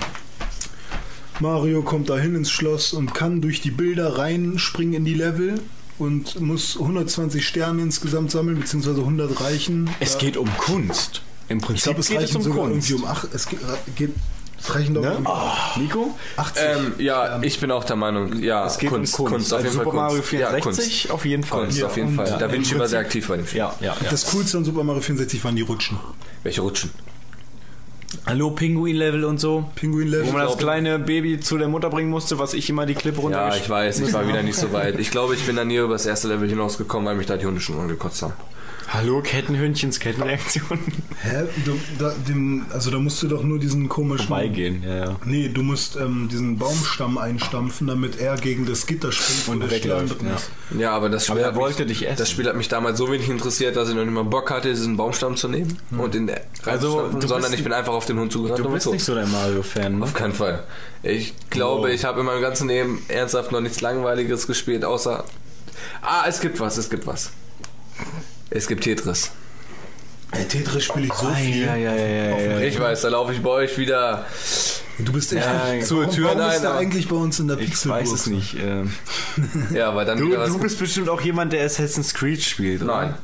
Mario 1.40 1.82
kommt 1.82 2.10
dahin 2.10 2.34
ins 2.34 2.50
Schloss 2.50 2.92
und 2.92 3.14
kann 3.14 3.40
durch 3.40 3.60
die 3.60 3.70
Bilder 3.70 4.18
reinspringen 4.18 4.94
in 4.94 5.04
die 5.04 5.14
Level 5.14 5.60
und 5.98 6.40
muss 6.40 6.78
120 6.78 7.46
Sterne 7.46 7.82
insgesamt 7.82 8.30
sammeln, 8.30 8.58
beziehungsweise 8.58 9.00
100 9.00 9.40
reichen. 9.40 9.90
Es 10.00 10.18
geht 10.18 10.36
um 10.36 10.48
Kunst. 10.56 11.22
Im 11.48 11.58
ich 11.58 11.64
Prinzip 11.64 11.84
glaube, 11.84 12.00
es 12.00 12.08
geht 12.08 12.18
es 12.18 12.22
reichen 12.24 12.36
um 12.36 12.42
sogar 12.42 12.68
Kunst. 12.68 12.90
irgendwie 12.90 13.04
um 13.04 13.10
8. 13.10 13.34
Es 13.34 13.46
geht, 13.46 13.60
geht 13.96 14.14
es 14.60 14.74
reichen 14.74 14.94
doch 14.94 15.02
Ne? 15.02 15.12
irgendwie 15.12 15.80
Nico? 15.82 16.14
80. 16.36 16.62
Ähm, 16.76 16.92
ja, 16.98 17.40
ich 17.42 17.60
bin 17.60 17.70
auch 17.70 17.84
der 17.84 17.96
Meinung, 17.96 18.40
ja, 18.42 18.66
Es 18.66 18.78
geht 18.78 18.90
Kunst, 18.90 19.18
um 19.18 19.26
Kunst. 19.26 19.32
Kunst, 19.50 19.52
auf 19.54 19.58
also 19.58 19.68
jeden 19.68 19.76
Fall 19.76 19.84
Super 19.84 19.96
Mario 19.96 20.14
Kunst. 20.16 20.28
64 20.30 21.04
Ja, 21.04 21.10
auf 21.14 21.24
jeden 21.24 21.42
Fall. 21.44 21.60
Kunst 21.64 21.78
Ja, 21.78 21.86
auf 21.86 21.96
jeden 21.96 22.14
Fall. 22.14 22.26
Da 22.38 22.46
im 22.46 22.52
Vinci 22.52 22.70
war 22.72 22.78
Prinzip- 22.78 22.90
sehr 22.90 23.00
aktiv 23.00 23.28
bei 23.28 23.36
dem 23.36 23.46
Spiel. 23.46 23.58
Ja, 23.58 23.74
ja, 23.80 23.96
ja. 24.02 24.10
Das 24.10 24.26
Coolste 24.32 24.58
an 24.58 24.64
Super 24.64 24.84
Mario 24.84 25.00
64 25.02 25.44
waren 25.44 25.56
die 25.56 25.62
Rutschen. 25.62 25.98
Welche 26.42 26.60
Rutschen? 26.62 26.90
Hallo, 28.26 28.50
Pinguin-Level 28.52 29.24
und 29.24 29.38
so. 29.38 29.66
Pinguin-Level. 29.74 30.26
Wo 30.28 30.32
man 30.32 30.46
das 30.46 30.56
kleine 30.56 30.98
Baby 30.98 31.40
zu 31.40 31.58
der 31.58 31.68
Mutter 31.68 31.90
bringen 31.90 32.08
musste, 32.08 32.38
was 32.38 32.54
ich 32.54 32.68
immer 32.70 32.86
die 32.86 32.94
Klippe 32.94 33.20
runter 33.20 33.48
Ja, 33.48 33.54
ich 33.54 33.68
weiß, 33.68 34.00
ich 34.00 34.12
war 34.14 34.26
wieder 34.26 34.42
nicht 34.42 34.56
so 34.56 34.72
weit. 34.72 34.98
Ich 34.98 35.10
glaube, 35.10 35.34
ich 35.34 35.44
bin 35.44 35.56
dann 35.56 35.68
nie 35.68 35.76
über 35.76 35.92
das 35.92 36.06
erste 36.06 36.28
Level 36.28 36.48
hinausgekommen, 36.48 37.06
weil 37.06 37.16
mich 37.16 37.26
da 37.26 37.36
die 37.36 37.44
Hunde 37.46 37.60
schon 37.60 37.78
angekotzt 37.78 38.22
haben. 38.22 38.32
Hallo, 38.90 39.20
Kettenhündchens 39.20 40.00
Kettenreaktion. 40.00 40.78
Hä? 41.22 41.44
Du, 41.66 41.78
da, 41.98 42.10
dem, 42.26 42.64
also 42.72 42.90
da 42.90 42.98
musst 42.98 43.22
du 43.22 43.28
doch 43.28 43.42
nur 43.42 43.58
diesen 43.58 43.86
komischen... 43.90 44.30
Beigehen, 44.30 44.82
ja, 44.82 44.96
ja. 44.96 45.16
Nee, 45.26 45.50
du 45.50 45.62
musst 45.62 45.96
ähm, 45.96 46.28
diesen 46.32 46.56
Baumstamm 46.56 47.18
einstampfen, 47.18 47.86
damit 47.86 48.18
er 48.18 48.36
gegen 48.36 48.64
das 48.64 48.86
Gitter 48.86 49.12
springt 49.12 49.46
Und 49.62 49.70
wegläuft, 49.70 50.16
ja. 50.22 50.78
Ja, 50.80 50.90
aber 50.92 51.10
das 51.10 51.24
Spiel, 51.24 51.32
Aber 51.32 51.40
er 51.42 51.46
hat 51.48 51.54
wollte 51.56 51.84
mich, 51.84 51.98
dich 51.98 52.08
essen. 52.08 52.16
das 52.16 52.30
Spiel 52.30 52.46
hat 52.48 52.56
mich 52.56 52.68
damals 52.68 52.96
so 52.96 53.12
wenig 53.12 53.28
interessiert, 53.28 53.76
dass 53.76 53.90
ich 53.90 53.94
noch 53.94 54.04
nicht 54.04 54.14
mal 54.14 54.24
Bock 54.24 54.50
hatte, 54.50 54.70
diesen 54.70 54.96
Baumstamm 54.96 55.36
zu 55.36 55.48
nehmen 55.48 55.76
und 55.90 56.14
in 56.14 56.26
der 56.26 56.44
Also, 56.64 57.10
sondern 57.20 57.52
ich 57.52 57.62
bin 57.62 57.74
einfach 57.74 57.92
auf 57.92 58.06
den 58.06 58.18
Hund 58.18 58.32
zugerannt 58.32 58.60
Du 58.60 58.68
und 58.68 58.72
bist 58.72 58.84
so. 58.84 58.92
nicht 58.92 59.04
so 59.04 59.14
der 59.14 59.26
Mario-Fan, 59.26 59.98
ne? 59.98 60.04
Auf 60.04 60.14
keinen 60.14 60.32
Fall. 60.32 60.64
Ich 61.02 61.34
glaube, 61.50 61.88
Oh. 61.88 61.92
ich 61.92 62.06
habe 62.06 62.20
in 62.20 62.26
meinem 62.26 62.40
ganzen 62.40 62.68
Leben 62.68 63.02
ernsthaft 63.08 63.52
noch 63.52 63.60
nichts 63.60 63.82
Langweiliges 63.82 64.46
gespielt, 64.46 64.82
außer. 64.86 65.24
Ah, 66.00 66.24
es 66.26 66.40
gibt 66.40 66.58
was, 66.58 66.78
es 66.78 66.88
gibt 66.88 67.06
was. 67.06 67.30
Es 68.50 68.66
gibt 68.66 68.84
Tetris. 68.84 69.30
Ey, 70.32 70.44
Tetris 70.44 70.84
spiele 70.84 71.06
ich 71.06 71.12
so 71.14 71.28
viel. 71.34 71.64
ja, 71.64 71.74
ja, 71.76 71.94
ja, 71.94 72.38
ja. 72.38 72.60
Ich 72.60 72.78
weiß, 72.78 73.02
da 73.02 73.08
laufe 73.08 73.32
ich 73.32 73.40
bei 73.42 73.50
euch 73.50 73.78
wieder. 73.78 74.26
Du 74.98 75.12
bist 75.12 75.32
echt 75.32 75.44
Ja, 75.46 75.72
nicht- 75.72 75.86
zur 75.86 76.00
warum, 76.02 76.14
Tür 76.14 76.24
warum 76.26 76.40
rein, 76.40 76.54
ist 76.56 76.60
der 76.62 76.70
aber- 76.70 76.78
eigentlich 76.80 77.08
bei 77.08 77.16
uns 77.16 77.38
in 77.40 77.48
der 77.48 77.58
Ich 77.58 77.66
Pixelburg? 77.66 78.00
weiß 78.02 78.12
es 78.12 78.26
nicht. 78.26 78.56
ähm. 78.60 78.92
Ja, 79.72 79.94
weil 79.94 80.04
dann 80.04 80.18
Du, 80.18 80.28
du 80.28 80.58
bist 80.58 80.78
bestimmt 80.78 81.08
auch 81.08 81.20
jemand, 81.20 81.52
der 81.52 81.64
Assassin's 81.64 82.12
Creed 82.14 82.42
spielt, 82.42 82.82
oder? 82.82 82.96
Nein. 83.00 83.14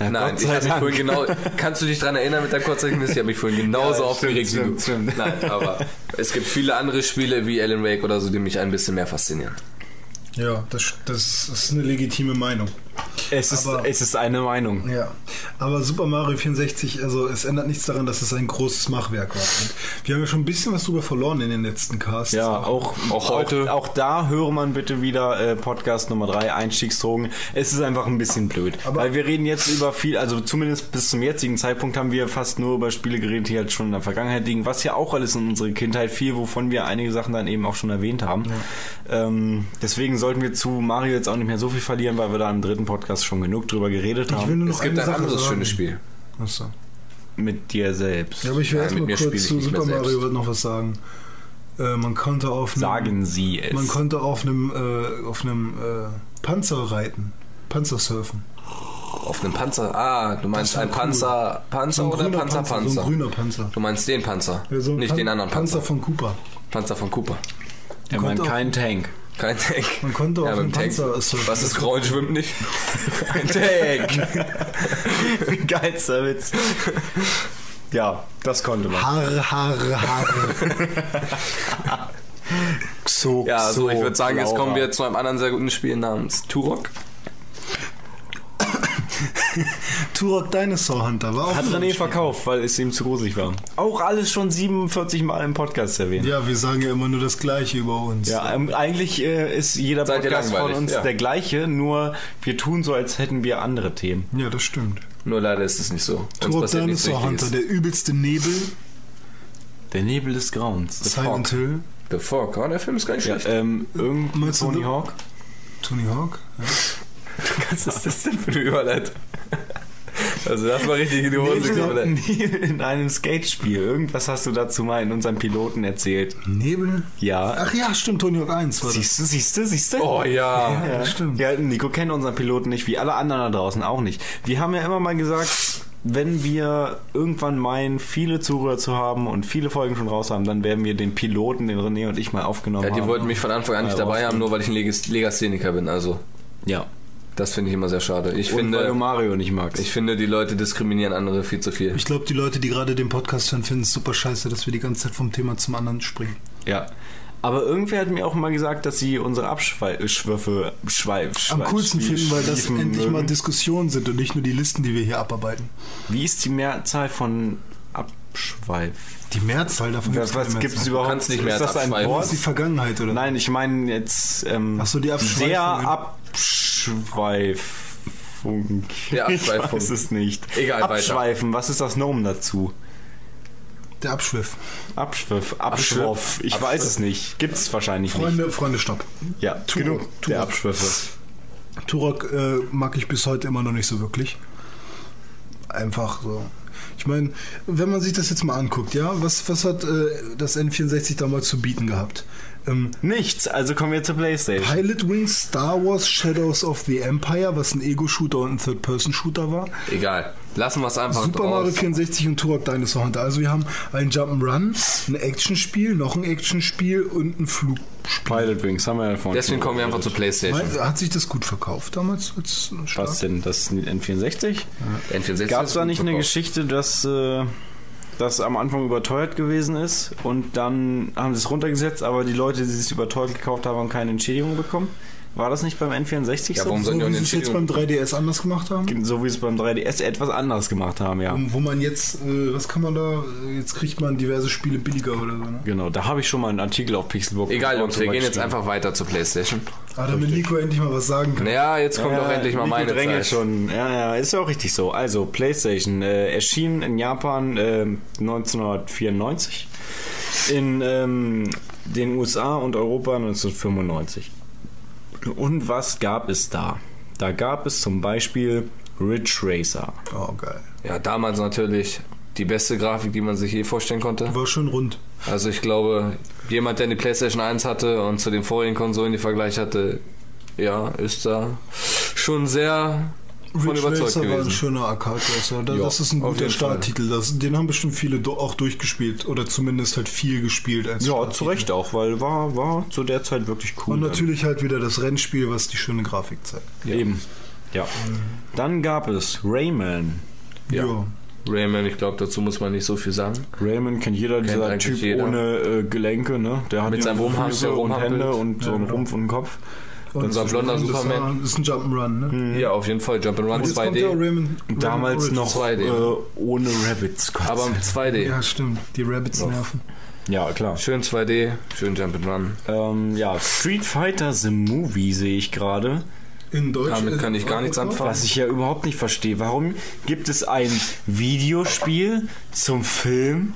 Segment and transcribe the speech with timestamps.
[0.00, 1.26] Ja, Nein, ich habe mich vorhin genau.
[1.58, 3.02] Kannst du dich daran erinnern mit der Kurzzeichnung?
[3.04, 4.80] Ich habe mich vorhin genauso Ja, aufgeregt stimmt, wie du.
[4.80, 5.18] stimmt.
[5.18, 5.78] Nein, aber
[6.16, 9.06] es gibt viele andere Spiele wie Alan Wake oder so, die mich ein bisschen mehr
[9.06, 9.54] faszinieren.
[10.36, 12.68] Ja, das, das ist eine legitime Meinung.
[13.32, 14.88] Es ist, Aber- es ist eine Meinung.
[14.90, 15.08] Ja,
[15.60, 19.42] aber Super Mario 64, also es ändert nichts daran, dass es ein großes Machwerk war.
[19.42, 19.72] Und
[20.08, 22.32] wir haben ja schon ein bisschen was drüber verloren in den letzten Casts.
[22.32, 23.72] Ja, auch, Auch heute.
[23.72, 27.30] Auch, auch da höre man bitte wieder äh, Podcast Nummer 3, Einstiegsdrogen.
[27.54, 28.76] Es ist einfach ein bisschen blöd.
[28.84, 32.26] Aber- weil wir reden jetzt über viel, also zumindest bis zum jetzigen Zeitpunkt haben wir
[32.26, 35.14] fast nur über Spiele geredet, die halt schon in der Vergangenheit liegen, was ja auch
[35.14, 38.44] alles in unserer Kindheit fiel, wovon wir einige Sachen dann eben auch schon erwähnt haben.
[39.08, 42.38] Ähm, deswegen sollten wir zu Mario jetzt auch nicht mehr so viel verlieren, weil wir
[42.38, 44.58] da im dritten Podcast schon genug drüber geredet Ich will haben.
[44.58, 45.54] nur noch Es gibt ein Sache anderes sagen.
[45.54, 46.00] schönes Spiel.
[46.42, 46.64] Achso.
[47.36, 48.44] Mit dir selbst.
[48.44, 50.60] Ja, aber ich will Nein, erstmal mit mir spiele kurz zu Super Mario noch was
[50.62, 50.92] sagen.
[51.78, 53.72] Äh, man konnte auf einem, Sagen Sie es.
[53.72, 56.08] man konnte auf einem äh, auf einem äh,
[56.42, 57.32] Panzer reiten,
[57.68, 58.42] Panzer surfen.
[59.24, 59.94] Auf einem Panzer.
[59.94, 60.94] Ah, du meinst ein cool.
[60.94, 61.62] Panzer.
[61.70, 62.90] Panzer So ein oder grüner Panzer, Panzer, Panzer?
[62.94, 63.70] so ein grüner Panzer.
[63.72, 65.76] Du meinst den Panzer, Ja, so ein nicht Pan- den anderen Panzer.
[65.78, 66.34] Panzer von Cooper.
[66.70, 67.36] Panzer von Cooper.
[68.10, 69.08] Er meint konnte auch- kein Tank.
[69.40, 69.84] Kein Tank.
[70.02, 70.86] Man konnte ja, auf mit dem dem Tank.
[70.88, 71.48] Panzer surfen.
[71.48, 72.52] Was ist grau und schwimmt nicht?
[73.32, 74.28] Ein Tank.
[75.66, 76.52] Geilster Witz.
[77.92, 79.02] Ja, das konnte man.
[79.02, 80.24] Har, har, har.
[83.04, 84.58] Xo, Ja, also ich würde sagen, jetzt Laura.
[84.58, 86.90] kommen wir zu einem anderen sehr guten Spiel namens Turok.
[90.14, 93.52] Turok Dinosaur Hunter war auch Hat René verkauft, weil es ihm zu gruselig war.
[93.76, 96.26] Auch alles schon 47 Mal im Podcast erwähnt.
[96.26, 98.28] Ja, wir sagen ja immer nur das Gleiche über uns.
[98.28, 101.00] Ja, ähm, eigentlich äh, ist jeder Seid Podcast von uns ja.
[101.02, 104.24] der gleiche, nur wir tun so, als hätten wir andere Themen.
[104.36, 105.00] ja das stimmt.
[105.24, 106.26] Nur leider ist es nicht so.
[106.40, 108.52] Turok Dinosaur Hunter, der übelste Nebel,
[109.92, 111.00] Der Nebel des Grauens.
[111.00, 111.58] Silent Fog.
[111.58, 113.54] Hill, The Fog, oh, der Film ist gar nicht Ja, schlecht.
[113.54, 115.12] ähm, irgend Tony The- Hawk?
[115.82, 116.38] Tony Hawk.
[116.58, 116.64] Ja.
[117.70, 119.14] Was ist das denn für eine Überleitung?
[120.46, 122.14] Also das war richtig in die Hose gekommen.
[122.28, 123.76] Nebel in einem Skatespiel.
[123.76, 126.36] Irgendwas hast du dazu mal in unserem Piloten erzählt.
[126.46, 127.04] Nebel?
[127.20, 127.54] Ja.
[127.58, 128.96] Ach ja, stimmt, Tony Hawk 1 war das.
[128.96, 129.98] Siehst du, siehst du, siehst du?
[130.02, 130.84] Oh ja.
[130.84, 131.38] Ja, das stimmt.
[131.38, 134.20] Ja, Nico kennt unseren Piloten nicht, wie alle anderen da draußen auch nicht.
[134.44, 139.46] Wir haben ja immer mal gesagt, wenn wir irgendwann meinen, viele Zuhörer zu haben und
[139.46, 142.42] viele Folgen schon raus haben, dann werden wir den Piloten, den René und ich mal
[142.42, 143.08] aufgenommen Ja, die haben.
[143.08, 145.88] wollten mich von Anfang an nicht dabei haben, nur weil ich ein Legas- Legastheniker bin.
[145.88, 146.18] Also
[146.66, 146.86] Ja.
[147.40, 148.32] Das finde ich immer sehr schade.
[148.32, 149.80] Ich und weil du finde, Mario nicht magst.
[149.80, 151.96] ich finde, die Leute diskriminieren andere viel zu viel.
[151.96, 154.74] Ich glaube, die Leute, die gerade den Podcast hören, finden es super scheiße, dass wir
[154.74, 156.36] die ganze Zeit vom Thema zum anderen springen.
[156.66, 156.86] ja.
[157.42, 160.06] Aber irgendwer hat mir auch mal gesagt, dass sie unsere Abschweife
[160.86, 163.28] Schweif, Am coolsten finden, weil das endlich mal mögen.
[163.28, 165.70] Diskussionen sind und nicht nur die Listen, die wir hier abarbeiten.
[166.10, 167.56] Wie ist die Mehrzahl von
[167.94, 168.92] Abschweif?
[169.32, 171.08] Die Mehrzahl davon Was, was gibt es überhaupt?
[171.08, 172.02] kannst nicht mehr ist das ein abschweifen.
[172.02, 172.24] Das Wort?
[172.24, 173.14] ist die Vergangenheit, oder?
[173.14, 175.48] Nein, ich meine jetzt ähm, Ach so, die Abschweifungen.
[175.48, 175.62] sehr
[176.30, 178.84] Abschweifung.
[179.10, 179.66] Der Abschweifung.
[179.66, 180.56] Ich weiß es nicht.
[180.56, 180.94] Egal, weiter.
[180.94, 182.72] Abschweifen, was ist das Nomen dazu?
[184.02, 184.56] Der Abschwiff.
[184.96, 187.38] Abschwiff, Abschwoff, ich weiß es nicht.
[187.38, 189.04] Gibt es wahrscheinlich Freunde, Freunde, stopp.
[189.20, 189.42] nicht.
[189.42, 190.40] Ja, Turok, genug der Turok.
[190.42, 191.08] Abschwiffe.
[191.86, 194.38] Turok äh, mag ich bis heute immer noch nicht so wirklich.
[195.68, 196.46] Einfach so.
[196.96, 197.30] Ich meine,
[197.66, 200.06] wenn man sich das jetzt mal anguckt, ja, was, was hat äh,
[200.38, 202.24] das N64 damals zu bieten gehabt?
[202.70, 204.66] Ähm, Nichts, also kommen wir zur Playstation.
[204.66, 209.68] Pilot Wings Star Wars Shadows of the Empire, was ein Ego-Shooter und ein Third-Person-Shooter war.
[209.90, 210.34] Egal.
[210.56, 211.78] Lassen wir es einfach Super Mario draus.
[211.78, 213.20] 64 und Turok Dinosaur Hunter.
[213.20, 217.86] Also wir haben ein Jump'n'Run, ein Actionspiel, noch ein Actionspiel und ein Flugspiel.
[218.24, 220.62] Pilot Wings haben wir ja vorhin Deswegen kommen wir einfach zur Playstation.
[220.80, 222.32] Hat sich das gut verkauft damals?
[222.96, 224.62] Was denn, das N64?
[225.12, 226.26] N64 Gab es da nicht eine verkauft.
[226.26, 227.44] Geschichte, dass äh,
[228.20, 232.64] das am Anfang überteuert gewesen ist und dann haben sie es runtergesetzt, aber die Leute,
[232.64, 234.88] die es überteuert gekauft haben, haben keine Entschädigung bekommen?
[235.36, 236.68] War das nicht beim N64 Ja, so?
[236.70, 238.00] warum So sollen die wie sie es jetzt beim Entschädigung?
[238.02, 239.04] 3DS anders gemacht haben?
[239.04, 241.36] So wie sie es beim 3DS etwas anders gemacht haben, ja.
[241.38, 243.22] Wo man jetzt, äh, was kann man da,
[243.56, 245.44] jetzt kriegt man diverse Spiele billiger oder so.
[245.44, 245.60] Ne?
[245.64, 247.50] Genau, da habe ich schon mal einen Artikel auf Pixelbook.
[247.52, 249.60] Egal, Jungs, wir gehen jetzt einfach weiter zur Playstation.
[249.96, 251.44] Ah, damit Nico endlich mal was sagen kann.
[251.44, 253.26] Naja, jetzt kommt Ja, doch endlich mal Nico meine Zeit.
[253.26, 253.68] schon.
[253.70, 254.90] Ja, ja, ist ja auch richtig so.
[254.90, 257.86] Also, PlayStation äh, erschien in Japan äh,
[258.18, 259.68] 1994,
[260.52, 261.50] in ähm,
[261.84, 264.30] den USA und Europa 1995.
[265.36, 266.78] Und was gab es da?
[267.18, 268.68] Da gab es zum Beispiel
[269.00, 269.92] Ridge Racer.
[270.14, 270.60] Oh, geil.
[270.84, 272.00] Ja, damals natürlich
[272.36, 274.34] die beste Grafik, die man sich je vorstellen konnte.
[274.34, 274.98] War schon rund.
[275.26, 276.16] Also ich glaube,
[276.48, 280.00] jemand, der eine Playstation 1 hatte und zu den vorigen Konsolen die Vergleich hatte,
[280.56, 281.58] ja, ist da
[282.14, 283.12] schon sehr
[283.52, 284.50] von Ridge überzeugt Racer war ein gewesen.
[284.50, 285.62] schöner Arcade-Racer.
[285.64, 286.48] Da- Ja, Das ist ein guter.
[286.50, 287.08] Starttitel.
[287.08, 289.26] Das, den haben bestimmt viele auch durchgespielt.
[289.26, 290.88] Oder zumindest halt viel gespielt.
[290.88, 293.94] Als Ja, zu Recht auch, weil war, war zu der Zeit wirklich cool.
[293.94, 296.64] Und natürlich halt wieder das Rennspiel, was die schöne Grafik zeigt.
[296.86, 297.20] Eben.
[297.72, 297.86] Ja.
[298.56, 300.18] Dann gab es Rayman.
[300.70, 301.04] Ja.
[301.48, 303.34] Rayman, ich glaube, dazu muss man nicht so viel sagen.
[303.60, 305.24] Rayman kennt jeder, dieser eigentlich Typ jeder.
[305.26, 306.62] ohne äh, Gelenke, ne?
[306.70, 307.92] Der hat Mit ja seinem Rumhampel, und.
[307.98, 308.94] Hände und so Ja, einen genau.
[308.96, 309.58] Rumpf und einen Kopf.
[310.12, 311.38] Und Unser blonder das Superman.
[311.38, 312.58] War, ist ein Jump'n'Run, ne?
[312.60, 314.10] Ja, auf jeden Fall Jump'n'Run Und jetzt kommt ja 2D.
[314.10, 314.20] Rayman,
[314.68, 315.36] Rayman Damals Origins.
[315.36, 315.80] noch 2D.
[315.82, 317.32] äh, ohne Rabbits.
[317.32, 317.84] Gott Aber sei im Dank.
[317.84, 318.28] 2D.
[318.28, 318.78] Ja, stimmt.
[318.96, 319.80] Die Rabbits nerven.
[320.28, 320.76] ja, klar.
[320.76, 322.46] Schön 2D, schön Jump'n'Run.
[322.66, 326.02] Ähm, ja, Street Fighter The Movie sehe ich gerade.
[326.52, 326.90] In Deutsch.
[326.90, 328.10] Damit kann ich gar nichts anfangen.
[328.10, 329.38] Was ich ja überhaupt nicht verstehe.
[329.38, 329.76] Warum
[330.06, 330.68] gibt es ein
[331.06, 333.52] Videospiel zum Film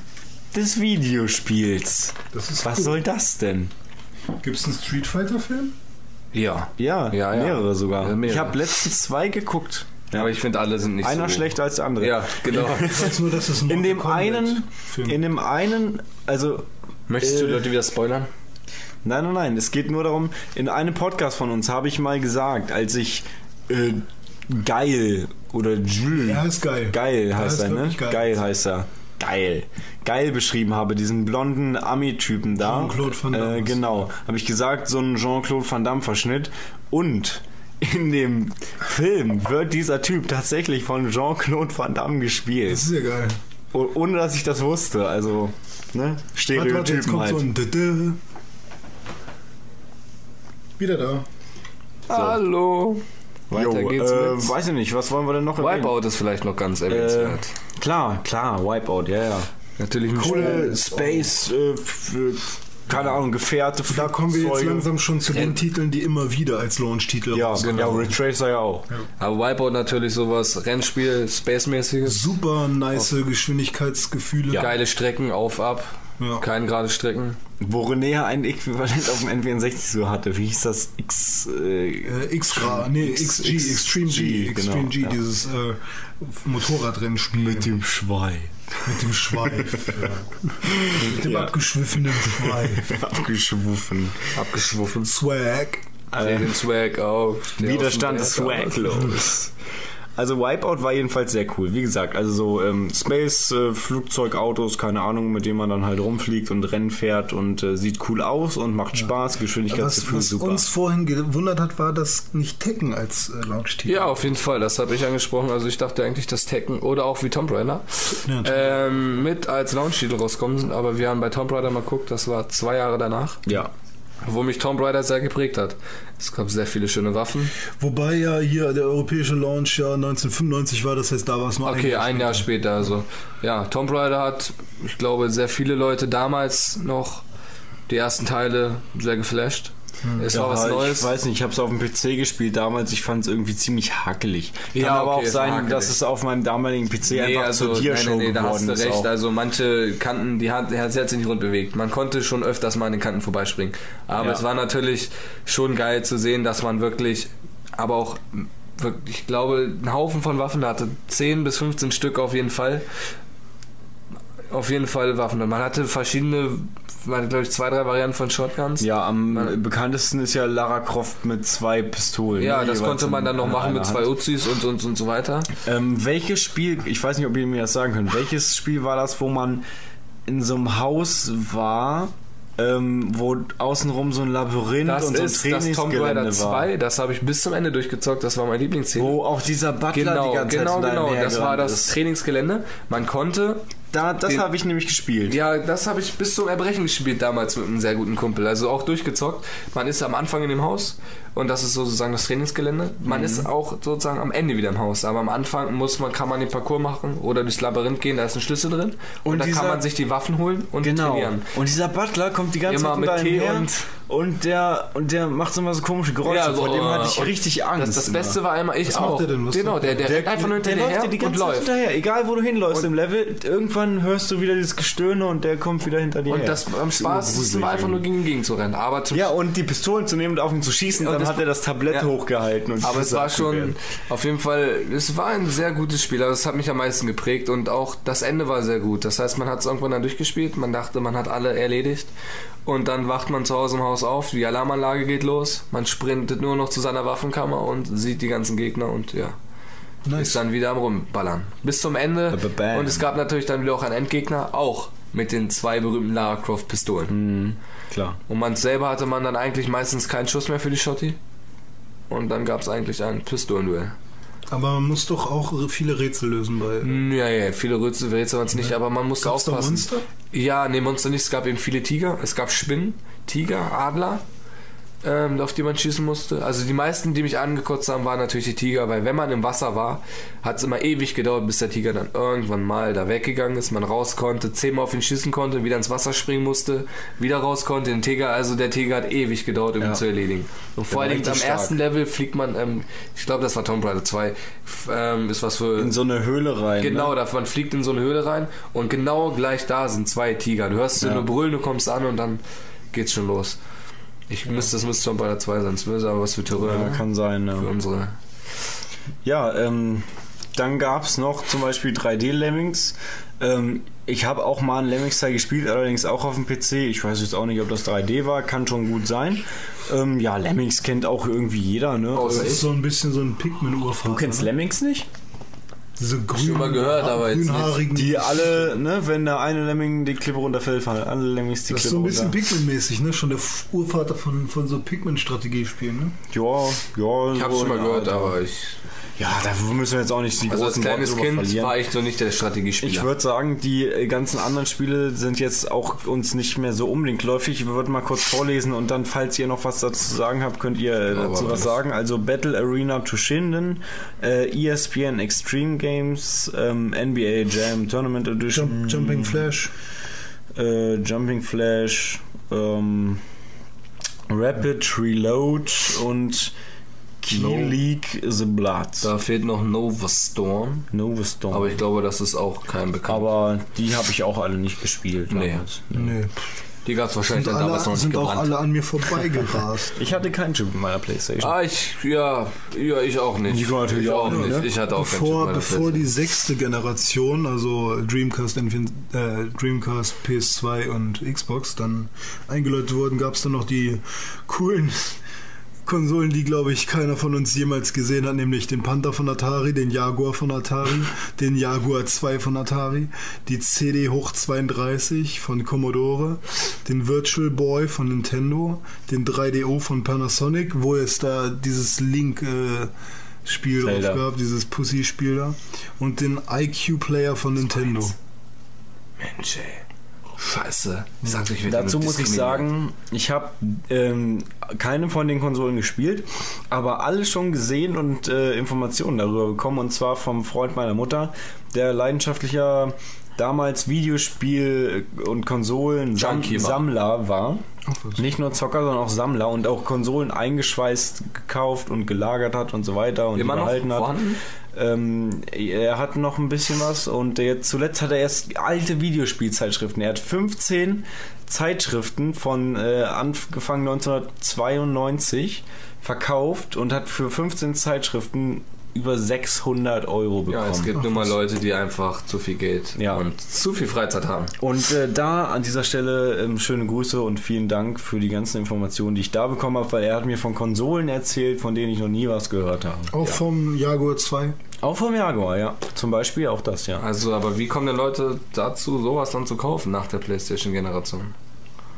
[0.55, 2.14] des Videospiels?
[2.32, 2.85] Das ist Was cool.
[2.85, 3.68] soll das denn?
[4.43, 5.72] Gibt es einen Street Fighter-Film?
[6.35, 6.69] Ja.
[6.78, 7.43] Ja, Ja, ja.
[7.43, 8.09] mehrere sogar.
[8.09, 8.35] Ja, mehrere.
[8.35, 9.86] Ich habe letztens zwei geguckt.
[10.12, 11.35] Aber ich finde, alle sind nicht Einer so...
[11.35, 12.06] schlechter als der andere.
[12.06, 12.69] Ja, genau.
[12.85, 15.11] Ich weiß nur, dass es ein In dem einen, Film.
[15.11, 16.62] in dem einen, also
[17.09, 18.27] Möchtest du Äh, Leute wieder spoilern?
[19.05, 19.56] Nein, nein, nein.
[19.56, 23.24] Es geht nur darum, in einem Podcast von uns habe ich mal gesagt, als ich
[23.69, 23.93] äh,
[24.65, 26.28] geil oder Jules.
[26.31, 26.89] Er heißt geil.
[26.93, 27.90] Geil Er heißt er, ne?
[27.97, 28.11] Geil.
[28.12, 28.40] geil.
[28.40, 28.86] heißt er.
[29.19, 29.62] Geil.
[30.05, 32.81] Geil beschrieben habe, diesen blonden Ami-Typen da.
[32.81, 33.57] Jean-Claude Van Damme.
[33.59, 34.11] Äh, genau.
[34.27, 36.51] Habe ich gesagt, so ein Jean-Claude Van Damme-Verschnitt.
[36.91, 37.43] Und
[37.81, 38.51] in dem
[38.81, 42.73] Film wird dieser Typ tatsächlich von Jean-Claude Van Damme gespielt.
[42.73, 43.28] Das ist ja geil.
[43.73, 45.07] Oh- Ohne dass ich das wusste.
[45.09, 45.51] Also,
[45.95, 46.03] ne?
[46.03, 47.31] Warte, warte, jetzt Stereotypen kommt halt.
[47.35, 48.12] so ein Dede.
[50.78, 51.24] Wieder da.
[52.09, 53.01] Hallo.
[53.55, 54.48] Weiter Jo, geht's äh, mit...
[54.48, 55.82] weiß ich nicht, was wollen wir denn noch erwähnen?
[55.85, 57.47] Wipeout ist vielleicht noch ganz Äh, erwähnenswert.
[57.81, 59.40] klar, klar, Wipeout, ja, ja.
[59.78, 64.98] Natürlich ein Coole Space, äh, f- f- keine Ahnung, Gefährte, Da kommen wir jetzt langsam
[64.98, 67.78] schon zu den Titeln, die immer wieder als Launch-Titel Ja, rauskommen.
[67.78, 67.93] genau.
[67.93, 68.85] ja, Retracer ja auch.
[69.18, 72.22] Aber Wipeout natürlich sowas Rennspiel, Space-mäßiges.
[72.22, 74.52] Super nice Geschwindigkeitsgefühle.
[74.60, 75.82] Geile Strecken, auf, ab.
[76.20, 76.39] Ja.
[76.39, 77.36] Keine gerade Strecken.
[77.61, 80.36] Wo René ein Äquivalent auf dem N64 so hatte.
[80.36, 80.91] Wie hieß das?
[80.97, 81.49] X.
[81.61, 84.12] Äh, Äh, X-Ra, nee, X- XG, X- Extreme G,
[84.45, 85.09] G, Extreme genau, G, ja.
[85.09, 85.74] dieses äh,
[86.45, 87.41] Motorradrennspiel.
[87.43, 88.39] mit dem Schwein.
[88.86, 89.89] Mit dem Schweif.
[90.03, 90.09] ja.
[91.16, 91.41] Mit dem Ja.
[91.41, 93.03] abgeschwiffenen Schweif.
[93.03, 94.11] Abgeschwuffen.
[94.39, 95.05] Abgeschwuffen.
[95.05, 95.78] Swag.
[96.12, 97.36] Dreh den Swag auf.
[97.59, 99.51] Widerstand ist swaglos.
[100.16, 101.73] Also Wipeout war jedenfalls sehr cool.
[101.73, 105.99] Wie gesagt, also so ähm, Space, äh, Flugzeugautos, keine Ahnung, mit denen man dann halt
[106.01, 110.28] rumfliegt und Rennen fährt und äh, sieht cool aus und macht Spaß, Was, Geschwindigkeitsgefühl was
[110.28, 110.45] super.
[110.45, 113.93] uns vorhin gewundert hat, war, dass nicht Tekken als äh, Launch-Titel.
[113.93, 115.51] Ja, auf jeden Fall, das habe ich angesprochen.
[115.51, 117.82] Also ich dachte eigentlich, dass Tekken oder auch wie Tomb Raider
[118.28, 122.11] Ja, ähm, mit als Launch-Titel rauskommen sind, aber wir haben bei Tomb Raider mal geguckt,
[122.11, 123.70] das war zwei Jahre danach, ja.
[124.26, 125.76] Wo mich Tomb Raider sehr geprägt hat.
[126.18, 127.51] Es gab sehr viele schöne Waffen.
[127.80, 131.70] Wobei ja hier der europäische Launch ja 1995 war, das heißt, da war es nur
[131.70, 132.72] Okay, ein Jahr später.
[132.74, 133.05] Also
[133.42, 134.52] ja, Tomb Raider hat,
[134.84, 137.22] ich glaube, sehr viele Leute damals noch
[137.90, 139.72] die ersten Teile sehr geflasht.
[140.24, 140.98] Es war was Ja, Neues.
[141.01, 142.93] Ich weiß nicht, ich habe es auf dem PC gespielt damals.
[142.93, 144.52] Ich fand es irgendwie ziemlich hackelig.
[144.72, 145.70] Kann Ja, aber okay, auch es sein, hackelig.
[145.70, 148.68] dass es auf meinem damaligen PC Nee, einfach also, zur Tiershow nein, nee, da hast
[148.68, 148.93] du recht.
[148.93, 149.05] auch.
[149.05, 151.76] Also manche Kanten, die hat, hat sich nicht rund bewegt.
[151.76, 153.74] Man konnte schon öfters mal an den Kanten vorbeispringen.
[154.06, 154.32] Aber Ja.
[154.32, 155.10] es war natürlich
[155.44, 157.28] schon geil zu sehen, dass man wirklich,
[157.76, 158.18] aber auch
[158.78, 160.89] wirklich, ich glaube, einen Haufen von Waffen hatte.
[161.09, 162.82] 10 bis 15 Stück auf jeden Fall.
[164.51, 165.39] Auf jeden Fall Waffen.
[165.48, 166.51] Man hatte verschiedene,
[167.06, 168.81] man hatte, glaube ich, zwei, drei Varianten von Shotguns.
[168.82, 172.43] Ja, am bekanntesten ist ja Lara Croft mit zwei Pistolen.
[172.43, 174.06] Ja, ne, das konnte man dann noch machen mit zwei.
[174.06, 175.40] Uzis und, und, und so weiter.
[175.66, 178.97] Ähm, welches Spiel, ich weiß nicht, ob ihr mir das sagen könnt, welches Spiel war
[178.97, 179.64] das, wo man
[180.26, 182.09] in so einem Haus war,
[182.56, 186.31] ähm, wo außenrum so ein Labyrinth Das und so ein ist das Tomb Raider war?
[186.31, 189.05] 2, das habe ich bis zum Ende durchgezockt, das war mein Lieblingsszene.
[189.05, 191.06] Wo auch dieser Butler Genau, die ganze genau, Zeit genau.
[191.06, 191.93] hinterher Das war das ist.
[191.93, 192.64] Trainingsgelände.
[192.89, 193.56] Man konnte.
[193.94, 195.32] Da, das habe ich nämlich gespielt.
[195.34, 198.46] Ja, das habe ich bis zum Erbrechen gespielt damals mit einem sehr guten Kumpel.
[198.46, 199.44] Also auch durchgezockt.
[199.74, 200.98] Man ist am Anfang in dem Haus
[201.34, 202.90] und das ist sozusagen das Trainingsgelände.
[203.02, 203.24] Man Mhm.
[203.26, 205.04] ist auch sozusagen am Ende wieder im Haus.
[205.04, 208.24] Aber am Anfang muss man, kann man den Parcours machen oder durchs Labyrinth gehen, da
[208.24, 208.94] ist ein Schlüssel drin.
[209.22, 211.12] Und, Und da dieser- kann man sich die Waffen holen und Genau.
[211.12, 211.42] trainieren.
[211.56, 213.70] Und dieser Butler kommt die ganze Immer Zeit mit mit Tee her und-
[214.06, 216.36] und der und der macht immer so komische Geräusche.
[216.36, 217.89] Ja, so, vor dem äh, hatte ich und richtig Angst.
[217.89, 218.12] Das, das.
[218.12, 219.10] Beste war einmal, ich Was auch.
[219.12, 219.47] macht der denn?
[219.47, 221.56] Was genau, der, der, rennt einfach nur der hinterher läuft dir die ganze und Zeit
[221.56, 221.68] läuft.
[221.68, 223.36] hinterher, egal wo du hinläufst im Level.
[223.44, 226.47] Irgendwann hörst du wieder dieses Gestöhne und der kommt wieder hinter dir Und her.
[226.48, 228.74] das am Spaß ist gruselig war einfach nur gegen ihn gegen zu rennen.
[228.74, 231.26] Aber zum Ja, und die Pistolen zu nehmen und auf ihn zu schießen, Und dann
[231.26, 232.05] hat er das Tablett Ja.
[232.05, 232.72] hochgehalten.
[232.74, 233.76] Und Aber es war schon abgewehrt.
[234.10, 237.06] auf jeden Fall, es war ein sehr gutes Spiel, also es hat mich am meisten
[237.06, 239.05] geprägt und auch das Ende war sehr gut.
[239.05, 242.06] Das heißt, man hat es irgendwann dann durchgespielt, man dachte, man hat alle erledigt
[242.64, 246.40] und dann wacht man zu Hause im Haus auf, die Alarmanlage geht los, man sprintet
[246.40, 249.34] nur noch zu seiner Waffenkammer und sieht die ganzen Gegner und ja.
[250.20, 251.44] Ist dann wieder am Rumballern.
[251.62, 252.36] Bis zum Ende.
[252.56, 252.78] Bam.
[252.78, 256.36] Und es gab natürlich dann wieder auch einen Endgegner, auch mit den zwei berühmten Lara
[256.36, 257.56] Croft Pistolen.
[257.90, 258.16] Klar.
[258.28, 261.14] Und man selber hatte man dann eigentlich meistens keinen Schuss mehr für die Schotti.
[262.10, 263.92] Und dann gab es eigentlich ein Pistolenduell.
[264.50, 267.16] Aber man muss doch auch viele Rätsel lösen bei.
[267.16, 269.72] Ja, ja, viele Rätsel, Rätsel waren es nicht, aber man musste Gab's da aufpassen.
[269.72, 269.96] Monster?
[270.32, 271.22] Ja, nee, Monster nicht.
[271.22, 272.18] Es gab eben viele Tiger.
[272.22, 272.94] Es gab Spinnen,
[273.26, 274.20] Tiger, Adler,
[275.06, 276.42] ähm, auf die man schießen musste.
[276.42, 279.42] Also die meisten, die mich angekotzt haben, waren natürlich die Tiger, weil wenn man im
[279.42, 280.02] Wasser war,
[280.42, 283.84] hat es immer ewig gedauert, bis der Tiger dann irgendwann mal da weggegangen ist, man
[283.84, 286.86] raus konnte, zehnmal auf ihn schießen konnte, wieder ins Wasser springen musste,
[287.18, 289.92] wieder raus konnte, den Tiger, also der Tiger hat ewig gedauert, um ihn Ja.
[289.92, 290.46] zu erledigen.
[290.74, 291.51] Und vor war allen Dingen am stark.
[291.51, 292.84] ersten Level fliegt man, ähm,
[293.14, 295.80] ich glaube, das war Tomb Raider 2, f- ähm, ist was für...
[295.80, 296.82] In so eine Höhle rein.
[296.82, 297.26] Genau, Ne?
[297.34, 300.70] man fliegt in so eine Höhle rein und genau gleich da sind zwei Tiger.
[300.70, 301.12] Du hörst sie Ja.
[301.14, 302.38] nur brüllen, du kommst an und dann
[302.94, 303.58] geht's schon los.
[304.30, 306.72] Ich müsste, das müsste Tomb Raider 2 sein, das wäre aber was für Terror.
[306.72, 306.92] Ja, ne?
[306.96, 307.46] kann sein.
[307.48, 308.08] Für Ja, unsere.
[309.24, 310.02] ja ähm,
[310.56, 312.94] dann gab es noch zum Beispiel 3D-Lemmings.
[313.40, 316.72] Ähm, ich habe auch mal ein Lemmings-Teil gespielt, allerdings auch auf dem PC.
[316.88, 319.44] Ich weiß jetzt auch nicht, ob das 3D war, kann schon gut sein.
[319.92, 322.16] Ähm, ja, Lemmings kennt auch irgendwie jeder, ne?
[322.16, 324.08] Außer Das ist so ein bisschen so ein Pikmin-Urvater.
[324.10, 324.46] Du kennst ne?
[324.46, 325.06] Lemmings nicht?
[326.00, 327.50] Diese grünen, Schon mal gehört, aber jetzt nicht.
[327.50, 327.94] grünhaarigen.
[327.94, 331.84] Die alle, ne, wenn der eine Lemming die Klippe runterfällt, fallen alle Lemmings die das
[331.84, 332.38] ist Klippe so ein bisschen runter.
[332.38, 333.12] Pikmin-mäßig, ne?
[333.12, 333.38] Schon der
[333.72, 336.10] Urvater von, von so Pikmin-Strategiespielen, ne?
[336.32, 336.42] Ja,
[336.96, 337.34] ja.
[337.34, 338.16] Ich hab's so schon mal gehört, Art.
[338.16, 338.76] aber ich.
[339.19, 341.66] Ja, da müssen wir jetzt auch nicht die Also als großen kleines Worte Kind verlieren.
[341.66, 342.91] war ich so nicht der Strategiespieler.
[342.93, 347.23] Ich würde sagen, die ganzen anderen Spiele sind jetzt auch uns nicht mehr so unbedingt
[347.23, 347.61] läufig.
[347.61, 350.59] Ich würde mal kurz vorlesen und dann, falls ihr noch was dazu zu sagen habt,
[350.59, 351.62] könnt ihr äh, Aber dazu was nicht.
[351.62, 351.93] sagen.
[351.93, 353.85] Also Battle Arena Tushinden,
[354.20, 359.70] äh, ESPN Extreme Games, ähm, NBA Jam Tournament Edition, Jump, Jumping Flash.
[360.57, 362.20] äh, Jumping Flash,
[362.51, 363.19] ähm,
[364.28, 365.70] Rapid Reload
[366.05, 366.53] und
[367.24, 367.56] Key No.
[367.56, 368.88] League The Blood.
[369.02, 371.55] da fehlt noch Nova Storm, Nova Storm.
[371.55, 373.16] aber ich glaube, das ist auch kein bekannt.
[373.18, 375.32] Aber die habe ich auch alle nicht gespielt.
[375.32, 375.52] Nee.
[375.52, 375.80] damals.
[375.88, 376.26] Nee.
[376.86, 378.40] die gab es wahrscheinlich Sind, dann damals noch alle, nicht sind auch gebrannt.
[378.52, 379.92] alle an mir vorbeigerast.
[380.01, 381.51] Ich hatte keinen Chip in meiner Playstation.
[381.51, 382.46] Ah, ich, ja,
[382.78, 383.55] ja, ich auch nicht.
[383.56, 384.60] Nico natürlich ich auch auch nicht, nicht.
[384.60, 384.66] ne?
[384.66, 388.86] Ich hatte auch keinen bevor, Chip bei der bevor die sechste Generation, also Dreamcast, N4,
[389.14, 392.09] äh, Dreamcast, PS2 und Xbox dann
[392.48, 393.98] eingeläutet wurden, gab es dann noch die
[394.46, 394.92] coolen
[395.86, 399.73] Konsolen, die, glaube ich, keiner von uns jemals gesehen hat, nämlich den Panther von Atari,
[399.73, 401.01] den Jaguar von Atari,
[401.40, 403.09] den Jaguar 2 von Atari,
[403.48, 406.39] die CD Hoch 32 von Commodore,
[406.89, 412.89] den Virtual Boy von Nintendo, den 3DO von Panasonic, wo es da dieses Link äh,
[413.44, 414.15] Spiel drauf Zelda.
[414.15, 415.55] gab, dieses Pussy-Spiel da,
[415.98, 418.01] und den IQ-Player von Nintendo.
[419.19, 419.84] Mensch, ey.
[420.36, 421.05] Scheiße.
[421.23, 423.51] Sagt euch, wird Dazu muss ich sagen, ich habe
[423.90, 424.39] ähm,
[424.78, 426.24] keine von den Konsolen gespielt,
[426.70, 429.78] aber alle schon gesehen und äh, Informationen darüber bekommen.
[429.78, 431.32] Und zwar vom Freund meiner Mutter,
[431.74, 432.93] der leidenschaftlicher
[433.36, 435.44] damals Videospiel- und Junkie war.
[435.44, 437.59] Konsolen-Sammler war.
[438.19, 442.85] Nicht nur Zocker, sondern auch Sammler und auch Konsolen eingeschweißt, gekauft und gelagert hat und
[442.85, 443.98] so weiter und Immer behalten hat.
[443.98, 444.36] vorhanden?
[444.77, 450.02] Ähm, er hat noch ein bisschen was und jetzt zuletzt hat er erst alte Videospielzeitschriften.
[450.02, 451.05] Er hat 15
[451.47, 455.62] Zeitschriften von äh, angefangen 1992
[456.01, 458.62] verkauft und hat für 15 Zeitschriften
[458.94, 460.64] über 600 Euro bekommen.
[460.66, 463.16] Ja, es gibt nur mal Leute, die einfach zu viel Geld Ja.
[463.16, 464.46] und zu viel Freizeit haben.
[464.60, 468.58] Und äh, da an dieser Stelle ähm, schöne Grüße und vielen Dank für die ganzen
[468.58, 471.92] Informationen, die ich da bekommen habe, weil er hat mir von Konsolen erzählt, von denen
[471.92, 472.98] ich noch nie was gehört habe.
[473.12, 474.52] Auch vom Jaguar 2.
[474.80, 475.74] Auch vom Jaguar, ja.
[475.94, 477.00] Zum Beispiel auch das, ja.
[477.00, 481.34] Also, aber wie kommen denn Leute dazu, sowas dann zu kaufen nach der PlayStation-Generation?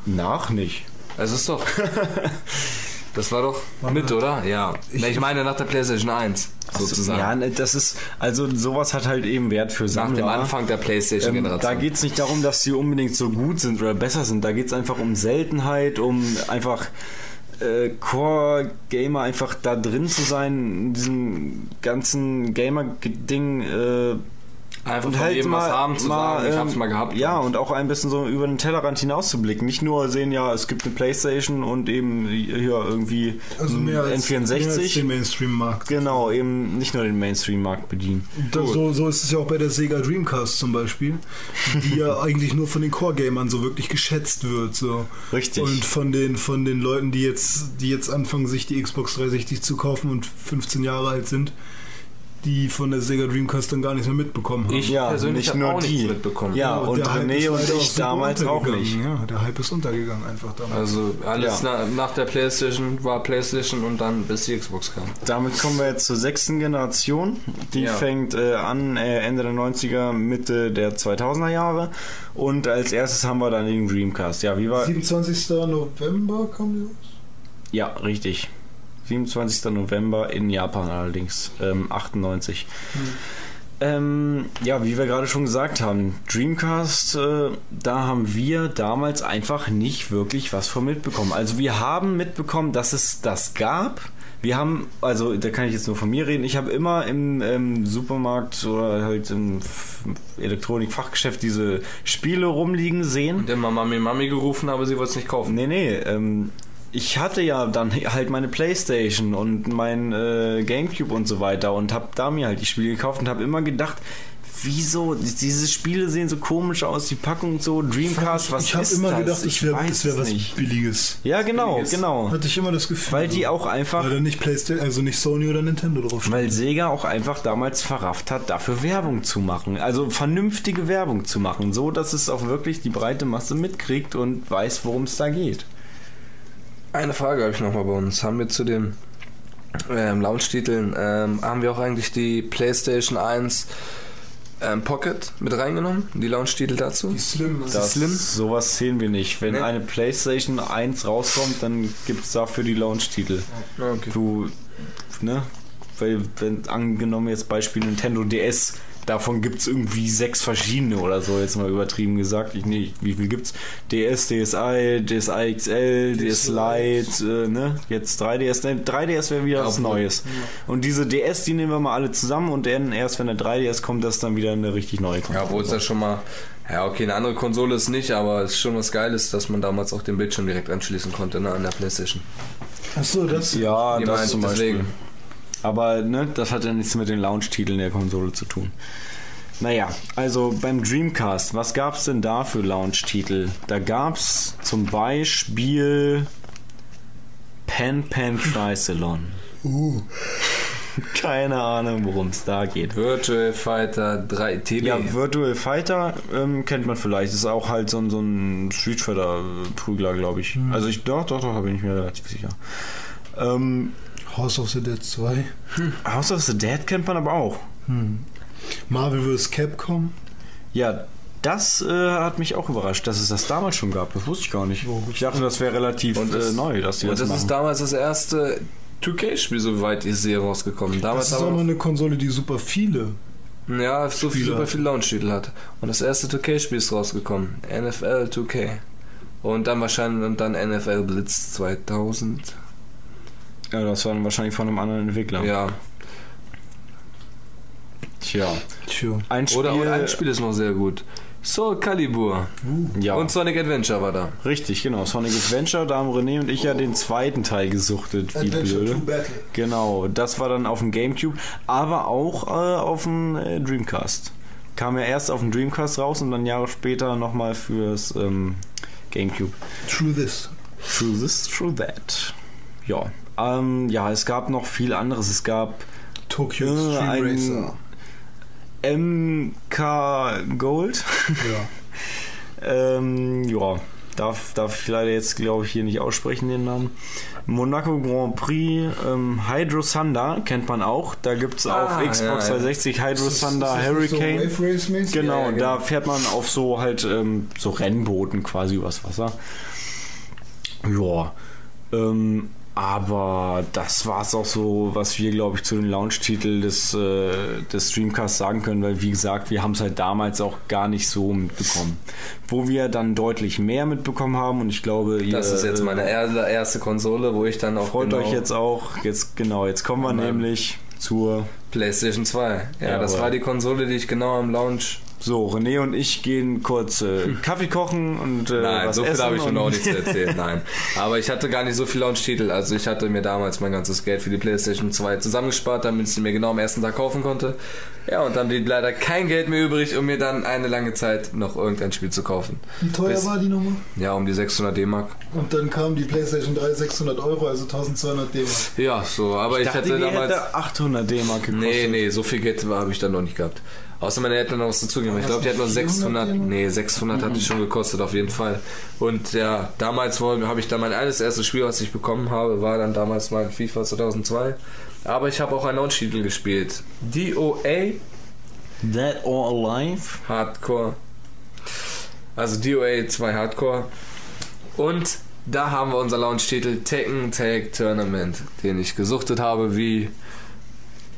[0.06, 0.84] Nach nicht.
[1.18, 1.62] Es ist doch.
[3.16, 3.60] Das war doch
[3.92, 4.44] mit, oder?
[4.44, 4.74] Ja.
[4.92, 7.18] Ich meine nach der PlayStation 1, sozusagen.
[7.18, 10.16] Ja, ne, das ist, also sowas hat halt eben Wert für nach Sammler.
[10.16, 11.60] dem Anfang der Ähm, PlayStation-Generation.
[11.60, 14.44] da geht es nicht darum, dass sie unbedingt so gut sind oder besser sind.
[14.44, 16.86] Da geht es einfach um Seltenheit, um einfach
[17.60, 23.62] äh, Core-Gamer einfach da drin zu sein, in diesem ganzen Gamer-Ding.
[23.62, 24.16] Äh,
[24.86, 27.16] Einfach und halt mal, was haben zu mal, sagen, ich hab's ähm, mal gehabt.
[27.16, 29.66] Ja, und auch ein bisschen so über den Tellerrand hinauszublicken.
[29.66, 34.30] Nicht nur sehen, ja, es gibt eine Playstation und eben hier irgendwie Also mehr als,
[34.30, 34.94] mehr als N64.
[34.94, 35.88] den Mainstream-Markt.
[35.88, 38.28] Genau, eben nicht nur den Mainstream-Markt bedienen.
[38.52, 41.14] Das, so, so ist es ja auch bei der Sega Dreamcast zum Beispiel,
[41.82, 44.76] die ja eigentlich nur von den Core-Gamern so wirklich geschätzt wird.
[44.76, 45.06] So.
[45.32, 45.64] Richtig.
[45.64, 49.62] Und von den, von den Leuten, die jetzt, die jetzt anfangen, sich die Xbox 360
[49.62, 51.52] zu kaufen und 15 Jahre alt sind,
[52.46, 54.74] die von der Sega Dreamcast dann gar nichts mehr mitbekommen haben.
[54.74, 55.88] Ich Ja, persönlich nicht nur auch die.
[55.96, 56.54] nichts mitbekommen.
[56.54, 58.96] Ja, und René und ich damals auch nicht.
[58.98, 60.78] Ja, der Hype ist untergegangen einfach damals.
[60.78, 61.86] Also alles Ja.
[61.86, 65.04] na, nach der PlayStation war PlayStation und dann bis die Xbox kam.
[65.26, 67.36] Damit kommen wir jetzt zur sechsten Generation.
[67.74, 67.92] Die Ja.
[67.92, 71.90] fängt äh, an äh, Ende der 90er, Mitte der 2000er Jahre.
[72.34, 74.42] Und als erstes haben wir dann den Dreamcast.
[74.44, 74.84] Ja, wie war.
[74.86, 75.50] 27.
[75.66, 76.90] November kam die raus?
[77.72, 78.48] Ja, richtig.
[79.06, 79.72] 27.
[79.72, 81.50] November in Japan allerdings.
[81.60, 82.66] Ähm, 98.
[83.78, 89.68] Ähm, ja, wie wir gerade schon gesagt haben, Dreamcast, äh, da haben wir damals einfach
[89.68, 91.32] nicht wirklich was von mitbekommen.
[91.32, 94.00] Also wir haben mitbekommen, dass es das gab.
[94.40, 97.42] Wir haben, also da kann ich jetzt nur von mir reden, ich habe immer im
[97.42, 99.60] ähm, Supermarkt oder halt im
[100.38, 103.38] Elektronikfachgeschäft diese Spiele rumliegen sehen.
[103.38, 105.54] Und immer Mami Mami gerufen, aber sie wollte es nicht kaufen.
[105.54, 106.50] Nee, nee, ähm,
[106.96, 111.92] ich hatte ja dann halt meine Playstation und mein äh, Gamecube und so weiter und
[111.92, 113.98] hab da mir halt die Spiele gekauft und hab immer gedacht,
[114.62, 118.92] wieso, diese Spiele sehen so komisch aus, die Packung so, Dreamcast, was ich habe ist
[118.94, 119.18] immer das?
[119.18, 120.56] gedacht, ich es wäre was nicht.
[120.56, 121.18] Billiges.
[121.22, 121.90] Ja, genau, Billiges.
[121.90, 122.30] genau.
[122.30, 123.12] Hatte ich immer das Gefühl.
[123.12, 126.50] Weil die auch einfach, Weil da nicht PlayStation, also nicht Sony oder Nintendo drauf weil
[126.50, 129.76] Sega auch einfach damals verrafft hat, dafür Werbung zu machen.
[129.76, 134.50] Also vernünftige Werbung zu machen, so dass es auch wirklich die breite Masse mitkriegt und
[134.50, 135.66] weiß, worum es da geht.
[136.96, 138.22] Eine Frage habe ich nochmal bei uns.
[138.22, 138.94] Haben wir zu den
[139.90, 143.66] ähm, Launch-Titeln, ähm, haben wir auch eigentlich die PlayStation 1
[144.62, 146.08] ähm, Pocket mit reingenommen?
[146.14, 147.08] Die Launch-Titel dazu?
[147.12, 147.62] Die Slim.
[147.70, 148.08] Das, Slim?
[148.08, 149.42] Sowas sehen wir nicht.
[149.42, 149.60] Wenn Nee.
[149.60, 153.42] eine PlayStation 1 rauskommt, dann gibt es dafür die Launch-Titel.
[153.78, 154.08] Ah, okay.
[154.14, 154.48] Du,
[155.20, 155.42] ne?
[155.98, 158.72] Weil, wenn angenommen jetzt Beispiel Nintendo DS,
[159.06, 162.54] davon gibt es irgendwie sechs verschiedene oder so, jetzt mal übertrieben gesagt.
[162.54, 163.54] Ich, nee, wie viel gibt's?
[163.90, 167.76] DS, DSi, DSi XL, DS Lite, äh, ne?
[167.88, 168.66] Jetzt 3DS.
[168.66, 169.78] Ne, 3DS wäre wieder was.
[169.78, 170.24] Neues.
[170.66, 173.80] Und diese DS, die nehmen wir mal alle zusammen und dann erst, wenn der 3DS
[173.80, 176.20] kommt, das ist dann wieder eine richtig neue Ja, obwohl es ja schon mal.
[176.68, 179.60] Ja, okay, eine andere Konsole ist nicht, aber es ist schon was Geiles, dass man
[179.60, 182.22] damals auch den Bildschirm direkt anschließen konnte, ne, an der PlayStation.
[182.96, 183.54] Achso, das.
[183.54, 184.86] Ja, das zum deswegen.
[185.62, 188.70] Aber ne, das hat ja nichts mit den Launch-Titeln der Konsole zu tun.
[189.60, 193.48] Naja, also beim Dreamcast, was gab's denn da für Launch-Titel?
[193.66, 196.26] Da gab's zum Beispiel
[197.66, 199.26] Pan Pan Tricelon.
[199.64, 200.02] Uh,
[201.20, 202.96] Keine Ahnung, worum es da geht.
[202.96, 204.82] Virtual Fighter 3 TB.
[204.84, 207.32] Ja, Virtual Fighter ähm, kennt man vielleicht.
[207.34, 209.42] Ist auch halt so, ein- so ein Street Fighter
[209.74, 210.58] Prügler, glaube ich.
[210.70, 212.48] Also ich doch, doch, doch, da bin ich mir relativ sicher.
[213.38, 213.92] Ähm,
[214.36, 215.44] House of the Dead 2.
[216.04, 217.58] House of the Dead kennt man aber auch.
[218.88, 219.50] Marvel vs.
[219.50, 220.12] Capcom.
[220.72, 221.04] Ja,
[221.42, 224.12] das äh, hat mich auch überrascht, dass es das damals schon gab.
[224.14, 224.84] Das wusste ich gar nicht.
[225.12, 227.38] Ich dachte, das wäre relativ Und das- äh, neu, dass die Und das, das machen.
[227.40, 228.60] ist damals das erste
[229.02, 231.00] 2K-Spiel, soweit ich sehe, rausgekommen.
[231.00, 233.08] Damals Das ist auch noch eine Konsole, die super viele.
[233.68, 235.52] Ja, so viel, super viel Launch-Titel hat.
[235.80, 237.56] Und das erste 2K-Spiel ist rausgekommen.
[237.70, 238.78] NFL 2K.
[239.42, 242.54] Und dann wahrscheinlich und dann NFL Blitz 2000.
[243.72, 245.44] ja, das war dann wahrscheinlich von einem anderen Entwickler.
[245.44, 245.68] Ja.
[248.20, 248.48] Tja.
[248.86, 249.18] Tja.
[249.28, 251.04] Ein Spiel, Oder, oder ein Spiel ist noch sehr gut.
[251.42, 252.48] Soul Calibur.
[252.98, 254.30] ja, Und Sonic Adventure war da.
[254.44, 255.04] richtig, genau.
[255.04, 258.96] Sonic Adventure, da haben René und ich ja den zweiten Teil gesuchtet, wie blöde.
[258.96, 259.24] Battle.
[259.52, 261.38] Genau, das war dann auf dem Gamecube,
[261.68, 264.32] aber auch äh, auf dem äh, Dreamcast.
[264.74, 268.56] Kam ja erst auf dem Dreamcast raus und dann Jahre später nochmal fürs ähm,
[269.12, 269.52] Gamecube.
[269.88, 270.50] True this.
[270.98, 272.34] True this, true that.
[272.88, 273.06] Ja.
[273.38, 275.28] Ähm, ja, es gab noch viel anderes.
[275.28, 275.74] Es gab
[276.28, 277.74] Tokyo äh, Racer.
[278.82, 279.78] MK
[280.58, 281.04] Gold.
[281.28, 282.66] Ja.
[282.96, 283.76] ähm, ja,
[284.16, 286.90] darf, darf ich leider jetzt, glaube ich, hier nicht aussprechen, den Namen.
[287.48, 291.14] Monaco Grand Prix, ähm, Hydro Thunder kennt man auch.
[291.14, 292.58] Da gibt es Ah, auf Xbox ja, ja.
[292.58, 294.50] 360 Hydro Ist Thunder ist Hurricane.
[294.50, 294.64] So?
[295.12, 295.80] Genau, Ja, ja, da genau.
[295.80, 299.32] fährt man auf so halt ähm, so Rennbooten quasi übers Wasser.
[300.88, 301.32] Ja,
[301.92, 306.92] ähm, aber das war es auch so, was wir, glaube ich, zu den Launch-Titel des,
[306.92, 307.30] äh,
[307.72, 311.08] des Streamcasts sagen können, weil, wie gesagt, wir haben es halt damals auch gar nicht
[311.08, 311.96] so mitbekommen.
[312.48, 315.84] Wo wir dann deutlich mehr mitbekommen haben und ich glaube, ihr Das ist jetzt äh,
[315.84, 319.02] meine er- erste Konsole, wo ich dann auch freut genau euch jetzt auch.
[319.02, 322.68] Jetzt, genau, jetzt kommen wir nämlich zur PlayStation 2.
[322.80, 323.22] Ja, das Jawohl.
[323.24, 325.00] war die Konsole, die ich genau am Launch.
[325.18, 329.18] So, René und ich gehen kurz äh, Kaffee kochen und äh, Nein, was so viel
[329.18, 330.34] habe ich schon auch nicht zu erzählen.
[330.36, 330.60] Nein.
[330.98, 332.50] Aber ich hatte gar nicht so viel Launch-Titel.
[332.50, 336.14] Also ich hatte mir damals mein ganzes Geld für die PlayStation 2 zusammengespart, damit ich
[336.14, 337.54] sie mir genau am ersten Tag kaufen konnte.
[338.08, 341.34] Ja, und dann blieb leider kein Geld mehr übrig, um mir dann eine lange Zeit
[341.34, 342.60] noch irgendein Spiel zu kaufen.
[342.80, 343.72] Wie teuer Bis- war die Nummer?
[343.96, 345.08] Ja, um die 600 D-Mark.
[345.34, 348.50] Und dann kam die PlayStation 3 600 Euro, also 1200 D-Mark.
[348.76, 350.30] Ja, so, aber ich, Ich dachte, hatte die damals.
[350.32, 351.68] hätte 800 D-Mark gekostet.
[351.68, 353.60] Nee, nee, so viel Geld habe ich dann noch nicht gehabt.
[353.98, 355.18] Außer meine Eltern noch was dazugegeben.
[355.20, 358.60] Ich glaube, die hat nur 600, nee, 600 hat die schon gekostet, auf jeden Fall.
[358.98, 362.76] Und ja, damals habe ich dann mein eines erstes Spiel, was ich bekommen habe, war
[362.76, 364.54] dann damals mein FIFA 2002.
[365.04, 366.82] Aber ich habe auch einen Launch-Titel gespielt.
[367.00, 367.92] DOA
[368.82, 370.18] Dead or Alive?
[370.28, 370.94] Hardcore.
[372.34, 373.84] Also DOA 2 Hardcore.
[374.76, 380.10] Und da haben wir unser Launch-Titel Tekken Tag Tournament, den ich gesuchtet habe wie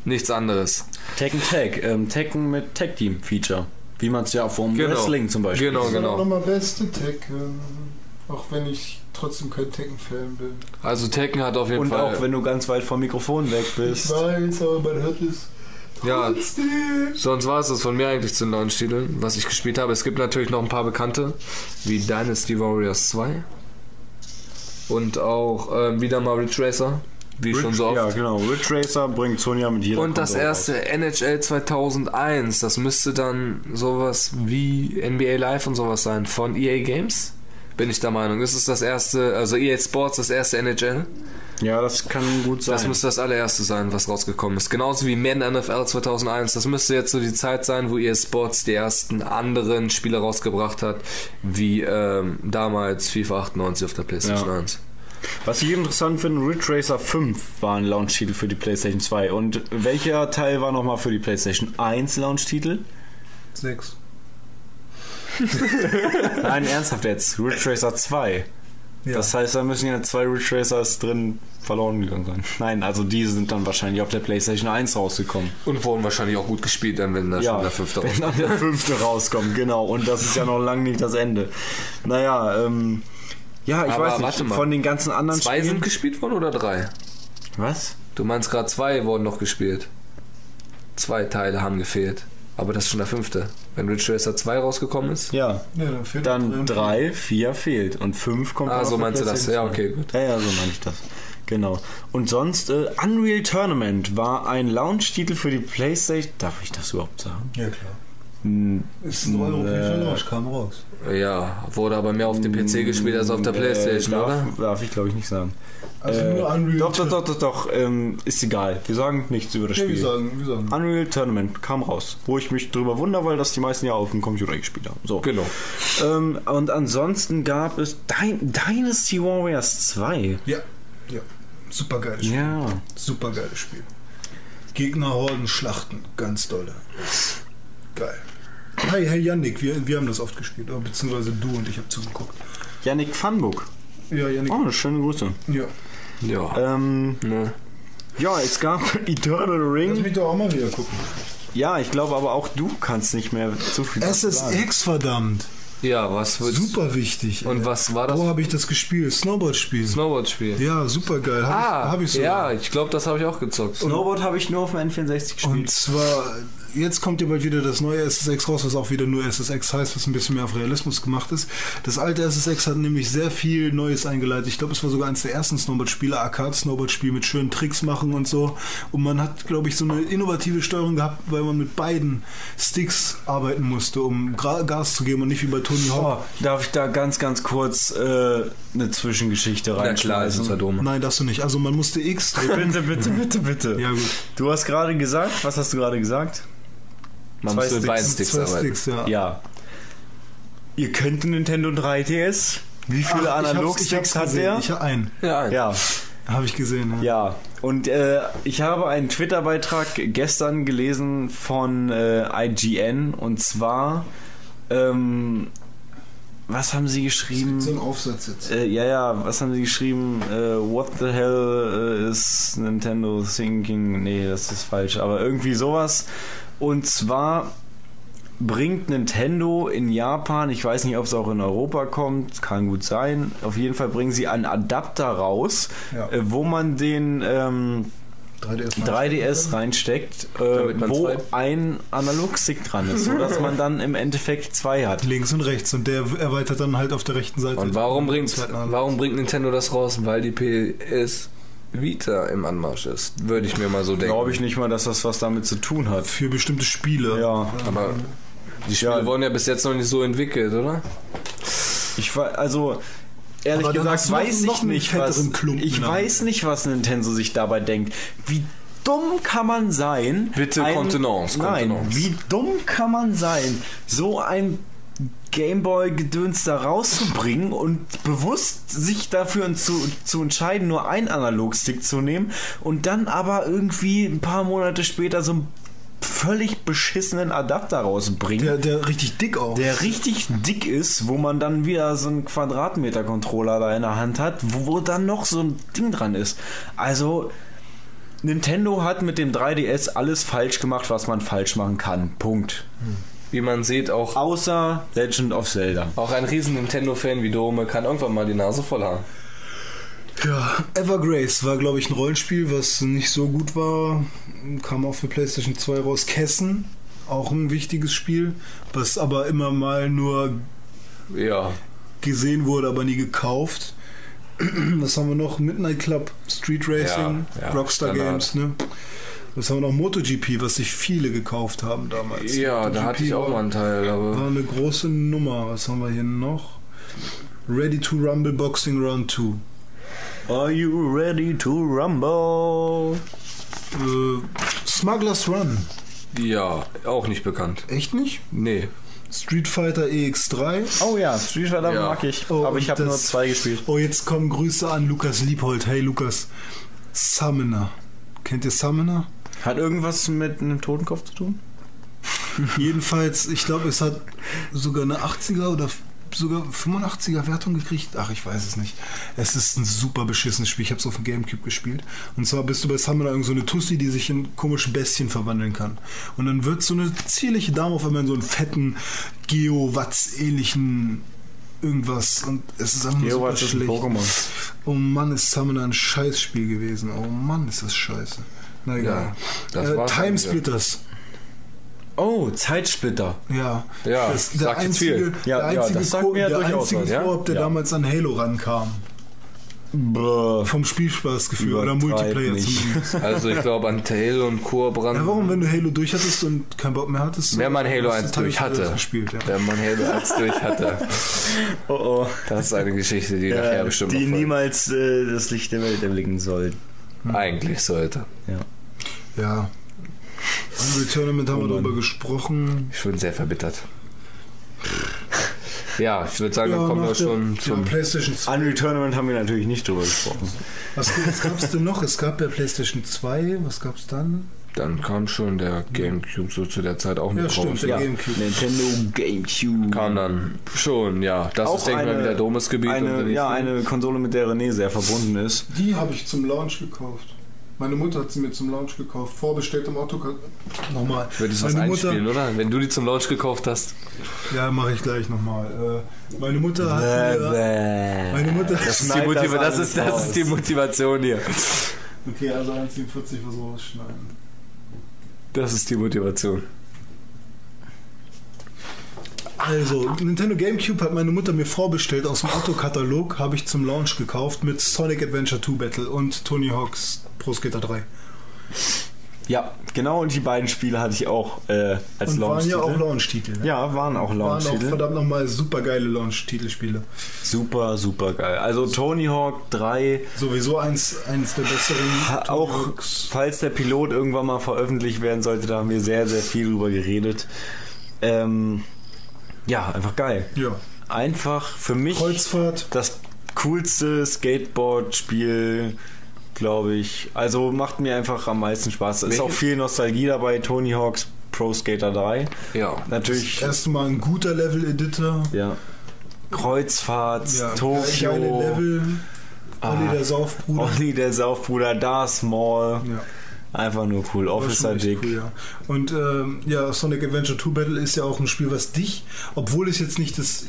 [0.08, 0.84] nichts anderes.
[1.16, 1.82] Tekken Tag.
[1.82, 3.66] Ähm, Tekken mit Tag Team Feature.
[4.00, 4.90] Wie man es ja vom Genau.
[4.96, 5.68] Wrestling zum Beispiel.
[5.70, 6.18] Genau, Das war auch genau.
[6.18, 7.60] nochmal beste Tekken.
[8.28, 10.50] Auch wenn ich trotzdem kein Tekken-Fan bin.
[10.82, 12.00] Also Tekken hat auf jeden Und Fall.
[12.16, 14.10] auch wenn du ganz weit vom Mikrofon weg Ich bist.
[14.10, 15.46] weiß, aber man hört es.
[16.04, 16.32] Ja,
[17.14, 19.92] sonst war es das von mir eigentlich zu den Launch-Titeln, was ich gespielt habe.
[19.92, 21.32] Es gibt natürlich noch ein paar bekannte,
[21.84, 23.42] wie Dynasty Warriors 2
[24.88, 27.00] und auch ähm, wieder mal Ridge Racer,
[27.40, 27.96] wie schon so oft.
[27.96, 28.36] Ja, genau.
[28.36, 34.32] Ridge Racer bringt Sonja mit jeder Und das erste NHL 2001, das müsste dann sowas
[34.44, 37.32] wie NBA Live und sowas sein von EA Games.
[37.76, 38.40] Bin ich der Meinung.
[38.40, 40.96] Das ist das erste, also EA Sports, das erste NHL.
[40.96, 41.06] raus.
[41.60, 42.74] Ja, das kann gut sein.
[42.74, 44.70] Das müsste das allererste sein, was rausgekommen ist.
[44.70, 46.52] Genauso wie Madden NFL 2001.
[46.52, 50.82] Das müsste jetzt so die Zeit sein, wo EA Sports die ersten anderen Spiele rausgebracht
[50.82, 50.96] hat,
[51.42, 54.58] wie ähm, damals FIFA 98 auf der PlayStation Ja.
[54.60, 54.78] 1.
[55.44, 59.32] Was ich interessant finde, Ridge Racer 5 war ein Launch-Titel für die PlayStation 2.
[59.32, 62.80] Und welcher Teil war nochmal für die PlayStation 1 Launch-Titel?
[63.54, 63.96] Sechs.
[66.42, 67.38] Nein, ernsthaft jetzt.
[67.38, 68.44] Ridge Racer 2.
[69.04, 69.14] Ja.
[69.14, 72.44] Das heißt, da müssen ja zwei Ridge Racers drin verloren gegangen sein.
[72.58, 75.50] Nein, also diese sind dann wahrscheinlich auf der PlayStation 1 rausgekommen.
[75.64, 78.50] Und wurden wahrscheinlich auch gut gespielt, dann wenn da schon der fünfte wenn dann der
[78.58, 79.84] fünfte rauskommt, genau.
[79.84, 81.48] Und das ist ja noch lange nicht das Ende.
[82.04, 83.02] Naja, ähm,
[83.68, 84.54] ja, ich Aber weiß nicht, warte mal.
[84.54, 85.74] von den ganzen anderen Zwei Spielen...
[85.74, 86.88] sind gespielt worden oder drei?
[87.56, 87.96] Was?
[88.14, 89.88] Du meinst gerade zwei wurden noch gespielt.
[90.96, 92.24] Zwei Teile haben gefehlt.
[92.56, 93.48] Aber das ist schon der fünfte.
[93.76, 95.32] Wenn Ridge Racer 2 rausgekommen ist.
[95.32, 95.60] Ja.
[95.76, 95.86] Ja,
[96.24, 99.46] dann Dann drei, vier fehlt und fünf kommt Ah, so meinst du das?
[99.46, 100.12] Ja, okay, gut.
[100.12, 100.94] Ja, ja, so meine ich das.
[101.46, 101.78] Genau.
[102.10, 106.32] Und sonst, äh, Unreal Tournament war ein Launch-Titel für die PlayStation.
[106.38, 107.50] Darf ich das überhaupt sagen?
[107.54, 107.92] Ja, klar.
[109.02, 110.84] Ist ein europäischer äh, Launch, kam raus.
[111.12, 114.62] Ja, wurde aber mehr auf dem PC gespielt als auf der Playstation, äh, darf, oder?
[114.62, 115.52] Darf ich, glaube ich, nicht sagen.
[116.00, 116.78] Also Äh, nur Unreal.
[116.78, 117.68] Doch, doch, doch, doch, doch.
[117.72, 118.80] Ähm, ist egal.
[118.86, 119.96] Wir sagen nichts über das Ja, Spiel.
[119.96, 120.68] wir sagen, wir sagen.
[120.72, 124.12] Unreal Tournament kam raus, wo ich mich drüber wundere, weil das die meisten ja auf
[124.12, 125.00] dem Computer gespielt haben.
[125.04, 125.18] So.
[125.20, 125.44] Genau.
[126.04, 130.38] Ähm, und ansonsten gab es Dy Dynasty Warriors 2.
[130.46, 130.58] Ja,
[131.08, 131.20] ja.
[131.70, 132.36] Super geiles Spiel.
[132.38, 132.66] Ja.
[132.94, 133.82] Super geiles Spiel.
[134.74, 136.72] Gegnerhorden, Schlachten, ganz dolle.
[137.98, 138.14] Geil.
[138.92, 142.34] Hi, hey Yannick, wir, wir haben das oft gespielt, beziehungsweise du und ich habe zugeguckt.
[142.84, 143.66] Yannick Fanbuck.
[144.10, 144.52] Ja, Yannick.
[144.52, 145.32] Oh, schöne Grüße.
[145.48, 145.64] Ja.
[146.20, 146.74] Ja.
[146.74, 147.52] Ähm, Ne.
[148.18, 150.02] ja, es gab Eternal Lass Ring.
[150.02, 150.96] mich doch auch mal wieder gucken.
[151.54, 154.02] Ja, ich glaube aber auch du kannst nicht mehr zu viel.
[154.02, 155.44] SSX, verdammt.
[155.82, 157.46] Ja, was wird Super wichtig.
[157.46, 157.64] Und ey.
[157.64, 158.18] was war das?
[158.18, 159.12] Wo habe ich das gespielt?
[159.12, 159.86] Snowboard-Spiel.
[159.86, 160.60] Snowboard-Spiel?
[160.60, 161.46] Ja, super geil.
[161.46, 162.20] Hab ah, ich, hab ich so.
[162.20, 163.76] ja, ich glaube, das habe ich auch gezockt.
[163.76, 165.46] Snowboard habe ich nur auf dem N64 gespielt.
[165.46, 166.36] Und zwar,
[166.78, 169.96] jetzt kommt ja bald wieder das neue SSX raus, was auch wieder nur SSX heißt,
[169.96, 171.48] was ein bisschen mehr auf Realismus gemacht ist.
[171.82, 174.48] Das alte SSX hat nämlich sehr viel Neues eingeleitet.
[174.48, 178.28] Ich glaube, es war sogar eines der ersten Snowboard-Spiele, Arcade-Snowboard-Spiel mit schönen Tricks machen und
[178.28, 178.56] so.
[178.92, 182.22] Und man hat, glaube ich, so eine innovative Steuerung gehabt, weil man mit beiden
[182.58, 186.18] Sticks arbeiten musste, um Gra Gas zu geben und nicht wie bei Tony Hawk.
[186.20, 188.42] Oh, darf ich da ganz, ganz kurz äh,
[188.74, 190.42] eine Zwischengeschichte klar, reinschmeißen?
[190.42, 190.80] es ja dumm.
[190.82, 191.42] Nein, darfst du nicht.
[191.42, 192.72] Also man musste X drücken.
[192.72, 193.80] Bitte, bitte, bitte, bitte.
[193.80, 194.00] Ja, gut.
[194.36, 196.42] Du hast gerade gesagt, was hast du gerade gesagt?
[197.42, 198.58] Man Zwei muss mit Sticks, beiden Sticks Zwei arbeiten.
[198.58, 199.06] Sticks, ja.
[199.06, 199.42] Ja.
[200.76, 202.58] Ihr könnt einen Nintendo 3DS.
[202.88, 204.42] Wie viele Analog-Sticks hat gesehen.
[204.42, 204.58] der?
[204.58, 205.10] Ich habe einen.
[205.20, 205.74] Ja, Ja,
[206.26, 207.28] Habe ich gesehen, ja.
[207.28, 207.34] ja.
[207.60, 214.04] Und äh, ich habe einen Twitter-Beitrag gestern gelesen von äh, IGN und zwar,
[214.70, 215.48] ähm,
[216.46, 217.60] was haben sie geschrieben?
[217.60, 218.50] So ein Aufsatz jetzt.
[218.50, 220.22] Äh, ja, ja, was haben sie geschrieben?
[220.30, 224.02] Äh, what the hell äh, is Nintendo thinking?
[224.02, 226.06] Nee, das ist falsch, aber irgendwie sowas.
[226.58, 227.52] Und zwar
[228.40, 232.84] bringt Nintendo in Japan, ich weiß nicht, ob es auch in Europa kommt, kann gut
[232.84, 233.32] sein.
[233.42, 236.08] Auf jeden Fall bringen sie einen Adapter raus, Ja.
[236.10, 237.86] äh, wo man den ähm,
[238.40, 240.40] 3DS, 3DS reinsteckt, äh,
[240.88, 245.02] wo zwei- ein Analogstick dran ist, sodass man dann im Endeffekt zwei hat.
[245.02, 247.58] Links und rechts und der erweitert dann halt auf der rechten Seite.
[247.58, 250.04] Und warum bringt, warum bringt Nintendo das raus?
[250.04, 251.28] Weil die PS
[251.72, 253.28] Vita im Anmarsch ist.
[253.28, 254.12] Würde ich mir mal so denken.
[254.14, 256.06] Glaube ich nicht mal, dass das was damit zu tun hat.
[256.06, 257.20] Für bestimmte Spiele.
[257.20, 257.94] Ja, Aber
[258.68, 259.06] die Spiele Ja.
[259.06, 260.82] wurden ja bis jetzt noch nicht so entwickelt, oder?
[261.96, 262.80] ich war also
[263.44, 267.32] ehrlich Aber gesagt weiß ich nicht, was Klumpen ich der weiß nicht, was Nintendo sich
[267.32, 267.92] dabei denkt.
[268.26, 268.42] Wie
[268.84, 270.32] dumm kann man sein?
[270.34, 274.58] Bitte Kontenance, Nein, wie dumm kann man sein, so ein
[275.30, 279.72] Gameboy-Gedöns da rauszubringen und bewusst sich dafür zu,
[280.04, 285.22] zu entscheiden, nur einen Analogstick zu nehmen und dann aber irgendwie ein paar Monate später
[285.22, 285.48] so einen
[286.00, 288.44] völlig beschissenen Adapter rausbringen.
[288.44, 289.54] Der, der richtig dick auch.
[289.54, 294.18] der richtig dick ist, wo man dann wieder so einen Quadratmeter-Controller da in der Hand
[294.18, 296.38] hat, wo, wo dann noch so ein Ding dran ist.
[296.76, 297.30] Also,
[298.22, 302.16] Nintendo hat mit dem 3DS alles falsch gemacht, was man falsch machen kann.
[302.18, 302.64] Punkt.
[303.30, 305.88] Wie man sieht, auch, Außer Legend of Zelda.
[305.96, 309.04] auch ein riesen Nintendo-Fan wie Dome kann irgendwann mal die Nase voll haben.
[310.24, 314.04] Ja, Evergrace war, glaube ich, ein Rollenspiel, was nicht so gut war.
[314.62, 316.06] Kam auch für PlayStation 2 raus.
[316.06, 316.64] Kessen,
[317.08, 318.34] auch ein wichtiges Spiel,
[318.72, 320.32] was aber immer mal nur
[321.14, 321.52] Ja.
[322.00, 323.74] gesehen wurde, aber nie gekauft.
[324.76, 325.40] Was haben wir noch?
[325.40, 328.08] Midnight Club, Street Racing, Ja, ja, Rockstar Standard.
[328.10, 328.52] Games, ne?
[329.38, 329.72] Was haben wir noch?
[329.72, 332.34] MotoGP, was sich viele gekauft haben damals.
[332.36, 334.18] Ja, da hatte ich auch mal einen Teil, aber.
[334.18, 335.50] War eine große Nummer.
[335.50, 336.58] Was haben wir hier noch?
[337.48, 339.34] Ready to Rumble Boxing Round 2.
[340.34, 342.98] Are you ready to rumble?
[343.74, 344.20] Äh,
[344.66, 345.56] Smuggler's Run.
[346.20, 347.62] Ja, auch nicht bekannt.
[347.68, 348.20] Echt nicht?
[348.32, 348.66] Nee.
[349.12, 350.82] Street Fighter EX3.
[350.82, 351.82] Oh ja, Street Fighter Ja.
[351.90, 352.28] mag ich.
[352.28, 353.62] Oh, aber ich habe nur zwei gespielt.
[353.66, 355.68] Oh, jetzt kommen Grüße an Lukas Liebhold.
[355.68, 356.26] Hey Lukas.
[356.92, 357.70] Summoner.
[358.24, 359.06] Kennt ihr Summoner?
[359.42, 361.40] Hat irgendwas mit einem Totenkopf zu tun?
[362.58, 364.00] Jedenfalls, ich glaube, es hat
[364.52, 365.68] sogar eine 80er oder
[366.14, 367.96] sogar 85er Wertung gekriegt.
[367.96, 368.74] Ach, ich weiß es nicht.
[369.16, 370.64] Es ist ein super beschissenes Spiel.
[370.64, 371.82] Ich habe es auf dem Gamecube gespielt.
[372.16, 375.10] Und zwar bist du bei Summoner irgend so eine Tussi, die sich in komische Bestien
[375.10, 375.78] verwandeln kann.
[376.16, 378.76] Und dann wird so eine zierliche Dame auf einmal in so einen fetten
[379.26, 381.02] Geo-Watz-ähnlichen
[381.62, 382.24] irgendwas.
[382.24, 383.70] Und es ist einfach nur super ein schlecht.
[383.70, 384.26] Pokémon.
[384.64, 386.90] Oh Mann, ist Summoner ein Scheißspiel gewesen.
[386.90, 388.22] Oh Mann, ist das scheiße.
[388.68, 389.12] Na egal.
[389.52, 390.80] das äh, Timesplitters.
[391.96, 393.16] Oh, Zeitsplitter.
[393.28, 395.12] Ja, Ja, das, der sagt jetzt einzige, viel.
[395.24, 397.02] Ja, der ja, einzige, das sagt Ko- mir der durchaus einzige was, ja?
[397.02, 397.40] Koop, der Ja.
[397.40, 398.70] damals an Halo rankam.
[399.70, 400.44] Bäh.
[400.46, 402.48] Vom Spielspaßgefühl oder Multiplayer nicht.
[402.58, 402.94] zumindest.
[403.02, 404.96] Also ich glaube an Tail und Koop ran.
[404.96, 407.36] Ja, warum, wenn du Halo durch hattest und keinen Bock mehr hattest?
[407.36, 408.70] Wenn man Halo hast du 1 durch hatte.
[408.72, 409.18] Gespielt, ja.
[409.26, 410.78] Wenn man Halo 1 durch hatte.
[411.68, 412.06] Oh oh.
[412.30, 416.18] Das ist eine Geschichte, die nachher bestimmt die niemals äh, das Licht der Welt erblicken
[416.20, 416.52] soll.
[417.12, 418.04] Eigentlich sollte.
[418.26, 418.38] ja.
[419.26, 421.62] Unreal Tournament haben wir Oh Mann.
[421.62, 422.70] darüber gesprochen.
[422.72, 423.62] Ich bin sehr verbittert.
[425.78, 427.64] Ja, ich würde sagen, dann kommen wir der- schon ja, zum.
[427.64, 428.34] PlayStation 2.
[428.34, 430.28] Unreal Tournament haben wir natürlich nicht drüber gesprochen.
[430.74, 431.82] Was, was gab es denn noch?
[431.84, 433.38] Es gab ja PlayStation 2.
[433.44, 434.26] Was gab es dann?
[434.56, 437.60] Dann kam schon der Gamecube so zu der Zeit auch mit Ja, stimmt, raus.
[437.60, 438.18] der Ja, Gamecube.
[438.18, 439.70] Nintendo Gamecube.
[439.70, 441.30] Kam dann schon, ja.
[441.36, 442.70] Das ist, denke ich mal, wieder Domusgebiet.
[442.70, 445.46] und Eine, ja, eine Konsole, mit der René sehr verbunden ist.
[445.56, 447.14] Die habe ich zum Launch gekauft.
[447.60, 449.16] Meine Mutter hat sie mir zum Launch gekauft.
[449.16, 450.00] Vorbestellt im Auto.
[450.72, 451.08] Nochmal.
[451.18, 452.36] Würdest du was Meine Mutter, einspielen, oder?
[452.36, 453.74] Wenn du die zum Launch gekauft hast.
[454.34, 455.82] Ja, mache ich gleich nochmal.
[455.82, 456.82] Äh, meine Mutter hat
[457.18, 461.20] mir, meine Mutter Das ist, die das das, ist, das ist die Motivation hier.
[462.06, 464.18] Okay, also 1,47 was rausschneiden.
[465.32, 466.42] Das ist die Motivation.
[469.38, 473.96] Also, Nintendo GameCube hat meine Mutter mir vorbestellt aus dem Autokatalog, habe ich zum Launch
[473.96, 477.84] gekauft mit Sonic Adventure 2 Battle und Tony Hawk's Pro Skater 3.
[479.28, 482.56] Ja, genau, und die beiden Spiele hatte ich auch äh, als Und waren ja Launch-Titel.
[482.56, 483.32] auch Launch-Titel.
[483.38, 483.46] Ne?
[483.46, 484.68] Ja, waren auch waren auch Launch-Titel.
[484.68, 486.82] verdammt nochmal super geile Launch-Titelspiele.
[487.22, 488.38] Super, super geil.
[488.38, 491.78] Also Tony Hawk 3, Sowieso eins, eins der besseren.
[492.06, 493.06] Tony auch Hawk's.
[493.10, 496.70] falls der Pilot irgendwann mal veröffentlicht werden sollte, da haben wir sehr, sehr viel drüber
[496.70, 497.28] geredet.
[498.00, 498.64] Ähm,
[499.48, 500.26] ja, einfach geil.
[500.36, 500.54] Ja.
[500.88, 502.66] Einfach für mich Kreuzfahrt.
[502.70, 503.00] das
[503.34, 505.76] coolste Skateboard-Spiel,
[506.34, 507.10] glaube ich.
[507.14, 508.96] Also macht mir einfach am meisten Spaß.
[508.96, 510.38] Es ist Welche- auch viel Nostalgie dabei.
[510.38, 512.26] Tony Hawk's Pro Skater 3.
[512.54, 512.76] Ja.
[512.88, 515.22] Natürlich, Erstmal ein guter Level-Editor.
[515.32, 515.56] ja.
[516.30, 518.12] Kreuzfahrt, Ja, Tokio.
[518.12, 518.82] Level.
[519.60, 519.92] Olli Ah.
[519.92, 520.62] der Saufbruder.
[520.62, 522.80] Olli der Saufbruder, Darth Maul.
[522.84, 523.00] Ja.
[523.52, 524.28] Einfach nur cool.
[524.28, 524.98] Officer Dick.
[525.02, 525.32] Cool, ja.
[525.68, 529.04] Und ähm, ja, Sonic Adventure 2 Battle ist ja auch ein Spiel, was dich,
[529.34, 530.46] obwohl es jetzt nicht das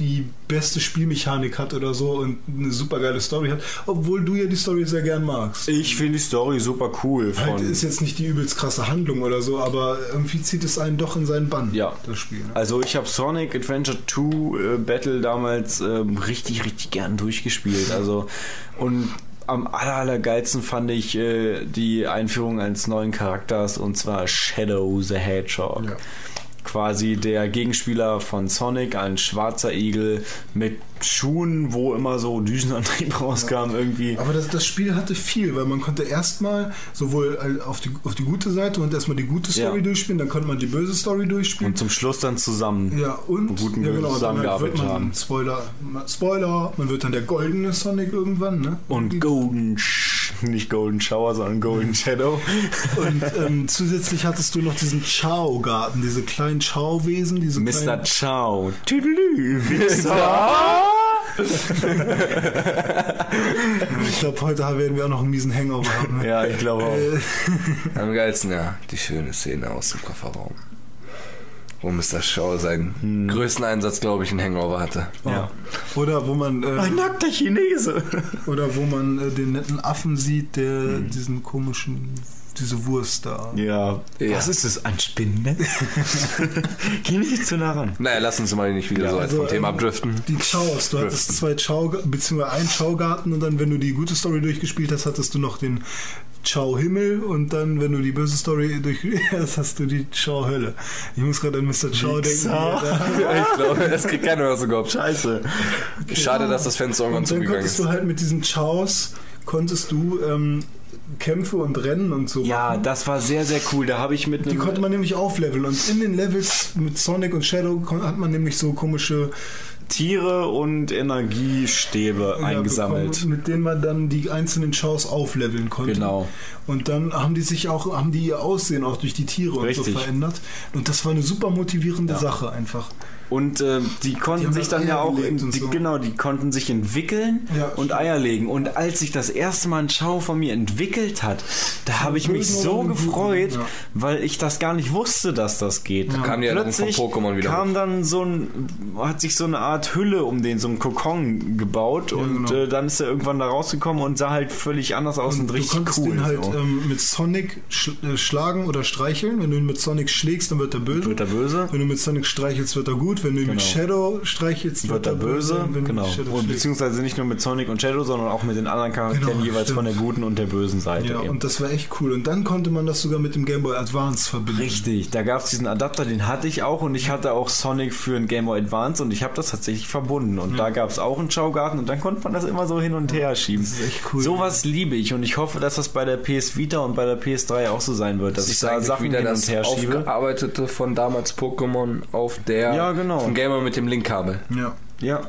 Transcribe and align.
die 0.00 0.26
beste 0.48 0.80
Spielmechanik 0.80 1.56
hat 1.56 1.72
oder 1.72 1.94
so 1.94 2.14
und 2.18 2.38
eine 2.48 2.72
super 2.72 2.98
geile 2.98 3.20
Story 3.20 3.50
hat, 3.50 3.60
obwohl 3.86 4.24
du 4.24 4.34
ja 4.34 4.46
die 4.46 4.56
Story 4.56 4.84
sehr 4.86 5.02
gern 5.02 5.22
magst. 5.24 5.68
Ich 5.68 5.94
finde 5.94 6.14
die 6.14 6.18
Story 6.24 6.58
super 6.58 6.90
cool. 7.04 7.32
Halt 7.36 7.60
ist 7.60 7.82
jetzt 7.82 8.00
nicht 8.00 8.18
die 8.18 8.26
übelst 8.26 8.56
krasse 8.56 8.88
Handlung 8.88 9.22
oder 9.22 9.40
so, 9.40 9.60
aber 9.60 9.98
irgendwie 10.12 10.42
zieht 10.42 10.64
es 10.64 10.80
einen 10.80 10.96
doch 10.96 11.14
in 11.16 11.26
seinen 11.26 11.48
Bann, 11.48 11.72
Ja. 11.72 11.92
das 12.08 12.18
Spiel. 12.18 12.40
Ne? 12.40 12.50
Also 12.54 12.82
ich 12.82 12.96
habe 12.96 13.06
Sonic 13.06 13.54
Adventure 13.54 13.96
2 14.08 14.20
äh, 14.22 14.78
Battle 14.78 15.20
damals 15.20 15.80
ähm, 15.80 16.16
richtig, 16.16 16.64
richtig 16.64 16.90
gern 16.90 17.16
durchgespielt. 17.16 17.92
Also 17.92 18.26
und 18.78 19.08
am 19.46 19.66
aller, 19.66 19.96
allergeilsten 19.96 20.62
fand 20.62 20.90
ich 20.90 21.16
äh, 21.16 21.64
die 21.64 22.06
Einführung 22.06 22.60
eines 22.60 22.86
neuen 22.86 23.10
Charakters 23.10 23.78
und 23.78 23.96
zwar 23.96 24.26
Shadow 24.26 25.00
the 25.00 25.16
Hedgehog. 25.16 25.84
Ja. 25.84 25.96
Quasi 26.64 27.16
der 27.16 27.48
Gegenspieler 27.48 28.20
von 28.20 28.48
Sonic, 28.48 28.96
ein 28.96 29.18
schwarzer 29.18 29.72
Igel 29.72 30.24
mit 30.54 30.78
Schuhen, 31.00 31.72
wo 31.74 31.94
immer 31.94 32.18
so 32.18 32.40
Düsenantrieb 32.40 33.20
rauskam 33.20 33.74
irgendwie. 33.74 34.16
Aber 34.18 34.32
das, 34.32 34.48
das 34.48 34.64
Spiel 34.64 34.94
hatte 34.94 35.14
viel, 35.14 35.54
weil 35.54 35.66
man 35.66 35.80
konnte 35.80 36.04
erstmal 36.04 36.72
sowohl 36.94 37.38
auf 37.66 37.80
die, 37.80 37.90
auf 38.04 38.14
die 38.14 38.24
gute 38.24 38.50
Seite 38.50 38.80
und 38.80 38.94
erstmal 38.94 39.16
die 39.16 39.24
gute 39.24 39.52
Story 39.52 39.76
Ja. 39.78 39.82
durchspielen, 39.82 40.18
dann 40.18 40.28
konnte 40.28 40.48
man 40.48 40.58
die 40.58 40.66
böse 40.66 40.94
Story 40.94 41.26
durchspielen. 41.26 41.72
Und 41.72 41.78
zum 41.78 41.90
Schluss 41.90 42.20
dann 42.20 42.38
zusammen. 42.38 42.98
Ja, 42.98 43.18
und 43.26 43.60
guten 43.60 43.84
ja, 43.84 43.90
genau, 43.90 44.02
dann 44.02 44.04
halt 44.04 44.14
zusammengearbeitet 44.14 44.78
wird 44.78 44.86
man, 44.86 44.94
haben. 44.94 45.12
Spoiler, 45.14 45.62
Spoiler, 46.08 46.72
man 46.78 46.88
wird 46.88 47.04
dann 47.04 47.12
der 47.12 47.22
goldene 47.22 47.72
Sonic 47.74 48.12
irgendwann, 48.12 48.60
ne? 48.60 48.78
Und 48.88 49.20
Golden, 49.20 49.76
Sh 49.76 50.13
nicht 50.50 50.70
Golden 50.70 51.00
Shower, 51.00 51.34
sondern 51.34 51.60
Golden 51.60 51.94
Shadow. 51.94 52.40
Und 52.96 53.22
ähm, 53.46 53.68
zusätzlich 53.68 54.24
hattest 54.24 54.54
du 54.54 54.60
noch 54.62 54.74
diesen 54.74 55.02
Chao-Garten, 55.02 56.02
diese 56.02 56.22
kleinen 56.22 56.60
Chao-Wesen, 56.60 57.40
diese 57.40 57.60
Mr. 57.60 57.70
kleinen, 57.72 58.04
Chow. 58.04 58.72
Tüdelü, 58.86 59.62
Wichser. 59.68 60.82
Ich 64.08 64.20
glaube, 64.20 64.40
heute 64.42 64.78
werden 64.78 64.96
wir 64.96 65.04
auch 65.04 65.08
noch 65.08 65.20
einen 65.20 65.30
miesen 65.30 65.52
Hangover 65.54 65.90
haben. 65.92 66.18
ne? 66.18 66.28
Ja, 66.28 66.44
ich 66.46 66.58
glaube 66.58 66.84
auch. 66.84 66.96
Äh, 66.96 67.18
Am 67.98 68.12
geilsten, 68.14 68.52
ja, 68.52 68.76
die 68.90 68.96
schöne 68.96 69.32
Szene 69.32 69.70
aus 69.70 69.90
dem 69.90 70.02
Kofferraum. 70.02 70.54
Wo 71.84 71.90
Mr. 71.90 72.22
Shaw 72.22 72.56
seinen 72.58 72.94
Hm. 73.02 73.28
größten 73.28 73.62
Einsatz, 73.62 74.00
glaube 74.00 74.24
ich, 74.24 74.32
in 74.32 74.40
Hangover 74.40 74.80
hatte. 74.80 75.06
Ja. 75.26 75.50
Oder 75.96 76.26
wo 76.26 76.32
man 76.34 76.62
äh, 76.62 76.66
Ein 76.80 76.94
nackter 76.94 77.28
Chinese. 77.30 78.02
oder 78.46 78.74
wo 78.74 78.86
man 78.86 79.18
äh, 79.18 79.30
den 79.30 79.52
netten 79.52 79.80
Affen 79.80 80.16
sieht, 80.16 80.56
der 80.56 80.80
Hm. 80.80 81.10
diesen 81.10 81.42
komischen 81.42 82.08
diese 82.58 82.86
Wurst 82.86 83.26
da. 83.26 83.52
Ja. 83.56 84.00
Ja. 84.18 84.36
Was 84.36 84.48
ist 84.48 84.64
das? 84.64 84.84
Ein 84.84 84.98
Spinnennetz? 84.98 85.58
Geh 87.04 87.18
nicht 87.18 87.46
zu 87.46 87.56
nah 87.56 87.72
ran. 87.72 87.92
Naja, 87.98 88.18
lass 88.20 88.40
uns 88.40 88.54
mal 88.54 88.72
nicht 88.72 88.90
wieder 88.90 89.04
Ja, 89.06 89.10
so 89.10 89.18
also, 89.18 89.36
vom 89.38 89.48
Thema 89.48 89.68
ähm, 89.68 89.74
abdriften. 89.74 90.14
Die 90.28 90.36
Chaos, 90.36 90.90
du 90.90 90.98
hattest 90.98 91.36
zwei 91.36 91.54
Chao, 91.54 91.88
beziehungsweise 92.04 92.52
einen 92.52 92.68
Chao-Garten 92.68 93.32
und 93.32 93.40
dann, 93.40 93.58
wenn 93.58 93.70
du 93.70 93.78
die 93.78 93.92
gute 93.92 94.14
Story 94.14 94.40
durchgespielt 94.40 94.92
hast, 94.92 95.06
hattest 95.06 95.34
du 95.34 95.38
noch 95.38 95.58
den 95.58 95.82
Chao-Himmel 96.44 97.20
und 97.20 97.52
dann, 97.54 97.80
wenn 97.80 97.92
du 97.92 98.00
die 98.00 98.12
böse 98.12 98.36
Story 98.36 98.78
durchgespielt 98.82 99.22
hast, 99.32 99.56
hast 99.58 99.78
du 99.78 99.86
die 99.86 100.06
Chao-Hölle. 100.10 100.74
Ich 101.16 101.22
muss 101.22 101.40
gerade 101.40 101.58
an 101.58 101.64
Mr. 101.66 101.90
Chao 101.92 102.20
denken. 102.20 102.44
Der- 102.44 103.46
Ich 103.50 103.56
glaube, 103.56 103.88
das 103.88 104.06
kriegt 104.06 104.24
keiner 104.24 104.42
mehr 104.44 104.56
so 104.56 104.66
gehabt. 104.68 104.90
Scheiße. 104.92 105.40
Schade, 106.14 106.48
dass 106.48 106.64
das 106.64 106.76
Fenster 106.76 107.04
irgendwann 107.04 107.22
Und 107.22 107.30
dann 107.30 107.36
zugegangen 107.38 107.54
konntest 107.60 107.78
ist. 107.80 107.84
du 107.84 107.88
halt 107.88 108.04
mit 108.04 108.20
diesen 108.20 108.42
Chaos, 108.42 109.14
konntest 109.46 109.90
du 109.90 110.20
ähm, 110.22 110.60
Kämpfe 111.18 111.56
und 111.56 111.76
Rennen 111.82 112.12
und 112.12 112.28
so 112.30 112.42
Ja, 112.42 112.70
machen. 112.70 112.82
das 112.82 113.06
war 113.06 113.20
sehr, 113.20 113.44
sehr 113.44 113.60
cool. 113.72 113.86
Da 113.86 113.98
habe 113.98 114.14
ich 114.14 114.26
mit 114.26 114.50
Die 114.50 114.56
konnte 114.56 114.80
man 114.80 114.90
nämlich 114.90 115.14
aufleveln 115.14 115.64
und 115.64 115.88
in 115.88 116.00
den 116.00 116.14
Levels 116.14 116.70
mit 116.76 116.98
Sonic 116.98 117.34
und 117.34 117.44
Shadow 117.44 117.82
hat 118.02 118.18
man 118.18 118.30
nämlich 118.30 118.56
so 118.58 118.72
komische 118.72 119.30
Tiere 119.88 120.48
und 120.48 120.92
Energiestäbe 120.92 122.36
ja, 122.40 122.46
eingesammelt. 122.46 123.12
bekommen, 123.12 123.30
mit 123.30 123.48
denen 123.48 123.62
man 123.62 123.82
dann 123.82 124.08
die 124.08 124.30
einzelnen 124.30 124.72
Shows 124.72 125.06
aufleveln 125.06 125.70
konnte. 125.70 125.92
Genau. 125.94 126.28
Und 126.66 126.88
dann 126.88 127.12
haben 127.12 127.34
die 127.34 127.42
sich 127.42 127.68
auch, 127.68 127.94
haben 127.96 128.10
die 128.12 128.20
ihr 128.26 128.40
Aussehen 128.40 128.84
auch 128.84 128.96
durch 128.96 129.14
die 129.14 129.26
Tiere 129.26 129.54
und 129.56 129.66
Richtig. 129.66 129.92
so 129.92 129.98
verändert. 130.00 130.40
Und 130.72 130.88
das 130.88 131.04
war 131.04 131.12
eine 131.12 131.22
super 131.22 131.50
motivierende 131.50 132.16
Sache 132.16 132.50
einfach. 132.50 132.88
Und 133.30 133.60
äh, 133.60 133.80
die 134.02 134.14
konnten 134.14 134.48
Die 134.48 134.52
sich 134.52 134.68
dann 134.68 134.84
dann 134.84 134.88
ja 134.88 134.96
Eier 134.96 135.04
auch, 135.04 135.18
in, 135.18 135.40
und 135.40 135.54
die, 135.54 135.58
so. 135.58 135.68
genau, 135.68 135.98
die 135.98 136.14
konnten 136.14 136.52
sich 136.52 136.70
entwickeln 136.70 137.48
Ja, 137.56 137.66
und 137.66 137.86
stimmt. 137.86 137.92
Eier 137.92 138.18
legen. 138.18 138.48
Und 138.48 138.76
als 138.76 139.00
sich 139.00 139.12
das 139.12 139.30
erste 139.30 139.68
Mal 139.68 139.84
ein 139.84 139.88
Schau 139.88 140.20
von 140.20 140.38
mir 140.38 140.52
entwickelt 140.52 141.22
hat, 141.22 141.42
da 141.84 142.00
habe 142.00 142.18
ich 142.18 142.28
mich 142.28 142.48
so 142.48 142.82
gefreut, 142.82 143.52
ja. 143.52 143.66
weil 143.94 144.22
ich 144.22 144.38
das 144.38 144.58
gar 144.58 144.74
nicht 144.74 144.92
wusste, 144.92 145.32
dass 145.32 145.58
das 145.58 145.84
geht. 145.84 146.10
kam 146.22 146.40
die 146.40 146.48
Erinnerung 146.48 146.72
von 146.72 146.84
Plötzlich 146.84 147.04
Pokémon 147.04 147.36
wieder 147.36 147.50
kam 147.50 147.74
dann 147.74 148.04
so 148.04 148.24
ein, 148.24 148.68
hat 148.98 149.20
sich 149.20 149.36
so 149.36 149.44
eine 149.44 149.58
Art 149.58 149.94
Hülle 149.94 150.24
um 150.24 150.42
den, 150.42 150.58
so 150.58 150.68
ein 150.68 150.78
Kokon 150.78 151.56
gebaut 151.56 152.12
und 152.12 152.46
genau. 152.46 152.62
äh, 152.62 152.68
dann 152.68 152.86
ist 152.86 153.00
er 153.00 153.08
irgendwann 153.08 153.38
da 153.38 153.46
rausgekommen 153.46 154.02
und 154.02 154.18
sah 154.18 154.30
halt 154.30 154.52
völlig 154.52 154.96
anders 154.96 155.18
aus 155.18 155.38
und, 155.38 155.48
du 155.48 155.54
richtig 155.54 155.72
konntest 155.72 155.98
cool. 155.98 156.10
den 156.10 156.24
halt 156.24 156.44
so. 156.44 156.54
ähm, 156.54 156.88
mit 156.88 157.00
Sonic 157.00 157.60
sch 157.68 157.90
äh, 158.02 158.16
schlagen 158.16 158.66
oder 158.66 158.84
streicheln. 158.84 159.40
Wenn 159.40 159.50
du 159.50 159.56
ihn 159.56 159.66
mit 159.66 159.80
Sonic 159.80 160.10
schlägst, 160.10 160.50
dann 160.50 160.58
wird 160.58 160.74
er 160.74 160.80
böse. 160.80 161.06
Wird 161.06 161.20
er 161.20 161.26
böse? 161.26 161.68
Wenn 161.70 161.80
du 161.80 161.86
mit 161.86 161.98
Sonic 161.98 162.26
streichelst, 162.26 162.76
wird 162.76 162.88
er 162.88 162.94
gut. 162.94 163.13
Wenn 163.22 163.34
du 163.36 163.42
ihn 163.42 163.48
mit 163.48 163.58
Genau. 163.58 163.60
Shadow 163.70 164.20
streichelst, 164.22 164.88
wird 164.88 165.06
er 165.06 165.14
böse, 165.14 165.66
du 165.72 165.82
genau. 165.82 166.06
mit 166.16 166.28
Und 166.28 166.48
beziehungsweise 166.48 167.02
nicht 167.02 167.16
nur 167.16 167.26
mit 167.26 167.40
Sonic 167.40 167.68
und 167.68 167.80
Shadow, 167.80 168.02
sondern 168.04 168.28
auch 168.28 168.42
mit 168.42 168.56
den 168.56 168.66
anderen 168.66 168.92
Charakteren 168.92 169.34
Genau, 169.34 169.44
jeweils 169.44 169.64
stimmt. 169.64 169.76
von 169.76 169.84
der 169.84 169.94
guten 169.94 170.24
und 170.24 170.38
der 170.38 170.46
bösen 170.46 170.80
Seite. 170.80 171.08
Ja, 171.12 171.20
eben. 171.20 171.28
und 171.30 171.44
das 171.44 171.60
war 171.60 171.70
echt 171.70 171.90
cool. 172.00 172.12
Und 172.12 172.26
dann 172.26 172.42
konnte 172.44 172.70
man 172.70 172.86
das 172.86 173.02
sogar 173.02 173.18
mit 173.20 173.34
dem 173.34 173.44
Game 173.44 173.62
Boy 173.62 173.76
Advance 173.76 174.28
verbinden. 174.28 174.60
Richtig, 174.60 175.10
da 175.10 175.22
gab 175.22 175.42
es 175.42 175.50
diesen 175.50 175.66
Adapter, 175.66 176.04
den 176.04 176.26
hatte 176.26 176.48
ich 176.48 176.62
auch 176.62 176.82
und 176.82 176.94
ich 176.94 177.10
hatte 177.10 177.32
auch 177.32 177.48
Sonic 177.48 177.92
für 177.94 178.16
ein 178.16 178.26
Game 178.26 178.46
Boy 178.46 178.60
Advance 178.60 179.02
und 179.02 179.12
ich 179.12 179.22
habe 179.22 179.34
das 179.34 179.50
tatsächlich 179.50 179.86
verbunden. 179.86 180.38
Und 180.38 180.56
da 180.56 180.70
gab 180.70 180.90
es 180.90 180.98
auch 180.98 181.18
einen 181.18 181.30
Schaugarten 181.30 181.78
und 181.78 181.88
dann 181.88 182.00
konnte 182.00 182.22
man 182.24 182.32
das 182.32 182.44
immer 182.44 182.66
so 182.66 182.80
hin 182.80 182.94
und 182.94 183.12
her 183.12 183.34
schieben. 183.36 183.64
Das 183.64 183.74
ist 183.78 183.86
echt 183.86 184.00
cool. 184.12 184.22
Sowas 184.22 184.64
liebe 184.64 184.96
ich 184.96 185.12
und 185.14 185.22
ich 185.22 185.36
hoffe, 185.36 185.60
dass 185.60 185.74
das 185.76 185.88
bei 185.88 186.04
der 186.04 186.16
PS 186.16 186.56
Vita 186.56 186.78
und 186.78 186.94
bei 186.94 187.04
der 187.04 187.20
PS3 187.20 187.68
auch 187.70 187.80
so 187.80 187.94
sein 187.94 188.18
wird, 188.20 188.36
dass 188.38 188.46
Das 188.46 188.54
ich 188.54 188.60
da 188.60 188.80
Sachen 188.80 189.04
wieder 189.04 189.18
hin 189.18 189.26
das 189.26 189.44
und 189.48 189.54
her 189.54 189.64
schiebe. 189.64 189.98
aufgearbeitete 189.98 190.68
von 190.68 190.94
damals 190.94 191.36
Pokémon 191.36 192.02
auf 192.12 192.38
der 192.46 192.74
Ja, 192.74 192.92
genau. 192.92 193.03
Genau. 193.04 193.24
Ein 193.24 193.34
Gamer 193.34 193.60
mit 193.60 193.76
dem 193.76 193.88
Linkkabel. 193.88 194.40
Ja. 194.50 194.74
Ja. 195.00 195.20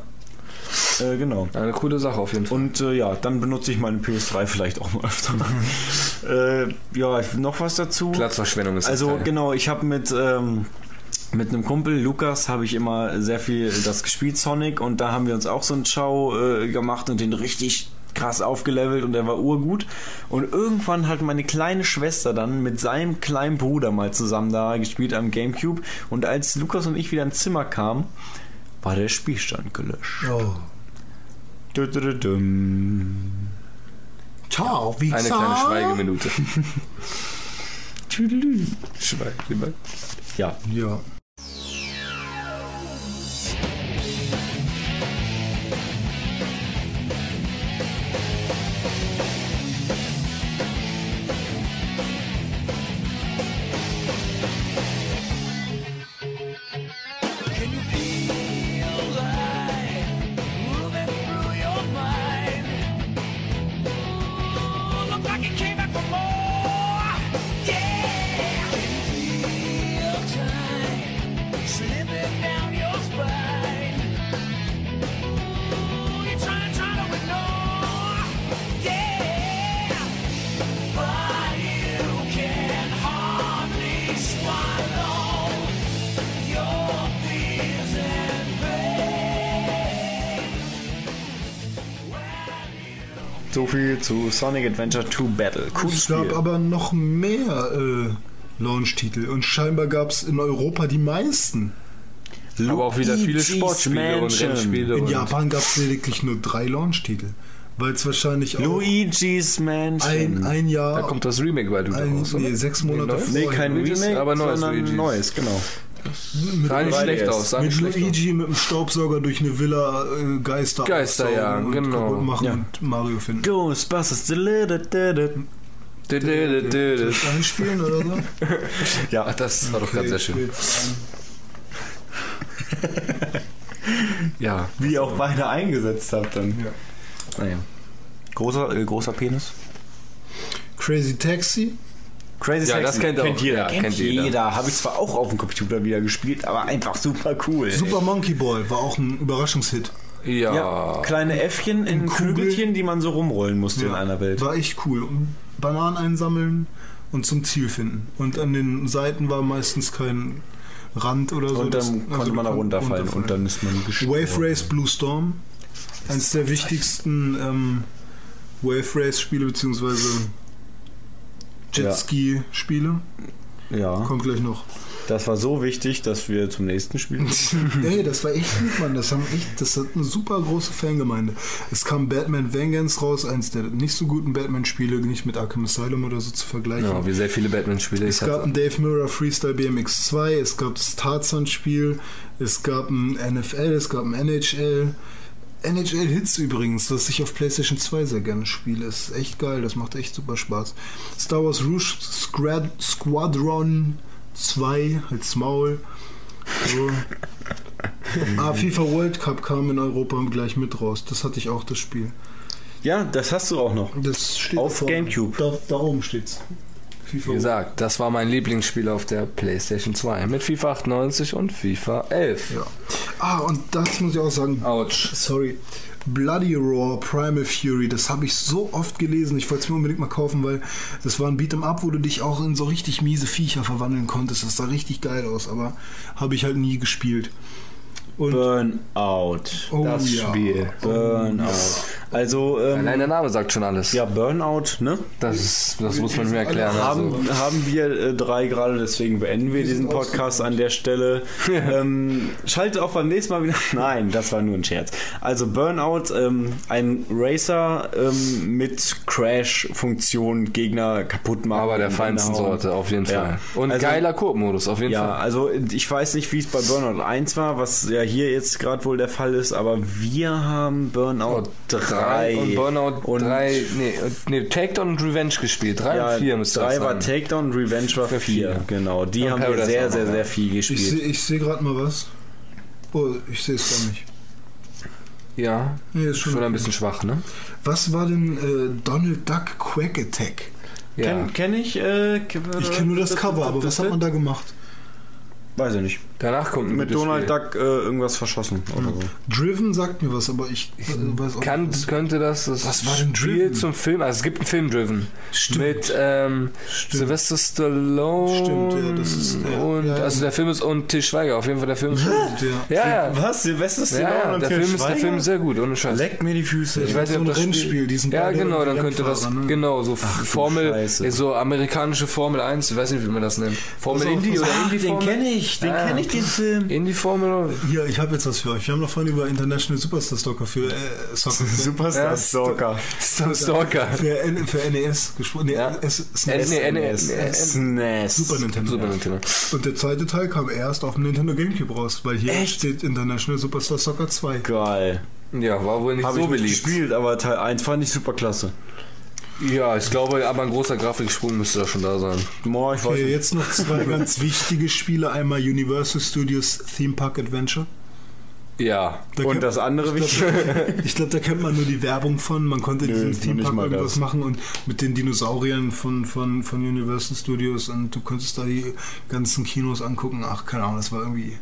Äh, 1.00 1.18
genau. 1.18 1.48
Eine 1.54 1.72
coole 1.72 2.00
Sache 2.00 2.20
auf 2.20 2.34
jeden 2.34 2.46
Fall. 2.46 2.58
Und 2.58 2.82
äh, 2.82 2.94
ja, 2.94 3.16
dann 3.16 3.42
benutze 3.42 3.72
ich 3.72 3.80
meine 3.80 4.00
PS3 4.00 4.46
vielleicht 4.46 4.82
auch 4.82 4.94
mal 4.94 5.06
öfter. 5.06 5.34
äh, 6.68 6.74
ja, 6.98 7.22
noch 7.38 7.60
was 7.60 7.76
dazu? 7.76 8.12
Platzverschwendung 8.12 8.78
ist 8.78 8.88
Also 8.88 9.20
genau, 9.24 9.54
ich 9.54 9.70
habe 9.70 9.86
mit 9.86 10.14
ähm, 10.18 10.66
mit 11.32 11.50
einem 11.50 11.66
Kumpel 11.66 12.00
Lukas 12.00 12.48
habe 12.48 12.66
ich 12.66 12.74
immer 12.74 13.22
sehr 13.22 13.40
viel 13.40 13.72
das 13.84 14.04
gespielt 14.04 14.38
Sonic 14.38 14.80
und 14.80 15.02
da 15.02 15.12
haben 15.12 15.28
wir 15.28 15.34
uns 15.34 15.46
auch 15.46 15.64
so 15.64 15.74
einen 15.74 15.86
Show 15.86 16.34
äh, 16.38 16.70
gemacht 16.70 17.10
und 17.10 17.20
den 17.20 17.34
richtig 17.34 17.90
krass 18.16 18.42
aufgelevelt 18.42 19.04
und 19.04 19.14
der 19.14 19.28
war 19.28 19.38
urgut 19.38 19.86
und 20.30 20.52
irgendwann 20.52 21.08
hat 21.08 21.22
meine 21.22 21.44
kleine 21.44 21.84
Schwester 21.84 22.34
dann 22.34 22.64
mit 22.64 22.80
seinem 22.80 23.20
kleinen 23.20 23.58
Bruder 23.58 23.92
mal 23.92 24.12
zusammen 24.12 24.52
da 24.52 24.78
gespielt 24.78 25.14
am 25.14 25.30
Gamecube 25.32 25.82
und 26.10 26.26
als 26.26 26.56
Lukas 26.56 26.88
und 26.88 26.96
ich 26.96 27.12
wieder 27.12 27.24
ins 27.24 27.40
Zimmer 27.40 27.66
kamen, 27.66 28.06
war 28.82 28.96
der 28.96 29.10
Spielstand 29.10 29.74
gelöscht. 29.74 30.26
Oh. 30.30 30.56
Dü-dü-dü-düm. 31.76 33.16
Ciao, 34.50 34.96
wie 35.00 35.12
Eine 35.12 35.28
kleine 35.28 35.56
Schweigeminute. 35.58 36.30
Schweigeminute. 39.00 39.74
Ja. 40.38 40.56
Ja. 40.72 41.00
Zu 94.06 94.30
Sonic 94.30 94.66
Adventure 94.68 95.10
2 95.10 95.24
Battle. 95.36 95.68
Cool 95.82 95.90
Es 95.92 96.08
gab 96.08 96.26
Spiel. 96.26 96.36
aber 96.38 96.60
noch 96.60 96.92
mehr 96.92 97.72
äh, 97.74 98.64
Launch-Titel 98.64 99.26
und 99.28 99.44
scheinbar 99.44 99.88
gab 99.88 100.12
es 100.12 100.24
in 100.24 100.40
Europa 100.40 100.86
die 100.88 101.00
meisten. 101.00 101.74
Aber 102.70 102.86
auch 102.86 102.98
wieder 102.98 103.18
viele 103.18 103.42
Sportspiele 103.42 104.16
und 104.16 104.22
Mansion. 104.22 104.50
Rennspiele. 104.52 104.96
In 104.96 105.02
und 105.06 105.10
Japan 105.10 105.50
gab 105.50 105.62
es 105.62 105.76
lediglich 105.78 106.24
nur 106.24 106.38
drei 106.42 106.66
Launch-Titel, 106.68 107.26
weil 107.78 107.94
es 107.94 108.06
wahrscheinlich 108.06 108.58
auch 108.58 108.62
Luigi's 108.62 109.60
Mansion. 109.60 110.10
ein, 110.12 110.44
ein 110.46 110.70
Jahr, 110.70 111.02
Da 111.02 111.08
kommt 111.08 111.26
das 111.26 111.42
Remake 111.42 111.70
bald 111.72 111.88
wieder 111.88 111.98
ein, 111.98 112.20
raus, 112.20 112.34
oder? 112.34 112.44
nee, 112.44 112.54
sechs 112.56 112.84
Monate 112.84 113.18
nee, 113.34 113.42
vorher. 113.42 113.60
kein 113.60 113.74
Luigi's, 113.76 114.02
Remake, 114.04 114.22
aber 114.22 114.36
neues 114.36 114.60
sondern 114.60 114.76
Luigi's. 114.80 114.96
neues, 114.96 115.34
genau. 115.34 115.62
Mit, 116.56 116.70
Sah 116.70 116.84
nicht 116.84 116.98
schlecht 116.98 117.28
aus. 117.30 117.50
Sah 117.50 117.62
mit 117.62 117.74
schlecht 117.74 117.96
aus. 117.96 118.02
Luigi 118.02 118.34
mit 118.34 118.48
dem 118.48 118.56
Staubsauger 118.56 119.20
durch 119.20 119.40
eine 119.42 119.58
Villa 119.60 120.06
äh, 120.18 120.40
Geister 120.44 120.84
Geister 120.86 121.32
jagen, 121.32 121.66
und 121.68 121.72
genau. 121.72 122.10
kaputt 122.10 122.24
machen 122.24 122.46
Ja. 122.46 122.54
und 122.54 122.82
Mario 122.82 123.20
finden. 123.20 123.42
Ghostbusters. 123.44 124.26
Einspielen 127.36 127.82
oder 127.82 127.98
so? 128.04 128.20
Ja, 129.12 129.32
das 129.34 129.74
war 129.74 129.80
doch 129.80 129.92
gerade 129.92 130.10
sehr 130.10 130.20
schön. 130.20 130.50
Ja. 134.40 134.70
wie 134.80 134.94
ihr 134.94 135.04
auch 135.04 135.14
beide 135.14 135.48
eingesetzt 135.48 136.12
habt 136.14 136.36
dann. 136.36 136.50
Ja. 136.60 137.44
Naja. 137.44 137.58
Großer, 138.34 138.76
äh, 138.76 138.84
großer 138.84 139.14
Penis. 139.14 139.52
Crazy 140.78 141.16
Taxi. 141.18 141.74
Crazy 142.40 142.68
Ja, 142.70 142.76
Taxi. 142.80 142.84
das 142.86 143.00
kennt 143.00 143.20
auch- 143.20 143.24
kennt 143.24 143.42
jeder. 143.42 143.58
ja, 143.60 143.68
kennt, 143.68 143.82
kennt 143.84 143.98
jeder. 143.98 144.24
jeder. 144.24 144.56
Habe 144.56 144.70
ich 144.70 144.76
zwar 144.76 144.98
auch 145.00 145.16
auf 145.16 145.30
dem 145.30 145.38
Computer 145.38 145.84
wieder 145.84 146.02
gespielt, 146.02 146.46
aber 146.46 146.64
einfach 146.64 146.96
super 146.96 147.36
cool. 147.48 147.72
Super 147.72 148.02
Monkey 148.02 148.34
Ball 148.34 148.70
war 148.70 148.78
auch 148.80 148.98
ein 148.98 149.20
Überraschungshit. 149.20 149.92
Ja. 150.26 150.54
Ja, 150.56 151.02
kleine 151.04 151.42
Äffchen 151.42 151.86
in 151.88 152.08
Kugel. 152.08 152.34
Kügelchen, 152.34 152.74
die 152.74 152.84
man 152.84 153.00
so 153.00 153.12
rumrollen 153.12 153.60
musste 153.60 153.86
in 153.86 153.94
einer 153.94 154.20
Welt. 154.20 154.42
War 154.42 154.56
echt 154.56 154.76
cool. 154.86 155.04
Und 155.04 155.36
Bananen 155.60 155.98
einsammeln 155.98 156.68
und 157.12 157.26
zum 157.26 157.44
Ziel 157.44 157.70
finden. 157.70 158.08
Und 158.18 158.38
an 158.40 158.52
den 158.54 158.88
Seiten 158.88 159.30
war 159.30 159.42
meistens 159.44 159.92
kein 159.92 160.42
Rand 160.96 161.32
oder 161.32 161.50
so. 161.50 161.60
Und 161.62 161.74
Das- 161.74 161.92
dann 161.92 162.02
also 162.10 162.16
konnte 162.18 162.32
man 162.34 162.46
da 162.46 162.52
kon- 162.52 162.60
runterfallen 162.60 163.10
und 163.10 163.30
dann 163.30 163.46
ist 163.46 163.62
man 163.64 163.86
gestorben. 163.86 164.14
Wave 164.24 164.42
Race 164.50 164.64
Blue 164.64 164.88
Storm. 164.88 165.34
Eines 166.08 166.32
der 166.32 166.48
wichtigsten 166.50 167.38
ähm, 167.40 167.84
Wave 168.62 168.88
Race 168.96 169.20
Spiele 169.22 169.46
beziehungsweise 169.46 170.08
Ja. 171.78 171.90
Jetski 171.90 172.42
Spiele. 172.52 173.02
Ja, 173.72 173.96
Kommt 174.02 174.22
gleich 174.24 174.42
noch. 174.42 174.64
das 175.08 175.26
war 175.28 175.38
so 175.38 175.64
wichtig, 175.64 176.04
dass 176.04 176.30
wir 176.30 176.52
zum 176.52 176.66
nächsten 176.68 177.00
Spiel. 177.00 177.26
Ey, 177.84 178.04
das 178.04 178.24
war 178.24 178.32
echt 178.32 178.60
gut, 178.60 178.80
Mann. 178.80 178.94
Das, 178.94 179.12
haben 179.12 179.24
echt, 179.34 179.60
das 179.60 179.76
hat 179.76 179.88
eine 179.96 180.04
super 180.04 180.40
große 180.40 180.72
Fangemeinde. 180.72 181.34
Es 181.72 181.84
kam 181.84 182.08
Batman 182.08 182.54
Vengeance 182.54 183.02
raus, 183.02 183.26
eins 183.26 183.50
der 183.50 183.64
nicht 183.64 183.94
so 183.94 184.06
guten 184.06 184.34
Batman-Spiele, 184.34 184.98
nicht 184.98 185.26
mit 185.26 185.36
Arkham 185.36 185.66
Asylum 185.66 186.04
oder 186.04 186.22
so 186.22 186.30
zu 186.30 186.46
vergleichen. 186.46 186.90
Ja, 186.90 187.06
wie 187.08 187.14
sehr 187.14 187.30
viele 187.30 187.50
Batman-Spiele 187.50 188.06
Es 188.06 188.20
gab 188.20 188.44
ein 188.44 188.54
Dave 188.54 188.80
Mirror 188.80 189.08
Freestyle 189.08 189.56
BMX 189.56 190.06
2, 190.06 190.34
es 190.36 190.58
gab 190.58 190.76
das 190.76 190.96
Tarzan-Spiel, 190.96 192.00
es 192.38 192.62
gab 192.62 192.92
ein 192.92 193.14
NFL, 193.14 193.74
es 193.74 193.90
gab 193.90 194.06
ein 194.06 194.14
NHL. 194.14 194.94
NHL 195.66 196.08
Hits 196.08 196.38
übrigens, 196.38 196.88
das 196.88 197.10
ich 197.10 197.22
auf 197.24 197.34
PlayStation 197.34 197.78
2 197.78 198.06
sehr 198.06 198.22
gerne 198.22 198.46
spiele. 198.46 198.86
Ist 198.86 199.16
echt 199.16 199.40
geil, 199.40 199.62
das 199.62 199.76
macht 199.76 199.96
echt 199.96 200.16
super 200.16 200.38
Spaß. 200.38 200.74
Star 201.20 201.44
Wars 201.44 201.64
Rouge 201.64 201.96
Squad 202.02 202.70
Squadron 202.82 203.98
2 204.34 205.02
als 205.12 205.36
Maul. 205.36 205.80
So. 206.68 206.90
ah, 208.38 208.54
FIFA 208.54 208.84
World 208.84 209.20
Cup 209.20 209.42
kam 209.42 209.70
in 209.72 209.80
Europa 209.80 210.18
gleich 210.30 210.58
mit 210.58 210.80
raus. 210.82 211.04
Das 211.08 211.24
hatte 211.24 211.40
ich 211.40 211.50
auch, 211.50 211.64
das 211.64 211.78
Spiel. 211.78 212.12
Ja, 212.84 213.04
das 213.04 213.32
hast 213.32 213.50
du 213.52 213.60
auch 213.60 213.74
noch. 213.74 213.92
Das 214.00 214.38
steht 214.38 214.60
Auf 214.60 214.78
vor- 214.78 214.88
Gamecube. 214.88 215.36
Da, 215.38 215.58
da 215.68 215.76
oben 215.78 216.04
steht's. 216.04 216.42
FIFA 217.06 217.30
Wie 217.30 217.34
gesagt, 217.34 217.82
das 217.82 218.00
war 218.00 218.10
mein 218.10 218.30
Lieblingsspiel 218.30 218.90
auf 218.90 219.06
der 219.06 219.26
PlayStation 219.26 219.96
2 219.96 220.28
mit 220.28 220.44
FIFA 220.44 220.72
98 220.72 221.34
und 221.34 221.52
FIFA 221.52 222.06
11. 222.10 222.56
Ja. 222.56 222.68
Ah, 223.20 223.38
und 223.40 223.60
das 223.72 224.00
muss 224.02 224.14
ich 224.14 224.20
auch 224.20 224.32
sagen. 224.32 224.64
Autsch. 224.64 225.14
Sorry. 225.14 225.58
Bloody 226.08 226.54
Roar 226.54 227.00
Primal 227.00 227.46
Fury, 227.46 227.90
das 227.90 228.12
habe 228.12 228.26
ich 228.26 228.36
so 228.36 228.70
oft 228.74 229.00
gelesen. 229.00 229.40
Ich 229.40 229.50
wollte 229.50 229.64
es 229.64 229.70
mir 229.70 229.76
unbedingt 229.76 230.00
mal 230.00 230.06
kaufen, 230.08 230.44
weil 230.44 230.62
das 231.04 231.20
war 231.20 231.28
ein 231.28 231.38
Beat'em 231.40 231.64
Up, 231.64 231.82
wo 231.82 231.90
du 231.90 231.98
dich 231.98 232.22
auch 232.22 232.44
in 232.46 232.56
so 232.56 232.66
richtig 232.66 233.02
miese 233.02 233.26
Viecher 233.26 233.64
verwandeln 233.64 234.06
konntest. 234.06 234.44
Das 234.44 234.58
sah 234.58 234.66
richtig 234.66 235.02
geil 235.02 235.26
aus, 235.26 235.48
aber 235.48 235.76
habe 236.16 236.36
ich 236.36 236.44
halt 236.44 236.58
nie 236.58 236.78
gespielt. 236.78 237.32
Und 238.18 238.32
Burnout. 238.32 239.42
Oh 239.72 239.84
das 239.84 240.14
ja. 240.14 240.28
Spiel. 240.30 240.70
Burnout. 240.82 241.46
Also, 242.12 242.62
ähm, 242.62 242.80
Allein 242.80 243.00
der 243.00 243.08
Name 243.10 243.30
sagt 243.30 243.52
schon 243.52 243.64
alles. 243.64 243.92
ja, 243.92 244.06
Burnout, 244.06 244.64
ne? 244.80 244.98
Das, 245.20 245.36
ist, 245.36 245.78
das 245.82 246.00
muss 246.00 246.16
man 246.16 246.30
mir 246.30 246.38
erklären. 246.38 246.74
Haben, 246.74 247.14
Also. 247.14 247.34
haben 247.36 247.66
wir 247.66 247.86
äh, 247.90 248.14
drei 248.14 248.48
gerade, 248.48 248.78
deswegen 248.78 249.20
beenden 249.20 249.54
wir 249.54 249.64
diesen 249.64 249.90
Podcast 249.90 250.40
an 250.40 250.56
der 250.56 250.70
Stelle. 250.70 251.24
ähm, 251.52 252.30
schaltet 252.46 252.82
auch 252.82 252.92
beim 252.92 253.10
nächsten 253.10 253.34
Mal 253.34 253.44
wieder. 253.44 253.56
Nein, 253.74 254.12
das 254.12 254.32
war 254.32 254.42
nur 254.42 254.56
ein 254.56 254.64
Scherz. 254.64 254.92
Also 255.20 255.48
Burnout, 255.48 256.04
ähm, 256.16 256.54
ein 256.70 257.06
Racer 257.10 257.90
ähm, 257.98 258.56
mit 258.56 258.96
Crash-Funktion, 259.08 260.54
Gegner 260.54 261.04
kaputt 261.04 261.46
machen. 261.46 261.60
Aber 261.62 261.78
der 261.78 261.92
feinsten. 261.92 262.36
Sorte, 262.36 262.72
auf 262.72 262.92
jeden 262.92 263.06
Ja. 263.06 263.22
Fall. 263.24 263.40
Und 263.56 263.72
Also- 263.72 263.86
geiler 263.86 264.14
Koop-Modus, 264.14 264.68
auf 264.70 264.80
jeden 264.80 264.94
Ja, 264.94 265.06
Fall. 265.06 265.18
also 265.22 265.50
ich 265.72 265.90
weiß 265.90 266.14
nicht, 266.14 266.32
wie 266.32 266.40
es 266.40 266.48
bei 266.48 266.62
Burnout 266.62 267.02
1 267.04 267.36
war, 267.36 267.58
was 267.58 267.90
ja 267.90 268.02
hier 268.06 268.32
jetzt 268.32 268.60
gerade 268.60 268.86
wohl 268.86 268.98
der 268.98 269.10
Fall 269.10 269.34
ist, 269.34 269.54
aber 269.54 269.78
wir 269.82 270.30
haben 270.30 270.90
Burnout 270.92 271.44
3 271.68 272.38
und 272.38 272.56
Burnout 272.56 273.02
und 273.04 273.22
3, 273.24 273.64
nee, 273.78 273.94
nee, 274.30 274.44
Takedown 274.46 274.90
und 274.90 275.04
Revenge 275.04 275.34
gespielt. 275.40 275.80
3 275.82 275.96
ja, 275.98 276.14
und 276.14 276.20
4 276.20 276.38
müsste 276.38 276.60
das 276.62 276.76
3 276.76 276.82
war. 276.82 277.00
Takedown, 277.00 277.52
Revenge 277.54 277.96
war 277.96 278.08
4. 278.08 278.20
vier. 278.20 278.62
Genau, 278.68 279.06
die 279.06 279.24
Und 279.24 279.32
haben 279.32 279.40
wir 279.42 279.46
Paradise 279.48 279.68
sehr, 279.68 279.88
auch 279.88 279.92
sehr, 279.92 280.06
sehr 280.08 280.18
ja. 280.18 280.24
viel 280.24 280.56
ich 280.56 280.68
sehe 280.68 280.78
gespielt. 280.78 281.04
ich 281.06 281.24
seh 281.24 281.38
gerade 281.40 281.64
mal 281.64 281.76
was. 281.84 282.08
Oh, 282.94 283.16
ich 283.32 283.44
sehe 283.44 283.56
es 283.56 283.70
gar 283.82 283.90
nicht. 283.90 284.04
Ja, 285.38 285.76
Nee, 285.94 286.06
ist 286.06 286.20
schon, 286.20 286.34
schon 286.34 286.44
ein 286.44 286.54
bisschen 286.54 286.72
schwach, 286.72 287.04
ne? 287.04 287.18
Was 287.66 287.92
war 287.92 288.06
denn 288.06 288.38
äh, 288.38 288.82
Donald 288.84 289.28
Duck 289.28 289.60
Quack 289.60 290.00
Attack? 290.00 290.44
Ja. 290.96 291.06
Kenn, 291.08 291.34
kenn 291.34 291.54
ich? 291.54 291.76
Äh, 291.78 292.18
Ich 292.18 292.28
kenne 292.72 292.86
nur 292.88 292.98
das 292.98 293.16
Cover, 293.18 293.46
aber 293.48 293.62
was 293.64 293.80
hat 293.80 293.90
man 293.90 294.00
da 294.00 294.10
gemacht? 294.10 294.54
Weiß 295.58 295.76
ich 295.76 295.82
nicht. 295.82 296.00
Danach 296.20 296.52
kommt 296.52 296.70
ein 296.70 296.76
Mit 296.78 296.94
Donald 296.94 297.26
Spiel. 297.26 297.40
Duck 297.40 297.56
äh, 297.56 297.60
irgendwas 297.60 298.16
verschossen 298.16 298.64
oder 298.74 298.88
so. 298.88 299.00
Driven 299.30 299.74
sagt 299.74 300.02
mir 300.02 300.14
was, 300.14 300.30
aber 300.30 300.48
ich 300.50 300.72
äh, 300.78 300.84
weiß 300.98 301.38
auch 301.38 301.42
Kann, 301.42 301.68
nicht. 301.68 301.88
könnte 301.88 302.20
das 302.20 302.46
das 302.46 302.66
Was 302.66 302.86
war 302.86 302.96
denn 302.96 303.14
Spiel 303.16 303.38
Driven? 303.40 303.54
zum 303.54 303.74
Film? 303.74 304.02
Also 304.02 304.18
es 304.18 304.24
gibt 304.24 304.38
einen 304.40 304.48
Film 304.48 304.70
Driven 304.72 305.08
Stimmt. 305.32 305.60
mit 305.60 305.94
ähm, 305.98 306.50
Sylvester 306.90 307.38
Stallone 307.38 308.38
Stimmt, 308.46 308.74
ja, 308.74 308.92
das 308.94 309.12
ist 309.14 309.38
der- 309.44 309.62
und 309.64 309.88
ja, 309.88 309.98
ja. 309.98 310.04
also 310.04 310.22
der 310.22 310.32
Film 310.32 310.48
ist 310.50 310.62
und 310.62 310.88
Til 310.90 311.02
Schweiger. 311.02 311.38
Auf 311.38 311.48
jeden 311.48 311.58
Fall 311.60 311.68
der 311.68 311.76
Film 311.76 311.94
ist 311.94 312.06
gut. 312.06 312.14
Der, 312.70 312.78
Ja, 312.78 312.88
ja. 313.08 313.12
Was? 313.22 313.44
Silvester 313.44 313.82
Ja, 313.82 313.88
Stallone 313.88 314.16
ja, 314.24 314.34
und 314.36 314.40
der 314.42 314.50
Til 314.50 314.58
Film 314.62 314.76
ist 314.76 314.80
der 314.82 314.86
Schweiger? 314.88 315.00
Film 315.02 315.18
ist 315.18 315.26
sehr 315.26 315.40
gut, 315.40 315.60
ohne 315.60 315.76
Scheiß. 315.76 315.98
Leckt 315.98 316.24
mir 316.24 316.34
die 316.34 316.44
Füße. 316.44 316.84
Ich 316.84 316.96
weiß 316.96 317.10
nicht, 317.10 317.16
so 317.18 317.22
ob 317.22 317.22
ein 317.22 317.28
das 317.28 317.38
Spiel- 317.38 317.46
Rennspiel, 317.52 317.88
die 317.88 317.98
sind 317.98 318.14
Ja, 318.14 318.32
genau, 318.32 318.64
dann 318.64 318.78
könnte 318.80 319.04
das 319.04 319.30
ne? 319.30 319.46
genau 319.48 319.84
so 319.84 319.92
du 319.92 319.96
Formel 319.98 320.72
Scheiße. 320.72 321.12
so 321.12 321.36
amerikanische 321.36 322.08
Formel 322.08 322.40
1, 322.42 322.72
ich 322.72 322.78
weiß 322.78 322.92
nicht, 322.92 323.04
wie 323.06 323.10
man 323.12 323.22
das 323.22 323.38
nennt. 323.38 323.58
Formel 323.80 324.08
Indy 324.08 324.32
pass 324.32 324.40
oder 324.40 324.48
auf. 324.50 324.64
Indy 324.66 324.78
den 324.80 324.88
Formel. 324.90 325.08
kenne 325.08 325.30
ich, 325.30 325.60
den 325.60 325.72
Ah. 325.72 325.86
kenne 325.88 326.02
ich, 326.02 326.05
den 326.14 326.24
Film. 326.24 326.70
Indy 326.70 326.94
Formel. 326.94 327.54
Hier, 327.70 327.86
ich 327.86 328.00
habe 328.00 328.14
jetzt 328.14 328.26
was 328.26 328.40
für 328.40 328.52
euch. 328.52 328.68
Wir 328.68 328.74
haben 328.74 328.82
noch 328.82 328.90
vorhin 328.90 329.12
über 329.14 329.28
International 329.28 329.80
Superstar 329.82 330.18
Stalker 330.18 330.46
für 330.46 330.68
äh, 330.72 330.74
Soccer. 331.14 331.46
Superstar 331.46 332.18
Stalker. 332.18 332.80
Stalker. 333.02 333.88
Für, 333.88 334.46
für 334.48 334.72
NES 334.72 335.14
gesprochen. 335.18 335.48
Nee, 335.48 335.54
Ja. 335.54 335.76
S 335.82 336.00
N- 336.00 336.06
SNES. 336.16 336.50
nee, 336.50 336.72
NES. 336.72 337.52
SNES. 337.54 338.16
Super 338.18 338.40
Nintendo. 338.40 338.72
Super 338.72 338.88
Nintendo. 338.88 339.20
Und 339.52 339.66
der 339.66 339.76
zweite 339.76 340.06
Teil 340.06 340.28
kam 340.30 340.50
erst 340.50 340.84
auf 340.84 340.96
dem 340.96 341.04
Nintendo 341.04 341.34
Gamecube 341.36 341.74
raus, 341.74 342.02
weil 342.04 342.18
hier 342.18 342.34
Echt? 342.34 342.56
steht 342.56 342.84
International 342.84 343.40
Superstar 343.40 343.78
Soccer 343.78 344.08
2. 344.08 344.38
Geil. 344.40 345.02
Ja, 345.34 345.64
war 345.66 345.82
wohl 345.82 345.96
nicht 345.96 346.06
Habe 346.06 346.16
so 346.18 346.24
ich 346.26 346.30
nicht 346.30 346.42
beliebt. 346.42 346.64
gespielt, 346.64 346.92
aber 346.94 347.18
Teil 347.18 347.38
1 347.38 347.62
fand 347.62 347.84
ich 347.84 347.92
super 347.92 348.14
klasse. 348.14 348.52
Ja, 349.42 349.76
ich 349.76 349.90
glaube, 349.90 350.28
aber 350.28 350.44
ein 350.44 350.50
großer 350.50 350.78
Grafiksprung 350.78 351.38
müsste 351.38 351.60
da 351.60 351.68
schon 351.68 351.82
da 351.82 352.00
sein. 352.00 352.18
Boah, 352.46 352.74
ich 352.74 352.82
weiß 352.82 352.92
Okay, 352.92 353.04
nicht. 353.04 353.12
jetzt 353.12 353.34
noch 353.34 353.50
zwei 353.52 353.84
ganz 353.86 354.22
wichtige 354.22 354.70
Spiele. 354.70 355.12
Einmal 355.12 355.42
Universal 355.42 356.00
Studios 356.02 356.60
Theme 356.78 356.94
Park 356.94 357.20
Adventure. 357.20 357.66
Ja. 358.58 359.02
Da 359.18 359.24
Und 359.26 359.44
das 359.44 359.58
andere 359.58 359.90
ich 359.98 360.04
wichtige. 360.04 360.32
glaube, 360.32 360.84
glaub, 360.96 361.10
da 361.10 361.20
kennt 361.20 361.42
man 361.42 361.54
nur 361.56 361.66
die 361.66 361.82
Werbung 361.82 362.18
von. 362.20 362.46
Man 362.46 362.62
konnte 362.62 362.88
diesen 362.88 363.12
noch 363.12 363.20
Theme 363.20 363.44
Park 363.44 363.58
irgendwas 363.58 363.92
das. 363.94 364.00
machen 364.00 364.24
und 364.24 364.40
mit 364.66 364.82
den 364.82 364.94
Dinosauriern 364.94 365.72
von, 365.72 366.06
von, 366.06 366.42
von 366.42 366.62
Universal 366.66 367.18
Studios 367.18 367.68
und 367.68 367.94
du 367.94 368.00
konntest 368.00 368.38
da 368.38 368.46
die 368.46 368.74
ganzen 369.10 369.44
Kinos 369.44 369.82
angucken. 369.82 370.24
Ach, 370.26 370.46
keine 370.46 370.64
Ahnung, 370.64 370.78
das 370.78 370.94
war 370.94 371.02
irgendwie 371.02 371.34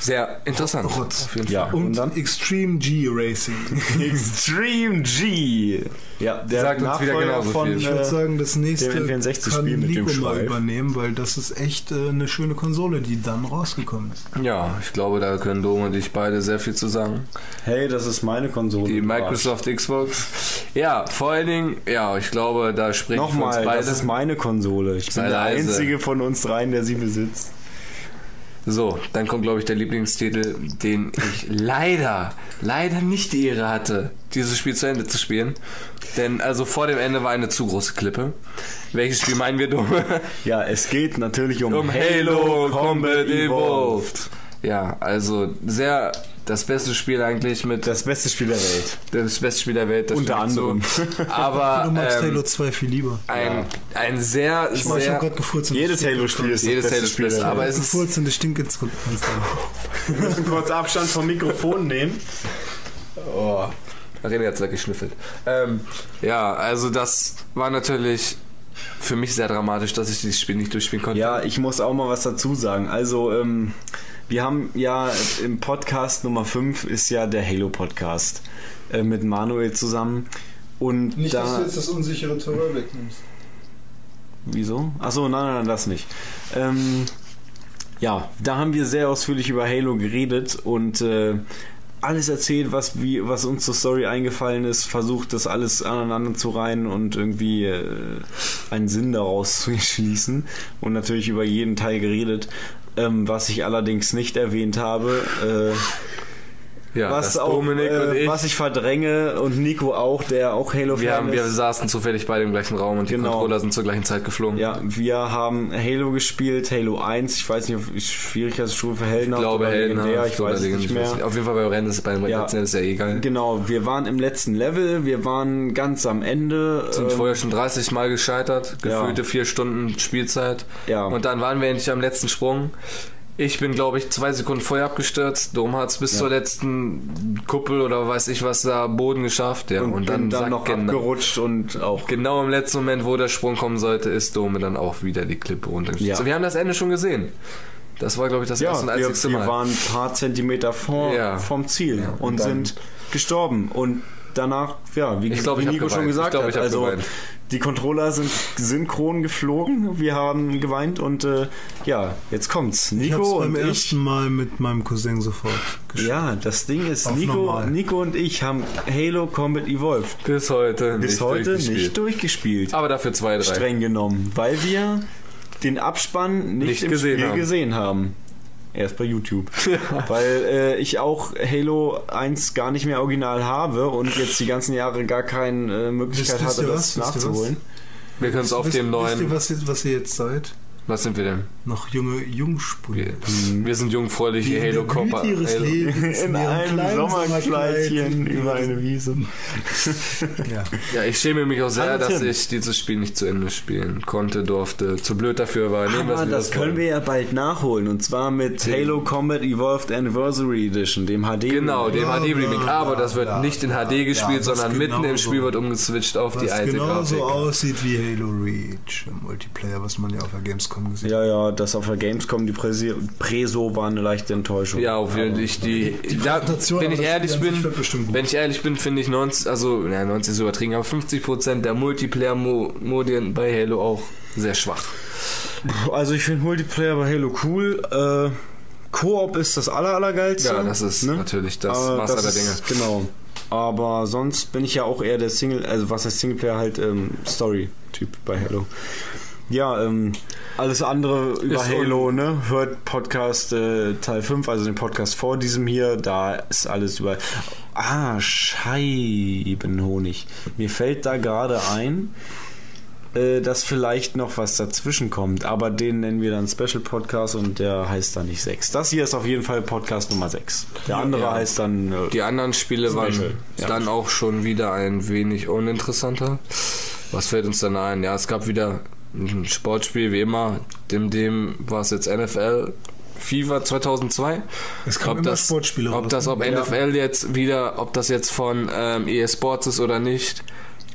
Sehr 0.00 0.40
interessant. 0.46 0.96
Rotz. 0.96 1.24
Auf 1.26 1.36
jeden 1.36 1.52
Ja. 1.52 1.66
Fall. 1.66 1.74
Und 1.74 1.86
Und, 1.86 1.96
dann? 1.96 2.16
Extreme 2.16 2.78
G 2.78 3.06
Racing. 3.10 3.54
Extreme 4.00 5.02
G. 5.02 5.84
Ja, 6.18 6.38
der 6.42 6.60
Sagt 6.62 6.82
uns 6.82 7.00
wieder 7.00 7.12
Nachfolger 7.14 7.26
genauso 7.26 7.50
von, 7.50 7.68
viel. 7.68 7.76
Ich 7.78 7.86
äh, 7.86 7.90
würde 7.90 8.04
sagen, 8.04 8.38
das 8.38 8.56
nächste 8.56 8.88
der 8.90 9.18
N64 9.18 9.50
kann 9.50 9.60
Spiel 9.60 9.76
mit 9.78 9.94
dem 9.96 10.04
Nico 10.06 10.20
mal 10.20 10.34
Schweif. 10.34 10.46
übernehmen, 10.46 10.94
weil 10.94 11.12
das 11.12 11.38
ist 11.38 11.58
echt 11.58 11.92
äh, 11.92 12.08
eine 12.10 12.28
schöne 12.28 12.54
Konsole, 12.54 13.00
die 13.00 13.20
dann 13.22 13.44
rausgekommen 13.44 14.12
ist. 14.12 14.24
Ja, 14.42 14.74
ich 14.82 14.92
glaube, 14.92 15.20
da 15.20 15.36
können 15.38 15.62
Dom 15.62 15.82
und 15.82 15.94
ich 15.94 16.12
beide 16.12 16.42
sehr 16.42 16.58
viel 16.58 16.74
zu 16.74 16.88
sagen. 16.88 17.20
Hey, 17.64 17.88
das 17.88 18.06
ist 18.06 18.22
meine 18.22 18.48
Konsole. 18.48 18.92
Die 18.92 19.00
Microsoft 19.00 19.66
Xbox. 19.66 20.26
Ja, 20.74 21.06
vor 21.06 21.32
allen 21.32 21.46
Dingen, 21.46 21.76
ja, 21.86 22.16
ich 22.18 22.30
glaube, 22.30 22.74
da 22.74 22.92
sprechen 22.92 23.20
wir 23.20 23.24
uns 23.24 23.34
Nochmal, 23.34 23.64
beide. 23.64 23.78
das 23.78 23.90
ist 23.90 24.04
meine 24.04 24.36
Konsole. 24.36 24.96
Ich 24.96 25.06
bin 25.14 25.24
der 25.24 25.30
leise. 25.32 25.68
einzige 25.70 25.98
von 25.98 26.20
uns 26.20 26.42
dreien, 26.42 26.70
der 26.72 26.84
sie 26.84 26.94
besitzt. 26.96 27.50
So, 28.66 28.98
dann 29.12 29.26
kommt, 29.26 29.42
glaube 29.42 29.58
ich, 29.58 29.64
der 29.64 29.76
Lieblingstitel, 29.76 30.54
den 30.82 31.12
ich 31.16 31.46
leider, 31.48 32.34
leider 32.60 33.00
nicht 33.00 33.32
die 33.32 33.48
Ehre 33.48 33.68
hatte, 33.68 34.10
dieses 34.34 34.58
Spiel 34.58 34.74
zu 34.74 34.86
Ende 34.86 35.06
zu 35.06 35.18
spielen. 35.18 35.54
Denn 36.16 36.40
also 36.40 36.64
vor 36.64 36.86
dem 36.86 36.98
Ende 36.98 37.22
war 37.22 37.30
eine 37.30 37.48
zu 37.48 37.66
große 37.66 37.94
Klippe. 37.94 38.32
Welches 38.92 39.22
Spiel 39.22 39.36
meinen 39.36 39.58
wir, 39.58 39.68
Dome? 39.68 40.04
Ja, 40.44 40.62
es 40.62 40.90
geht 40.90 41.18
natürlich 41.18 41.64
um, 41.64 41.72
um 41.72 41.92
Halo 41.92 42.68
Combat 42.70 43.26
Evolved. 43.26 44.28
Ja, 44.62 44.96
also 45.00 45.54
sehr 45.66 46.12
das 46.50 46.64
beste 46.64 46.94
Spiel 46.94 47.22
eigentlich 47.22 47.64
mit 47.64 47.86
Das 47.86 48.02
beste 48.02 48.28
Spiel 48.28 48.48
der 48.48 48.56
Welt. 48.58 48.98
das 49.12 49.38
beste 49.38 49.60
Spiel 49.62 49.74
der 49.74 49.88
Welt. 49.88 50.10
das 50.10 50.18
Unter 50.18 50.34
ich 50.36 50.40
anderem. 50.40 50.82
Zu. 50.82 51.06
Aber 51.30 51.84
Du 51.86 51.92
magst 51.92 52.18
ähm, 52.18 52.24
Halo 52.24 52.42
2 52.42 52.72
viel 52.72 52.88
lieber. 52.90 53.18
ein, 53.28 53.64
ein 53.94 54.20
sehr, 54.20 54.70
Ich 54.74 54.84
habe 54.84 55.00
sehr 55.00 55.18
gerade 55.18 55.34
gefurzt. 55.36 55.70
und 55.70 55.76
Jedes 55.76 56.04
Halo-Spiel 56.04 56.50
ist 56.50 56.64
Jedes 56.64 56.84
das 56.84 56.90
beste 56.92 56.96
Halo-Spiel 56.96 57.08
Spiel 57.08 57.26
ist- 57.26 57.38
der 57.38 57.46
aber 57.46 57.66
es 57.66 57.76
ist 57.78 57.90
Gefurzt 57.92 58.18
und 58.18 58.24
das 58.26 58.34
stinkt 58.34 58.58
ins 58.58 58.76
Fenster. 58.76 59.28
Wir 60.08 60.16
müssen 60.28 60.44
kurz 60.46 60.70
Abstand 60.70 61.08
vom 61.08 61.26
Mikrofon 61.26 61.86
nehmen. 61.86 62.20
Oh, 63.34 63.64
René 64.24 64.46
hat's 64.46 64.60
weggeschnüffelt. 64.60 65.12
Ähm, 65.46 65.80
ja, 66.22 66.52
also 66.54 66.90
das 66.90 67.36
war 67.54 67.70
natürlich 67.70 68.36
für 69.00 69.16
mich 69.16 69.34
sehr 69.34 69.48
dramatisch, 69.48 69.92
dass 69.92 70.10
ich 70.10 70.20
dieses 70.20 70.40
Spiel 70.40 70.56
nicht 70.56 70.72
durchspielen 70.72 71.02
konnte. 71.04 71.20
Ja, 71.20 71.42
ich 71.42 71.58
muss 71.58 71.80
auch 71.80 71.92
mal 71.94 72.08
was 72.08 72.22
dazu 72.22 72.54
sagen. 72.54 72.88
Also, 72.88 73.32
ähm, 73.32 73.72
wir 74.30 74.44
haben 74.44 74.70
ja 74.74 75.10
im 75.44 75.58
Podcast 75.58 76.22
Nummer 76.22 76.44
5 76.44 76.84
ist 76.84 77.10
ja 77.10 77.26
der 77.26 77.44
Halo-Podcast 77.44 78.42
äh, 78.92 79.02
mit 79.02 79.24
Manuel 79.24 79.72
zusammen. 79.72 80.26
Und 80.78 81.16
da. 81.34 81.62
das 81.62 81.88
unsichere 81.88 82.38
Terror 82.38 82.72
wegnimmst. 82.72 83.18
Wieso? 84.46 84.92
Achso, 85.00 85.28
nein, 85.28 85.44
nein, 85.44 85.54
nein, 85.56 85.66
das 85.66 85.88
nicht. 85.88 86.06
Ähm, 86.54 87.06
ja, 87.98 88.30
da 88.40 88.56
haben 88.56 88.72
wir 88.72 88.86
sehr 88.86 89.08
ausführlich 89.08 89.50
über 89.50 89.68
Halo 89.68 89.96
geredet 89.96 90.56
und 90.62 91.00
äh, 91.00 91.34
alles 92.00 92.28
erzählt, 92.28 92.72
was, 92.72 93.02
wie, 93.02 93.26
was 93.26 93.44
uns 93.44 93.64
zur 93.64 93.74
Story 93.74 94.06
eingefallen 94.06 94.64
ist, 94.64 94.84
versucht 94.84 95.32
das 95.32 95.46
alles 95.46 95.82
aneinander 95.82 96.34
zu 96.34 96.50
reihen 96.50 96.86
und 96.86 97.16
irgendwie 97.16 97.64
äh, 97.64 97.84
einen 98.70 98.88
Sinn 98.88 99.12
daraus 99.12 99.60
zu 99.60 99.78
schließen 99.78 100.44
und 100.80 100.92
natürlich 100.92 101.28
über 101.28 101.44
jeden 101.44 101.76
Teil 101.76 102.00
geredet. 102.00 102.48
Ähm, 102.96 103.28
was 103.28 103.48
ich 103.48 103.64
allerdings 103.64 104.12
nicht 104.12 104.36
erwähnt 104.36 104.76
habe, 104.76 105.22
äh, 105.42 105.76
ja 106.94 107.10
was, 107.10 107.38
auch, 107.38 107.50
Dominik 107.50 107.90
äh, 107.90 107.98
und 108.00 108.14
ich, 108.16 108.28
was 108.28 108.44
ich 108.44 108.54
verdränge 108.56 109.40
und 109.40 109.58
Nico 109.58 109.94
auch, 109.94 110.22
der 110.24 110.54
auch 110.54 110.74
Halo-Fan 110.74 111.00
wir, 111.02 111.14
haben, 111.14 111.32
wir 111.32 111.44
ist. 111.44 111.56
saßen 111.56 111.88
zufällig 111.88 112.26
beide 112.26 112.44
im 112.44 112.50
gleichen 112.52 112.76
Raum 112.76 112.98
und 112.98 113.08
die 113.10 113.14
Genau. 113.14 113.30
Controller 113.32 113.60
sind 113.60 113.72
zur 113.72 113.84
gleichen 113.84 114.04
Zeit 114.04 114.24
geflogen. 114.24 114.58
Ja, 114.58 114.78
wir 114.82 115.16
haben 115.16 115.72
Halo 115.72 116.10
gespielt, 116.12 116.70
Halo 116.70 116.98
1, 116.98 117.36
ich 117.36 117.48
weiß 117.48 117.68
nicht, 117.68 117.76
ob 117.78 117.94
ich 117.94 118.34
Heldenhaft 118.34 119.40
glaube, 119.42 119.64
oder 119.64 119.72
Heldenhaft 119.72 120.08
legendär, 120.08 120.26
ich 120.26 120.40
weiß 120.40 120.60
es 120.60 120.66
nicht 120.76 120.90
mehr. 120.90 121.26
Auf 121.26 121.34
jeden 121.34 121.44
Fall 121.46 121.54
beim 121.54 121.68
Rennen 121.68 121.88
ist 121.88 122.02
beim 122.02 122.26
Ja. 122.26 122.42
letzten 122.42 122.62
ist 122.62 122.74
ja 122.74 122.80
eh 122.80 122.92
egal. 122.92 123.20
Genau, 123.20 123.68
wir 123.68 123.86
waren 123.86 124.06
im 124.06 124.18
letzten 124.18 124.54
Level, 124.54 125.04
wir 125.04 125.24
waren 125.24 125.74
ganz 125.74 126.06
am 126.06 126.22
Ende. 126.22 126.86
sind 126.90 127.10
ähm, 127.10 127.16
vorher 127.16 127.34
schon 127.34 127.50
30 127.50 127.90
Mal 127.92 128.08
gescheitert, 128.08 128.76
Ja. 128.84 129.00
gefühlte 129.00 129.24
vier 129.24 129.44
Stunden 129.44 129.98
Spielzeit. 129.98 130.64
Ja. 130.86 131.04
Und 131.06 131.24
dann 131.24 131.40
waren 131.40 131.60
wir 131.60 131.68
endlich 131.68 131.90
am 131.90 132.00
letzten 132.00 132.28
Sprung. 132.28 132.70
Ich 133.42 133.58
bin, 133.58 133.72
glaube 133.72 133.96
ich, 133.96 134.10
zwei 134.10 134.32
Sekunden 134.32 134.60
vorher 134.62 134.84
abgestürzt. 134.84 135.56
Dom 135.56 135.74
hat 135.74 135.88
es 135.88 135.96
bis 135.96 136.18
zur 136.18 136.28
letzten 136.28 137.40
Kuppel 137.46 137.80
oder 137.80 138.06
weiß 138.06 138.28
ich 138.28 138.42
was 138.42 138.60
da 138.60 138.86
Boden 138.86 139.22
geschafft. 139.22 139.70
Ja. 139.70 139.80
und, 139.80 139.94
Und, 139.94 140.08
dann, 140.10 140.28
dann, 140.28 140.50
noch 140.50 140.64
genau, 140.64 140.92
abgerutscht 140.92 141.38
und 141.38 141.80
auch. 141.80 142.06
genau 142.06 142.42
im 142.44 142.50
letzten 142.50 142.78
Moment, 142.78 143.06
wo 143.06 143.16
der 143.16 143.28
Sprung 143.28 143.56
kommen 143.56 143.78
sollte, 143.78 144.10
ist 144.10 144.36
Dome 144.36 144.58
dann 144.58 144.76
auch 144.76 145.02
wieder 145.02 145.24
die 145.24 145.36
Klippe 145.40 145.70
runtergestürzt. 145.70 146.06
Ja. 146.10 146.16
So, 146.16 146.26
wir 146.26 146.34
haben 146.34 146.42
das 146.42 146.54
Ende 146.54 146.74
schon 146.74 146.90
gesehen. 146.90 147.32
Das 147.98 148.18
war, 148.18 148.28
glaube 148.28 148.44
ich, 148.44 148.50
das 148.50 148.60
Ja, 148.60 148.72
erste 148.72 148.82
und 148.82 148.88
wir, 148.88 149.06
einzigste 149.06 149.30
wir 149.30 149.38
Mal. 149.38 149.48
waren 149.48 149.68
ein 149.70 149.78
paar 149.90 150.12
Zentimeter 150.12 150.74
vor, 150.74 151.14
Ja. 151.14 151.38
vom 151.38 151.66
Ziel 151.66 152.06
und, 152.18 152.32
und 152.32 152.40
sind 152.42 152.74
gestorben. 153.10 153.70
Und 153.72 154.02
danach, 154.34 154.76
ja, 154.94 155.22
wie, 155.22 155.32
Ich 155.32 155.42
glaub, 155.42 155.58
wie 155.58 155.64
ich 155.64 155.70
Nico 155.70 155.88
schon 155.88 156.06
gesagt 156.06 156.28
Ich 156.28 156.30
glaub, 156.32 156.44
hat, 156.44 156.50
ich 156.54 156.60
also 156.60 156.82
geweint. 156.82 157.04
die 157.50 157.58
Controller 157.58 158.12
sind 158.12 158.30
synchron 158.56 159.22
geflogen, 159.22 159.98
wir 160.00 160.14
haben 160.14 160.60
geweint 160.60 160.98
und 160.98 161.24
äh, 161.24 161.46
ja, 161.84 162.14
jetzt 162.30 162.48
kommt's. 162.48 162.92
Ich 162.92 162.98
Nico 162.98 163.38
beim 163.40 163.54
und 163.54 163.60
ich 163.60 163.66
ersten 163.68 163.98
Mal 163.98 164.30
mit 164.30 164.60
meinem 164.60 164.84
Cousin 164.84 165.20
sofort 165.20 165.52
gespielt. 165.88 166.08
Ja, 166.10 166.36
das 166.36 166.66
Ding 166.66 166.86
ist, 166.90 167.10
Nico. 167.16 167.60
Nico 167.66 168.00
und 168.02 168.14
ich 168.16 168.42
haben 168.42 168.62
Halo 168.86 169.26
Combat 169.26 169.66
Evolved 169.66 170.22
bis 170.24 170.50
heute 170.50 170.98
bis 170.98 171.12
nicht 171.12 171.20
heute 171.20 171.44
durchgespielt. 171.44 171.78
nicht 171.78 171.96
durchgespielt. 171.98 172.74
Aber 172.74 172.88
dafür 172.88 173.12
zwei, 173.12 173.36
drei. 173.36 173.42
Streng 173.44 173.80
genommen, 173.80 174.30
weil 174.34 174.62
wir 174.62 175.00
den 175.62 175.78
Abspann 175.78 176.58
nicht, 176.58 176.68
Nicht 176.68 176.82
im 176.84 176.90
gesehen 176.90 177.18
Spiel 177.18 177.28
haben. 177.30 177.36
gesehen 177.38 177.74
haben. 177.74 178.16
Erst 178.72 178.96
bei 178.96 179.04
YouTube. 179.04 179.50
Weil 180.08 180.44
äh, 180.44 180.76
ich 180.76 180.98
auch 180.98 181.32
Halo 181.34 182.00
1 182.06 182.54
gar 182.54 182.70
nicht 182.70 182.86
mehr 182.86 183.00
original 183.00 183.42
habe 183.44 183.88
und 183.88 184.16
jetzt 184.16 184.38
die 184.38 184.46
ganzen 184.46 184.74
Jahre 184.74 185.04
gar 185.06 185.22
keine 185.24 185.88
äh, 185.88 185.90
Möglichkeit 185.90 186.36
Wisst- 186.40 186.46
wisst 186.46 186.58
hatte, 186.58 186.68
ihr 186.68 186.72
das 186.72 186.76
was? 186.76 186.96
Wisst 186.96 187.16
nachzuholen. 187.16 187.56
Wir 188.20 188.30
können 188.30 188.44
es 188.44 188.52
auf 188.52 188.66
Wisst- 188.66 188.76
dem 188.76 188.90
neuen. 188.90 189.18
Wisst 189.30 189.50
ihr, 189.50 189.56
was 189.56 189.62
ihr, 189.62 189.68
was 189.68 189.84
ihr 189.84 189.92
jetzt 189.92 190.14
seid? 190.14 190.52
Was 190.90 191.04
sind 191.04 191.16
wir 191.16 191.22
denn? 191.22 191.44
Noch 191.66 191.86
junge 191.88 192.24
Jungspunde. 192.24 193.14
Wir, 193.28 193.64
wir 193.66 193.74
sind 193.76 193.92
jungfräuliche 193.92 194.60
Halo 194.60 194.82
Copper. 194.84 195.22
ihres 195.24 195.54
Halo. 195.54 195.64
Lebens 195.64 196.22
In 196.22 196.34
einem 196.34 196.74
kleinen 196.74 196.96
Sommerkleidchen 196.96 198.12
Sommerkleid. 198.12 198.28
über 198.34 198.54
eine 198.54 198.82
Wiese. 198.82 199.16
Ja. 200.50 200.64
Ja, 200.94 201.04
ich 201.04 201.18
schäme 201.18 201.46
mich 201.46 201.62
auch 201.62 201.68
sehr, 201.68 201.84
Hallo, 201.90 201.98
dass 202.08 202.20
ich 202.22 202.48
dieses 202.48 202.76
Spiel 202.76 202.96
nicht 202.98 203.16
zu 203.16 203.26
Ende 203.26 203.50
spielen 203.50 204.02
konnte, 204.04 204.42
durfte. 204.42 204.96
Zu 204.96 205.16
blöd 205.16 205.38
dafür 205.38 205.70
war. 205.70 205.88
Nehmen 205.88 206.08
wir 206.08 206.14
es 206.14 206.20
Aber 206.22 206.26
wie 206.28 206.32
das 206.32 206.50
können 206.50 206.76
wir 206.76 206.86
ja 206.86 206.98
bald 207.00 207.32
nachholen 207.32 207.86
und 207.86 208.02
zwar 208.02 208.30
mit 208.32 208.66
Halo 208.66 209.02
Combat 209.02 209.42
Evolved 209.42 209.92
Anniversary 209.92 210.66
Edition, 210.66 211.06
dem 211.06 211.22
HD. 211.24 211.50
Genau, 211.50 211.88
dem 211.90 212.02
Bla, 212.04 212.18
HD 212.20 212.34
Remake. 212.34 212.68
Aber 212.70 212.96
das 212.96 213.14
wird 213.14 213.26
bla, 213.26 213.40
nicht 213.40 213.62
in 213.62 213.70
HD 213.70 214.04
gespielt, 214.06 214.38
ja, 214.38 214.42
sondern 214.42 214.76
mitten 214.76 214.94
im 214.96 215.02
genauso- 215.02 215.22
Spiel 215.28 215.42
wird 215.42 215.54
umgeswitcht 215.54 216.16
auf 216.16 216.36
die 216.36 216.46
Was 216.46 216.52
alte 216.52 216.72
genauso 216.72 217.16
Grafik. 217.16 217.32
aussieht 217.34 217.84
wie 217.84 217.96
Halo 217.98 218.28
Reach 218.42 219.06
im 219.06 219.20
Multiplayer, 219.22 219.82
was 219.82 219.98
man 219.98 220.10
ja 220.12 220.20
auf 220.20 220.30
der 220.32 220.40
Gamescom 220.40 220.79
Gamescom 220.84 220.92
gesehen. 220.92 221.10
Ja, 221.10 221.24
ja, 221.24 221.52
das 221.52 221.74
auf 221.74 221.86
der 221.86 221.96
Gamescom, 221.96 222.46
die 222.46 222.52
Präsi 222.52 222.94
Preso 223.18 223.74
war 223.76 223.88
eine 223.88 224.00
leichte 224.00 224.32
Enttäuschung. 224.34 224.80
Ja, 224.80 224.96
auf 224.96 225.16
jeden 225.16 225.34
Fall. 225.34 225.44
Ich, 225.44 225.60
die, 225.60 225.96
da, 226.24 226.40
wenn 226.78 226.92
ich 226.92 227.00
ehrlich 227.00 227.38
bin, 227.40 227.62
wird 227.62 227.76
bestimmt 227.76 228.06
gut. 228.06 228.14
wenn 228.14 228.24
ich 228.24 228.34
ehrlich 228.34 228.62
bin, 228.62 228.76
finde 228.76 229.00
ich 229.02 229.08
90, 229.08 229.48
also, 229.48 229.86
ja, 229.86 230.04
90 230.04 230.32
ist 230.32 230.38
übertrieben, 230.40 230.74
aber 230.74 230.84
50% 230.84 231.62
der 231.62 231.74
Multiplayer-Modien 231.74 233.34
bei 233.34 233.52
Halo 233.60 233.80
auch 233.80 234.02
sehr 234.36 234.54
schwach. 234.54 234.84
Also 235.92 236.14
ich 236.14 236.22
finde 236.24 236.42
Multiplayer 236.42 236.96
bei 236.96 237.12
Halo 237.12 237.34
cool. 237.44 237.82
Äh, 237.90 238.30
Koop 238.92 239.36
ist 239.36 239.56
das 239.56 239.68
aller, 239.68 239.94
allergeilste. 239.94 240.48
Ja, 240.48 240.62
das 240.62 240.80
ist 240.80 241.04
natürlich 241.04 241.58
das 241.58 241.76
Aber 241.76 241.96
Maß 241.98 242.10
aller 242.12 242.32
Dinge. 242.32 242.50
ist- 242.50 242.66
Genau. 242.66 243.06
Aber 243.50 244.06
sonst 244.06 244.52
bin 244.52 244.64
ich 244.64 244.74
ja 244.76 244.84
auch 244.84 245.02
eher 245.02 245.18
der 245.18 245.28
Single, 245.30 245.66
also 245.66 245.90
was 245.90 246.04
heißt 246.06 246.20
Singleplayer 246.20 246.56
halt 246.56 246.78
ähm, 246.78 247.10
Story-Typ 247.26 248.08
bei 248.24 248.38
Halo. 248.40 248.60
Ja, 248.60 248.66
ähm, 249.52 250.12
alles 250.56 250.80
andere 250.82 251.32
über 251.42 251.56
Ist 251.56 251.68
Halo, 251.68 252.12
ne? 252.12 252.42
Hört 252.48 252.84
Podcast 252.84 253.52
äh, 253.52 253.94
Teil 253.94 254.22
5, 254.22 254.48
also 254.48 254.64
den 254.64 254.74
Podcast 254.76 255.14
vor 255.16 255.36
diesem 255.36 255.66
hier, 255.66 255.96
da 255.96 256.34
ist 256.36 256.66
alles 256.68 257.00
über. 257.00 257.18
Ah, 257.74 258.20
Scheibenhonig. 259.10 260.26
Mir 260.56 260.70
fällt 260.70 261.04
da 261.06 261.16
gerade 261.16 261.60
ein, 261.72 262.14
äh, 263.14 263.40
dass 263.40 263.64
vielleicht 263.64 264.16
noch 264.16 264.36
was 264.38 264.56
dazwischen 264.56 265.10
kommt, 265.10 265.44
aber 265.44 265.70
den 265.70 265.98
nennen 266.00 266.20
wir 266.22 266.30
dann 266.30 266.46
Special 266.46 266.80
Podcast 266.80 267.34
und 267.34 267.58
der 267.58 267.88
heißt 267.88 268.14
dann 268.16 268.26
nicht 268.26 268.42
6. 268.42 268.70
Das 268.70 268.90
hier 268.90 269.02
ist 269.04 269.14
auf 269.14 269.26
jeden 269.26 269.42
Fall 269.42 269.62
Podcast 269.62 270.10
Nummer 270.12 270.28
6. 270.28 270.66
Der 270.86 270.98
andere 270.98 271.22
Ja. 271.22 271.32
heißt 271.32 271.58
dann. 271.58 271.92
Äh, 271.92 272.08
Die 272.12 272.22
anderen 272.22 272.52
Spiele 272.52 272.94
waren 272.94 273.12
Special, 273.12 273.32
ja. 273.56 273.66
dann 273.66 273.88
auch 273.88 274.08
schon 274.10 274.44
wieder 274.44 274.72
ein 274.72 275.08
wenig 275.08 275.48
uninteressanter. 275.48 276.38
Was 277.12 277.26
fällt 277.28 277.46
uns 277.46 277.58
dann 277.58 277.76
ein? 277.76 278.04
Ja, 278.04 278.14
es 278.14 278.28
gab 278.28 278.46
wieder 278.46 278.78
ein 279.14 279.44
Sportspiel 279.46 280.12
wie 280.12 280.20
immer. 280.20 280.60
Dem, 280.90 281.10
dem 281.10 281.56
war 281.58 281.80
es 281.80 281.90
jetzt 281.90 282.06
NFL. 282.06 282.72
FIFA 283.18 283.64
2002. 283.64 284.42
Es 284.86 284.98
kamen 284.98 285.22
immer 285.22 285.36
Sportspiele 285.36 285.90
Ob 285.92 286.04
raus, 286.04 286.10
das, 286.10 286.28
ob 286.28 286.38
ne? 286.38 286.52
NFL 286.52 286.94
jetzt 286.94 287.34
wieder, 287.34 287.78
ob 287.78 287.92
das 287.92 288.08
jetzt 288.08 288.30
von 288.30 288.70
ähm, 288.72 289.08
EA 289.08 289.28
Sports 289.28 289.66
ist 289.66 289.80
oder 289.80 289.98
nicht, 289.98 290.42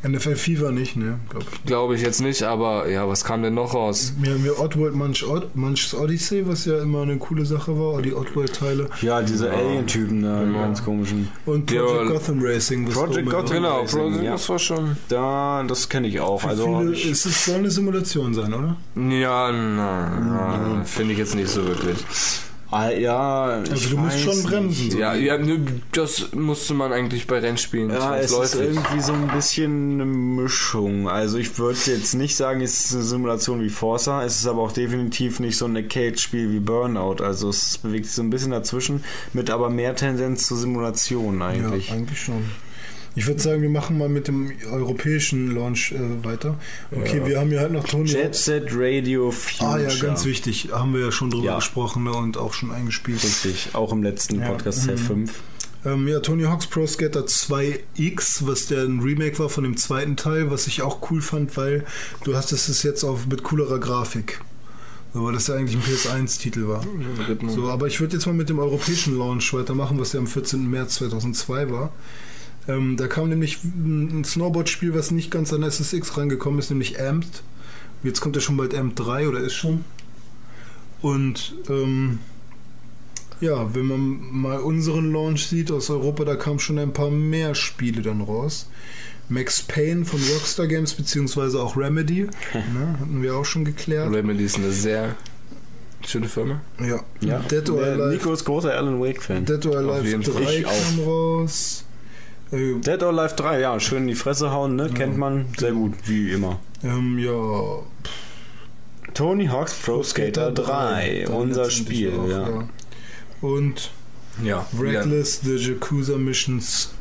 NFL 0.07 0.35
Fever 0.35 0.71
nicht, 0.71 0.95
ne, 0.95 1.19
glaube 1.29 1.45
ich. 1.51 1.63
glaube 1.65 1.95
ich 1.95 2.01
jetzt 2.01 2.21
nicht, 2.21 2.43
aber 2.43 2.87
ja, 2.89 3.07
was 3.07 3.23
kam 3.23 3.41
denn 3.43 3.53
noch 3.53 3.73
raus? 3.73 4.13
Wir 4.19 4.33
haben 4.33 4.45
ja 4.45 4.51
Oddworld 4.57 4.95
Munch, 4.95 5.23
Odd, 5.27 5.47
Munch's 5.55 5.93
Odyssey, 5.93 6.47
was 6.47 6.65
ja 6.65 6.81
immer 6.81 7.01
eine 7.03 7.17
coole 7.17 7.45
Sache 7.45 7.77
war, 7.79 8.01
die 8.01 8.13
Oddworld-Teile. 8.13 8.89
ja, 9.01 9.21
diese 9.21 9.49
Alien-Typen, 9.51 10.21
ne, 10.21 10.45
die 10.47 10.53
ganz 10.53 10.83
komischen. 10.83 11.29
Und 11.45 11.71
Ja, 11.71 11.81
Project 11.83 12.11
Gotham 12.11 12.39
Racing. 12.41 12.87
was 12.87 12.93
Project 12.95 13.29
Gotham 13.29 13.55
Genau, 13.55 13.79
Racing, 13.81 13.99
Pro, 13.99 14.21
ja. 14.21 14.31
das 14.33 14.49
war 14.49 14.59
schon. 14.59 14.97
Da, 15.09 15.63
das 15.67 15.89
kenne 15.89 16.07
ich 16.07 16.19
auch. 16.19 16.41
Für 16.41 16.49
Also 16.49 16.79
viele, 16.79 16.93
ich, 16.93 17.05
es 17.09 17.25
ist, 17.25 17.45
soll 17.45 17.55
eine 17.55 17.71
Simulation 17.71 18.33
sein, 18.33 18.53
oder? 18.53 18.75
Ja, 18.95 19.51
na, 19.51 20.81
finde 20.85 21.13
ich 21.13 21.19
jetzt 21.19 21.35
nicht 21.35 21.49
so 21.49 21.65
wirklich. 21.65 21.97
Ah, 22.75 22.89
ja, 22.91 23.63
ich 23.63 23.71
Also 23.71 23.89
du 23.89 23.97
musst 23.97 24.19
schon 24.19 24.35
nicht. 24.35 24.47
bremsen. 24.47 24.91
So. 24.91 24.97
Ja, 24.97 25.13
ja, 25.15 25.37
das 25.91 26.33
musste 26.33 26.73
man 26.73 26.93
eigentlich 26.93 27.27
bei 27.27 27.39
Rennspielen. 27.39 27.89
Ja, 27.89 28.17
es 28.17 28.25
ist 28.25 28.35
zwangsläufig. 28.35 28.75
irgendwie 28.75 29.01
so 29.01 29.13
ein 29.13 29.27
bisschen 29.27 29.93
eine 29.93 30.05
Mischung. 30.05 31.09
Also 31.09 31.37
ich 31.37 31.57
würde 31.57 31.79
jetzt 31.85 32.13
nicht 32.13 32.35
sagen, 32.35 32.61
es 32.61 32.85
ist 32.85 32.93
eine 32.93 33.03
Simulation 33.03 33.61
wie 33.61 33.69
Forza, 33.69 34.23
es 34.23 34.39
ist 34.39 34.47
aber 34.47 34.61
auch 34.61 34.71
definitiv 34.71 35.39
nicht 35.39 35.57
so 35.57 35.65
ein 35.65 35.75
Arcade-Spiel 35.75 36.51
wie 36.51 36.59
Burnout. 36.59 37.23
Also 37.23 37.49
es 37.49 37.77
bewegt 37.77 38.05
sich 38.05 38.15
so 38.15 38.23
ein 38.23 38.29
bisschen 38.29 38.51
dazwischen, 38.51 39.03
mit 39.33 39.49
aber 39.49 39.69
mehr 39.69 39.95
Tendenz 39.95 40.47
zur 40.47 40.57
Simulation 40.57 41.41
eigentlich. 41.41 41.89
Ja, 41.89 41.95
eigentlich 41.95 42.21
schon. 42.21 42.43
Ich 43.17 43.27
würde 43.27 43.41
sagen, 43.41 43.61
wir 43.61 43.69
machen 43.69 43.97
mal 43.97 44.09
mit 44.09 44.27
dem 44.27 44.51
europäischen 44.69 45.55
Launch 45.55 45.93
äh, 45.93 46.23
weiter. 46.25 46.57
Okay, 46.91 47.21
wir 47.25 47.39
haben 47.39 47.51
ja 47.51 47.61
halt 47.61 47.71
noch 47.71 47.85
Tony 47.85 48.09
Jet. 48.09 48.35
Set 48.35 48.67
Radio 48.71 49.31
Future. 49.31 49.71
Ah 49.71 49.79
ja, 49.79 49.95
ganz 49.95 50.25
wichtig. 50.25 50.69
Haben 50.71 50.93
wir 50.93 51.01
ja 51.01 51.11
schon 51.11 51.29
drüber 51.29 51.45
Ja. 51.45 51.55
gesprochen 51.55 52.03
ne, 52.03 52.11
und 52.11 52.37
auch 52.37 52.53
schon 52.53 52.71
eingespielt. 52.71 53.23
Richtig, 53.23 53.69
auch 53.73 53.93
im 53.93 54.03
letzten 54.03 54.39
Ja. 54.41 54.49
Podcast 54.49 54.85
Teil 54.85 54.97
5. 54.97 55.31
Ähm, 55.85 56.07
ja, 56.07 56.19
Tony 56.19 56.43
Hawk's 56.43 56.67
Pro 56.67 56.85
Skater 56.87 57.21
2X, 57.21 58.47
was 58.47 58.65
der 58.67 58.83
ein 58.83 58.99
Remake 58.99 59.37
war 59.39 59.49
von 59.49 59.63
dem 59.63 59.77
zweiten 59.77 60.17
Teil, 60.17 60.51
was 60.51 60.67
ich 60.67 60.81
auch 60.81 61.09
cool 61.11 61.21
fand, 61.21 61.55
weil 61.57 61.85
du 62.23 62.35
hast 62.35 62.51
es 62.51 62.83
jetzt 62.83 63.03
auf 63.03 63.27
mit 63.27 63.43
coolerer 63.43 63.79
Grafik. 63.79 64.41
So, 65.13 65.23
weil 65.23 65.33
das 65.33 65.47
ja 65.47 65.55
eigentlich 65.55 65.77
ein 65.77 65.83
PS1-Titel 65.83 66.67
war. 66.67 66.83
So, 67.47 67.69
aber 67.69 67.87
ich 67.87 68.01
würde 68.01 68.17
jetzt 68.17 68.25
mal 68.25 68.33
mit 68.33 68.49
dem 68.49 68.59
europäischen 68.59 69.17
Launch 69.17 69.53
weitermachen, 69.53 69.97
was 69.99 70.11
ja 70.11 70.19
am 70.19 70.27
14. 70.27 70.69
März 70.69 70.95
2002 70.95 71.71
war. 71.71 71.93
Ähm, 72.67 72.97
da 72.97 73.07
kam 73.07 73.29
nämlich 73.29 73.63
ein 73.63 74.23
Snowboard-Spiel, 74.23 74.93
was 74.93 75.11
nicht 75.11 75.29
ganz 75.31 75.53
an 75.53 75.63
SSX 75.63 76.17
rangekommen 76.17 76.59
ist, 76.59 76.69
nämlich 76.69 76.99
Amped. 76.99 77.43
Jetzt 78.03 78.21
kommt 78.21 78.35
ja 78.35 78.41
schon 78.41 78.57
bald 78.57 78.73
Amped 78.73 78.99
3 78.99 79.27
oder 79.27 79.39
ist 79.39 79.53
schon. 79.53 79.83
Und 81.01 81.53
ähm, 81.69 82.19
ja, 83.41 83.73
wenn 83.75 83.85
man 83.85 84.19
mal 84.31 84.59
unseren 84.59 85.11
Launch 85.11 85.47
sieht 85.47 85.71
aus 85.71 85.89
Europa, 85.89 86.25
da 86.25 86.35
kamen 86.35 86.59
schon 86.59 86.79
ein 86.79 86.93
paar 86.93 87.11
mehr 87.11 87.53
Spiele 87.53 88.01
dann 88.01 88.21
raus. 88.21 88.67
Max 89.27 89.61
Payne 89.61 90.05
von 90.05 90.19
Rockstar 90.33 90.67
Games 90.67 90.93
beziehungsweise 90.93 91.59
auch 91.59 91.75
Remedy, 91.75 92.23
ne, 92.53 92.97
hatten 92.99 93.21
wir 93.21 93.35
auch 93.35 93.45
schon 93.45 93.65
geklärt. 93.65 94.13
Remedy 94.13 94.43
ist 94.45 94.57
eine 94.57 94.71
sehr 94.71 95.15
schöne 96.05 96.27
Firma. 96.27 96.61
Ja, 96.79 97.03
Ja. 97.21 97.39
Dead 97.39 97.67
or 97.69 97.83
Alive, 97.83 98.09
Nico 98.09 98.33
ist 98.33 98.45
großer 98.45 98.71
Alan 98.73 98.99
Wake-Fan. 98.99 99.45
Dead 99.45 99.65
or 99.65 99.77
Alive 99.77 100.07
jeden 100.07 100.21
3 100.21 100.31
Fall. 100.31 100.53
Ich 100.53 100.65
auch. 100.65 100.71
kam 100.71 100.99
raus. 101.05 101.85
Äh, 102.51 102.75
Dead 102.79 103.01
or 103.03 103.09
Alive 103.09 103.35
3, 103.35 103.59
ja, 103.59 103.79
schön 103.79 104.03
in 104.03 104.07
die 104.07 104.15
Fresse 104.15 104.51
hauen, 104.51 104.75
ne? 104.75 104.89
Kennt 104.93 105.17
man 105.17 105.45
sehr 105.57 105.71
gut, 105.71 105.93
wie 106.05 106.31
immer. 106.31 106.59
ähm, 106.83 107.17
ja, 107.19 107.33
Tony 109.13 109.47
Hawk's 109.47 109.73
Pro 109.73 110.03
Skater 110.03 110.51
3, 110.51 111.23
dann 111.27 111.33
unser 111.35 111.63
letztendlich 111.63 111.97
Spiel, 111.97 112.13
auch, 112.19 112.29
ja. 112.29 112.67
Und 113.41 113.91
Ja. 114.43 114.65
Reckless, 114.77 115.41
The 115.41 115.55
Yakuza 115.55 116.17
Missions, 116.17 116.93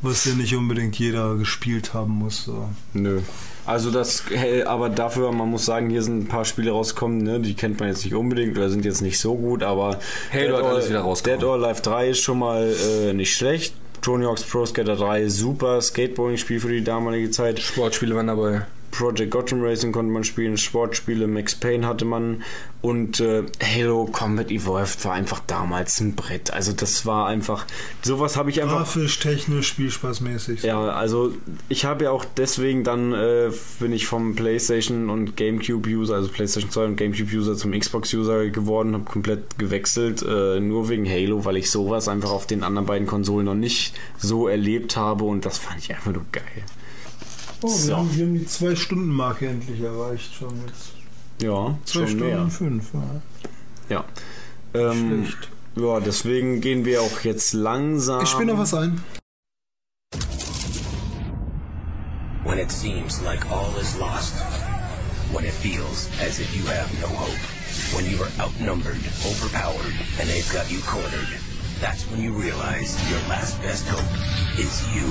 was 0.00 0.24
ja 0.24 0.32
nicht 0.34 0.54
unbedingt 0.56 0.98
jeder 0.98 1.34
gespielt 1.36 1.92
haben 1.92 2.12
muss. 2.12 2.44
So. 2.44 2.68
Nö. 2.94 3.20
Also 3.66 3.90
das, 3.90 4.22
hey, 4.32 4.62
aber 4.62 4.88
dafür, 4.88 5.30
man 5.32 5.48
muss 5.50 5.66
sagen, 5.66 5.90
hier 5.90 6.02
sind 6.02 6.20
ein 6.24 6.26
paar 6.28 6.46
Spiele 6.46 6.70
rausgekommen, 6.70 7.18
ne, 7.22 7.38
die 7.40 7.52
kennt 7.54 7.78
man 7.80 7.90
jetzt 7.90 8.02
nicht 8.04 8.14
unbedingt 8.14 8.56
oder 8.56 8.70
sind 8.70 8.86
jetzt 8.86 9.02
nicht 9.02 9.18
so 9.18 9.34
gut, 9.34 9.62
aber 9.62 9.98
Halo 10.32 10.56
hat 10.56 10.62
or- 10.62 10.70
alles 10.70 10.88
wieder 10.88 11.00
rausgehauen. 11.00 11.40
Dead 11.40 11.46
or 11.48 11.54
Alive 11.62 11.82
3 11.82 12.08
ist 12.08 12.20
schon 12.20 12.38
mal 12.38 12.72
äh, 12.72 13.12
nicht 13.12 13.34
schlecht. 13.36 13.74
Tony 14.08 14.24
Hawk's 14.24 14.42
Pro 14.42 14.64
Skater 14.64 14.96
3, 14.96 15.28
super 15.28 15.82
Skateboarding-Spiel 15.82 16.60
für 16.60 16.70
die 16.70 16.82
damalige 16.82 17.30
Zeit. 17.30 17.58
Sportspiele 17.60 18.14
waren 18.14 18.28
dabei. 18.28 18.62
Project 18.98 19.30
Gotham 19.30 19.62
Racing 19.62 19.92
konnte 19.92 20.10
man 20.10 20.24
spielen, 20.24 20.58
Sportspiele, 20.58 21.28
Max 21.28 21.54
Payne 21.54 21.86
hatte 21.86 22.04
man 22.04 22.42
und 22.82 23.20
äh, 23.20 23.44
Halo 23.62 24.06
Combat 24.06 24.50
Evolved 24.50 25.04
war 25.04 25.12
einfach 25.12 25.38
damals 25.46 26.00
ein 26.00 26.16
Brett. 26.16 26.52
Also 26.52 26.72
das 26.72 27.06
war 27.06 27.28
einfach, 27.28 27.64
sowas 28.02 28.36
habe 28.36 28.50
ich 28.50 28.60
einfach 28.60 28.78
Grafisch, 28.78 29.20
technisch, 29.20 29.68
spielspaßmäßig. 29.68 30.64
ja, 30.64 30.80
also 30.80 31.32
ich 31.68 31.84
habe 31.84 32.04
ja 32.04 32.10
auch 32.10 32.24
deswegen 32.24 32.82
dann 32.82 33.12
äh, 33.12 33.52
bin 33.78 33.92
ich 33.92 34.08
vom 34.08 34.34
PlayStation 34.34 35.10
und 35.10 35.36
GameCube 35.36 35.88
User, 35.88 36.16
also 36.16 36.28
PlayStation 36.28 36.72
2 36.72 36.84
und 36.86 36.96
GameCube 36.96 37.30
User 37.32 37.56
zum 37.56 37.78
Xbox 37.78 38.12
User 38.12 38.48
geworden, 38.50 38.94
habe 38.94 39.04
komplett 39.04 39.60
gewechselt, 39.60 40.24
äh, 40.28 40.58
nur 40.58 40.88
wegen 40.88 41.08
Halo, 41.08 41.44
weil 41.44 41.56
ich 41.56 41.70
sowas 41.70 42.08
einfach 42.08 42.32
auf 42.32 42.48
den 42.48 42.64
anderen 42.64 42.86
beiden 42.86 43.06
Konsolen 43.06 43.46
noch 43.46 43.54
nicht 43.54 43.94
so 44.18 44.48
erlebt 44.48 44.96
habe 44.96 45.22
und 45.22 45.46
das 45.46 45.58
fand 45.58 45.78
ich 45.78 45.94
einfach 45.94 46.12
nur 46.12 46.26
geil. 46.32 46.64
Oh, 47.62 47.66
wir, 47.68 47.74
So. 47.76 47.96
haben, 47.96 48.16
wir 48.16 48.24
haben 48.26 48.34
die 48.38 48.46
Zwei-Stunden-Marke 48.46 49.48
endlich 49.48 49.80
erreicht 49.80 50.34
schon 50.34 50.54
jetzt. 50.66 50.92
Ja, 51.42 51.76
Zwei 51.84 52.00
schon 52.00 52.08
Stunden 52.08 52.26
mehr. 52.26 52.48
fünf, 52.48 52.90
ja. 52.94 53.22
Ja. 53.88 54.04
Ähm, 54.74 55.26
Schlecht. 55.26 55.48
ja, 55.76 56.00
deswegen 56.00 56.60
gehen 56.60 56.84
wir 56.84 57.02
auch 57.02 57.20
jetzt 57.22 57.52
langsam. 57.54 58.22
Ich 58.22 58.28
spiele 58.28 58.52
noch 58.52 58.58
was 58.58 58.74
ein. 58.74 59.00
When 62.44 62.58
it 62.58 62.70
seems 62.70 63.20
like 63.22 63.44
all 63.50 63.74
is 63.80 63.96
lost. 63.98 64.34
When 65.32 65.44
it 65.44 65.52
feels 65.52 66.08
as 66.22 66.38
if 66.40 66.54
you 66.56 66.64
have 66.66 66.88
no 67.00 67.08
hope. 67.08 67.36
When 67.94 68.06
you 68.10 68.18
are 68.22 68.30
outnumbered, 68.40 68.96
overpowered, 69.26 69.94
and 70.18 70.28
they've 70.28 70.50
got 70.52 70.70
you 70.70 70.80
cornered. 70.80 71.28
That's 71.80 72.04
when 72.10 72.22
you 72.22 72.32
realize 72.32 72.96
your 73.10 73.20
last 73.28 73.60
best 73.62 73.86
hope 73.88 74.08
is 74.58 74.82
you. 74.94 75.04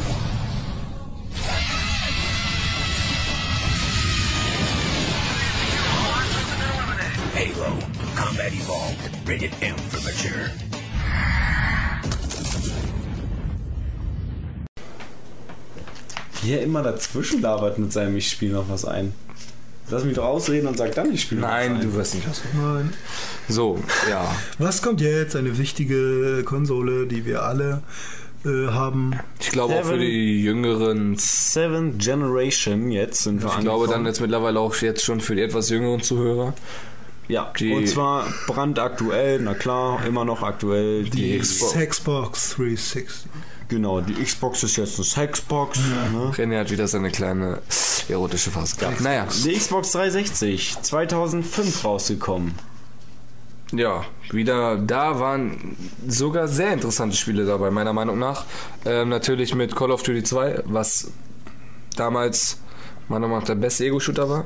Halo, 7.38 7.78
Combat 8.16 8.52
Evolved, 8.52 8.98
rated 9.28 9.52
M 9.62 9.76
for 9.92 10.02
mature. 10.04 10.50
Hier 16.42 16.62
immer 16.62 16.84
dazwischen 16.84 17.42
labert 17.42 17.78
mit 17.78 17.92
seinem 17.92 18.16
Ich 18.18 18.30
spiele 18.30 18.54
noch 18.54 18.70
was 18.70 18.86
ein. 18.86 19.14
Lass 19.90 20.04
mich 20.04 20.16
doch 20.16 20.26
ausreden 20.26 20.68
und 20.68 20.78
sag 20.78 20.96
dann, 20.96 21.14
ich 21.14 21.22
spiele 21.22 21.42
noch 21.42 21.48
Nein, 21.48 21.76
was 21.76 21.80
ein. 21.82 21.90
du 21.92 21.94
wirst 21.96 22.16
nicht 22.16 22.30
was. 22.30 22.42
Nein. 22.62 22.94
So, 23.48 23.80
ja. 24.10 24.36
Was 24.60 24.82
kommt 24.82 25.00
jetzt? 25.02 25.36
Eine 25.36 25.58
wichtige 25.58 26.44
Konsole, 26.44 27.08
die 27.08 27.26
wir 27.26 27.44
alle 27.44 27.82
äh, 28.46 28.68
haben. 28.70 29.18
Ich 29.40 29.50
glaube 29.52 29.76
auch 29.76 29.86
für 29.86 29.98
die 29.98 30.42
Jüngeren. 30.44 31.16
Seventh 31.18 32.00
Generation 32.04 32.92
jetzt 32.92 33.24
sind 33.24 33.42
wir 33.42 33.48
Ich 33.50 33.60
glaube 33.60 33.86
dann 33.86 33.96
angekommen. 33.96 34.06
jetzt 34.08 34.22
mittlerweile 34.22 34.60
auch 34.60 34.76
jetzt 34.76 35.04
schon 35.06 35.22
für 35.22 35.36
die 35.36 35.42
etwas 35.42 35.70
jüngeren 35.70 36.02
Zuhörer. 36.02 36.54
Ja, 37.28 37.52
Die- 37.60 37.74
und 37.74 37.88
zwar 37.88 38.26
brandaktuell, 38.48 39.40
na 39.42 39.54
klar, 39.54 40.06
immer 40.06 40.24
noch 40.26 40.44
aktuell. 40.44 41.04
Die 41.04 41.38
Xbox. 41.38 41.74
Xbox 41.76 42.50
360. 42.56 43.06
Genau, 43.70 44.00
die 44.00 44.14
Xbox 44.14 44.64
ist 44.64 44.78
jetzt 44.78 44.96
eine 44.96 45.04
Sexbox. 45.04 45.78
Ne? 46.14 46.32
René 46.36 46.60
hat 46.60 46.72
wieder 46.72 46.88
seine 46.88 47.12
kleine 47.12 47.62
erotische 48.08 48.50
Phase 48.50 48.78
gehabt. 48.78 49.02
Naja, 49.02 49.28
Die 49.44 49.52
Xbox 49.58 49.92
360, 49.92 50.78
2005 50.82 51.84
rausgekommen. 51.84 52.54
ja, 53.74 54.06
wieder 54.32 54.78
da 54.78 55.20
waren 55.20 55.76
sogar 56.08 56.48
sehr 56.48 56.72
interessante 56.72 57.18
Spiele 57.18 57.46
dabei, 57.46 57.70
meiner 57.70 57.92
Meinung 57.92 58.18
nach. 58.20 58.46
Ähm, 58.86 59.10
natürlich 59.10 59.54
mit 59.54 59.76
Call 59.76 59.92
of 59.92 60.02
Duty 60.04 60.24
2, 60.24 60.62
was 60.64 61.12
damals 61.98 62.60
meiner 63.10 63.28
Meinung 63.28 63.40
nach 63.40 63.48
der 63.48 63.56
beste 63.56 63.84
Ego-Shooter 63.86 64.30
war. 64.30 64.46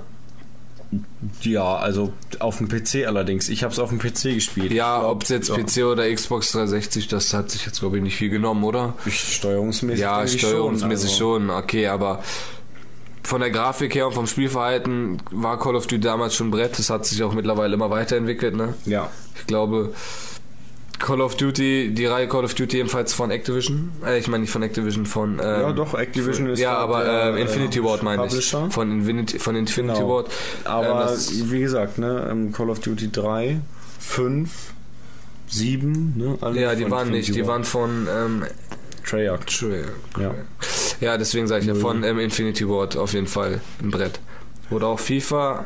Ja, 1.42 1.76
also 1.76 2.12
auf 2.40 2.58
dem 2.58 2.68
PC 2.68 3.08
allerdings. 3.08 3.48
Ich 3.48 3.64
habe 3.64 3.72
es 3.72 3.80
auf 3.80 3.90
dem 3.90 4.00
PC 4.00 4.36
gespielt. 4.36 4.72
Ja, 4.74 5.04
ob 5.04 5.24
es 5.24 5.30
jetzt 5.30 5.50
ja. 5.50 5.56
PC 5.56 5.86
oder 5.86 6.14
Xbox 6.14 6.52
360, 6.52 7.08
das 7.08 7.34
hat 7.34 7.50
sich 7.50 7.66
jetzt 7.66 7.80
glaube 7.80 7.98
ich 7.98 8.04
nicht 8.04 8.18
viel 8.18 8.30
genommen, 8.30 8.64
oder? 8.64 8.96
Steuerungsmäßig. 9.08 10.02
Ja, 10.02 10.28
steuerungsmäßig 10.28 11.12
schon. 11.12 11.48
schon, 11.48 11.50
okay, 11.50 11.88
aber 11.88 12.22
von 13.24 13.40
der 13.40 13.52
Grafik 13.52 13.96
her 13.96 14.08
und 14.08 14.14
vom 14.14 14.28
Spielverhalten 14.28 15.22
war 15.32 15.60
Call 15.60 15.76
of 15.76 15.88
Duty 15.88 16.02
damals 16.02 16.36
schon 16.36 16.52
Brett. 16.52 16.78
Das 16.78 16.90
hat 16.90 17.06
sich 17.06 17.24
auch 17.24 17.34
mittlerweile 17.34 17.76
immer 17.76 17.90
weiterentwickelt, 17.90 18.56
ne? 18.56 18.74
Also, 18.80 18.92
ja. 18.92 19.10
Ich 19.36 19.48
glaube, 19.48 19.94
Call 21.02 21.22
of 21.22 21.36
Duty, 21.36 21.94
die 21.94 22.06
Reihe 22.06 22.28
Call 22.28 22.44
of 22.46 22.54
Duty 22.54 22.80
ebenfalls 22.80 23.14
von 23.14 23.32
Activision. 23.32 23.92
Äh, 24.06 24.20
ich 24.20 24.28
meine 24.28 24.42
nicht 24.42 24.52
von 24.52 24.62
Activision, 24.64 25.06
von. 25.06 25.34
Ähm, 25.34 25.40
Ja, 25.40 25.72
doch, 25.74 25.94
Activision 25.96 26.48
ist 26.50 26.60
Ja, 26.60 26.74
da 26.74 26.78
aber 26.80 27.04
der, 27.04 27.36
äh, 27.36 27.42
Infinity 27.42 27.84
Ward 27.84 28.04
meine 28.04 28.26
ich. 28.28 28.50
Von 28.70 28.92
Infinity, 28.92 29.40
von 29.40 29.56
Infinity 29.56 30.00
Genau. 30.00 30.10
Ward. 30.18 30.32
Aber 30.64 31.12
Ähm, 31.12 31.52
wie 31.52 31.60
gesagt, 31.62 31.98
ne, 31.98 32.28
ähm, 32.30 32.52
Call 32.52 32.70
of 32.70 32.80
Duty 32.80 33.12
3, 33.12 33.60
5, 34.00 34.74
7, 35.48 36.14
ne? 36.18 36.38
alle 36.42 36.62
ja, 36.62 36.76
die 36.76 36.84
von 36.84 36.92
waren 36.92 37.08
Infinity 37.08 37.32
nicht, 37.32 37.36
die 37.36 37.42
Ward. 37.42 37.50
waren 37.50 37.64
von 37.64 38.08
ähm, 38.10 38.46
Treyarch. 39.06 39.66
Ja. 40.20 40.34
Ja, 41.02 41.18
deswegen 41.18 41.48
sage 41.48 41.62
ich 41.62 41.68
ja 41.68 41.76
von 41.76 42.04
ähm, 42.04 42.20
Infinity 42.20 42.68
Ward 42.70 42.96
auf 42.96 43.14
jeden 43.14 43.28
Fall 43.28 43.60
ein 43.82 43.90
Brett. 43.92 44.20
Oder 44.70 44.88
auch 44.88 45.00
FIFA 45.00 45.66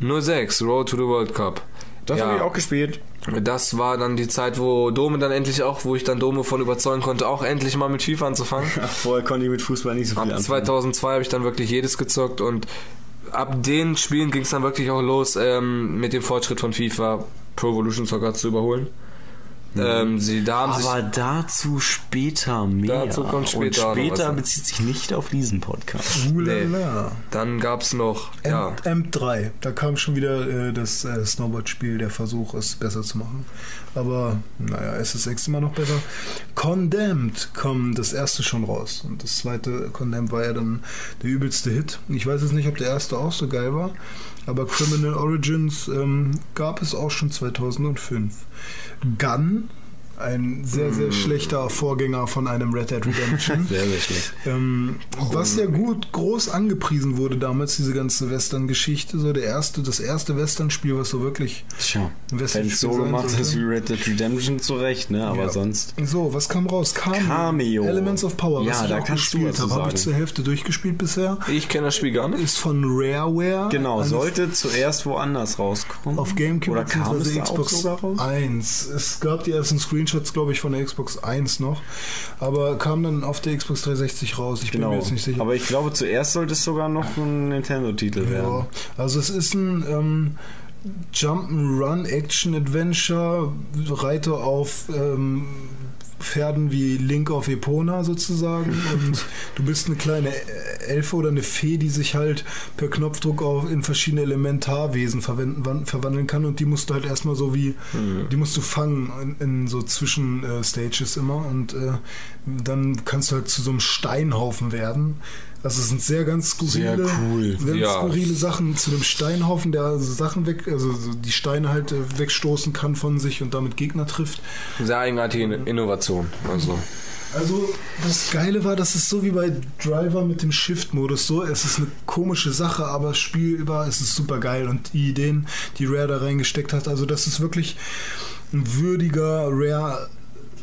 06, 0.00 0.62
Road 0.62 0.88
to 0.90 0.96
the 0.96 1.02
World 1.04 1.34
Cup. 1.34 1.62
Das 2.06 2.18
ja, 2.18 2.26
habe 2.26 2.36
ich 2.36 2.42
auch 2.42 2.52
gespielt. 2.52 3.00
Das 3.42 3.78
war 3.78 3.98
dann 3.98 4.16
die 4.16 4.26
Zeit, 4.26 4.58
wo 4.58 4.90
Dome 4.90 5.18
dann 5.18 5.30
endlich 5.30 5.62
auch, 5.62 5.84
wo 5.84 5.94
ich 5.94 6.02
dann 6.02 6.18
Dome 6.18 6.42
von 6.42 6.60
überzeugen 6.60 7.02
konnte, 7.02 7.28
auch 7.28 7.42
endlich 7.42 7.76
mal 7.76 7.88
mit 7.88 8.02
FIFA 8.02 8.28
anzufangen. 8.28 8.70
Ach, 8.82 8.88
vorher 8.88 9.24
konnte 9.24 9.46
ich 9.46 9.50
mit 9.50 9.62
Fußball 9.62 9.94
nicht 9.94 10.08
so 10.08 10.14
viel 10.14 10.22
Ab 10.22 10.36
anfangen. 10.36 10.64
2002 10.64 11.12
habe 11.12 11.22
ich 11.22 11.28
dann 11.28 11.44
wirklich 11.44 11.70
jedes 11.70 11.98
gezockt 11.98 12.40
und 12.40 12.66
ab 13.30 13.62
den 13.62 13.96
Spielen 13.96 14.30
ging 14.30 14.42
es 14.42 14.50
dann 14.50 14.62
wirklich 14.62 14.90
auch 14.90 15.02
los, 15.02 15.36
ähm, 15.36 15.98
mit 15.98 16.12
dem 16.12 16.22
Fortschritt 16.22 16.60
von 16.60 16.72
FIFA 16.72 17.24
Pro 17.54 17.70
Evolution 17.70 18.06
Soccer 18.06 18.34
zu 18.34 18.48
überholen. 18.48 18.88
Ähm, 19.76 20.18
sie, 20.18 20.44
da 20.44 20.58
haben 20.60 20.74
sich, 20.74 20.84
Aber 20.86 21.02
dazu 21.02 21.80
später 21.80 22.66
mehr. 22.66 23.06
Dazu 23.06 23.24
kommt 23.24 23.48
später 23.48 23.88
Und 23.92 23.96
noch 23.98 24.04
später 24.04 24.28
was. 24.28 24.36
bezieht 24.36 24.66
sich 24.66 24.80
nicht 24.80 25.12
auf 25.14 25.30
diesen 25.30 25.60
Podcast. 25.60 26.28
Ulala. 26.34 27.12
dann 27.30 27.58
gab 27.58 27.80
es 27.82 27.92
noch, 27.94 28.30
ja, 28.44 28.74
M- 28.84 29.04
M3, 29.04 29.50
da 29.62 29.72
kam 29.72 29.96
schon 29.96 30.14
wieder 30.16 30.46
äh, 30.68 30.72
das 30.72 31.04
äh, 31.06 31.24
Snowboard-Spiel, 31.24 31.98
der 31.98 32.10
Versuch, 32.10 32.52
es 32.54 32.74
besser 32.74 33.02
zu 33.02 33.18
machen. 33.18 33.46
Aber 33.94 34.38
naja, 34.58 34.94
SSX 34.94 35.48
immer 35.48 35.60
noch 35.60 35.72
besser. 35.72 35.94
Condemned 36.54 37.50
kam 37.54 37.94
das 37.94 38.12
erste 38.12 38.42
schon 38.42 38.64
raus. 38.64 39.04
Und 39.06 39.22
das 39.22 39.36
zweite 39.38 39.88
Condemned 39.92 40.32
war 40.32 40.44
ja 40.44 40.52
dann 40.52 40.82
der 41.22 41.30
übelste 41.30 41.70
Hit. 41.70 41.98
Ich 42.08 42.26
weiß 42.26 42.42
jetzt 42.42 42.52
nicht, 42.52 42.68
ob 42.68 42.76
der 42.78 42.88
erste 42.88 43.16
auch 43.18 43.32
so 43.32 43.48
geil 43.48 43.74
war, 43.74 43.90
aber 44.46 44.66
Criminal 44.66 45.14
Origins 45.14 45.88
ähm, 45.88 46.32
gab 46.54 46.80
es 46.82 46.94
auch 46.94 47.10
schon 47.10 47.30
2005. 47.30 48.34
Gun, 49.02 49.68
ein 50.22 50.62
sehr, 50.64 50.92
sehr 50.92 51.12
schlechter 51.12 51.68
Vorgänger 51.70 52.26
von 52.26 52.46
einem 52.46 52.72
Red 52.72 52.90
Dead 52.90 53.04
Redemption. 53.06 53.66
Sehr, 53.68 53.84
sehr 53.86 54.00
schlecht. 54.00 54.32
Ähm, 54.46 54.96
was 55.32 55.56
ja 55.56 55.66
gut 55.66 56.12
groß 56.12 56.48
angepriesen 56.48 57.16
wurde 57.16 57.36
damals, 57.36 57.76
diese 57.76 57.92
ganze 57.92 58.30
Western-Geschichte, 58.30 59.18
so 59.18 59.32
der 59.32 59.44
erste, 59.44 59.82
das 59.82 60.00
erste 60.00 60.36
Western-Spiel, 60.36 60.96
was 60.96 61.10
so 61.10 61.22
wirklich 61.22 61.64
Tja, 61.78 62.02
ein 62.02 62.10
wenn 62.30 62.40
Western-Spiel 62.40 62.72
es 62.72 62.80
so 62.80 62.92
sein 62.92 63.02
gemacht 63.04 63.28
sollte. 63.30 63.42
ist 63.42 63.56
wie 63.56 63.62
Red 63.62 63.88
Dead 63.88 64.06
Redemption 64.06 64.58
zurecht, 64.60 65.10
ne? 65.10 65.26
Aber 65.26 65.44
Ja. 65.44 65.48
sonst. 65.50 65.94
So, 66.04 66.32
was 66.34 66.48
kam 66.48 66.66
raus? 66.66 66.94
Cameo. 66.94 67.20
Cameo. 67.26 67.84
Elements 67.84 68.24
of 68.24 68.36
Power, 68.36 68.60
was 68.60 68.66
Ja, 68.78 68.84
ich 68.84 68.90
da 68.90 68.98
auch 68.98 69.04
kannst 69.04 69.32
du 69.34 69.38
gespielt 69.38 69.58
habe. 69.60 69.74
Habe 69.82 69.88
ich 69.90 69.96
zur 69.96 70.14
Hälfte 70.14 70.42
durchgespielt 70.42 70.98
bisher. 70.98 71.38
ich 71.50 71.68
kenne 71.68 71.86
das 71.86 71.96
Spiel 71.96 72.12
gar 72.12 72.28
nicht. 72.28 72.42
Ist 72.42 72.58
von 72.58 72.84
Rareware. 72.86 73.68
Genau, 73.70 74.02
sollte 74.02 74.52
zuerst 74.52 75.06
woanders 75.06 75.58
rauskommen. 75.58 76.18
Auf 76.18 76.34
GameCube 76.34 76.72
Oder 76.72 76.84
kam 76.84 77.16
es 77.16 77.32
da 77.34 77.40
Xbox 77.42 77.80
sogar 77.82 78.00
raus? 78.00 78.18
1. 78.18 78.86
Es 78.94 79.20
gab 79.20 79.44
die 79.44 79.52
ersten 79.52 79.78
Screenshots, 79.78 80.11
glaube 80.32 80.52
ich, 80.52 80.60
von 80.60 80.72
der 80.72 80.84
Xbox 80.84 81.18
1 81.18 81.60
noch. 81.60 81.80
Aber 82.40 82.76
kam 82.78 83.02
dann 83.02 83.24
auf 83.24 83.40
der 83.40 83.56
Xbox 83.56 83.82
360 83.82 84.38
raus. 84.38 84.60
Ich 84.62 84.70
bin 84.72 84.80
Genau. 84.80 84.92
mir 84.92 84.98
jetzt 84.98 85.10
nicht 85.12 85.22
sicher. 85.24 85.40
Aber 85.40 85.54
ich 85.54 85.66
glaube, 85.66 85.92
zuerst 85.92 86.32
sollte 86.32 86.52
es 86.52 86.62
sogar 86.64 86.88
noch 86.88 87.16
ein 87.16 87.48
Nintendo-Titel 87.48 88.28
werden. 88.30 88.50
Ja, 88.52 88.66
also 88.96 89.18
es 89.20 89.30
ist 89.30 89.54
ein 89.54 89.84
ähm, 89.88 90.36
Jump'n'Run 91.14 92.06
Action 92.06 92.54
Adventure, 92.54 93.52
Reiter 93.88 94.34
auf 94.34 94.84
ähm, 94.94 95.44
Pferden 96.22 96.70
wie 96.70 96.96
Link 96.96 97.30
auf 97.30 97.48
Epona 97.48 98.04
sozusagen. 98.04 98.70
Und 98.92 99.24
du 99.54 99.62
bist 99.62 99.86
eine 99.86 99.96
kleine 99.96 100.32
Elfe 100.86 101.16
oder 101.16 101.28
eine 101.28 101.42
Fee, 101.42 101.76
die 101.76 101.88
sich 101.88 102.14
halt 102.14 102.44
per 102.76 102.88
Knopfdruck 102.88 103.42
auf 103.42 103.70
in 103.70 103.82
verschiedene 103.82 104.22
Elementarwesen 104.22 105.22
verwandeln 105.22 106.26
kann. 106.26 106.44
Und 106.44 106.60
die 106.60 106.64
musst 106.64 106.90
du 106.90 106.94
halt 106.94 107.04
erstmal 107.04 107.34
so 107.34 107.54
wie, 107.54 107.74
die 108.30 108.36
musst 108.36 108.56
du 108.56 108.60
fangen 108.60 109.36
in, 109.40 109.46
in 109.46 109.68
so 109.68 109.82
Zwischenstages 109.82 111.16
immer. 111.16 111.46
Und 111.46 111.74
äh, 111.74 111.92
dann 112.46 113.04
kannst 113.04 113.30
du 113.30 113.36
halt 113.36 113.48
zu 113.48 113.62
so 113.62 113.70
einem 113.70 113.80
Steinhaufen 113.80 114.72
werden. 114.72 115.16
Also 115.62 115.80
es 115.80 115.88
sind 115.90 116.02
sehr 116.02 116.24
ganz 116.24 116.50
skurrile, 116.50 117.06
Sehr 117.06 117.18
cool. 117.30 117.56
ganz 117.64 117.78
Ja. 117.78 117.98
skurrile 117.98 118.34
Sachen 118.34 118.76
zu 118.76 118.90
dem 118.90 119.02
Steinhaufen, 119.02 119.70
der 119.72 119.98
Sachen 119.98 120.44
weg, 120.46 120.66
also 120.68 120.92
so 120.92 121.12
die 121.14 121.30
Steine 121.32 121.68
halt 121.68 121.92
äh, 121.92 122.18
wegstoßen 122.18 122.72
kann 122.72 122.96
von 122.96 123.20
sich 123.20 123.42
und 123.42 123.54
damit 123.54 123.76
Gegner 123.76 124.06
trifft. 124.06 124.40
Sehr 124.82 124.98
eigenartige 124.98 125.44
Innovation. 125.64 126.26
Also. 126.50 126.78
Also 127.34 127.66
das 128.04 128.30
Geile 128.30 128.62
war, 128.62 128.76
dass 128.76 128.94
es 128.94 129.08
so 129.08 129.22
wie 129.22 129.30
bei 129.30 129.50
Driver 129.82 130.22
mit 130.24 130.42
dem 130.42 130.52
Shift-Modus 130.52 131.26
so, 131.26 131.42
es 131.42 131.64
ist 131.64 131.78
eine 131.78 131.86
komische 132.04 132.52
Sache, 132.52 132.84
aber 132.84 133.14
spielbar, 133.14 133.86
es 133.88 134.02
ist 134.02 134.14
super 134.14 134.38
geil 134.38 134.68
und 134.68 134.92
die 134.92 135.08
Ideen, 135.08 135.46
die 135.78 135.86
Rare 135.86 136.08
da 136.08 136.16
reingesteckt 136.18 136.74
hat, 136.74 136.88
also 136.88 137.06
das 137.06 137.26
ist 137.26 137.40
wirklich 137.40 137.76
ein 138.52 138.64
würdiger 138.74 139.46
Rare 139.50 140.10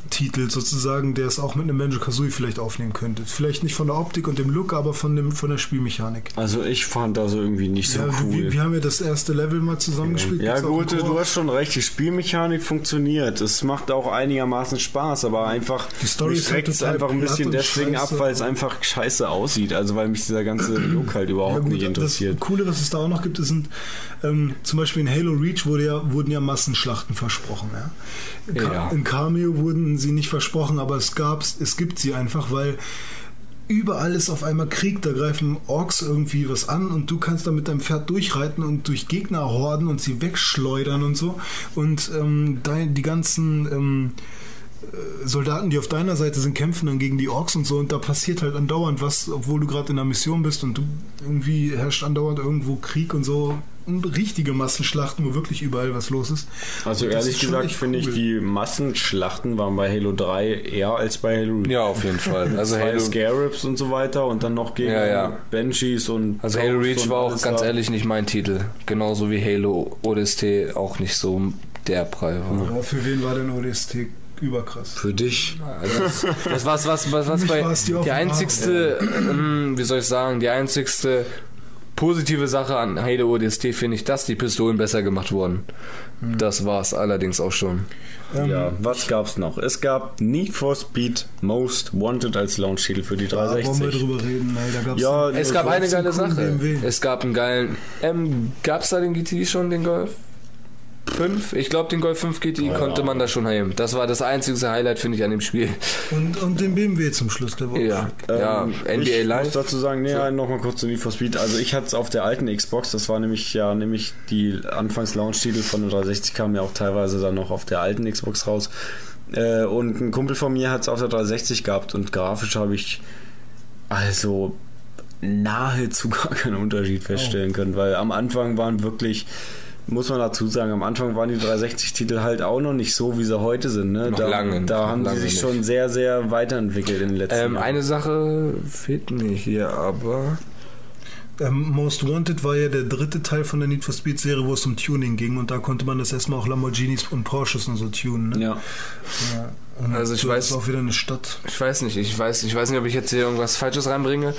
Titel 0.09 0.49
sozusagen, 0.49 1.13
der 1.13 1.27
es 1.27 1.39
auch 1.39 1.55
mit 1.55 1.63
einem 1.63 1.77
Banjo 1.77 1.99
Kazooie 1.99 2.31
vielleicht 2.31 2.59
aufnehmen 2.59 2.93
könnte. 2.93 3.23
Vielleicht 3.25 3.63
nicht 3.63 3.75
von 3.75 3.88
der 3.88 3.97
Optik 3.97 4.27
und 4.27 4.39
dem 4.39 4.49
Look, 4.49 4.73
aber 4.73 4.93
von 4.93 5.15
dem 5.15 5.31
von 5.31 5.49
der 5.49 5.57
Spielmechanik. 5.57 6.31
Also 6.35 6.63
ich 6.63 6.85
fand 6.85 7.17
das 7.17 7.33
irgendwie 7.33 7.67
nicht 7.67 7.89
so 7.89 7.99
ja, 7.99 8.07
cool. 8.23 8.31
wir, 8.31 8.51
wir 8.51 8.63
haben 8.63 8.73
ja 8.73 8.79
das 8.79 9.01
erste 9.01 9.33
Level 9.33 9.59
mal 9.59 9.77
zusammengespielt. 9.77 10.41
Ja 10.41 10.55
auch 10.55 10.61
gut, 10.61 10.91
du 10.91 11.19
hast 11.19 11.33
schon 11.33 11.49
recht, 11.49 11.75
die 11.75 11.81
Spielmechanik 11.81 12.63
funktioniert. 12.63 13.41
Es 13.41 13.63
macht 13.63 13.91
auch 13.91 14.11
einigermaßen 14.11 14.79
Spaß, 14.79 15.25
aber 15.25 15.47
einfach 15.47 15.88
Die 16.01 16.07
Story 16.07 16.31
mich 16.31 16.39
ist 16.39 16.45
halt 16.47 16.65
schreckt 16.65 16.67
es 16.69 16.83
einfach 16.83 17.09
ein 17.09 17.19
bisschen 17.19 17.51
deswegen 17.51 17.95
ab, 17.95 18.09
weil 18.17 18.33
es 18.33 18.41
einfach 18.41 18.83
scheiße 18.83 19.29
aussieht. 19.29 19.73
Also 19.73 19.95
weil 19.95 20.09
mich 20.09 20.25
dieser 20.25 20.43
ganze 20.43 20.73
Look 20.77 21.15
halt 21.15 21.29
überhaupt 21.29 21.55
Ja, 21.55 21.59
gut, 21.59 21.71
nicht 21.73 21.83
interessiert. 21.83 22.39
Das 22.39 22.47
Coole, 22.47 22.65
was 22.67 22.81
es 22.81 22.89
da 22.89 22.99
auch 22.99 23.07
noch 23.07 23.21
gibt, 23.21 23.39
ist 23.39 23.53
ähm, 24.23 24.55
zum 24.63 24.79
Beispiel 24.79 25.01
in 25.01 25.09
Halo 25.09 25.33
Reach 25.33 25.65
wurde 25.65 25.85
ja, 25.85 26.11
wurden 26.11 26.31
ja 26.31 26.39
Massenschlachten 26.39 27.15
versprochen. 27.15 27.69
Ja? 27.73 27.91
Ja. 28.53 28.89
in 28.89 29.03
Cameo 29.03 29.57
wurden 29.57 29.97
sie 29.99 30.11
nicht 30.11 30.29
versprochen, 30.29 30.79
aber 30.79 30.95
es 30.95 31.15
gab 31.15 31.43
es 31.43 31.77
gibt 31.77 31.99
sie 31.99 32.13
einfach, 32.13 32.51
weil 32.51 32.77
überall 33.69 34.13
ist 34.13 34.29
auf 34.29 34.43
einmal 34.43 34.67
Krieg, 34.67 35.01
da 35.03 35.13
greifen 35.13 35.57
Orks 35.67 36.01
irgendwie 36.01 36.49
was 36.49 36.67
an 36.67 36.89
und 36.89 37.09
du 37.09 37.19
kannst 37.19 37.47
da 37.47 37.51
mit 37.51 37.67
deinem 37.67 37.79
Pferd 37.79 38.09
durchreiten 38.09 38.63
und 38.63 38.87
durch 38.87 39.07
Gegner 39.07 39.47
horden 39.49 39.87
und 39.87 40.01
sie 40.01 40.21
wegschleudern 40.21 41.03
und 41.03 41.15
so. 41.15 41.39
Und 41.75 42.11
ähm, 42.19 42.61
die 42.65 43.01
ganzen 43.03 43.71
ähm, 43.71 44.11
äh, 44.81 45.27
Soldaten, 45.27 45.69
die 45.69 45.77
auf 45.77 45.87
deiner 45.87 46.15
Seite 46.15 46.39
sind, 46.39 46.55
kämpfen 46.55 46.87
dann 46.87 46.97
gegen 46.97 47.19
die 47.19 47.29
Orks 47.29 47.55
und 47.55 47.67
so 47.67 47.77
und 47.77 47.91
da 47.91 47.99
passiert 47.99 48.41
halt 48.41 48.55
andauernd 48.55 49.01
was, 49.01 49.29
obwohl 49.29 49.59
du 49.59 49.67
gerade 49.67 49.91
in 49.91 49.99
einer 49.99 50.05
Mission 50.05 50.41
bist 50.41 50.63
und 50.63 50.79
du 50.79 50.81
irgendwie 51.21 51.77
herrscht 51.77 52.03
andauernd 52.03 52.39
irgendwo 52.39 52.75
Krieg 52.75 53.13
und 53.13 53.23
so. 53.23 53.59
Richtige 53.88 54.53
Massenschlachten, 54.53 55.25
wo 55.25 55.33
wirklich 55.33 55.61
überall 55.61 55.93
was 55.95 56.09
los 56.09 56.30
ist. 56.30 56.48
Also 56.85 57.06
Und 57.06 57.11
ehrlich 57.14 57.35
ist 57.35 57.41
gesagt 57.41 57.72
finde 57.72 57.99
ich, 57.99 58.08
cool. 58.08 58.14
die 58.14 58.40
Massenschlachten 58.40 59.58
waren 59.58 59.75
bei 59.75 59.90
Halo 59.90 60.11
3 60.11 60.51
eher 60.53 60.91
als 60.95 61.17
bei 61.17 61.38
Halo 61.38 61.64
Ja, 61.67 61.82
auf 61.83 62.03
jeden 62.03 62.19
Fall. 62.19 62.58
Also 62.58 62.77
Halo, 62.77 62.99
Scarabs 62.99 63.64
und 63.64 63.77
so 63.77 63.90
weiter 63.91 64.25
und 64.27 64.43
dann 64.43 64.53
noch 64.53 64.75
gegen 64.75 64.91
Ja, 64.91 65.06
ja. 65.08 65.38
Banshees 65.51 66.09
und 66.09 66.40
also 66.43 66.59
Halo 66.59 66.80
Reach 66.80 67.09
war 67.09 67.19
auch 67.19 67.41
ganz 67.41 67.61
da. 67.61 67.67
ehrlich 67.67 67.90
nicht 67.90 68.06
mein 68.06 68.25
Titel. 68.25 68.61
Genauso 68.85 69.32
wie 69.32 69.43
Halo 69.43 69.98
ODST 70.03 70.75
auch 70.75 70.99
nicht 70.99 71.16
so 71.16 71.53
der 71.88 72.06
Preis 72.06 72.35
war. 72.49 72.69
Aber 72.69 72.83
für 72.83 73.03
wen 73.03 73.24
war 73.24 73.33
denn 73.35 73.49
ODST 73.49 73.98
überkrass? 74.41 74.93
Für 74.93 75.14
dich. 75.14 75.58
Also 75.82 75.99
das, 75.99 76.25
das 76.45 76.66
war's, 76.66 76.88
was, 76.88 77.11
was, 77.11 77.27
was 77.27 77.41
mich 77.41 77.49
bei 77.49 77.61
die 77.61 77.93
die 78.06 78.11
einzigste, 78.11 78.99
ähm, 79.01 79.77
wie 79.77 79.83
soll 79.83 79.99
ich 79.99 80.06
sagen, 80.06 80.40
die 80.40 80.49
einzigste 80.49 81.25
positive 81.99 82.47
Sache 82.47 82.77
an 82.77 83.01
Halo 83.01 83.29
ODST 83.35 83.73
finde 83.75 83.95
ich, 83.95 84.05
dass 84.05 84.25
die 84.25 84.35
Pistolen 84.35 84.77
besser 84.77 85.03
gemacht 85.03 85.33
wurden. 85.33 85.65
Das 86.21 86.63
war 86.63 86.79
es 86.79 86.93
allerdings 86.93 87.41
auch 87.41 87.51
schon. 87.51 87.85
ja, 88.33 88.71
was 88.79 89.07
gab's 89.07 89.37
noch? 89.37 89.57
Es 89.57 89.81
gab 89.81 90.21
Need 90.21 90.53
for 90.53 90.77
Speed 90.77 91.25
Most 91.41 91.91
Wanted 91.93 92.37
als 92.37 92.57
Launch-Titel 92.57 93.03
für 93.03 93.17
die 93.17 93.27
Da 93.27 93.37
wollen 93.37 93.57
wir 93.57 93.63
360. 93.63 93.99
drüber 94.01 94.23
reden. 94.23 94.57
Ey, 94.57 94.71
da 94.73 94.81
gab's 94.89 95.01
Ja, 95.01 95.29
Es 95.31 95.51
gab 95.51 95.67
eine 95.67 95.89
geile 95.89 96.13
Sache. 96.13 96.35
BMW. 96.35 96.77
Es 96.83 97.01
gab 97.01 97.23
einen 97.23 97.33
geilen. 97.33 97.75
Ähm, 98.01 98.53
gab 98.63 98.83
es 98.83 98.89
da 98.89 99.01
den 99.01 99.13
GTI 99.13 99.45
schon, 99.45 99.69
den 99.69 99.83
Golf? 99.83 100.11
5? 101.11 101.53
Ich 101.53 101.69
glaube, 101.69 101.89
den 101.89 102.01
Golf 102.01 102.19
5 102.19 102.39
GTI 102.39 102.69
konnte 102.69 103.03
man 103.03 103.19
da 103.19 103.27
schon 103.27 103.45
haben. 103.47 103.75
Das 103.75 103.93
war 103.95 104.07
das 104.07 104.21
einzige 104.21 104.69
Highlight, 104.69 104.99
finde 104.99 105.17
ich, 105.17 105.23
an 105.23 105.31
dem 105.31 105.41
Spiel. 105.41 105.69
und, 106.11 106.41
und 106.41 106.59
den 106.59 106.75
BMW 106.75 107.11
zum 107.11 107.29
Schluss, 107.29 107.55
der 107.55 107.71
war 107.71 107.79
Ja, 107.79 108.09
ja 108.27 108.63
Ähm, 108.63 108.69
NBA 108.71 108.91
ich 108.91 109.17
muss 109.19 109.27
Live. 109.27 109.51
dazu 109.51 109.77
sagen, 109.77 110.01
nee, 110.01 110.31
noch 110.31 110.49
mal 110.49 110.59
kurz 110.59 110.79
zu 110.81 110.88
Need 110.88 110.99
for 110.99 111.11
Speed. 111.11 111.38
Also 111.38 111.57
ich 111.57 111.73
hatte 111.73 111.88
es 111.88 111.93
auf 111.93 112.09
der 112.09 112.23
alten 112.23 112.45
Xbox, 112.55 112.91
das 112.91 113.09
war 113.09 113.19
nämlich 113.19 113.53
ja 113.53 113.75
nämlich 113.75 114.13
die 114.29 114.59
Anfangs-Launch-Titel 114.69 115.61
von 115.61 115.81
der 115.81 115.89
360 115.91 116.33
kamen 116.33 116.55
ja 116.55 116.61
auch 116.61 116.73
teilweise 116.73 117.19
dann 117.21 117.35
noch 117.35 117.51
auf 117.51 117.65
der 117.65 117.81
alten 117.81 118.09
Xbox 118.09 118.47
raus. 118.47 118.69
Äh, 119.31 119.63
und 119.65 120.01
ein 120.01 120.11
Kumpel 120.11 120.35
von 120.35 120.53
mir 120.53 120.71
hat 120.71 120.81
es 120.81 120.89
auf 120.89 120.99
der 120.99 121.07
360 121.09 121.63
gehabt 121.63 121.93
und 121.95 122.11
grafisch 122.11 122.55
habe 122.55 122.75
ich 122.75 123.01
also 123.89 124.55
nahezu 125.21 126.09
gar 126.09 126.29
keinen 126.29 126.55
Unterschied 126.55 127.03
feststellen 127.03 127.53
können, 127.53 127.75
weil 127.75 127.95
am 127.95 128.11
Anfang 128.11 128.57
waren 128.57 128.81
wirklich 128.83 129.25
muss 129.88 130.09
man 130.09 130.19
dazu 130.19 130.48
sagen, 130.48 130.72
am 130.72 130.83
Anfang 130.83 131.16
waren 131.16 131.30
die 131.30 131.35
360-Titel 131.38 132.19
halt 132.19 132.41
auch 132.41 132.59
noch 132.61 132.74
nicht 132.74 132.93
so, 132.93 133.17
wie 133.17 133.24
sie 133.24 133.40
heute 133.40 133.69
sind. 133.69 133.91
Ne? 133.91 134.11
Noch 134.11 134.19
da 134.19 134.27
lange, 134.27 134.61
da 134.66 134.82
noch 134.82 134.88
haben 134.90 135.03
die 135.03 135.09
sich 135.16 135.32
nicht. 135.33 135.40
schon 135.41 135.64
sehr, 135.64 135.90
sehr 135.90 136.30
weiterentwickelt 136.32 137.01
in 137.01 137.09
den 137.09 137.17
letzten 137.17 137.35
Ähm, 137.40 137.53
Jahren. 137.56 137.64
eine 137.64 137.82
Sache 137.83 138.53
fehlt 138.69 139.09
mir 139.11 139.32
hier, 139.32 139.69
aber. 139.74 140.38
Ähm, 141.41 141.72
Most 141.72 142.06
Wanted 142.08 142.43
war 142.43 142.56
ja 142.58 142.67
der 142.67 142.83
dritte 142.83 143.24
Teil 143.24 143.45
von 143.45 143.59
der 143.59 143.69
Need 143.69 143.85
for 143.85 143.93
Speed 143.93 144.19
Serie, 144.19 144.45
wo 144.45 144.53
es 144.53 144.66
um 144.66 144.75
Tuning 144.75 145.16
ging 145.16 145.38
und 145.38 145.49
da 145.51 145.58
konnte 145.58 145.85
man 145.85 145.98
das 145.98 146.11
erstmal 146.11 146.38
auch 146.40 146.48
Lamborghinis 146.48 147.08
und 147.11 147.24
Porsches 147.24 147.67
und 147.69 147.77
so 147.77 147.88
tunen. 147.88 148.30
Ne? 148.30 148.40
Ja. 148.41 148.58
Ja. 149.35 149.49
Und 149.80 149.95
Also 149.95 150.14
ich 150.14 150.24
weiß- 150.25 150.38
ist 150.38 150.53
auch 150.53 150.67
wieder 150.67 150.80
eine 150.80 150.91
Stadt. 150.93 151.40
Ich 151.48 151.59
weiß 151.59 151.82
nicht, 151.83 151.95
ich 151.98 152.17
weiß, 152.17 152.43
ich 152.43 152.53
weiß 152.53 152.69
nicht, 152.69 152.80
ob 152.80 152.85
ich 152.85 152.93
jetzt 152.93 153.09
hier 153.11 153.19
irgendwas 153.19 153.56
Falsches 153.56 153.88
reinbringe. 153.88 154.33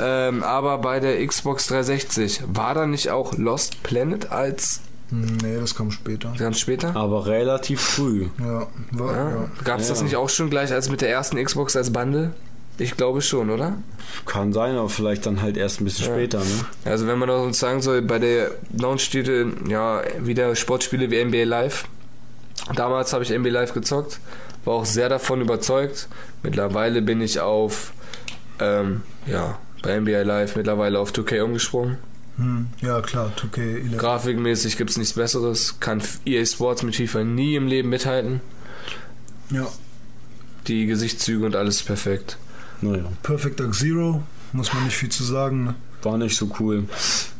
Ähm, 0.00 0.42
aber 0.42 0.78
bei 0.78 1.00
der 1.00 1.24
Xbox 1.26 1.66
360 1.66 2.42
war 2.46 2.74
da 2.74 2.86
nicht 2.86 3.10
auch 3.10 3.36
Lost 3.36 3.82
Planet 3.82 4.30
als 4.30 4.80
Nee, 5.10 5.58
das 5.60 5.74
kam 5.74 5.90
später. 5.90 6.32
ganz 6.38 6.58
später? 6.58 6.96
Aber 6.96 7.26
relativ 7.26 7.80
früh. 7.80 8.28
Ja, 8.40 8.66
war, 8.92 9.12
Ja. 9.14 9.30
ja. 9.30 9.48
Gab 9.64 9.78
es 9.80 9.88
das 9.88 9.98
Ja. 9.98 10.04
nicht 10.04 10.16
auch 10.16 10.28
schon 10.30 10.48
gleich 10.50 10.72
als 10.72 10.88
mit 10.90 11.00
der 11.02 11.10
ersten 11.10 11.42
Xbox 11.44 11.76
als 11.76 11.92
Bundle? 11.92 12.32
Ich 12.78 12.96
glaube 12.96 13.20
schon, 13.22 13.50
oder? 13.50 13.74
Kann 14.26 14.52
sein, 14.52 14.76
aber 14.76 14.88
vielleicht 14.88 15.26
dann 15.26 15.42
halt 15.42 15.56
erst 15.56 15.80
ein 15.80 15.84
bisschen 15.84 16.06
Ja. 16.08 16.14
später. 16.14 16.38
Ne? 16.38 16.64
Also 16.84 17.06
wenn 17.06 17.18
man 17.18 17.28
das 17.28 17.40
uns 17.42 17.58
sagen 17.60 17.82
soll, 17.82 18.02
bei 18.02 18.18
der 18.18 18.50
Launch-Titel, 18.76 19.52
ja, 19.68 20.02
wieder 20.20 20.56
Sportspiele 20.56 21.10
wie 21.10 21.18
NBA 21.24 21.44
Live. 21.44 21.84
Damals 22.74 23.12
habe 23.12 23.22
ich 23.24 23.30
NBA 23.30 23.50
Live 23.50 23.74
gezockt, 23.74 24.18
war 24.64 24.74
auch 24.74 24.84
sehr 24.84 25.08
davon 25.08 25.40
überzeugt. 25.40 26.08
Mittlerweile 26.42 27.02
bin 27.02 27.20
ich 27.20 27.40
auf, 27.40 27.92
ähm, 28.60 29.02
ja, 29.26 29.58
bei 29.82 29.98
NBA 30.00 30.22
Live 30.22 30.56
mittlerweile 30.56 30.98
auf 30.98 31.12
2K 31.12 31.42
umgesprungen. 31.42 31.98
Hm, 32.36 32.68
ja 32.80 33.00
klar, 33.00 33.32
2K11. 33.36 33.96
Grafikmäßig 33.96 34.76
gibt 34.76 34.90
es 34.90 34.96
nichts 34.96 35.14
Besseres. 35.14 35.78
Kann 35.80 36.02
EA 36.24 36.44
Sports 36.44 36.82
mit 36.82 36.96
FIFA 36.96 37.24
nie 37.24 37.54
im 37.54 37.66
Leben 37.66 37.88
mithalten. 37.90 38.40
Ja, 39.50 39.66
Die 40.66 40.86
Gesichtszüge 40.86 41.44
und 41.44 41.54
alles 41.54 41.82
perfekt. 41.82 42.38
Naja, 42.80 43.04
Perfect 43.22 43.60
Dark 43.60 43.74
Zero, 43.74 44.22
muss 44.52 44.72
man 44.72 44.84
nicht 44.84 44.96
viel 44.96 45.10
zu 45.10 45.22
sagen. 45.22 45.64
Ne? 45.64 45.74
war 46.04 46.18
nicht 46.18 46.36
so 46.36 46.50
cool. 46.60 46.84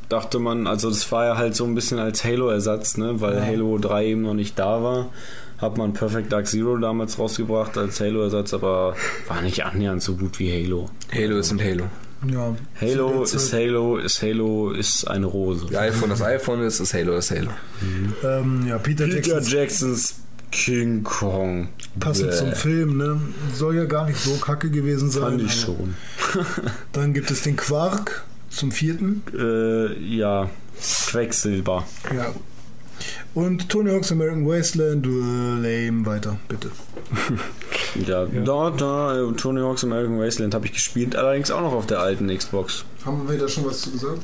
Dachte 0.09 0.39
man, 0.39 0.67
also 0.67 0.89
das 0.89 1.11
war 1.13 1.27
ja 1.27 1.37
halt 1.37 1.57
so 1.57 1.65
ein 1.65 1.75
bisschen 1.75 1.99
als 1.99 2.25
Halo-Ersatz, 2.25 2.97
ne? 2.97 3.21
weil 3.21 3.37
Ja. 3.37 3.45
Halo 3.45 3.79
3 3.79 4.07
eben 4.07 4.23
noch 4.23 4.35
nicht 4.35 4.59
da 4.59 4.83
war. 4.83 5.11
Hat 5.59 5.77
man 5.79 5.93
Perfect 5.93 6.33
Dark 6.33 6.47
Zero 6.47 6.77
damals 6.77 7.19
rausgebracht 7.19 7.79
als 7.79 8.01
Halo-Ersatz, 8.01 8.55
aber 8.55 8.97
war 9.29 9.41
nicht 9.43 9.65
annähernd 9.65 10.03
so 10.03 10.17
gut 10.17 10.39
wie 10.39 10.51
Halo. 10.51 10.91
Halo 11.13 11.39
ist 11.39 11.53
ein 11.53 11.61
Halo. 11.61 11.85
Ja, 12.31 12.55
Halo 12.81 13.23
ist 13.23 13.53
Halo, 13.53 13.99
ist 13.99 14.23
Halo, 14.23 14.71
ist 14.71 15.05
eine 15.05 15.27
Rose. 15.27 15.67
Die 15.71 15.77
iPhone 15.77 16.11
das 16.11 16.23
iPhone 16.23 16.63
ist, 16.63 16.81
ist 16.81 16.95
Halo 16.95 17.13
das 17.13 17.31
Halo. 17.31 17.51
Ähm, 18.25 18.67
ja, 18.67 18.79
Peter, 18.79 19.05
Peter 19.07 19.41
Jackson 19.41 19.53
Jacksons 19.53 20.15
King 20.51 21.03
Kong. 21.03 21.69
passend 22.01 22.31
Bäh. 22.31 22.37
zum 22.37 22.53
Film, 22.53 22.97
ne? 22.97 23.21
Soll 23.55 23.77
ja 23.77 23.85
gar 23.85 24.07
nicht 24.07 24.19
so 24.19 24.37
kacke 24.37 24.71
gewesen 24.71 25.11
sein. 25.11 25.23
Fand 25.23 25.43
ich 25.43 25.55
schon. 25.61 25.95
Dann 26.93 27.13
gibt 27.13 27.31
es 27.31 27.43
den 27.43 27.57
Quark 27.57 28.25
zum 28.51 28.71
vierten. 28.71 29.23
Äh, 29.37 29.99
ja, 30.01 30.49
Quecksilber. 30.81 31.85
Ja. 32.15 32.33
Und 33.35 33.69
Tony 33.69 33.91
Hawk's 33.91 34.13
American 34.13 34.47
Wasteland, 34.47 35.07
äh, 35.07 35.11
lame, 35.91 36.07
weiter, 36.07 36.37
bitte. 36.49 36.71
Ja, 38.07 38.25
da, 38.27 38.71
da, 38.71 39.21
äh, 39.23 39.33
Tony 39.35 39.61
Hawk's 39.61 39.85
American 39.85 40.19
Wasteland 40.19 40.53
habe 40.55 40.67
ich 40.67 40.73
gespielt, 40.73 41.15
allerdings 41.15 41.51
auch 41.53 41.61
noch 41.61 41.73
auf 41.73 41.87
der 41.87 42.01
alten 42.01 42.27
Xbox. 42.37 42.85
Haben 43.05 43.29
wir 43.29 43.39
da 43.39 43.47
schon 43.47 43.65
was 43.67 43.83
zu 43.83 43.93
gesagt? 43.93 44.19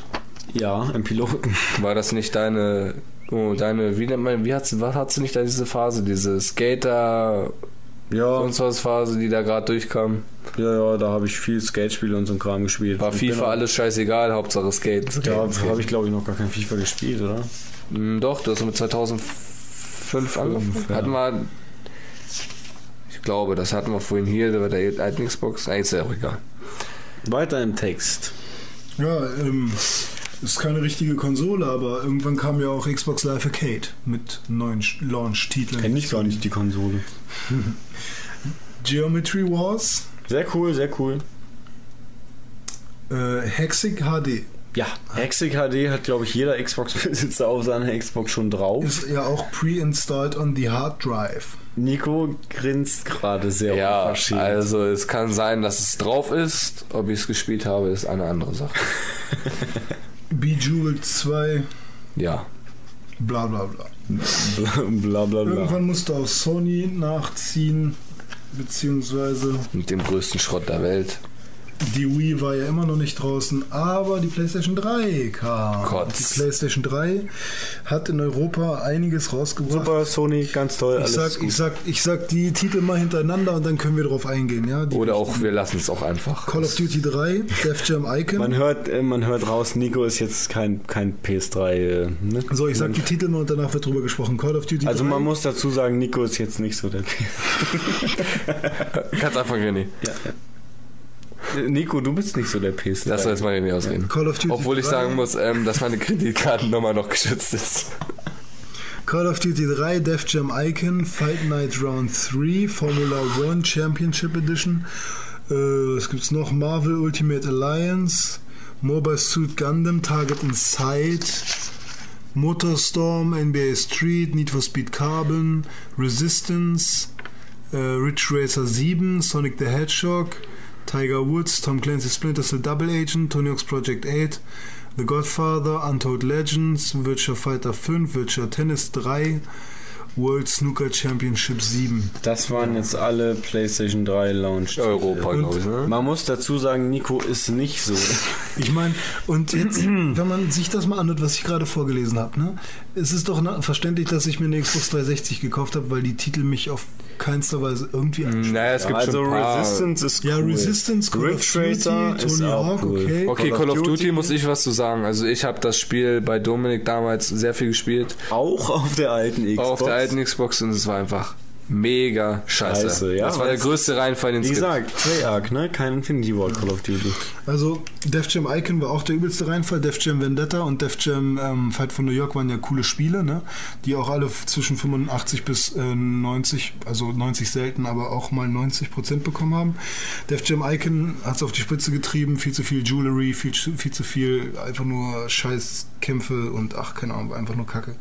Ja, 0.52 0.90
im 0.92 1.04
Piloten. 1.04 1.54
War 1.80 1.94
das 1.94 2.10
nicht 2.10 2.34
deine, 2.34 2.94
oh, 3.30 3.54
deine, 3.56 3.96
wie 3.98 4.06
nennt 4.08 4.24
man, 4.24 4.44
wie 4.44 4.54
hat 4.54 4.66
sie, 4.66 4.80
was 4.80 4.96
hat 4.96 5.12
sie 5.12 5.20
nicht 5.20 5.36
da 5.36 5.42
diese 5.42 5.66
Phase, 5.66 6.02
diese 6.02 6.40
Skater, 6.40 7.52
Ja, 8.12 8.38
sonst 8.40 8.58
was 8.58 8.80
Phase, 8.80 9.18
die 9.20 9.28
da 9.28 9.42
gerade 9.42 9.66
durchkam? 9.66 10.24
ja, 10.56 10.72
ja, 10.92 10.96
da 10.96 11.10
habe 11.10 11.26
ich 11.26 11.38
viel 11.38 11.60
Skatespiele 11.60 12.16
und 12.16 12.26
so 12.26 12.32
ein 12.32 12.40
Kram 12.40 12.64
gespielt. 12.64 12.98
War 12.98 13.10
Ich 13.14 13.20
FIFA 13.20 13.50
alles 13.50 13.72
scheißegal, 13.72 14.32
Hauptsache 14.32 14.72
skaten, 14.72 15.10
skaten. 15.12 15.70
habe 15.70 15.80
ich 15.80 15.86
glaube 15.86 16.06
ich 16.08 16.12
noch 16.12 16.24
gar 16.24 16.34
kein 16.34 16.48
FIFA 16.48 16.74
gespielt, 16.76 17.20
oder? 17.20 17.42
Hm, 17.92 18.20
Doch, 18.20 18.42
du 18.42 18.52
hast 18.52 18.64
mit 18.64 18.76
2005 18.76 20.36
angefangen. 20.38 20.86
ja. 20.88 20.94
Hatten 20.96 21.10
wir, 21.10 21.44
ich 23.10 23.22
glaube, 23.22 23.54
das 23.54 23.72
hatten 23.72 23.92
wir 23.92 24.00
vorhin 24.00 24.26
hier 24.26 24.52
bei 24.58 24.68
der 24.68 25.02
alten 25.04 25.26
Xbox. 25.26 25.66
Nein, 25.66 25.80
ist 25.82 25.92
ja 25.92 26.02
auch 26.04 26.12
egal. 26.12 26.38
Weiter 27.26 27.62
im 27.62 27.76
Text. 27.76 28.32
Ja, 28.98 29.26
ähm, 29.40 29.70
ist 30.42 30.58
keine 30.58 30.80
richtige 30.82 31.16
Konsole, 31.16 31.66
aber 31.66 32.02
irgendwann 32.02 32.36
kam 32.36 32.60
ja 32.60 32.68
auch 32.68 32.86
Xbox 32.88 33.24
Live 33.24 33.44
Arcade 33.44 33.88
mit 34.06 34.40
neuen 34.48 34.82
Launch-Titeln. 35.00 35.80
Kenne 35.82 35.98
ich 35.98 36.10
gar 36.10 36.22
nicht 36.22 36.42
die 36.44 36.48
Konsole. 36.48 37.00
Geometry 38.84 39.44
Wars, 39.50 40.04
Sehr 40.28 40.46
cool, 40.54 40.72
sehr 40.74 40.88
cool. 40.98 41.18
äh, 43.10 43.40
Hexic 43.42 44.00
HD. 44.02 44.44
Ja, 44.76 44.86
Hexic 45.14 45.52
HD 45.54 45.90
hat 45.90 46.04
glaube 46.04 46.24
ich 46.24 46.34
jeder 46.34 46.62
Xbox-Besitzer 46.62 47.48
auf 47.48 47.64
seiner 47.64 47.96
Xbox 47.98 48.30
schon 48.30 48.50
drauf. 48.50 48.84
Ist 48.84 49.08
ja 49.08 49.24
auch 49.24 49.50
pre-installed 49.50 50.36
on 50.36 50.54
the 50.54 50.70
Hard 50.70 51.04
Drive. 51.04 51.56
Nico 51.76 52.36
grinst 52.50 53.04
gerade 53.04 53.50
sehr 53.50 53.74
Ja, 53.74 54.02
unverschämt. 54.02 54.40
also 54.40 54.84
es 54.84 55.08
kann 55.08 55.32
sein, 55.32 55.62
dass 55.62 55.80
es 55.80 55.96
drauf 55.98 56.30
ist. 56.30 56.84
Ob 56.92 57.08
ich 57.08 57.20
es 57.20 57.26
gespielt 57.26 57.66
habe, 57.66 57.88
ist 57.88 58.04
eine 58.06 58.24
andere 58.24 58.54
Sache. 58.54 58.74
Bejeweled 60.30 61.04
2, 61.04 61.62
Ja. 62.16 62.46
bla 63.18 63.46
bla 63.46 63.64
bla. 63.64 63.86
bla 64.08 65.24
bla 65.24 65.44
bla. 65.44 65.52
Irgendwann 65.52 65.84
musste 65.84 66.14
auch 66.14 66.26
Sony 66.26 66.86
nachziehen, 66.92 67.94
beziehungsweise 68.52 69.54
Mit 69.72 69.90
dem 69.90 70.02
größten 70.02 70.38
Schrott 70.40 70.68
der 70.68 70.82
Welt. 70.82 71.18
Die 71.96 72.06
Wii 72.18 72.40
war 72.40 72.54
ja 72.54 72.66
immer 72.66 72.86
noch 72.86 72.96
nicht 72.96 73.16
draußen, 73.20 73.64
aber 73.70 74.20
die 74.20 74.26
PlayStation 74.28 74.76
3 74.76 75.30
kam. 75.32 75.84
Kotz. 75.84 76.28
Die 76.34 76.40
PlayStation 76.40 76.82
3 76.82 77.22
hat 77.86 78.08
in 78.08 78.20
Europa 78.20 78.82
einiges 78.82 79.32
rausgebracht. 79.32 79.84
Super, 79.86 80.04
Sony, 80.04 80.44
ganz 80.44 80.76
toll, 80.78 80.96
Ich 80.98 81.04
alles 81.04 81.14
sag, 81.14 81.40
gut. 81.40 81.48
ich, 81.48 81.56
sag, 81.56 81.72
ich 81.86 82.02
sag 82.02 82.28
die 82.28 82.52
Titel 82.52 82.80
mal 82.80 82.98
hintereinander 82.98 83.54
und 83.54 83.64
dann 83.66 83.78
können 83.78 83.96
wir 83.96 84.04
drauf 84.04 84.26
eingehen. 84.26 84.68
Ja? 84.68 84.86
Die 84.86 84.96
Oder 84.96 85.14
auch, 85.16 85.40
wir 85.40 85.50
lassen 85.52 85.78
es 85.78 85.88
auch 85.90 86.02
einfach. 86.02 86.46
Call 86.46 86.64
of 86.64 86.74
Duty 86.74 87.00
3, 87.02 87.42
Def 87.64 87.86
Jam 87.88 88.06
Icon. 88.06 88.38
Man 88.38 88.54
hört, 88.54 88.88
äh, 88.88 89.02
man 89.02 89.24
hört 89.26 89.48
raus, 89.48 89.74
Nico 89.74 90.04
ist 90.04 90.18
jetzt 90.18 90.48
kein, 90.50 90.86
kein 90.86 91.14
PS3. 91.24 91.70
Äh, 91.72 92.08
ne? 92.20 92.44
so, 92.52 92.68
ich 92.68 92.78
sag 92.78 92.92
die 92.92 93.02
Titel 93.02 93.28
mal 93.28 93.40
und 93.40 93.50
danach 93.50 93.72
wird 93.74 93.86
drüber 93.86 94.02
gesprochen. 94.02 94.36
Call 94.36 94.54
of 94.56 94.66
Duty 94.66 94.86
Also 94.86 95.02
3. 95.04 95.10
man 95.10 95.22
muss 95.22 95.42
dazu 95.42 95.70
sagen, 95.70 95.98
Nico 95.98 96.22
ist 96.24 96.38
jetzt 96.38 96.60
nicht 96.60 96.76
so 96.76 96.88
der 96.88 97.02
Kannst 99.18 99.36
anfangen, 99.36 99.64
René. 99.76 99.80
Äh, 99.82 99.86
Nico, 101.68 102.00
du 102.00 102.12
bist 102.12 102.36
nicht 102.36 102.48
so 102.48 102.58
der 102.58 102.76
PS3. 102.76 103.08
Lass 103.08 103.22
uns 103.26 103.32
jetzt 103.32 103.42
mal 103.42 103.54
René 103.54 103.72
ausreden. 103.74 104.08
Call 104.08 104.28
of 104.28 104.38
Duty 104.38 104.52
Obwohl 104.52 104.78
ich 104.78 104.84
3. 104.86 104.90
sagen 104.90 105.14
muss, 105.14 105.34
ähm, 105.34 105.64
dass 105.64 105.80
meine 105.80 105.98
Kreditkartennummer 105.98 106.92
noch 106.92 107.08
geschützt 107.08 107.54
ist. 107.54 107.86
Call 109.06 109.26
of 109.26 109.40
Duty 109.40 109.66
3, 109.76 109.98
Def 110.00 110.24
Jam 110.28 110.52
Icon, 110.54 111.04
Fight 111.04 111.48
Night 111.48 111.82
Round 111.82 112.10
3, 112.32 112.68
Formula 112.68 113.22
One 113.44 113.64
Championship 113.64 114.36
Edition. 114.36 114.84
Äh, 115.50 115.54
was 115.54 116.08
gibt's 116.08 116.30
noch? 116.30 116.52
Marvel 116.52 116.94
Ultimate 116.96 117.46
Alliance, 117.48 118.38
Mobile 118.82 119.18
Suit 119.18 119.56
Gundam, 119.56 120.02
Target 120.02 120.42
Inside, 120.44 121.26
Motorstorm, 122.34 123.34
NBA 123.34 123.74
Street, 123.74 124.34
Need 124.34 124.50
for 124.50 124.62
Speed 124.62 124.92
Carbon, 124.92 125.64
Resistance, 125.98 127.08
äh, 127.72 127.76
Ridge 127.76 128.28
Racer 128.30 128.64
7, 128.66 129.20
Sonic 129.22 129.58
the 129.58 129.66
Hedgehog, 129.66 130.36
Tiger 130.90 131.22
Woods, 131.22 131.60
Tom 131.60 131.78
Clancy's 131.78 132.14
Splinter 132.14 132.42
Cell 132.42 132.58
Double 132.58 132.90
Agent, 132.90 133.30
Tony 133.30 133.48
Hawk's 133.48 133.62
Project 133.62 134.04
8, 134.04 134.40
The 134.96 135.04
Godfather, 135.04 135.78
Untold 135.84 136.24
Legends, 136.24 136.94
Virtua 136.94 137.36
Fighter 137.36 137.72
5, 137.72 138.00
Virtua 138.08 138.50
Tennis 138.50 138.88
3, 138.88 139.38
World 140.20 140.48
Snooker 140.48 140.92
Championship 140.92 141.62
7. 141.62 142.10
Das 142.22 142.50
waren 142.50 142.74
jetzt 142.74 142.94
alle 142.94 143.34
PlayStation 143.34 144.04
3 144.04 144.32
Launch. 144.32 144.78
Europa, 144.78 145.32
glaube 145.32 145.58
ich. 145.58 145.64
Ne? 145.64 145.86
Man 145.88 146.04
muss 146.04 146.24
dazu 146.24 146.58
sagen, 146.58 146.90
Nico 146.90 147.20
ist 147.20 147.48
nicht 147.48 147.82
so. 147.82 147.94
Ich 148.56 148.72
meine, 148.72 148.94
und 149.26 149.52
jetzt, 149.52 149.82
wenn 149.86 150.28
man 150.28 150.50
sich 150.50 150.68
das 150.68 150.86
mal 150.86 150.98
anhört, 150.98 151.22
was 151.22 151.36
ich 151.36 151.44
gerade 151.44 151.66
vorgelesen 151.66 152.18
habe, 152.18 152.38
ne, 152.38 152.56
es 152.94 153.12
ist 153.12 153.28
doch 153.28 153.40
verständlich, 153.62 154.08
dass 154.08 154.26
ich 154.26 154.40
mir 154.40 154.46
eine 154.46 154.60
Xbox 154.60 154.90
360 154.90 155.40
gekauft 155.40 155.76
habe, 155.76 155.90
weil 155.90 156.02
die 156.02 156.16
Titel 156.16 156.40
mich 156.40 156.68
auf 156.68 156.84
keinster 157.20 157.62
Weise 157.62 157.88
irgendwie 157.92 158.24
ansprechen. 158.24 158.52
Naja, 158.52 158.74
es 158.74 158.86
gibt 158.86 158.98
also 158.98 159.24
schon 159.24 159.34
ein 159.34 159.42
paar. 159.42 159.60
Resistance 159.60 160.06
ist 160.06 160.24
cool. 160.24 160.30
Ja, 160.30 160.36
Resistance, 160.38 161.10
Call 161.10 161.20
of 161.20 161.54
Ridge 161.54 161.70
Racer 161.70 162.10
Duty, 162.12 162.26
Tony 162.26 162.50
Hawk, 162.50 162.82
cool. 162.82 162.98
okay. 162.98 163.26
Okay, 163.28 163.50
Call 163.50 163.70
of 163.70 163.82
Duty 163.82 164.12
muss 164.12 164.30
ich 164.30 164.46
was 164.46 164.62
zu 164.62 164.70
sagen. 164.70 165.04
Also 165.04 165.26
ich 165.26 165.44
habe 165.44 165.60
das 165.60 165.78
Spiel 165.78 166.20
bei 166.20 166.38
Dominik 166.38 166.84
damals 166.84 167.28
sehr 167.28 167.54
viel 167.54 167.68
gespielt. 167.68 168.16
Auch 168.30 168.70
auf 168.70 168.94
der 168.96 169.12
alten 169.12 169.44
Xbox. 169.44 169.68
Auch 169.68 169.72
auf 169.72 169.82
der 169.84 169.94
alten 169.94 170.09
Xbox 170.18 170.62
und 170.62 170.70
es 170.70 170.86
war 170.86 170.98
einfach 170.98 171.34
mega 171.70 172.42
scheiße. 172.46 172.82
Scheiße, 172.82 173.16
ja, 173.16 173.26
das 173.26 173.38
war 173.38 173.46
der 173.46 173.56
größte 173.56 173.96
Reinfall, 173.96 174.32
den 174.32 174.42
Wie 174.42 174.46
es 174.48 174.54
gibt. 174.54 174.60
gesagt, 174.66 174.92
Treyarch, 174.98 175.50
ne? 175.52 175.68
Kein 175.70 175.94
Infinity 175.94 176.36
Ward 176.36 176.54
Call 176.58 176.68
of 176.70 176.82
Duty. 176.82 177.12
Also 177.46 177.82
Def 178.04 178.28
Jam 178.28 178.46
Icon 178.50 178.80
war 178.80 178.90
auch 178.90 179.02
der 179.02 179.14
übelste 179.16 179.46
Reinfall. 179.46 179.80
Def 179.80 179.98
Jam 180.00 180.20
Vendetta 180.20 180.60
und 180.62 180.82
Def 180.82 180.96
Jam 181.00 181.38
ähm, 181.42 181.72
Fight 181.72 181.92
for 181.92 182.04
New 182.04 182.10
York 182.10 182.34
waren 182.34 182.50
ja 182.50 182.56
coole 182.56 182.82
Spiele, 182.84 183.22
ne? 183.24 183.42
die 183.84 183.94
auch 183.94 184.08
alle 184.10 184.28
zwischen 184.46 184.76
85 184.76 185.44
bis 185.44 185.70
äh, 185.76 185.94
90, 185.94 186.74
also 186.86 187.12
90 187.12 187.48
selten, 187.50 187.86
aber 187.86 188.10
auch 188.10 188.30
mal 188.32 188.48
90 188.48 188.90
Prozent 188.90 189.22
bekommen 189.24 189.54
haben. 189.54 189.74
Def 190.28 190.44
Jam 190.48 190.64
Icon 190.68 191.14
hat 191.24 191.36
es 191.36 191.42
auf 191.42 191.52
die 191.52 191.60
Spitze 191.60 191.90
getrieben, 191.92 192.36
viel 192.36 192.52
zu 192.52 192.64
viel 192.64 192.82
Jewelry, 192.86 193.32
viel, 193.32 193.52
zu- 193.52 193.76
viel 193.76 193.92
zu 193.92 194.02
viel 194.02 194.52
einfach 194.66 194.84
nur 194.84 195.28
Scheißkämpfe 195.28 196.50
und 196.50 196.74
ach, 196.74 196.94
keine 196.94 197.14
Ahnung, 197.14 197.30
war 197.30 197.38
einfach 197.38 197.54
nur 197.54 197.66
Kacke. 197.66 197.94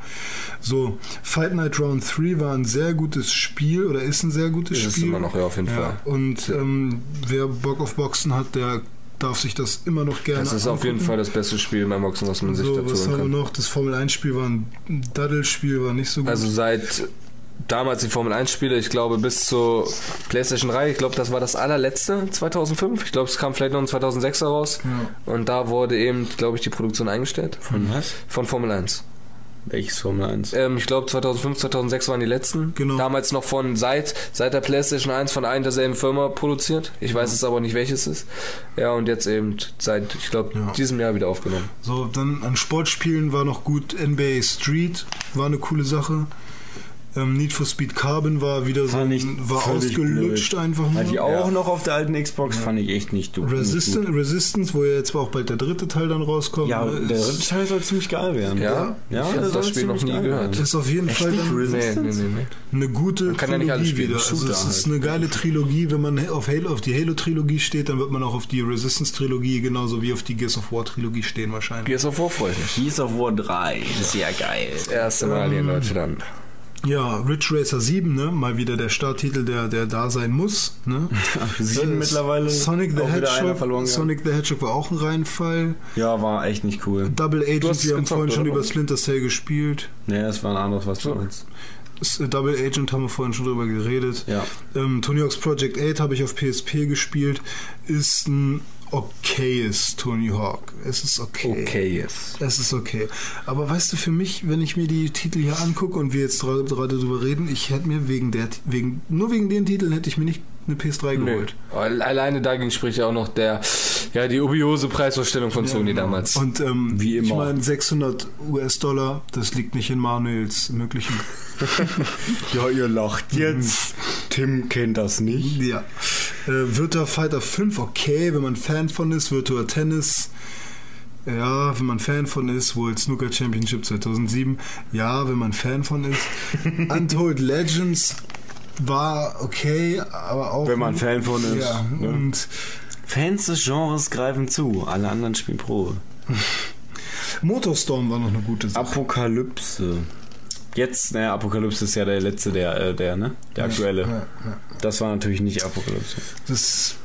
So, 0.59 0.97
Fight 1.21 1.53
Night 1.53 1.79
Round 1.79 2.03
3 2.05 2.39
war 2.39 2.53
ein 2.55 2.65
sehr 2.65 2.93
gutes 2.93 3.31
Spiel 3.31 3.58
oder 3.61 4.01
ist 4.01 4.23
ein 4.23 4.31
sehr 4.31 4.49
gutes 4.49 4.77
Ist 4.77 4.93
Spiel. 4.93 5.05
immer 5.05 5.19
noch, 5.19 5.35
ja, 5.35 5.43
auf 5.43 5.55
jeden 5.55 5.67
Fall. 5.67 5.97
Und 6.05 6.49
ähm, 6.49 7.01
wer 7.27 7.47
Bock 7.47 7.79
auf 7.81 7.95
Boxen 7.95 8.33
hat, 8.33 8.55
der 8.55 8.81
darf 9.19 9.39
sich 9.39 9.53
das 9.53 9.81
immer 9.85 10.05
noch 10.05 10.23
gerne 10.23 10.43
Das 10.43 10.53
ist 10.53 10.65
auf 10.67 10.83
jeden 10.83 10.95
angucken. 10.95 11.07
Fall 11.07 11.17
das 11.17 11.29
beste 11.29 11.59
Spiel 11.59 11.85
beim 11.85 12.01
Boxen, 12.01 12.27
was 12.27 12.41
man 12.41 12.55
sich 12.55 12.65
So, 12.65 12.77
dazu 12.77 12.91
was 12.93 13.03
haben 13.07 13.11
wir 13.11 13.17
kann. 13.19 13.31
noch? 13.31 13.49
Das 13.49 13.67
Formel 13.67 13.93
1 13.93 14.11
Spiel 14.13 14.35
war 14.35 14.45
ein 14.47 14.65
Daddelspiel, 15.13 15.83
war 15.83 15.93
nicht 15.93 16.09
so 16.09 16.21
gut. 16.21 16.29
Also 16.29 16.47
seit 16.47 17.03
damals 17.67 18.01
die 18.01 18.07
Formel 18.09 18.31
1 18.31 18.49
Spiele, 18.49 18.77
ich 18.77 18.89
glaube 18.89 19.17
bis 19.17 19.45
zur 19.45 19.87
PlayStation 20.29 20.71
3, 20.71 20.91
ich 20.91 20.97
glaube 20.97 21.15
das 21.15 21.31
war 21.31 21.41
das 21.41 21.57
allerletzte 21.57 22.29
2005. 22.31 23.03
Ich 23.05 23.11
glaube 23.11 23.29
es 23.29 23.37
kam 23.37 23.53
vielleicht 23.53 23.73
noch 23.73 23.81
in 23.81 23.87
2006 23.87 24.39
heraus. 24.41 24.79
Und 25.25 25.49
da 25.49 25.67
wurde 25.67 25.97
eben, 25.97 26.27
glaube 26.37 26.55
ich, 26.57 26.63
die 26.63 26.69
Produktion 26.69 27.09
eingestellt. 27.09 27.57
Von 27.59 27.89
was? 27.93 28.13
Von 28.29 28.45
Formel 28.45 28.71
1. 28.71 29.03
Welches 29.65 29.99
Formel 29.99 30.25
1? 30.29 30.53
Ähm, 30.53 30.77
ich 30.77 30.85
glaube 30.87 31.07
2005, 31.07 31.57
2006 31.59 32.07
waren 32.09 32.19
die 32.19 32.25
letzten. 32.25 32.73
Genau. 32.75 32.97
Damals 32.97 33.31
noch 33.31 33.43
von 33.43 33.75
seit 33.75 34.15
seit 34.33 34.53
der 34.53 34.61
PlayStation 34.61 35.13
1 35.13 35.31
von 35.31 35.45
einer 35.45 35.63
derselben 35.63 35.95
Firma 35.95 36.27
produziert. 36.29 36.91
Ich 36.99 37.13
weiß 37.13 37.31
es 37.33 37.43
aber 37.43 37.59
nicht 37.59 37.73
welches 37.75 38.07
ist. 38.07 38.25
Ja 38.77 38.91
und 38.93 39.07
jetzt 39.07 39.27
eben 39.27 39.57
seit 39.77 40.15
ich 40.15 40.31
glaube 40.31 40.57
Ja. 40.57 40.71
diesem 40.71 40.99
Jahr 40.99 41.13
wieder 41.13 41.27
aufgenommen. 41.27 41.69
so, 41.81 42.05
dann 42.05 42.41
an 42.43 42.55
Sportspielen 42.55 43.31
war 43.31 43.45
noch 43.45 43.63
gut 43.63 43.93
NBA 43.99 44.41
Street, 44.41 45.05
war 45.33 45.45
eine 45.45 45.57
coole 45.57 45.83
Sache. 45.83 46.25
Ähm, 47.15 47.33
Need 47.33 47.53
for 47.53 47.65
Speed 47.65 47.95
Carbon 47.95 48.39
war 48.39 48.67
wieder 48.67 48.87
so, 48.87 48.99
ich 49.09 49.23
ein- 49.23 49.37
war 49.49 49.65
ausgelutscht 49.67 50.51
blöd. 50.51 50.63
einfach 50.63 50.91
nur. 50.91 51.01
Hat 51.01 51.09
die 51.09 51.19
auch 51.19 51.49
noch 51.49 51.67
auf 51.67 51.81
der 51.81 51.95
alten 51.95 52.13
Xbox, 52.21 52.55
fand 52.57 52.79
ich 52.79 52.89
echt 52.89 53.13
nicht 53.13 53.35
du. 53.35 53.45
Resistance, 53.45 54.13
Resistance, 54.13 54.73
wo 54.75 54.83
ja 54.83 54.93
jetzt 54.93 55.15
auch 55.15 55.29
bald 55.29 55.49
der 55.49 55.57
dritte 55.57 55.87
Teil 55.87 56.07
dann 56.07 56.21
rauskommt. 56.21 56.69
Ja, 56.69 56.85
ne, 56.85 57.07
der 57.07 57.17
dritte 57.19 57.41
Teil 57.47 57.65
soll 57.65 57.81
ziemlich 57.81 58.09
geil 58.09 58.35
werden. 58.35 58.61
Ja? 58.61 58.95
ja 59.09 59.27
Ich 59.27 59.35
das 59.41 59.53
soll 59.53 59.63
Spiel 59.63 59.85
noch 59.87 60.01
nie 60.03 60.11
geil 60.11 60.21
gehört. 60.21 60.51
werden. 60.51 60.63
ist 60.63 60.75
auf 60.75 60.87
jeden 60.87 61.09
Fall 61.09 61.31
nicht? 61.31 61.41
dann 61.43 61.55
Nee, 61.55 61.61
Resistance? 61.61 62.01
nee, 62.21 62.27
nee, 62.29 62.35
nee. 62.71 62.75
eine 62.77 62.89
gute 62.89 63.23
Man 63.25 63.37
kann 63.37 63.51
ja 63.53 63.57
nicht 63.57 63.67
Trilogie 63.69 63.97
wieder. 63.97 64.15
Also 64.15 64.35
es 64.47 64.63
ist 64.65 64.85
halt. 64.85 64.85
eine 64.85 64.99
geile 64.99 65.29
Trilogie. 65.31 65.89
Wenn 65.89 66.01
man 66.01 66.29
auf, 66.29 66.47
Halo, 66.47 66.69
auf 66.69 66.81
die 66.81 66.93
Halo-Trilogie 66.93 67.59
steht, 67.59 67.89
dann 67.89 67.97
wird 67.97 68.11
man 68.11 68.21
auch 68.21 68.35
auf 68.35 68.45
die 68.45 68.61
Resistance-Trilogie 68.61 69.61
genauso 69.61 70.03
wie 70.03 70.13
auf 70.13 70.21
die 70.21 70.35
Gears 70.35 70.57
of 70.59 70.71
War-Trilogie 70.71 71.23
stehen 71.23 71.51
wahrscheinlich. 71.53 71.87
Gears 71.87 72.05
of 72.05 72.19
War 72.19 72.29
freue 72.29 72.51
ich 72.51 72.59
mich. 72.59 72.75
Gears 72.75 72.99
of 72.99 73.17
War 73.17 73.31
3, 73.31 73.81
sehr 74.03 74.31
geil. 74.33 74.67
Das 74.73 74.87
erste 74.87 75.25
Mal 75.25 75.49
hier 75.49 75.61
in 75.61 75.67
Deutschland. 75.67 76.23
Ja, 76.85 77.17
Ridge 77.17 77.47
Racer 77.51 77.81
7, 77.81 78.13
ne? 78.15 78.31
Mal 78.31 78.55
wieder 78.57 78.77
der 78.77 78.87
Starttitel, 78.89 79.43
der, 79.43 79.67
der 79.67 79.85
da 79.85 80.09
sein 80.09 80.31
muss. 80.31 80.77
Ne? 80.85 81.09
Sieben 81.59 81.93
Äh, 81.93 81.95
mittlerweile 81.95 82.49
Sonic 82.49 82.91
the 82.91 83.03
Hedgehog. 83.03 83.57
verloren. 83.57 83.85
Sonic 83.85 84.21
the 84.23 84.31
Hedgehog 84.31 84.61
war 84.61 84.71
auch 84.73 84.89
ein 84.91 84.97
Reinfall. 84.97 85.75
Ja, 85.97 86.21
war 86.21 86.45
echt 86.47 86.63
nicht 86.63 86.87
cool. 86.87 87.09
Double 87.13 87.41
Agent, 87.43 87.63
wir 87.63 87.69
haben 87.69 88.01
gezockt, 88.03 88.07
vorhin 88.07 88.31
schon 88.31 88.43
oder? 88.43 88.51
über 88.53 88.63
Splinter 88.63 88.95
Cell 88.95 89.19
gespielt. 89.19 89.89
Nee, 90.07 90.21
das 90.21 90.41
war 90.43 90.51
ein 90.51 90.57
anderes, 90.57 90.87
was 90.87 90.99
du 90.99 91.15
meinst. 91.15 91.45
Äh, 92.21 92.27
Double 92.29 92.55
Agent 92.55 92.93
haben 92.93 93.01
wir 93.03 93.09
vorhin 93.09 93.33
schon 93.33 93.45
drüber 93.45 93.65
geredet. 93.65 94.23
Ja. 94.27 94.45
Ähm, 94.73 95.01
Tony 95.01 95.19
Hawk's 95.19 95.35
Project 95.37 95.77
8 95.77 95.99
habe 95.99 96.13
ich 96.13 96.23
auf 96.23 96.33
PSP 96.33 96.87
gespielt. 96.87 97.41
Ist 97.87 98.29
ein 98.29 98.61
okayes 98.91 99.95
Tony 99.95 100.29
Hawk. 100.29 100.73
Es 100.85 101.03
ist 101.03 101.19
okay. 101.19 101.63
Okay, 101.63 101.97
yes. 101.97 102.35
Es 102.39 102.59
ist 102.59 102.73
okay. 102.73 103.07
Aber 103.45 103.69
weißt 103.69 103.93
du, 103.93 103.97
für 103.97 104.11
mich, 104.11 104.47
wenn 104.47 104.61
ich 104.61 104.77
mir 104.77 104.87
die 104.87 105.09
Titel 105.09 105.39
hier 105.39 105.59
angucke 105.59 105.97
und 105.99 106.13
wir 106.13 106.21
jetzt 106.21 106.41
gerade 106.41 106.63
drüber 106.65 107.21
reden, 107.21 107.49
ich 107.51 107.69
hätte 107.69 107.87
mir 107.87 108.07
wegen 108.07 108.31
der, 108.31 108.49
wegen, 108.65 109.01
nur 109.09 109.31
wegen 109.31 109.49
den 109.49 109.65
Titeln 109.65 109.91
hätte 109.91 110.09
ich 110.09 110.17
mir 110.17 110.25
nicht 110.25 110.41
eine 110.69 110.79
PS3 110.79 111.17
Nö. 111.17 111.25
geholt. 111.25 111.55
Alleine 112.01 112.41
dagegen 112.41 112.71
spricht 112.71 112.97
ja 112.97 113.07
auch 113.07 113.13
noch 113.13 113.27
der, 113.27 113.61
ja, 114.13 114.27
die 114.27 114.39
obiose 114.39 114.87
Preisvorstellung 114.87 115.51
von 115.51 115.67
Sony 115.67 115.93
damals. 115.93 116.35
Und 116.35 116.59
ähm, 116.59 116.93
Wie 116.95 117.17
ich 117.17 117.25
immer. 117.25 117.45
meine, 117.45 117.61
600 117.61 118.27
US-Dollar, 118.49 119.21
das 119.31 119.53
liegt 119.55 119.75
nicht 119.75 119.89
in 119.89 119.99
Manuels 119.99 120.69
möglichen. 120.69 121.13
Ja, 122.53 122.69
ihr 122.69 122.87
lacht 122.87 123.33
jetzt. 123.33 123.93
Tim 124.29 124.69
kennt 124.69 124.95
das 124.97 125.19
nicht. 125.19 125.57
ja. 125.61 125.83
Äh, 126.47 126.77
Virtua 126.77 127.05
Fighter 127.05 127.41
5, 127.41 127.79
okay, 127.79 128.33
wenn 128.33 128.41
man 128.41 128.55
Fan 128.55 128.87
von 128.87 129.11
ist. 129.11 129.29
Virtua 129.31 129.63
Tennis, 129.63 130.29
ja, 131.25 131.77
wenn 131.77 131.85
man 131.85 131.99
Fan 131.99 132.27
von 132.27 132.47
ist. 132.47 132.77
World 132.77 132.97
Snooker 132.97 133.29
Championship 133.31 133.83
2007, 133.85 134.57
ja, 134.93 135.27
wenn 135.27 135.35
man 135.37 135.51
Fan 135.51 135.83
von 135.83 136.05
ist. 136.05 136.21
Untold 136.89 137.39
Legends 137.39 138.15
war 138.79 139.35
okay, 139.41 140.01
aber 140.11 140.53
auch. 140.53 140.67
Wenn 140.67 140.79
man 140.79 140.95
Fan 140.95 141.21
von 141.23 141.43
ist, 141.43 141.63
Ja, 141.63 141.83
ne? 141.99 142.07
und 142.09 142.47
Fans 143.05 143.45
des 143.47 143.63
Genres 143.63 144.09
greifen 144.09 144.47
zu, 144.47 144.85
alle 144.87 145.09
anderen 145.09 145.35
spielen 145.35 145.57
Probe. 145.57 145.97
Motorstorm 147.41 148.09
war 148.09 148.19
noch 148.19 148.29
eine 148.29 148.41
gute 148.41 148.69
Sache. 148.69 148.85
Apokalypse. 148.85 149.97
Jetzt, 150.75 151.13
naja, 151.13 151.33
Apokalypse 151.33 151.85
ist 151.85 151.95
ja 151.95 152.05
der 152.05 152.21
letzte, 152.21 152.51
der, 152.51 152.75
äh, 152.79 152.93
der, 152.95 153.17
ne? 153.17 153.31
Der 153.55 153.65
aktuelle. 153.65 154.01
Ja, 154.03 154.07
ja. 154.09 154.57
Das 154.81 155.01
war 155.01 155.09
natürlich 155.09 155.41
nicht 155.41 155.63
Apokalypse. 155.63 156.17
Das, 156.47 156.95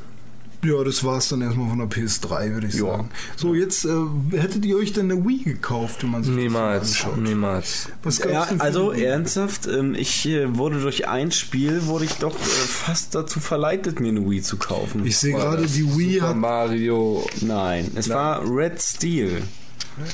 ja, 0.64 0.82
das 0.84 1.04
war 1.04 1.18
es 1.18 1.28
dann 1.28 1.42
erstmal 1.42 1.68
von 1.68 1.78
der 1.78 1.88
PS3, 1.88 2.52
würde 2.54 2.66
ich 2.66 2.74
Ja. 2.74 2.86
sagen. 2.86 3.10
So, 3.36 3.54
jetzt 3.54 3.84
äh, 3.84 3.90
hättet 4.36 4.64
ihr 4.64 4.76
euch 4.76 4.92
denn 4.92 5.10
eine 5.10 5.24
Wii 5.24 5.42
gekauft, 5.44 6.02
wenn 6.02 6.10
man 6.10 6.24
sich 6.24 6.34
Niemals, 6.34 6.90
das 6.90 6.98
so 7.00 7.04
anschaut? 7.08 7.22
niemals. 7.22 7.88
Was 8.02 8.20
gab's 8.20 8.32
Ja, 8.32 8.44
denn 8.46 8.58
für 8.58 8.64
also 8.64 8.92
Wii? 8.94 9.02
ernsthaft, 9.04 9.66
ähm, 9.66 9.94
ich 9.94 10.26
äh, 10.28 10.56
wurde 10.56 10.80
durch 10.80 11.08
ein 11.08 11.30
Spiel, 11.32 11.86
wurde 11.86 12.04
ich 12.06 12.14
doch 12.14 12.34
äh, 12.34 12.42
fast 12.42 13.14
dazu 13.14 13.40
verleitet, 13.40 14.00
mir 14.00 14.08
eine 14.08 14.28
Wii 14.28 14.42
zu 14.42 14.56
kaufen. 14.56 15.04
Ich 15.06 15.18
sehe 15.18 15.34
gerade, 15.34 15.66
die 15.66 15.96
Wii 15.96 16.14
Super 16.14 16.28
hat. 16.30 16.36
Mario. 16.36 17.26
Nein, 17.40 17.90
es 17.94 18.08
war 18.08 18.42
Red 18.48 18.80
Steel. 18.82 19.42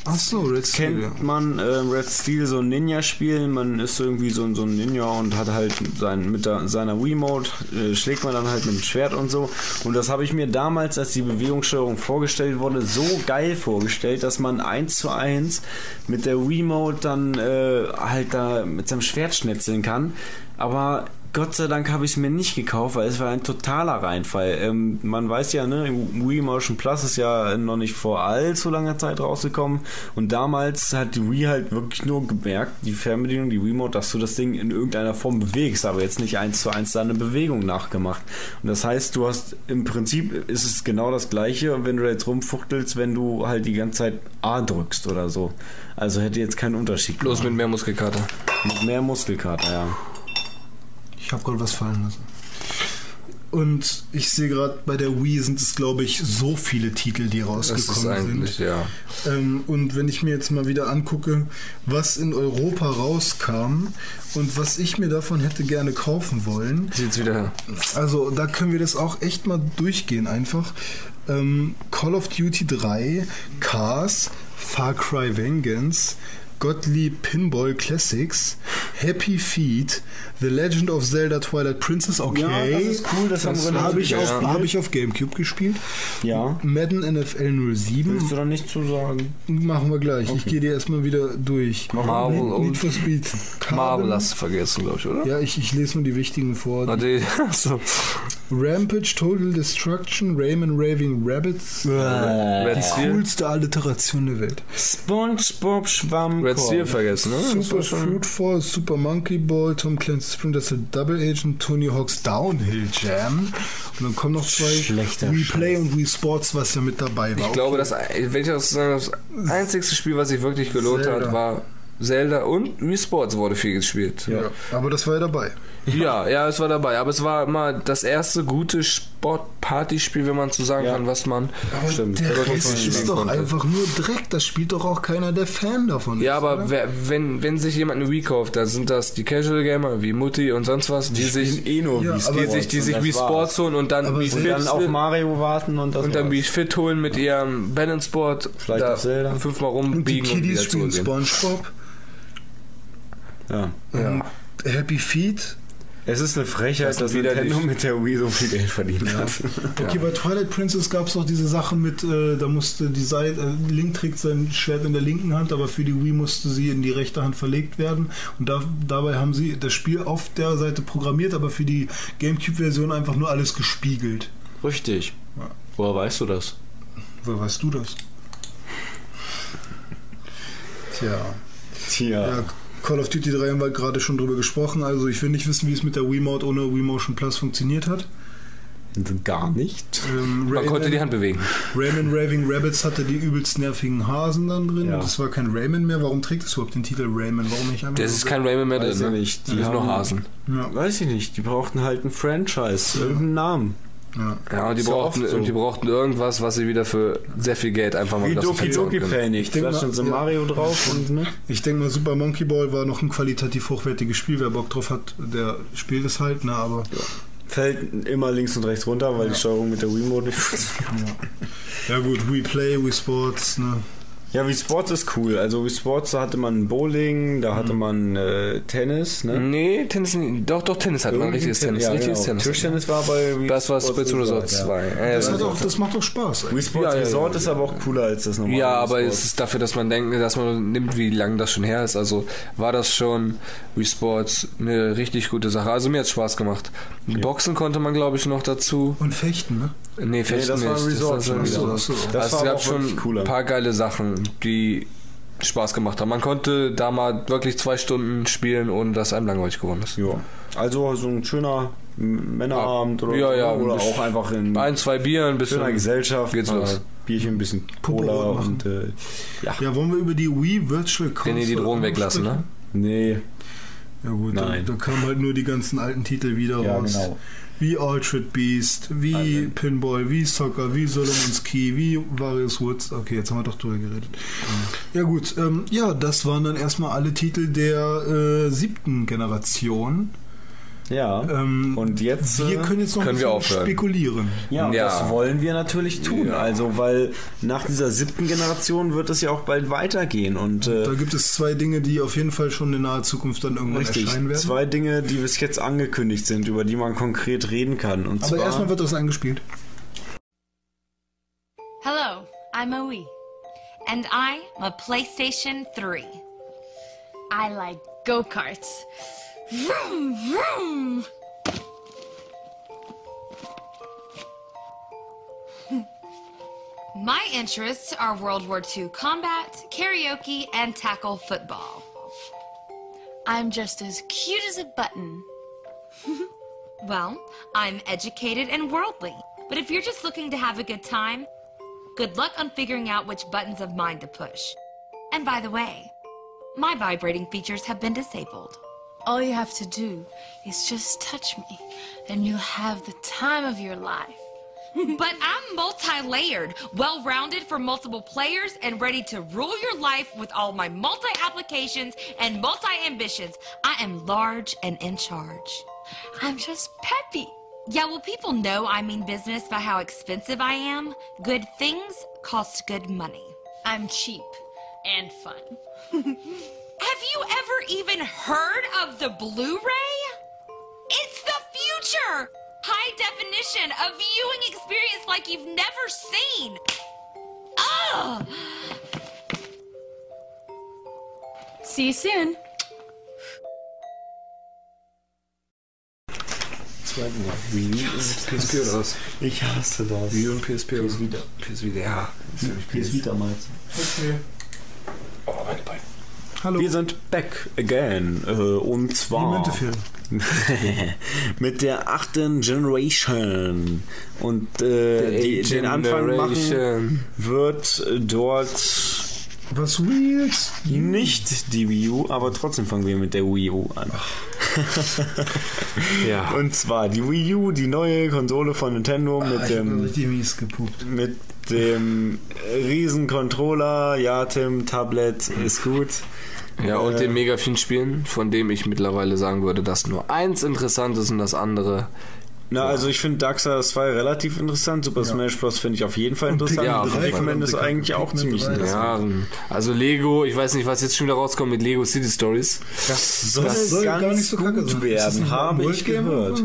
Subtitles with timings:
[0.05, 1.01] Achso, Red Steel.
[1.01, 1.09] ja.
[1.09, 4.77] Kennt man äh, Red Steel, so ein Ninja-Spiel, man ist irgendwie so, ein- so ein
[4.77, 8.75] Ninja und hat halt sein, mit der, seiner Wiimote, äh, schlägt man dann halt mit
[8.75, 9.49] dem Schwert und so.
[9.85, 14.39] Und das habe ich mir damals, als die Bewegungssteuerung vorgestellt wurde, so geil vorgestellt, dass
[14.39, 15.63] man eins zu eins
[16.09, 20.13] mit der Wiimote dann äh, halt da mit seinem Schwert schnetzeln kann.
[20.59, 24.03] Aber Gott sei Dank habe ich es mir nicht gekauft, weil es war ein totaler
[24.03, 24.59] Reinfall.
[24.61, 28.99] Ähm, man weiß ja, ne, Wii Motion Plus ist ja noch nicht vor allzu langer
[28.99, 29.81] Zeit rausgekommen
[30.17, 34.19] und damals hat die Wii halt wirklich nur gemerkt, die Fernbedienung, die Wiimote, dass du
[34.19, 38.23] das Ding in irgendeiner Form bewegst, aber jetzt nicht eins zu eins deine Bewegung nachgemacht.
[38.63, 42.27] Und das heißt, du hast im Prinzip ist es genau das gleiche, wenn du jetzt
[42.27, 45.53] rumfuchtelst, wenn du halt die ganze Zeit A drückst oder so.
[45.95, 47.21] Also hätte jetzt keinen Unterschied.
[47.21, 48.21] Bloß mit mehr Muskelkater.
[48.65, 50.10] Mit mehr Muskelkater, ja.
[51.31, 52.19] Ich habe gerade was fallen lassen.
[53.53, 57.39] Und ich sehe gerade bei der Wii sind es, glaube ich, so viele Titel, die
[57.39, 58.67] Das rausgekommen ist eigentlich, sind.
[58.67, 58.85] ja.
[59.27, 61.47] Ähm, und wenn ich mir jetzt mal wieder angucke,
[61.87, 63.93] was in Europa rauskam
[64.35, 66.91] und was ich mir davon hätte gerne kaufen wollen.
[66.93, 67.53] Sieht's wieder.
[67.95, 70.75] Also da können wir das auch echt mal durchgehen einfach.
[71.29, 73.25] Ähm, Call of Duty 3,
[73.61, 76.17] Cars, Far Cry Vengeance,
[76.61, 78.59] Gottlieb Pinball Classics,
[78.99, 80.03] Happy Feet,
[80.41, 82.43] The Legend of Zelda Twilight Princess, okay.
[82.43, 84.47] Ja, das ist cool, das haben wir habe ich, auf, gespielt.
[84.47, 85.77] hab ich auf Gamecube gespielt.
[86.23, 86.61] Ja.
[86.63, 88.13] Madden NFL 07.
[88.13, 89.35] Willst du da nicht zu sagen?
[89.47, 90.31] Machen wir gleich.
[90.35, 91.93] Ich gehe dir erstmal wieder durch.
[91.95, 93.27] Marvel Need, und Need for Speed.
[93.59, 93.77] Carbon.
[93.77, 95.27] Marvel hast du vergessen, glaube ich, oder?
[95.27, 96.95] Ja, ich, ich lese nur die wichtigen vor.
[96.97, 97.23] Die,
[97.53, 97.81] so.
[98.51, 101.87] Rampage, Total Destruction, Rayman Raving Rabbits.
[101.87, 103.13] Red die Steel.
[103.13, 104.63] coolste Alliteration der Welt.
[104.77, 106.43] SpongeBob Schwamm.
[106.43, 107.63] Red Steel vergessen, ne?
[107.63, 113.53] Super Fruitfall, Super Monkey Ball, Tom Clancy's Splinter Cell Double Agent, Tony Hawk's Downhill Jam.
[113.99, 117.39] Und dann kommen noch zwei Schlechter Wii Play und Wii Sports, was ja mit dabei
[117.39, 117.47] war.
[117.47, 119.11] Ich glaube, das, wenn ich das sagen, das
[119.51, 121.27] einzigste Spiel, was sich wirklich gelohnt Zelda.
[121.27, 121.63] hat, war
[122.01, 124.27] Zelda und Wii Sports wurde viel gespielt.
[124.27, 125.53] Ja, aber das war ja dabei.
[125.87, 126.99] Ja, ja, es war dabei.
[126.99, 130.93] Aber es war mal das erste gute Sport-Party-Spiel, wenn man so sagen Ja.
[130.93, 131.49] kann, was man.
[131.81, 132.21] Aber Stimmt.
[132.21, 133.33] der Das Rest ist doch konnte.
[133.33, 134.29] einfach nur Dreck.
[134.31, 137.77] Das spielt doch auch keiner, der Fan davon Ja, ist, aber wer, wenn, wenn sich
[137.77, 141.13] jemand eine Wii kauft, dann sind das die Casual Gamer wie Mutti und sonst was,
[141.13, 143.13] die, sich, eh nur Ja, Wii aber- die Sports sich, die und sich Wii.
[143.13, 146.15] Sports holen und dann Aber Wii Und Fit dann auf Mario warten und das und
[146.15, 146.31] dann.
[146.31, 149.35] Wii Fit holen mit ihrem Balance Board, Vielleicht da auch Zelda.
[149.35, 151.25] fünfmal und die rumbiegen und, Kiddies wieder spielen.
[151.27, 151.73] Spongebob.
[153.49, 153.71] Ja.
[153.93, 154.23] Und
[154.65, 155.57] Happy Feet.
[156.11, 157.13] Es ist eine Frechheit, Das dass.
[157.13, 159.31] Nintendo mit der Wii so viel Geld verdient hat.
[159.81, 163.41] Okay, bei Twilight Princess gab es auch diese Sache mit, äh, da musste die Seite,
[163.41, 166.71] äh, Link trägt sein Schwert in der linken Hand, aber für die Wii musste sie
[166.71, 168.11] in die rechte Hand verlegt werden.
[168.41, 171.87] Und da, dabei haben sie das Spiel auf der Seite programmiert, aber für die
[172.19, 174.31] GameCube-Version einfach nur alles gespiegelt.
[174.65, 175.13] Richtig.
[175.77, 176.57] Woher weißt du das?
[177.23, 177.95] Woher weißt du das?
[180.99, 181.35] Tja.
[181.89, 182.29] Tja.
[182.29, 182.45] Ja,
[182.83, 184.83] Call of Duty 3 haben wir gerade schon drüber gesprochen.
[184.83, 187.87] Also ich will nicht wissen, wie es mit der Wiimote ohne Wii Motion Plus funktioniert
[187.89, 188.07] hat.
[189.23, 190.03] Gar nicht.
[190.19, 191.39] Ähm, Man konnte die Hand bewegen.
[191.77, 194.89] Rayman Raving Rabbits hatte die übelst nervigen Hasen dann drin.
[194.89, 194.95] Ja.
[194.97, 196.03] Und das war kein Rayman mehr.
[196.03, 197.47] Warum trägt es überhaupt den Titel Rayman?
[197.53, 199.19] Warum nicht einfach Das ist kein Rayman mehr Weiß drin, ich ne?
[199.21, 199.47] nicht.
[199.47, 200.25] Die Die ist nur haben- Hasen.
[200.49, 201.37] Ja, Weiß ich nicht.
[201.37, 203.75] Die brauchten halt ein Franchise, irgendeinen Namen.
[204.17, 204.37] Ja.
[204.51, 205.37] Ja, und die, ja brauchten, so.
[205.37, 208.71] und die brauchten irgendwas, was sie wieder für sehr viel Geld einfach mal Wie Doki
[208.71, 209.01] Doki.
[209.01, 209.53] Panic.
[209.53, 210.11] Da stand so ja.
[210.11, 211.27] Mario drauf und ne?
[211.49, 214.41] Ich denke mal, Super Monkey Ball war noch ein qualitativ hochwertiges Spiel.
[214.41, 216.45] Wer Bock drauf hat, der spielt es halt.
[216.45, 216.83] Ne, aber
[217.47, 221.17] Fällt immer links und rechts runter, weil die Steuerung mit der Wiimote nicht funktioniert.
[221.89, 223.59] ja gut, Wii Play, Wii Sports.
[223.59, 223.79] Ne.
[224.33, 225.39] Ja, Wii Sports ist cool.
[225.39, 229.41] Also Wii Sports, da hatte man Bowling, da hatte man äh, Tennis, ne?
[229.41, 230.49] Nee, Tennis, nicht.
[230.49, 232.27] doch, doch, Tennis hat man, richtiges Tennis, Ja, richtiges genau.
[232.27, 232.45] Tennis.
[232.45, 234.65] Tischtennis war bei Wii Das war Sports Resort ja.
[234.67, 234.83] 2.
[234.87, 236.55] Äh, Das, das hat auch, das macht doch Spaß.
[236.55, 236.63] Wii.
[236.63, 237.39] Sports Ja, ja, Resort ja.
[237.39, 240.15] ist aber auch cooler als das normale Ja, aber es ist dafür, dass man denkt,
[240.15, 241.97] dass man nimmt, wie lange das schon her ist.
[241.97, 242.25] Also
[242.57, 243.35] war das schon
[243.75, 245.73] Wii Sports eine richtig gute Sache.
[245.73, 246.71] Also mir hat Spaß gemacht.
[247.07, 248.95] Boxen konnte man, glaube ich, noch dazu.
[249.01, 249.71] Und Fechten, ne?
[250.07, 250.87] Nee, fechten das war nicht.
[250.87, 251.67] Resort das schon war so.
[251.67, 254.87] Das also war es aber gab auch schon ein paar geile Sachen, die
[255.43, 256.09] Spaß gemacht haben.
[256.11, 259.97] Man konnte da mal wirklich zwei Stunden spielen, ohne dass einem langweilig geworden ist.
[259.97, 260.21] Ja.
[260.57, 264.99] Also so ein schöner Männerabend oder, Ja, ja, oder ein auch einfach in Ein, zwei
[264.99, 266.33] Bier, ein bisschen schöner Gesellschaft.
[266.33, 266.81] geht's los.
[267.07, 268.49] Bierchen, ein bisschen Cola machen.
[268.49, 268.93] und äh,
[269.43, 269.55] ja.
[269.61, 272.45] Ja, wollen wir über die Wii Virtual Console Wenn ihr die Drogen weglassen, ne?
[272.73, 273.19] Nee.
[274.05, 274.65] Ja gut, da, Nein.
[274.67, 276.93] da kamen halt nur die ganzen alten Titel wieder Ja, raus.
[276.95, 277.19] genau.
[277.61, 282.91] Wie Altered Beast, wie Pinball, wie Soccer, wie Solomon's Key, wie Various Woods.
[282.91, 284.09] Okay, jetzt haben wir doch drüber geredet.
[284.95, 290.11] Ja gut, ähm, ja, das waren dann erstmal alle Titel der äh, siebten Generation.
[290.91, 291.23] Ja.
[291.23, 293.63] Ähm, und jetzt wir äh, können jetzt noch können ein wir aufhören.
[293.63, 294.29] spekulieren.
[294.51, 294.87] Ja, und Ja.
[294.87, 296.31] das wollen wir natürlich tun.
[296.33, 297.13] Also, weil
[297.43, 300.37] nach dieser siebten Generation wird es ja auch bald weitergehen.
[300.37, 303.45] Und äh, Da gibt es zwei Dinge, die auf jeden Fall schon in naher Zukunft
[303.45, 304.41] dann irgendwann richtig, erscheinen werden.
[304.41, 308.07] zwei Dinge, die bis jetzt angekündigt sind, über die man konkret reden kann.
[308.09, 309.41] Und Aber zwar, erstmal wird das eingespielt.
[311.83, 313.07] Hello, I'm Oe.
[313.87, 316.05] And I'm a PlayStation 3.
[317.33, 318.85] I like go karts.
[319.51, 321.05] Vroom, vroom.
[326.97, 331.83] My interests are World War II combat, karaoke, and tackle football.
[333.27, 335.21] I'm just as cute as a button.
[336.85, 337.21] well,
[337.53, 339.17] I'm educated and worldly.
[339.49, 341.27] But if you're just looking to have a good time,
[341.97, 344.55] good luck on figuring out which buttons of mine to push.
[345.13, 345.91] And by the way,
[346.57, 348.57] my vibrating features have been disabled.
[349.07, 350.07] All you have to do
[350.47, 351.59] is just touch me,
[352.09, 354.15] and you'll have the time of your life.
[354.99, 360.15] But I'm multi layered, well rounded for multiple players, and ready to rule your life
[360.17, 363.37] with all my multi applications and multi ambitions.
[363.65, 365.65] I am large and in charge.
[366.23, 367.29] I'm just peppy.
[367.69, 370.95] Yeah, well, people know I mean business by how expensive I am.
[371.23, 373.27] Good things cost good money.
[373.65, 374.23] I'm cheap
[374.85, 375.57] and fun.
[377.01, 379.97] Have you ever even heard of the Blu ray?
[380.91, 382.31] It's the future!
[382.63, 386.59] High definition, a viewing experience like you've never seen.
[387.95, 388.27] Ugh!
[391.63, 392.37] See you soon.
[396.85, 397.37] Zweiten Mal.
[397.53, 398.97] Wii U und PSP oder was?
[399.23, 400.13] Ich hasse das.
[400.13, 401.19] Wii U und PSP PS Vita.
[401.41, 402.13] PS Vita, ja.
[402.71, 404.19] PS Vita meinst Okay.
[406.43, 406.59] Hallo.
[406.59, 408.23] Wir sind back again.
[408.27, 409.47] Äh, und zwar
[411.39, 413.83] mit der achten Generation.
[414.21, 417.01] Und äh, die, den Anfang machen Generation.
[417.19, 418.55] wird dort
[419.51, 420.51] Was Wheels?
[420.65, 423.91] nicht die Wii U, aber trotzdem fangen wir mit der Wii U an.
[426.09, 426.31] Ja.
[426.33, 429.83] Und zwar die Wii U, die neue Konsole von Nintendo Ah, mit dem
[430.95, 432.19] mit dem
[432.67, 433.97] riesen Controller.
[433.97, 435.89] Ja, Tim, Tablet ist gut.
[436.65, 440.11] Ja, und Äh, den mega vielen Spielen, von dem ich mittlerweile sagen würde, dass nur
[440.11, 441.89] eins interessant ist und das andere.
[442.53, 444.85] Na, also ich finde Darksiders 2 relativ interessant.
[444.85, 445.61] Super Smash Bros.
[445.61, 446.93] finde ich auf jeden Fall Und interessant.
[446.95, 449.11] 3 Pikmin ist eigentlich auch ziemlich 3, interessant.
[449.11, 452.61] Ja, also Lego, ich weiß nicht, was jetzt schon wieder rauskommt mit Lego City Stories.
[452.89, 454.83] Das soll, Das soll ganz gar nicht so kacke gut sein.
[454.83, 456.43] Ist das werden, habe ich gehört.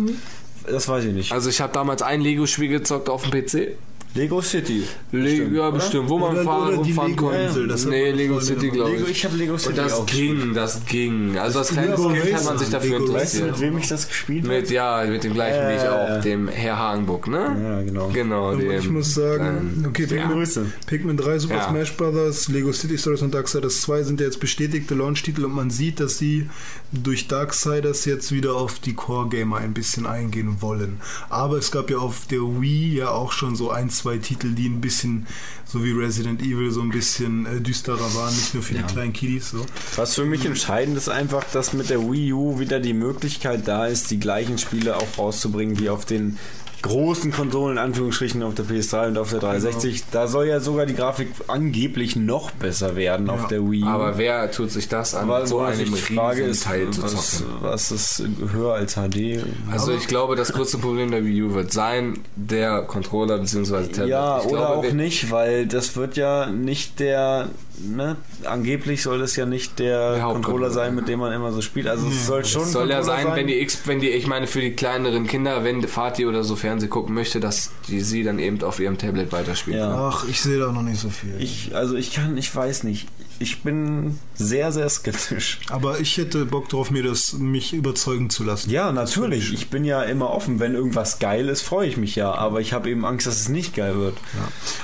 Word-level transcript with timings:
Das 0.67 0.87
weiß 0.87 1.05
ich 1.05 1.13
nicht. 1.13 1.31
Also 1.31 1.49
ich 1.49 1.59
habe 1.61 1.73
damals 1.73 2.01
ein 2.01 2.21
Lego-Spiel 2.21 2.69
gezockt 2.69 3.09
auf 3.09 3.27
dem 3.27 3.31
PC. 3.31 3.77
Lego 4.15 4.41
City. 4.41 4.83
Lego, 5.11 5.55
ja, 5.55 5.69
bestimmt, 5.69 6.07
wo 6.09 6.17
man 6.17 6.31
Oder- 6.31 6.43
fahren 6.43 6.67
oder 6.73 6.83
die 6.83 6.91
rumfahren 6.91 7.15
konnte. 7.17 7.37
Lego-Insel, 7.37 7.67
das 7.67 7.85
Nee, 7.85 8.11
Lego 8.11 8.39
City, 8.39 8.69
glaube 8.69 8.91
Lego, 8.91 9.03
ich. 9.05 9.11
ich 9.11 9.25
habe 9.25 9.35
Lego 9.35 9.57
City 9.57 9.69
Und 9.71 9.77
das 9.77 9.93
auch 9.93 10.05
ging, 10.05 10.53
das 10.53 10.85
ging. 10.85 11.37
Also 11.37 11.59
als 11.59 11.67
kleines 11.69 11.97
Lego 11.99 12.09
Kind 12.13 12.33
hat 12.33 12.45
man 12.45 12.57
sich 12.57 12.69
dafür 12.69 12.99
Lego 12.99 13.13
Weißt 13.13 13.33
du, 13.33 13.37
interessiert. 13.39 13.51
mit 13.51 13.59
wem 13.73 13.77
ich 13.77 13.87
das 13.89 14.07
gespielt 14.07 14.47
Mit, 14.47 14.65
habe? 14.65 14.73
ja, 14.73 15.05
mit 15.09 15.23
dem 15.25 15.33
gleichen 15.33 15.67
wie 15.69 15.75
ich 15.75 15.81
Äh. 15.83 15.87
auch, 16.17 16.21
dem 16.21 16.47
Herr 16.47 16.77
Hagenbuck, 16.79 17.27
ne? 17.27 17.57
Ja, 17.61 17.81
genau. 17.83 18.07
Genau, 18.13 18.51
Und 18.51 18.59
dem. 18.59 18.71
ich 18.71 18.89
muss 18.89 19.13
sagen, 19.13 19.73
ähm, 19.83 19.85
okay, 19.89 20.07
Pikmin, 20.07 20.29
Grüße. 20.31 20.65
Pikmin 20.87 21.17
3, 21.17 21.39
Super 21.39 21.55
Ja. 21.55 21.69
Smash 21.69 21.97
Bros., 21.97 22.47
Lego 22.47 22.71
City 22.71 22.97
Stories 22.97 23.21
und 23.21 23.33
Darksiders 23.33 23.81
2 23.81 24.03
sind 24.03 24.21
ja 24.21 24.27
jetzt 24.27 24.39
bestätigte 24.39 24.95
Launch-Titel 24.95 25.43
und 25.43 25.53
man 25.53 25.69
sieht, 25.69 25.99
dass 25.99 26.17
sie 26.17 26.49
durch 26.93 27.27
Darksiders 27.27 28.05
jetzt 28.05 28.31
wieder 28.31 28.55
auf 28.55 28.79
die 28.79 28.93
Core-Gamer 28.93 29.57
ein 29.57 29.73
bisschen 29.73 30.05
eingehen 30.05 30.61
wollen. 30.61 31.01
Aber 31.29 31.57
es 31.57 31.69
gab 31.71 31.89
ja 31.89 31.97
auf 31.97 32.27
der 32.31 32.39
Wii 32.39 32.95
ja 32.95 33.09
auch 33.09 33.33
schon 33.33 33.55
so 33.57 33.69
ein, 33.71 33.89
zwei 33.89 34.04
Titel, 34.17 34.51
die 34.51 34.67
ein 34.67 34.81
bisschen, 34.81 35.27
so 35.65 35.83
wie 35.83 35.91
Resident 35.91 36.41
Evil, 36.41 36.71
so 36.71 36.81
ein 36.81 36.89
bisschen 36.89 37.45
äh, 37.45 37.61
düsterer 37.61 38.13
waren, 38.15 38.33
nicht 38.33 38.53
nur 38.53 38.63
für 38.63 38.75
Ja. 38.75 38.81
die 38.83 38.93
kleinen 38.93 39.13
Kiddies. 39.13 39.49
So. 39.49 39.65
Was 39.95 40.15
für 40.15 40.25
mich 40.25 40.45
entscheidend 40.45 40.97
ist 40.97 41.09
einfach, 41.09 41.43
dass 41.53 41.73
mit 41.73 41.89
der 41.89 41.99
Wii 42.01 42.33
U 42.33 42.59
wieder 42.59 42.79
die 42.79 42.93
Möglichkeit 42.93 43.67
da 43.67 43.85
ist, 43.87 44.11
die 44.11 44.19
gleichen 44.19 44.57
Spiele 44.57 44.97
auch 44.97 45.17
rauszubringen 45.17 45.79
wie 45.79 45.89
auf 45.89 46.05
den 46.05 46.37
großen 46.85 47.31
Konsolen, 47.31 47.77
in 47.77 47.83
Anführungsstrichen 47.83 48.43
auf 48.43 48.53
der 48.53 48.65
PS3 48.65 49.07
und 49.07 49.17
auf 49.17 49.31
der 49.31 49.39
360. 49.39 50.03
Da 50.11 50.27
soll 50.27 50.47
ja 50.47 50.59
sogar 50.59 50.85
die 50.85 50.93
Grafik 50.93 51.29
angeblich 51.47 52.15
noch 52.15 52.51
besser 52.51 52.95
werden 52.95 53.29
auf 53.29 53.47
der 53.47 53.61
Wii 53.69 53.83
U. 53.83 53.87
Aber 53.87 54.17
wer 54.17 54.51
tut 54.51 54.71
sich 54.71 54.87
das 54.87 55.15
an, 55.15 55.23
Aber 55.29 55.47
so 55.47 55.59
was 55.59 55.79
einem 55.79 55.93
ich 55.93 56.01
frage 56.01 56.43
ist, 56.43 56.63
Teil 56.63 56.91
zu 56.91 57.03
was, 57.03 57.39
zocken? 57.39 57.53
was 57.61 57.91
ist 57.91 58.23
höher 58.51 58.73
als 58.75 58.93
HD? 58.95 59.43
Also 59.71 59.93
ich 59.93 60.07
glaube, 60.07 60.35
das 60.35 60.53
größte 60.53 60.77
Problem 60.77 61.09
der 61.11 61.25
Wii 61.25 61.43
U 61.43 61.53
wird 61.53 61.73
sein, 61.73 62.19
der 62.35 62.83
Controller 62.83 63.39
bzw. 63.39 63.87
Tablet. 63.87 64.07
Ja, 64.07 64.39
ich 64.39 64.45
oder 64.45 64.57
glaube, 64.57 64.87
auch 64.87 64.93
nicht, 64.93 65.31
weil 65.31 65.65
das 65.65 65.95
wird 65.95 66.17
ja 66.17 66.45
nicht 66.47 66.99
der, 66.99 67.49
ne, 67.79 68.15
angeblich 68.45 69.01
soll 69.01 69.19
das 69.19 69.35
ja 69.35 69.45
nicht 69.45 69.79
der, 69.79 70.15
Der 70.15 70.23
Controller 70.23 70.69
sein, 70.69 70.95
mit 70.95 71.07
dem 71.07 71.19
man 71.19 71.33
immer 71.33 71.51
so 71.51 71.61
spielt. 71.61 71.87
Also 71.87 72.07
es 72.07 72.25
soll 72.25 72.45
schon 72.45 72.63
Es 72.63 72.71
soll 72.71 72.89
ja 72.89 72.99
Controller 72.99 73.23
sein, 73.23 73.35
wenn 73.35 73.47
die 73.47 73.59
X, 73.59 73.79
wenn 73.85 73.99
die, 73.99 74.09
ich 74.09 74.27
meine 74.27 74.47
für 74.47 74.61
die 74.61 74.71
kleineren 74.71 75.27
Kinder, 75.27 75.63
wenn 75.63 75.85
Vati 75.87 76.25
oder 76.25 76.43
so 76.43 76.55
Fernseh 76.55 76.87
gucken 76.87 77.15
möchte, 77.15 77.39
dass 77.39 77.71
die 77.87 78.01
sie 78.01 78.23
dann 78.23 78.39
eben 78.39 78.61
auf 78.63 78.79
ihrem 78.79 78.97
Tablet 78.97 79.31
weiterspielen. 79.31 79.79
Ja. 79.79 80.09
Ach, 80.09 80.25
ich 80.27 80.41
sehe 80.41 80.59
da 80.59 80.71
noch 80.71 80.81
nicht 80.81 80.99
so 80.99 81.09
viel. 81.09 81.35
Ich, 81.39 81.75
also 81.75 81.95
ich 81.95 82.13
kann, 82.13 82.37
ich 82.37 82.53
weiß 82.53 82.83
nicht. 82.83 83.07
Ich 83.37 83.63
bin 83.63 84.17
sehr, 84.35 84.71
sehr 84.71 84.87
skeptisch. 84.87 85.59
Aber 85.69 85.99
ich 85.99 86.17
hätte 86.17 86.45
Bock 86.45 86.69
drauf, 86.69 86.89
mir 86.89 87.03
das 87.03 87.33
mich 87.33 87.73
überzeugen 87.73 88.29
zu 88.29 88.45
lassen. 88.45 88.69
Ja, 88.69 88.93
natürlich. 88.93 89.51
Ich 89.53 89.69
bin 89.69 89.83
ja 89.83 90.03
immer 90.03 90.29
offen. 90.29 90.61
Wenn 90.61 90.73
irgendwas 90.73 91.19
geil 91.19 91.49
ist, 91.49 91.61
freue 91.61 91.87
ich 91.87 91.97
mich 91.97 92.15
ja. 92.15 92.33
Aber 92.33 92.61
ich 92.61 92.71
habe 92.71 92.89
eben 92.89 93.05
Angst, 93.05 93.27
dass 93.27 93.41
es 93.41 93.49
nicht 93.49 93.75
geil 93.75 93.97
wird. 93.97 94.17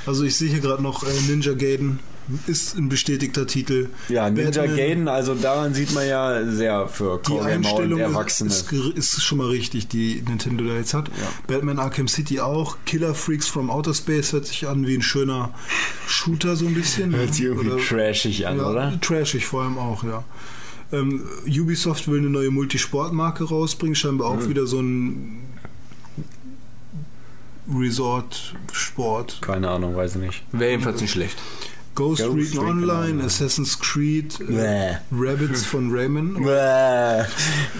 Also 0.05 0.25
ich 0.25 0.35
sehe 0.35 0.49
hier 0.49 0.59
gerade 0.59 0.83
noch 0.83 1.03
äh, 1.03 1.21
Ninja 1.29 1.53
Gaiden. 1.53 1.99
Ist 2.47 2.75
ein 2.77 2.89
bestätigter 2.89 3.45
Titel. 3.47 3.89
Ja, 4.09 4.29
Ninja 4.29 4.49
Batman, 4.61 4.75
Gaiden, 4.77 5.07
also 5.07 5.35
daran 5.35 5.73
sieht 5.73 5.93
man 5.93 6.07
ja 6.07 6.45
sehr 6.45 6.87
für 6.87 7.19
Die 7.25 7.29
Core 7.31 7.41
und 7.41 7.47
Einstellung 7.47 7.99
Erwachsene. 7.99 8.49
ist, 8.49 8.71
ist 8.71 9.23
schon 9.23 9.37
mal 9.39 9.47
richtig, 9.47 9.87
die 9.87 10.23
Nintendo 10.27 10.63
da 10.65 10.75
jetzt 10.75 10.93
hat. 10.93 11.09
Batman 11.47 11.79
Arkham 11.79 12.07
City 12.07 12.39
auch. 12.39 12.77
Killer 12.85 13.13
Freaks 13.15 13.47
from 13.47 13.69
Outer 13.69 13.93
Space 13.93 14.33
hört 14.33 14.45
sich 14.47 14.67
an 14.67 14.85
wie 14.87 14.95
ein 14.95 15.01
schöner 15.01 15.53
Shooter 16.07 16.55
so 16.55 16.65
ein 16.67 16.73
bisschen. 16.73 17.15
Hört 17.15 17.33
sich 17.33 17.45
irgendwie 17.45 17.69
Oder- 17.71 17.83
trashig 17.83 18.45
an, 18.47 18.57
ja, 18.57 18.65
oder? 18.67 18.99
Trashig 19.01 19.45
vor 19.45 19.63
allem 19.63 19.77
auch, 19.77 20.03
ja. 20.03 20.23
Ähm, 20.93 21.23
Ubisoft 21.47 22.07
will 22.09 22.19
eine 22.19 22.29
neue 22.29 22.51
Multisportmarke 22.51 23.45
rausbringen, 23.45 23.95
scheinbar 23.95 24.27
auch 24.29 24.41
Hm. 24.41 24.49
wieder 24.49 24.67
so 24.67 24.79
ein 24.81 25.39
Resort-Sport. 27.73 29.39
Keine 29.41 29.69
Ahnung, 29.69 29.95
weiß 29.95 30.15
ich 30.15 30.21
nicht. 30.21 30.43
Wäre 30.51 30.71
jedenfalls 30.71 31.01
nicht 31.01 31.11
schlecht. 31.11 31.37
Ghost, 31.93 32.23
Ghost 32.23 32.53
Recon 32.55 32.67
Online, 32.67 32.91
Online. 32.93 33.23
Assassin's 33.25 33.77
Creed, 33.79 34.39
äh, 34.49 34.95
Rabbits 35.11 35.65
von 35.65 35.91
Rayman, 35.91 36.35
Bäh. 36.41 37.23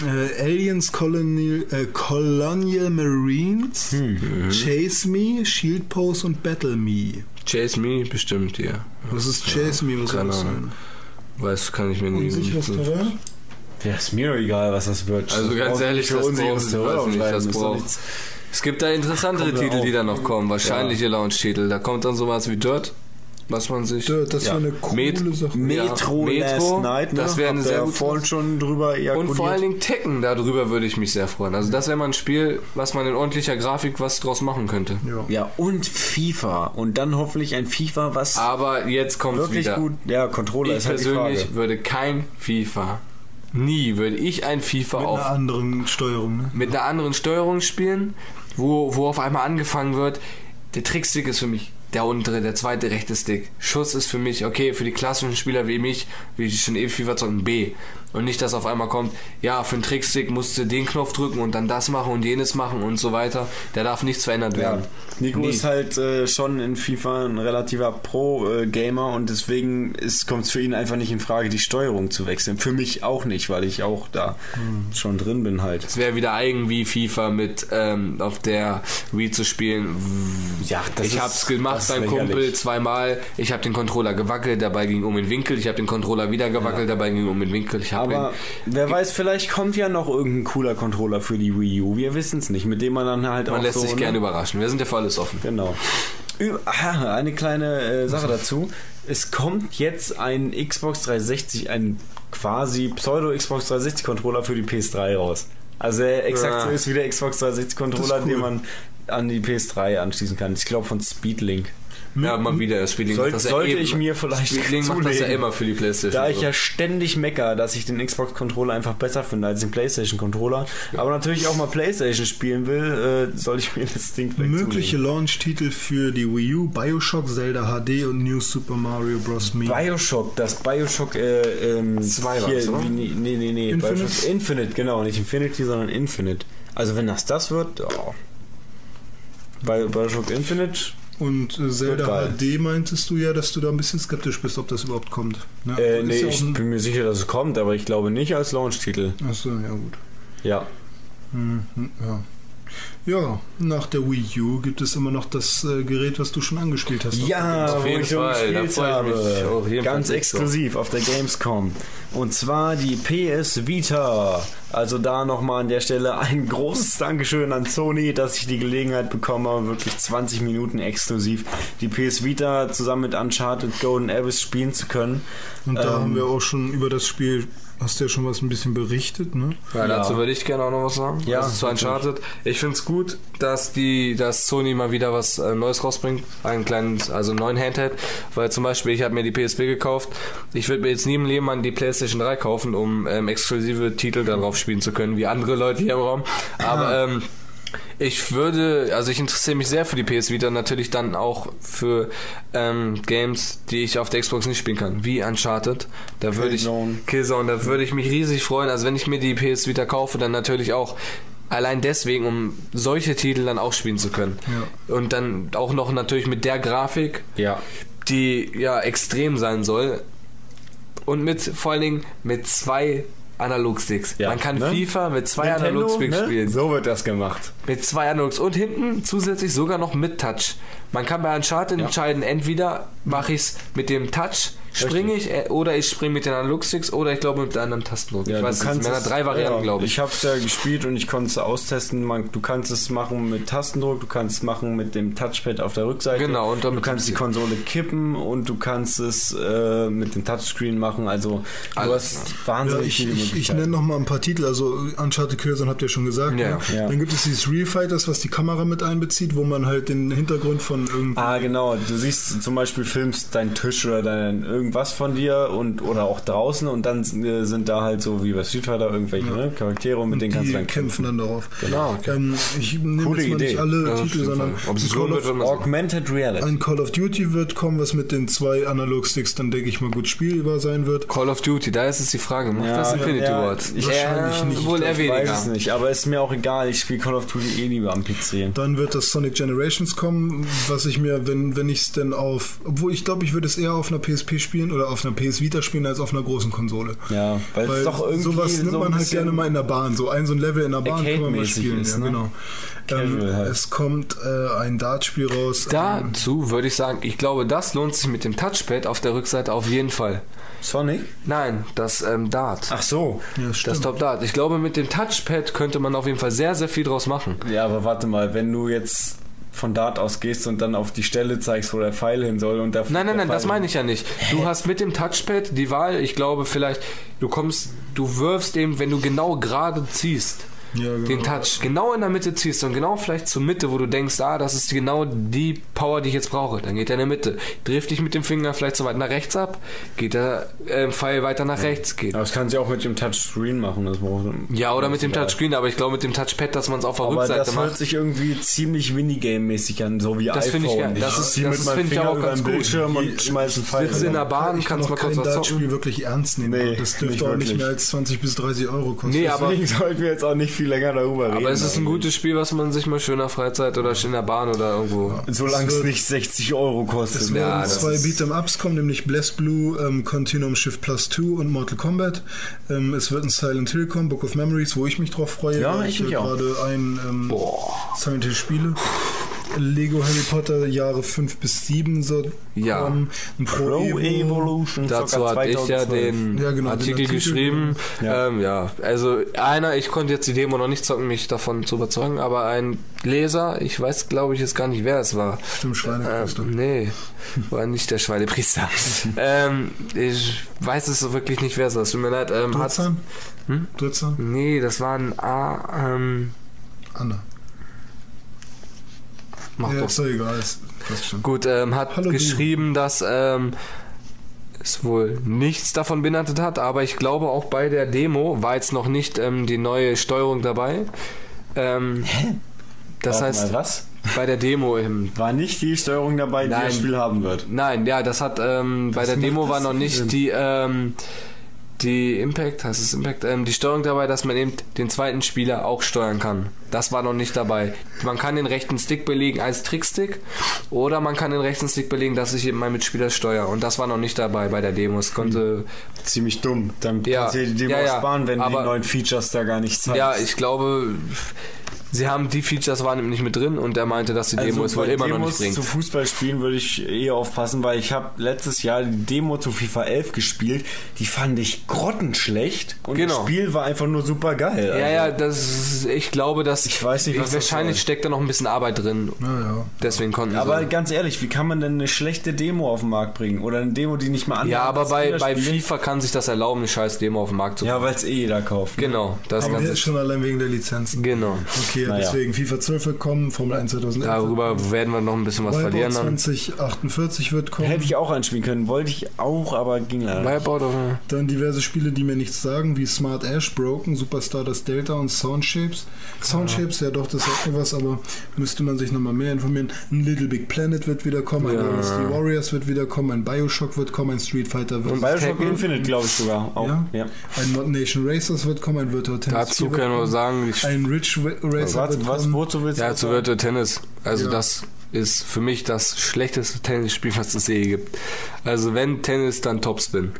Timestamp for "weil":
73.50-73.64, 188.34-188.50, 297.54-297.68, 297.68-297.78, 457.62-457.78, 477.82-477.94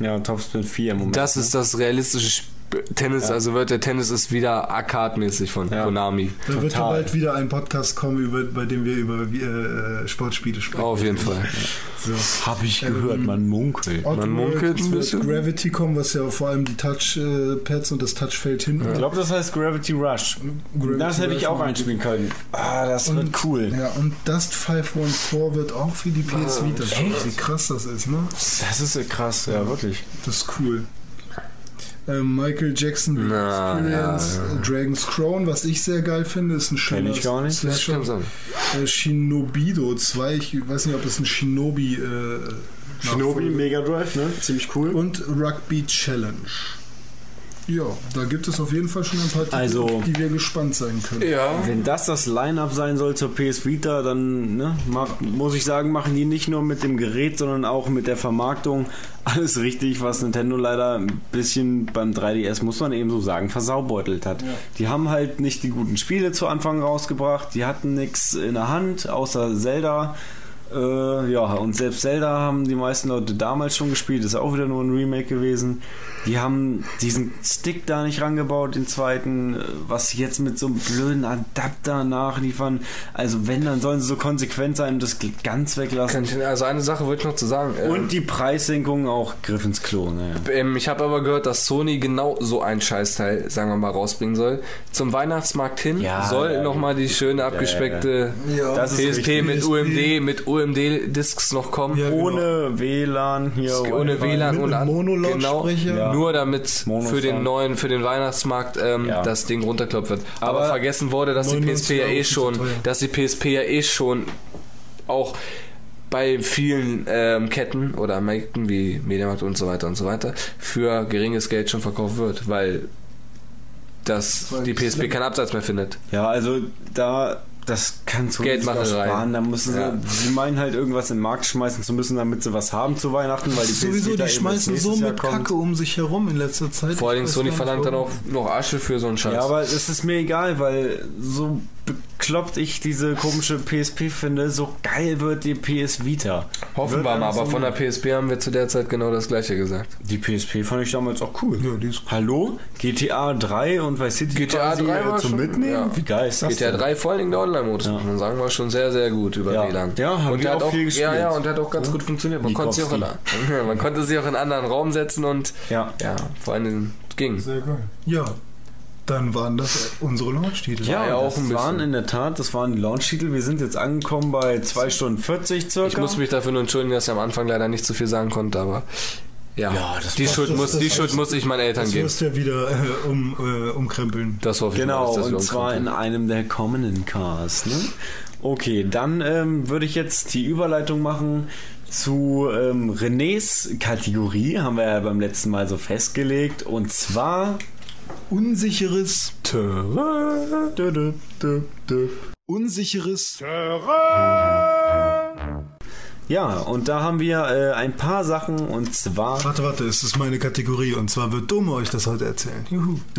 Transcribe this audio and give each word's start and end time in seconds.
Ja, 0.00 0.18
Topspin 0.18 0.64
4 0.64 0.92
im 0.92 0.98
Moment. 0.98 1.16
Das 1.16 1.36
ist 1.36 1.54
das 1.54 1.78
realistische 1.78 2.26
Sp 2.28 2.48
Tennis, 2.94 3.30
also 3.30 3.54
Virtual 3.54 3.80
Tennis 3.80 4.10
ist 4.10 4.30
wieder 4.30 4.70
arcade-mäßig 4.70 5.50
von 5.50 5.68
Ja. 5.70 5.84
Konami. 5.84 6.30
Da 6.46 6.62
wird 6.62 6.72
ja 6.72 6.88
bald 6.88 7.12
wieder 7.14 7.34
ein 7.34 7.48
Podcast 7.48 7.96
kommen, 7.96 8.18
über, 8.18 8.44
bei 8.44 8.64
dem 8.64 8.84
wir 8.84 8.94
über 8.96 9.22
äh, 9.22 10.06
Sportspiele 10.06 10.60
sprechen. 10.60 10.84
Auf 10.84 11.02
jeden 11.02 11.18
Fall. 11.18 11.48
So. 12.04 12.12
Habe 12.46 12.64
ich 12.64 12.80
gehört, 12.80 13.18
man 13.18 13.48
munkelt. 13.48 14.06
Oddworld 14.06 14.30
munkelt 14.30 14.78
ein 14.78 14.84
wird 14.84 15.00
bisschen. 15.00 15.20
Gravity 15.20 15.70
kommen, 15.70 15.96
was 15.96 16.14
ja 16.14 16.28
vor 16.30 16.48
allem 16.48 16.64
die 16.64 16.76
Touchpads 16.76 17.92
und 17.92 18.02
das 18.02 18.14
Touchfeld 18.14 18.62
hinten. 18.62 18.88
Ich 18.90 18.98
glaube, 18.98 19.16
das 19.16 19.30
heißt 19.30 19.52
Gravity 19.52 19.92
Rush. 19.92 20.38
Gravity 20.78 20.98
das 20.98 21.18
hätte 21.20 21.34
ich 21.34 21.46
auch 21.46 21.60
einspielen 21.60 21.98
können. 21.98 22.30
Ah, 22.52 22.86
das 22.86 23.14
wird 23.14 23.44
cool. 23.44 23.72
Ja, 23.76 23.88
und 23.98 24.14
Dust 24.24 24.54
514 24.54 25.54
wird 25.54 25.72
auch 25.72 25.94
für 25.94 26.10
die 26.10 26.22
PS 26.22 26.64
Vita. 26.64 26.84
Wie 27.24 27.30
krass 27.36 27.68
das 27.68 27.84
ist, 27.84 28.06
ne? 28.06 28.18
Das 28.30 28.80
ist 28.80 28.94
ja 28.94 29.02
krass, 29.02 29.46
ja, 29.46 29.66
wirklich. 29.66 30.02
Das 30.24 30.36
ist 30.36 30.46
cool. 30.60 30.84
Ähm, 32.08 32.34
Michael 32.34 32.74
Jackson 32.76 33.28
Na, 33.28 33.78
Experience, 33.78 34.36
ja, 34.36 34.58
äh, 34.58 34.62
Dragon's 34.62 35.06
Crown, 35.06 35.46
was 35.46 35.64
ich 35.64 35.82
sehr 35.82 36.02
geil 36.02 36.24
finde, 36.24 36.54
ist 36.54 36.72
ein 36.72 36.78
schöner 36.78 37.10
ich 37.10 37.22
gar 37.22 37.42
nicht. 37.42 37.62
Das 37.62 37.80
Slasher. 37.80 38.20
Äh, 38.82 38.86
Shinobido 38.86 39.94
2, 39.94 40.34
ich 40.34 40.68
weiß 40.68 40.86
nicht, 40.86 40.94
ob 40.96 41.04
es 41.04 41.18
ein 41.18 41.26
Shinobi 41.26 41.96
äh, 41.96 42.38
Shinobi, 43.02 43.50
Mega 43.50 43.80
Drive, 43.80 44.14
ne? 44.16 44.30
Ziemlich 44.40 44.74
cool. 44.74 44.90
und 44.90 45.22
Rugby 45.28 45.84
Challenge. 45.86 46.34
Ja, 47.70 47.84
da 48.14 48.24
gibt 48.24 48.48
es 48.48 48.58
auf 48.58 48.72
jeden 48.72 48.88
Fall 48.88 49.04
schon 49.04 49.20
ein 49.20 49.28
paar 49.28 49.44
Titel, 49.44 49.54
Also- 49.54 49.84
auf 49.84 50.04
die 50.04 50.16
wir 50.16 50.28
gespannt 50.28 50.74
sein 50.74 51.00
können. 51.02 51.22
Ja. 51.22 51.52
Wenn 51.66 51.84
das 51.84 52.06
das 52.06 52.26
Line-Up 52.26 52.72
sein 52.72 52.96
soll 52.96 53.14
zur 53.14 53.32
PS 53.34 53.64
Vita, 53.64 54.02
dann 54.02 54.56
ne, 54.56 54.76
mach, 54.88 55.20
muss 55.20 55.54
ich 55.54 55.64
sagen, 55.64 55.92
machen 55.92 56.14
die 56.16 56.24
nicht 56.24 56.48
nur 56.48 56.62
mit 56.62 56.82
dem 56.82 56.96
Gerät, 56.96 57.38
sondern 57.38 57.64
auch 57.64 57.88
mit 57.88 58.06
der 58.08 58.16
Vermarktung 58.16 58.86
alles 59.24 59.60
richtig, 59.60 60.00
was 60.00 60.20
Nintendo 60.22 60.56
leider 60.56 60.94
ein 60.96 61.20
bisschen 61.30 61.86
beim 61.86 62.12
3DS, 62.12 62.62
muss 62.64 62.80
man 62.80 62.92
eben 62.92 63.10
so 63.10 63.20
sagen, 63.20 63.50
versaubeutelt 63.50 64.26
hat. 64.26 64.42
Die 64.78 64.88
haben 64.88 65.08
halt 65.10 65.38
nicht 65.40 65.62
die 65.62 65.68
guten 65.70 65.96
Spiele 65.96 66.32
zu 66.32 66.48
Anfang 66.48 66.82
rausgebracht, 66.82 67.54
die 67.54 67.64
hatten 67.66 67.94
nichts 67.94 68.34
in 68.34 68.54
der 68.54 68.68
Hand, 68.68 69.08
außer 69.08 69.54
Zelda. 69.56 70.16
Äh, 70.72 71.30
ja, 71.32 71.54
und 71.54 71.74
selbst 71.74 72.00
Zelda 72.02 72.28
haben 72.28 72.66
die 72.66 72.74
meisten 72.74 73.08
Leute 73.08 73.34
damals 73.34 73.76
schon 73.76 73.90
gespielt, 73.90 74.24
ist 74.24 74.34
auch 74.34 74.54
wieder 74.54 74.66
nur 74.66 74.82
ein 74.82 74.94
Remake 74.94 75.24
gewesen. 75.24 75.82
Die 76.26 76.38
haben 76.38 76.84
diesen 77.00 77.32
Stick 77.42 77.86
da 77.86 78.04
nicht 78.04 78.20
rangebaut, 78.20 78.74
den 78.74 78.86
zweiten, 78.86 79.56
äh, 79.56 79.64
was 79.88 80.08
sie 80.08 80.18
jetzt 80.18 80.38
mit 80.38 80.58
so 80.58 80.66
einem 80.66 80.76
blöden 80.78 81.24
Adapter 81.24 82.04
nachliefern. 82.04 82.80
Also 83.14 83.48
wenn, 83.48 83.64
dann 83.64 83.80
sollen 83.80 84.00
sie 84.00 84.06
so 84.06 84.16
konsequent 84.16 84.76
sein 84.76 84.94
und 84.94 85.02
das 85.02 85.16
ganz 85.42 85.76
weglassen. 85.76 86.24
Ich, 86.24 86.46
also 86.46 86.64
eine 86.64 86.82
Sache 86.82 87.06
wollte 87.06 87.22
ich 87.22 87.26
noch 87.26 87.36
zu 87.36 87.46
sagen. 87.46 87.74
Ähm, 87.82 87.90
Und 87.90 88.12
die 88.12 88.20
Preissenkung 88.20 89.08
auch 89.08 89.34
Griff 89.42 89.64
ins 89.64 89.82
Klo. 89.82 90.10
Ne? 90.10 90.34
Ähm, 90.52 90.76
ich 90.76 90.88
habe 90.88 91.04
aber 91.04 91.22
gehört, 91.22 91.46
dass 91.46 91.66
Sony 91.66 91.98
genau 91.98 92.36
so 92.40 92.62
ein 92.62 92.80
Scheißteil, 92.80 93.50
sagen 93.50 93.70
wir 93.70 93.76
mal, 93.76 93.90
rausbringen 93.90 94.36
soll. 94.36 94.60
Zum 94.92 95.12
Weihnachtsmarkt 95.12 95.80
hin 95.80 96.00
Ja, 96.00 96.28
soll 96.28 96.52
ja, 96.52 96.62
nochmal 96.62 96.94
die 96.94 97.08
schöne 97.08 97.44
abgespeckte 97.44 98.34
Ja, 98.56 98.74
das 98.74 98.98
ist 98.98 99.22
PSP 99.22 99.42
mit. 99.42 99.64
UMD, 99.64 100.20
mit 100.22 100.46
UMD 100.46 100.59
UMD-Discs 100.62 101.52
noch 101.52 101.70
kommen. 101.70 101.96
Ja, 101.98 102.10
genau. 102.10 102.22
Ohne 102.22 102.78
WLAN 102.78 103.52
hier. 103.54 103.80
ohne. 103.92 104.20
WLAN 104.20 104.58
und 104.58 104.72
an, 104.72 104.88
genau, 104.88 105.66
Ja. 105.68 106.12
nur 106.12 106.32
damit 106.32 106.82
Mono 106.86 107.08
für 107.08 107.20
den 107.20 107.42
neuen 107.42 107.76
für 107.76 107.88
den 107.88 108.02
Weihnachtsmarkt 108.04 108.78
ähm, 108.82 109.06
Ja. 109.06 109.22
das 109.22 109.46
Ding 109.46 109.62
runterkloppt 109.62 110.10
wird. 110.10 110.20
Aber, 110.40 110.58
Aber 110.60 110.66
vergessen 110.68 111.12
wurde, 111.12 111.34
dass 111.34 111.48
die 111.48 111.54
99 111.56 111.84
PSP 111.86 111.98
ja 112.00 112.06
eh 112.06 112.24
schon, 112.24 112.60
dass 112.82 112.98
die 112.98 113.08
PSP 113.08 113.44
ja 113.46 113.62
eh 113.62 113.82
schon 113.82 114.24
auch 115.06 115.34
bei 116.10 116.40
vielen 116.40 117.06
ähm, 117.08 117.48
Ketten 117.50 117.94
oder 117.94 118.20
Märkten 118.20 118.68
wie 118.68 119.00
Mediamarkt 119.04 119.42
und 119.42 119.56
so 119.56 119.66
weiter 119.66 119.86
und 119.86 119.94
so 119.96 120.04
weiter 120.06 120.34
für 120.58 121.04
geringes 121.04 121.48
Geld 121.48 121.70
schon 121.70 121.80
verkauft 121.80 122.16
wird, 122.16 122.48
weil 122.48 122.82
das 124.04 124.50
Weil 124.52 124.64
die 124.64 124.74
PSP 124.74 125.08
keinen 125.08 125.22
Absatz 125.22 125.52
mehr 125.52 125.62
findet. 125.62 125.98
Ja, 126.10 126.28
also 126.28 126.58
da, 126.94 127.42
das 127.70 127.94
kann 128.06 128.30
so 128.30 128.42
Geldmacherei. 128.42 129.06
sparen. 129.06 129.32
Da 129.32 129.40
müssen 129.40 129.72
sie, 129.72 129.80
Ja. 129.80 129.94
sie 130.06 130.30
meinen 130.30 130.58
halt 130.58 130.74
irgendwas 130.74 131.10
in 131.10 131.16
den 131.18 131.22
Markt 131.22 131.46
schmeißen 131.46 131.82
zu 131.84 131.92
müssen, 131.92 132.16
damit 132.16 132.42
sie 132.42 132.52
was 132.52 132.72
haben 132.72 132.96
zu 132.96 133.12
Weihnachten, 133.12 133.56
weil 133.56 133.66
die 133.66 133.72
PS 133.72 133.80
Sowieso, 133.80 134.10
Vita 134.12 134.24
die 134.24 134.30
schmeißen 134.30 134.76
so 134.76 134.96
mit 134.96 135.18
kommt. 135.20 135.32
Kacke 135.32 135.54
um 135.54 135.74
sich 135.74 135.96
herum 135.96 136.28
in 136.28 136.36
letzter 136.36 136.70
Zeit. 136.70 136.94
Vor 136.96 137.10
allen 137.10 137.18
Dingen 137.18 137.26
Ich 137.28 137.30
weiß 137.30 137.34
Sony 137.34 137.52
verlangt 137.52 137.84
dann 137.86 137.94
auch 137.94 138.10
noch 138.30 138.50
Asche 138.50 138.78
für 138.78 138.98
so 138.98 139.06
einen 139.08 139.16
Scheiß. 139.16 139.34
Ja, 139.34 139.42
aber 139.42 139.62
es 139.62 139.88
ist 139.88 140.04
mir 140.04 140.18
egal, 140.18 140.58
weil 140.58 141.06
so 141.20 141.60
bekloppt 141.92 142.56
ich 142.56 142.80
diese 142.80 143.14
komische 143.14 143.58
PSP 143.58 144.10
finde, 144.10 144.50
so 144.50 144.74
geil 144.82 145.20
wird 145.20 145.44
die 145.44 145.54
PS 145.54 146.04
Vita. 146.04 146.46
Hoffen 146.76 147.02
wir 147.04 147.16
mal, 147.18 147.22
aber 147.22 147.44
so- 147.46 147.50
von 147.50 147.62
der 147.62 147.70
PSP 147.72 148.12
haben 148.12 148.28
wir 148.30 148.38
zu 148.38 148.50
der 148.50 148.68
Zeit 148.68 148.88
genau 148.88 149.10
das 149.10 149.28
gleiche 149.28 149.56
gesagt. 149.56 149.96
Die 150.02 150.18
PSP 150.18 150.62
fand 150.64 150.82
ich 150.82 150.92
damals 150.92 151.22
auch 151.22 151.42
cool. 151.42 151.58
Ja, 151.64 151.76
die 151.76 151.88
ist 151.88 152.02
Hallo? 152.10 152.58
GTA 152.78 153.34
3 153.34 153.80
und 153.82 153.98
Vice 154.00 154.16
City 154.16 154.34
GTA 154.34 154.58
quasi, 154.70 154.84
3 154.84 154.98
äh, 155.00 155.04
war 155.06 155.16
zum 155.18 155.30
schon- 155.30 155.38
Mitnehmen? 155.40 155.72
ja. 155.72 155.90
Wie 155.96 156.02
geil 156.02 156.28
ist 156.28 156.42
das 156.42 156.50
GTA 156.50 156.70
denn? 156.72 156.80
3 156.80 156.96
vor 156.96 157.16
Dingen 157.16 157.30
der 157.30 157.40
Online-Modus, 157.40 157.88
muss 157.88 158.04
man 158.04 158.18
sagen, 158.18 158.38
war 158.38 158.50
schon 158.50 158.70
sehr, 158.70 158.92
sehr 158.92 159.10
gut 159.10 159.36
über 159.36 159.52
Ja. 159.54 159.68
WLAN. 159.68 159.92
Ja, 159.96 160.22
haben 160.22 160.32
und 160.34 160.42
wir 160.42 160.56
auch 160.56 160.62
auch 160.62 160.70
viel 160.70 160.80
Ja, 160.80 160.84
gespielt. 160.84 161.14
ja, 161.14 161.30
und 161.30 161.44
der 161.44 161.52
hat 161.52 161.58
auch 161.60 161.70
ganz 161.70 161.90
gut 161.90 162.02
funktioniert. 162.02 162.42
Man 162.42 162.54
konnte, 162.54 162.74
sich 162.74 162.84
auch 162.84 162.92
in, 162.92 163.00
man 163.66 163.78
konnte 163.78 164.02
sich 164.04 164.18
auch 164.18 164.22
in 164.26 164.28
einen 164.36 164.52
anderen 164.52 164.66
Raum 164.66 164.92
setzen 164.92 165.24
und 165.24 165.52
Ja. 165.68 165.92
ja, 166.00 166.16
vor 166.40 166.54
allen 166.54 166.64
Dingen 166.64 166.94
ging. 167.16 167.38
Sehr 167.38 167.60
geil. 167.60 167.78
Ja, 168.06 168.24
dann 169.10 169.34
waren 169.34 169.56
das 169.56 169.92
unsere 170.00 170.32
Launch-Titel. 170.32 170.84
Ja, 170.84 171.06
ja 171.08 171.14
auch 171.16 171.24
das 171.26 171.36
ein 171.36 171.42
bisschen. 171.42 171.56
waren 171.56 171.80
in 171.80 171.92
der 171.92 172.06
Tat, 172.06 172.38
das 172.38 172.54
waren 172.54 172.74
die 172.74 172.80
Launch-Titel. 172.80 173.32
Wir 173.32 173.42
sind 173.42 173.60
jetzt 173.60 173.76
angekommen 173.76 174.30
bei 174.32 174.60
2 174.60 174.90
Stunden 174.90 175.18
40 175.22 175.70
circa. 175.70 175.88
Ich 175.88 175.96
muss 175.98 176.16
mich 176.16 176.28
dafür 176.30 176.52
nur 176.52 176.60
entschuldigen, 176.62 176.94
dass 176.94 177.04
ich 177.04 177.10
am 177.12 177.18
Anfang 177.18 177.48
leider 177.48 177.68
nicht 177.68 177.84
so 177.84 177.92
viel 177.94 178.06
sagen 178.06 178.30
konnte, 178.30 178.60
aber 178.60 178.82
ja, 179.56 179.72
Ja, 179.74 179.96
das 180.02 180.14
die, 180.14 180.28
Schuld, 180.28 180.50
das- 180.50 180.56
muss, 180.56 180.70
das 180.72 180.80
die 180.80 180.90
Schuld 180.90 181.12
muss 181.14 181.32
ich 181.32 181.44
meinen 181.44 181.60
Eltern 181.60 181.84
Das 181.84 181.92
geben. 181.92 182.04
wirst 182.06 182.20
ja 182.20 182.34
wieder 182.36 182.70
äh, 182.70 183.08
um, 183.08 183.36
äh, 183.38 183.70
umkrempeln. 183.70 184.38
Das 184.42 184.60
hoffe 184.60 184.76
ich 184.76 184.80
Genau, 184.82 185.14
das 185.16 185.26
und 185.26 185.42
zwar 185.42 185.74
in 185.74 185.88
einem 185.88 186.28
der 186.28 186.44
kommenden 186.44 187.04
Cars. 187.04 187.66
Ne? 187.66 187.74
Okay, 188.42 188.86
dann 188.88 189.20
ähm, 189.20 189.68
würde 189.68 189.84
ich 189.84 189.94
jetzt 189.94 190.32
die 190.34 190.46
Überleitung 190.46 191.02
machen 191.02 191.48
zu 191.90 192.48
ähm, 192.52 192.90
Renés 192.92 193.78
Kategorie, 193.80 194.58
haben 194.60 194.76
wir 194.76 194.84
ja 194.84 195.00
beim 195.00 195.20
letzten 195.20 195.50
Mal 195.50 195.66
so 195.68 195.76
festgelegt. 195.76 196.62
Und 196.62 196.92
zwar 196.92 197.58
Unsicheres 198.30 199.32
Terrain. 199.42 200.72
Unsicheres 202.46 203.42
Ja, 206.30 206.60
und 206.60 206.86
da 206.86 207.02
haben 207.02 207.18
wir 207.18 207.40
äh, 207.48 207.72
ein 207.72 207.96
paar 207.96 208.22
Sachen 208.22 208.60
und 208.60 208.94
zwar. 208.94 209.42
Warte, 209.42 209.64
warte, 209.64 209.82
es 209.82 210.04
ist 210.04 210.16
meine 210.16 210.38
Kategorie 210.38 210.94
und 210.94 211.10
zwar 211.10 211.32
wird 211.32 211.50
Dome 211.50 211.72
euch 211.72 211.90
das 211.90 212.06
heute 212.06 212.24
erzählen. 212.24 212.64
Juhu. 212.70 213.00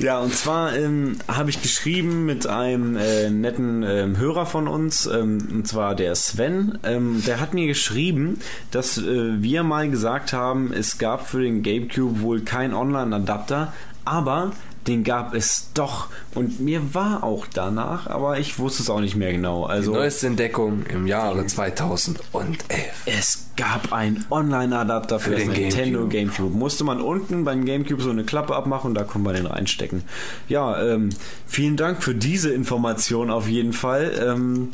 Ja, 0.00 0.18
und 0.18 0.34
zwar 0.34 0.76
ähm, 0.76 1.16
habe 1.26 1.48
ich 1.48 1.62
geschrieben 1.62 2.26
mit 2.26 2.46
einem 2.46 2.96
äh, 2.96 3.30
netten 3.30 3.82
ähm, 3.82 4.18
Hörer 4.18 4.44
von 4.44 4.68
uns, 4.68 5.06
ähm, 5.06 5.48
und 5.50 5.66
zwar 5.66 5.94
der 5.94 6.14
Sven. 6.14 6.78
Ähm, 6.82 7.22
der 7.26 7.40
hat 7.40 7.54
mir 7.54 7.66
geschrieben, 7.66 8.38
dass 8.70 8.98
äh, 8.98 9.42
wir 9.42 9.62
mal 9.62 9.88
gesagt 9.88 10.34
haben, 10.34 10.74
es 10.74 10.98
gab 10.98 11.26
für 11.26 11.40
den 11.40 11.62
GameCube 11.62 12.20
wohl 12.20 12.42
keinen 12.42 12.74
Online-Adapter, 12.74 13.72
aber 14.04 14.52
den 14.88 15.04
gab 15.04 15.34
es 15.34 15.70
doch. 15.74 16.08
Und 16.34 16.60
mir 16.60 16.94
war 16.94 17.22
auch 17.22 17.46
danach, 17.46 18.06
aber 18.08 18.38
ich 18.38 18.58
wusste 18.58 18.82
es 18.82 18.90
auch 18.90 19.00
nicht 19.00 19.14
mehr 19.16 19.32
genau. 19.32 19.66
Die 19.66 19.72
Also 19.72 19.92
neueste 19.92 20.26
Entdeckung 20.26 20.84
im 20.86 21.06
Jahre 21.06 21.46
2011. 21.46 22.22
es 23.06 23.48
gab 23.56 23.92
einen 23.92 24.24
Online-Adapter 24.30 25.18
für, 25.20 25.30
Für 25.30 25.36
das 25.36 25.44
den 25.44 25.52
Nintendo 25.52 26.00
GameCube. 26.06 26.16
GameCube. 26.38 26.56
Musste 26.58 26.84
man 26.84 27.00
unten 27.00 27.44
beim 27.44 27.64
GameCube 27.64 28.02
so 28.02 28.10
eine 28.10 28.24
Klappe 28.24 28.54
abmachen 28.56 28.88
und 28.90 28.94
da 28.94 29.04
konnte 29.04 29.18
man 29.26 29.34
den 29.34 29.46
reinstecken. 29.46 30.02
Ja, 30.48 30.80
ähm, 30.82 31.10
vielen 31.46 31.76
Dank 31.76 32.02
für 32.02 32.14
diese 32.14 32.50
Information 32.52 33.30
auf 33.30 33.48
jeden 33.48 33.72
Fall. 33.72 34.12
Ähm, 34.24 34.70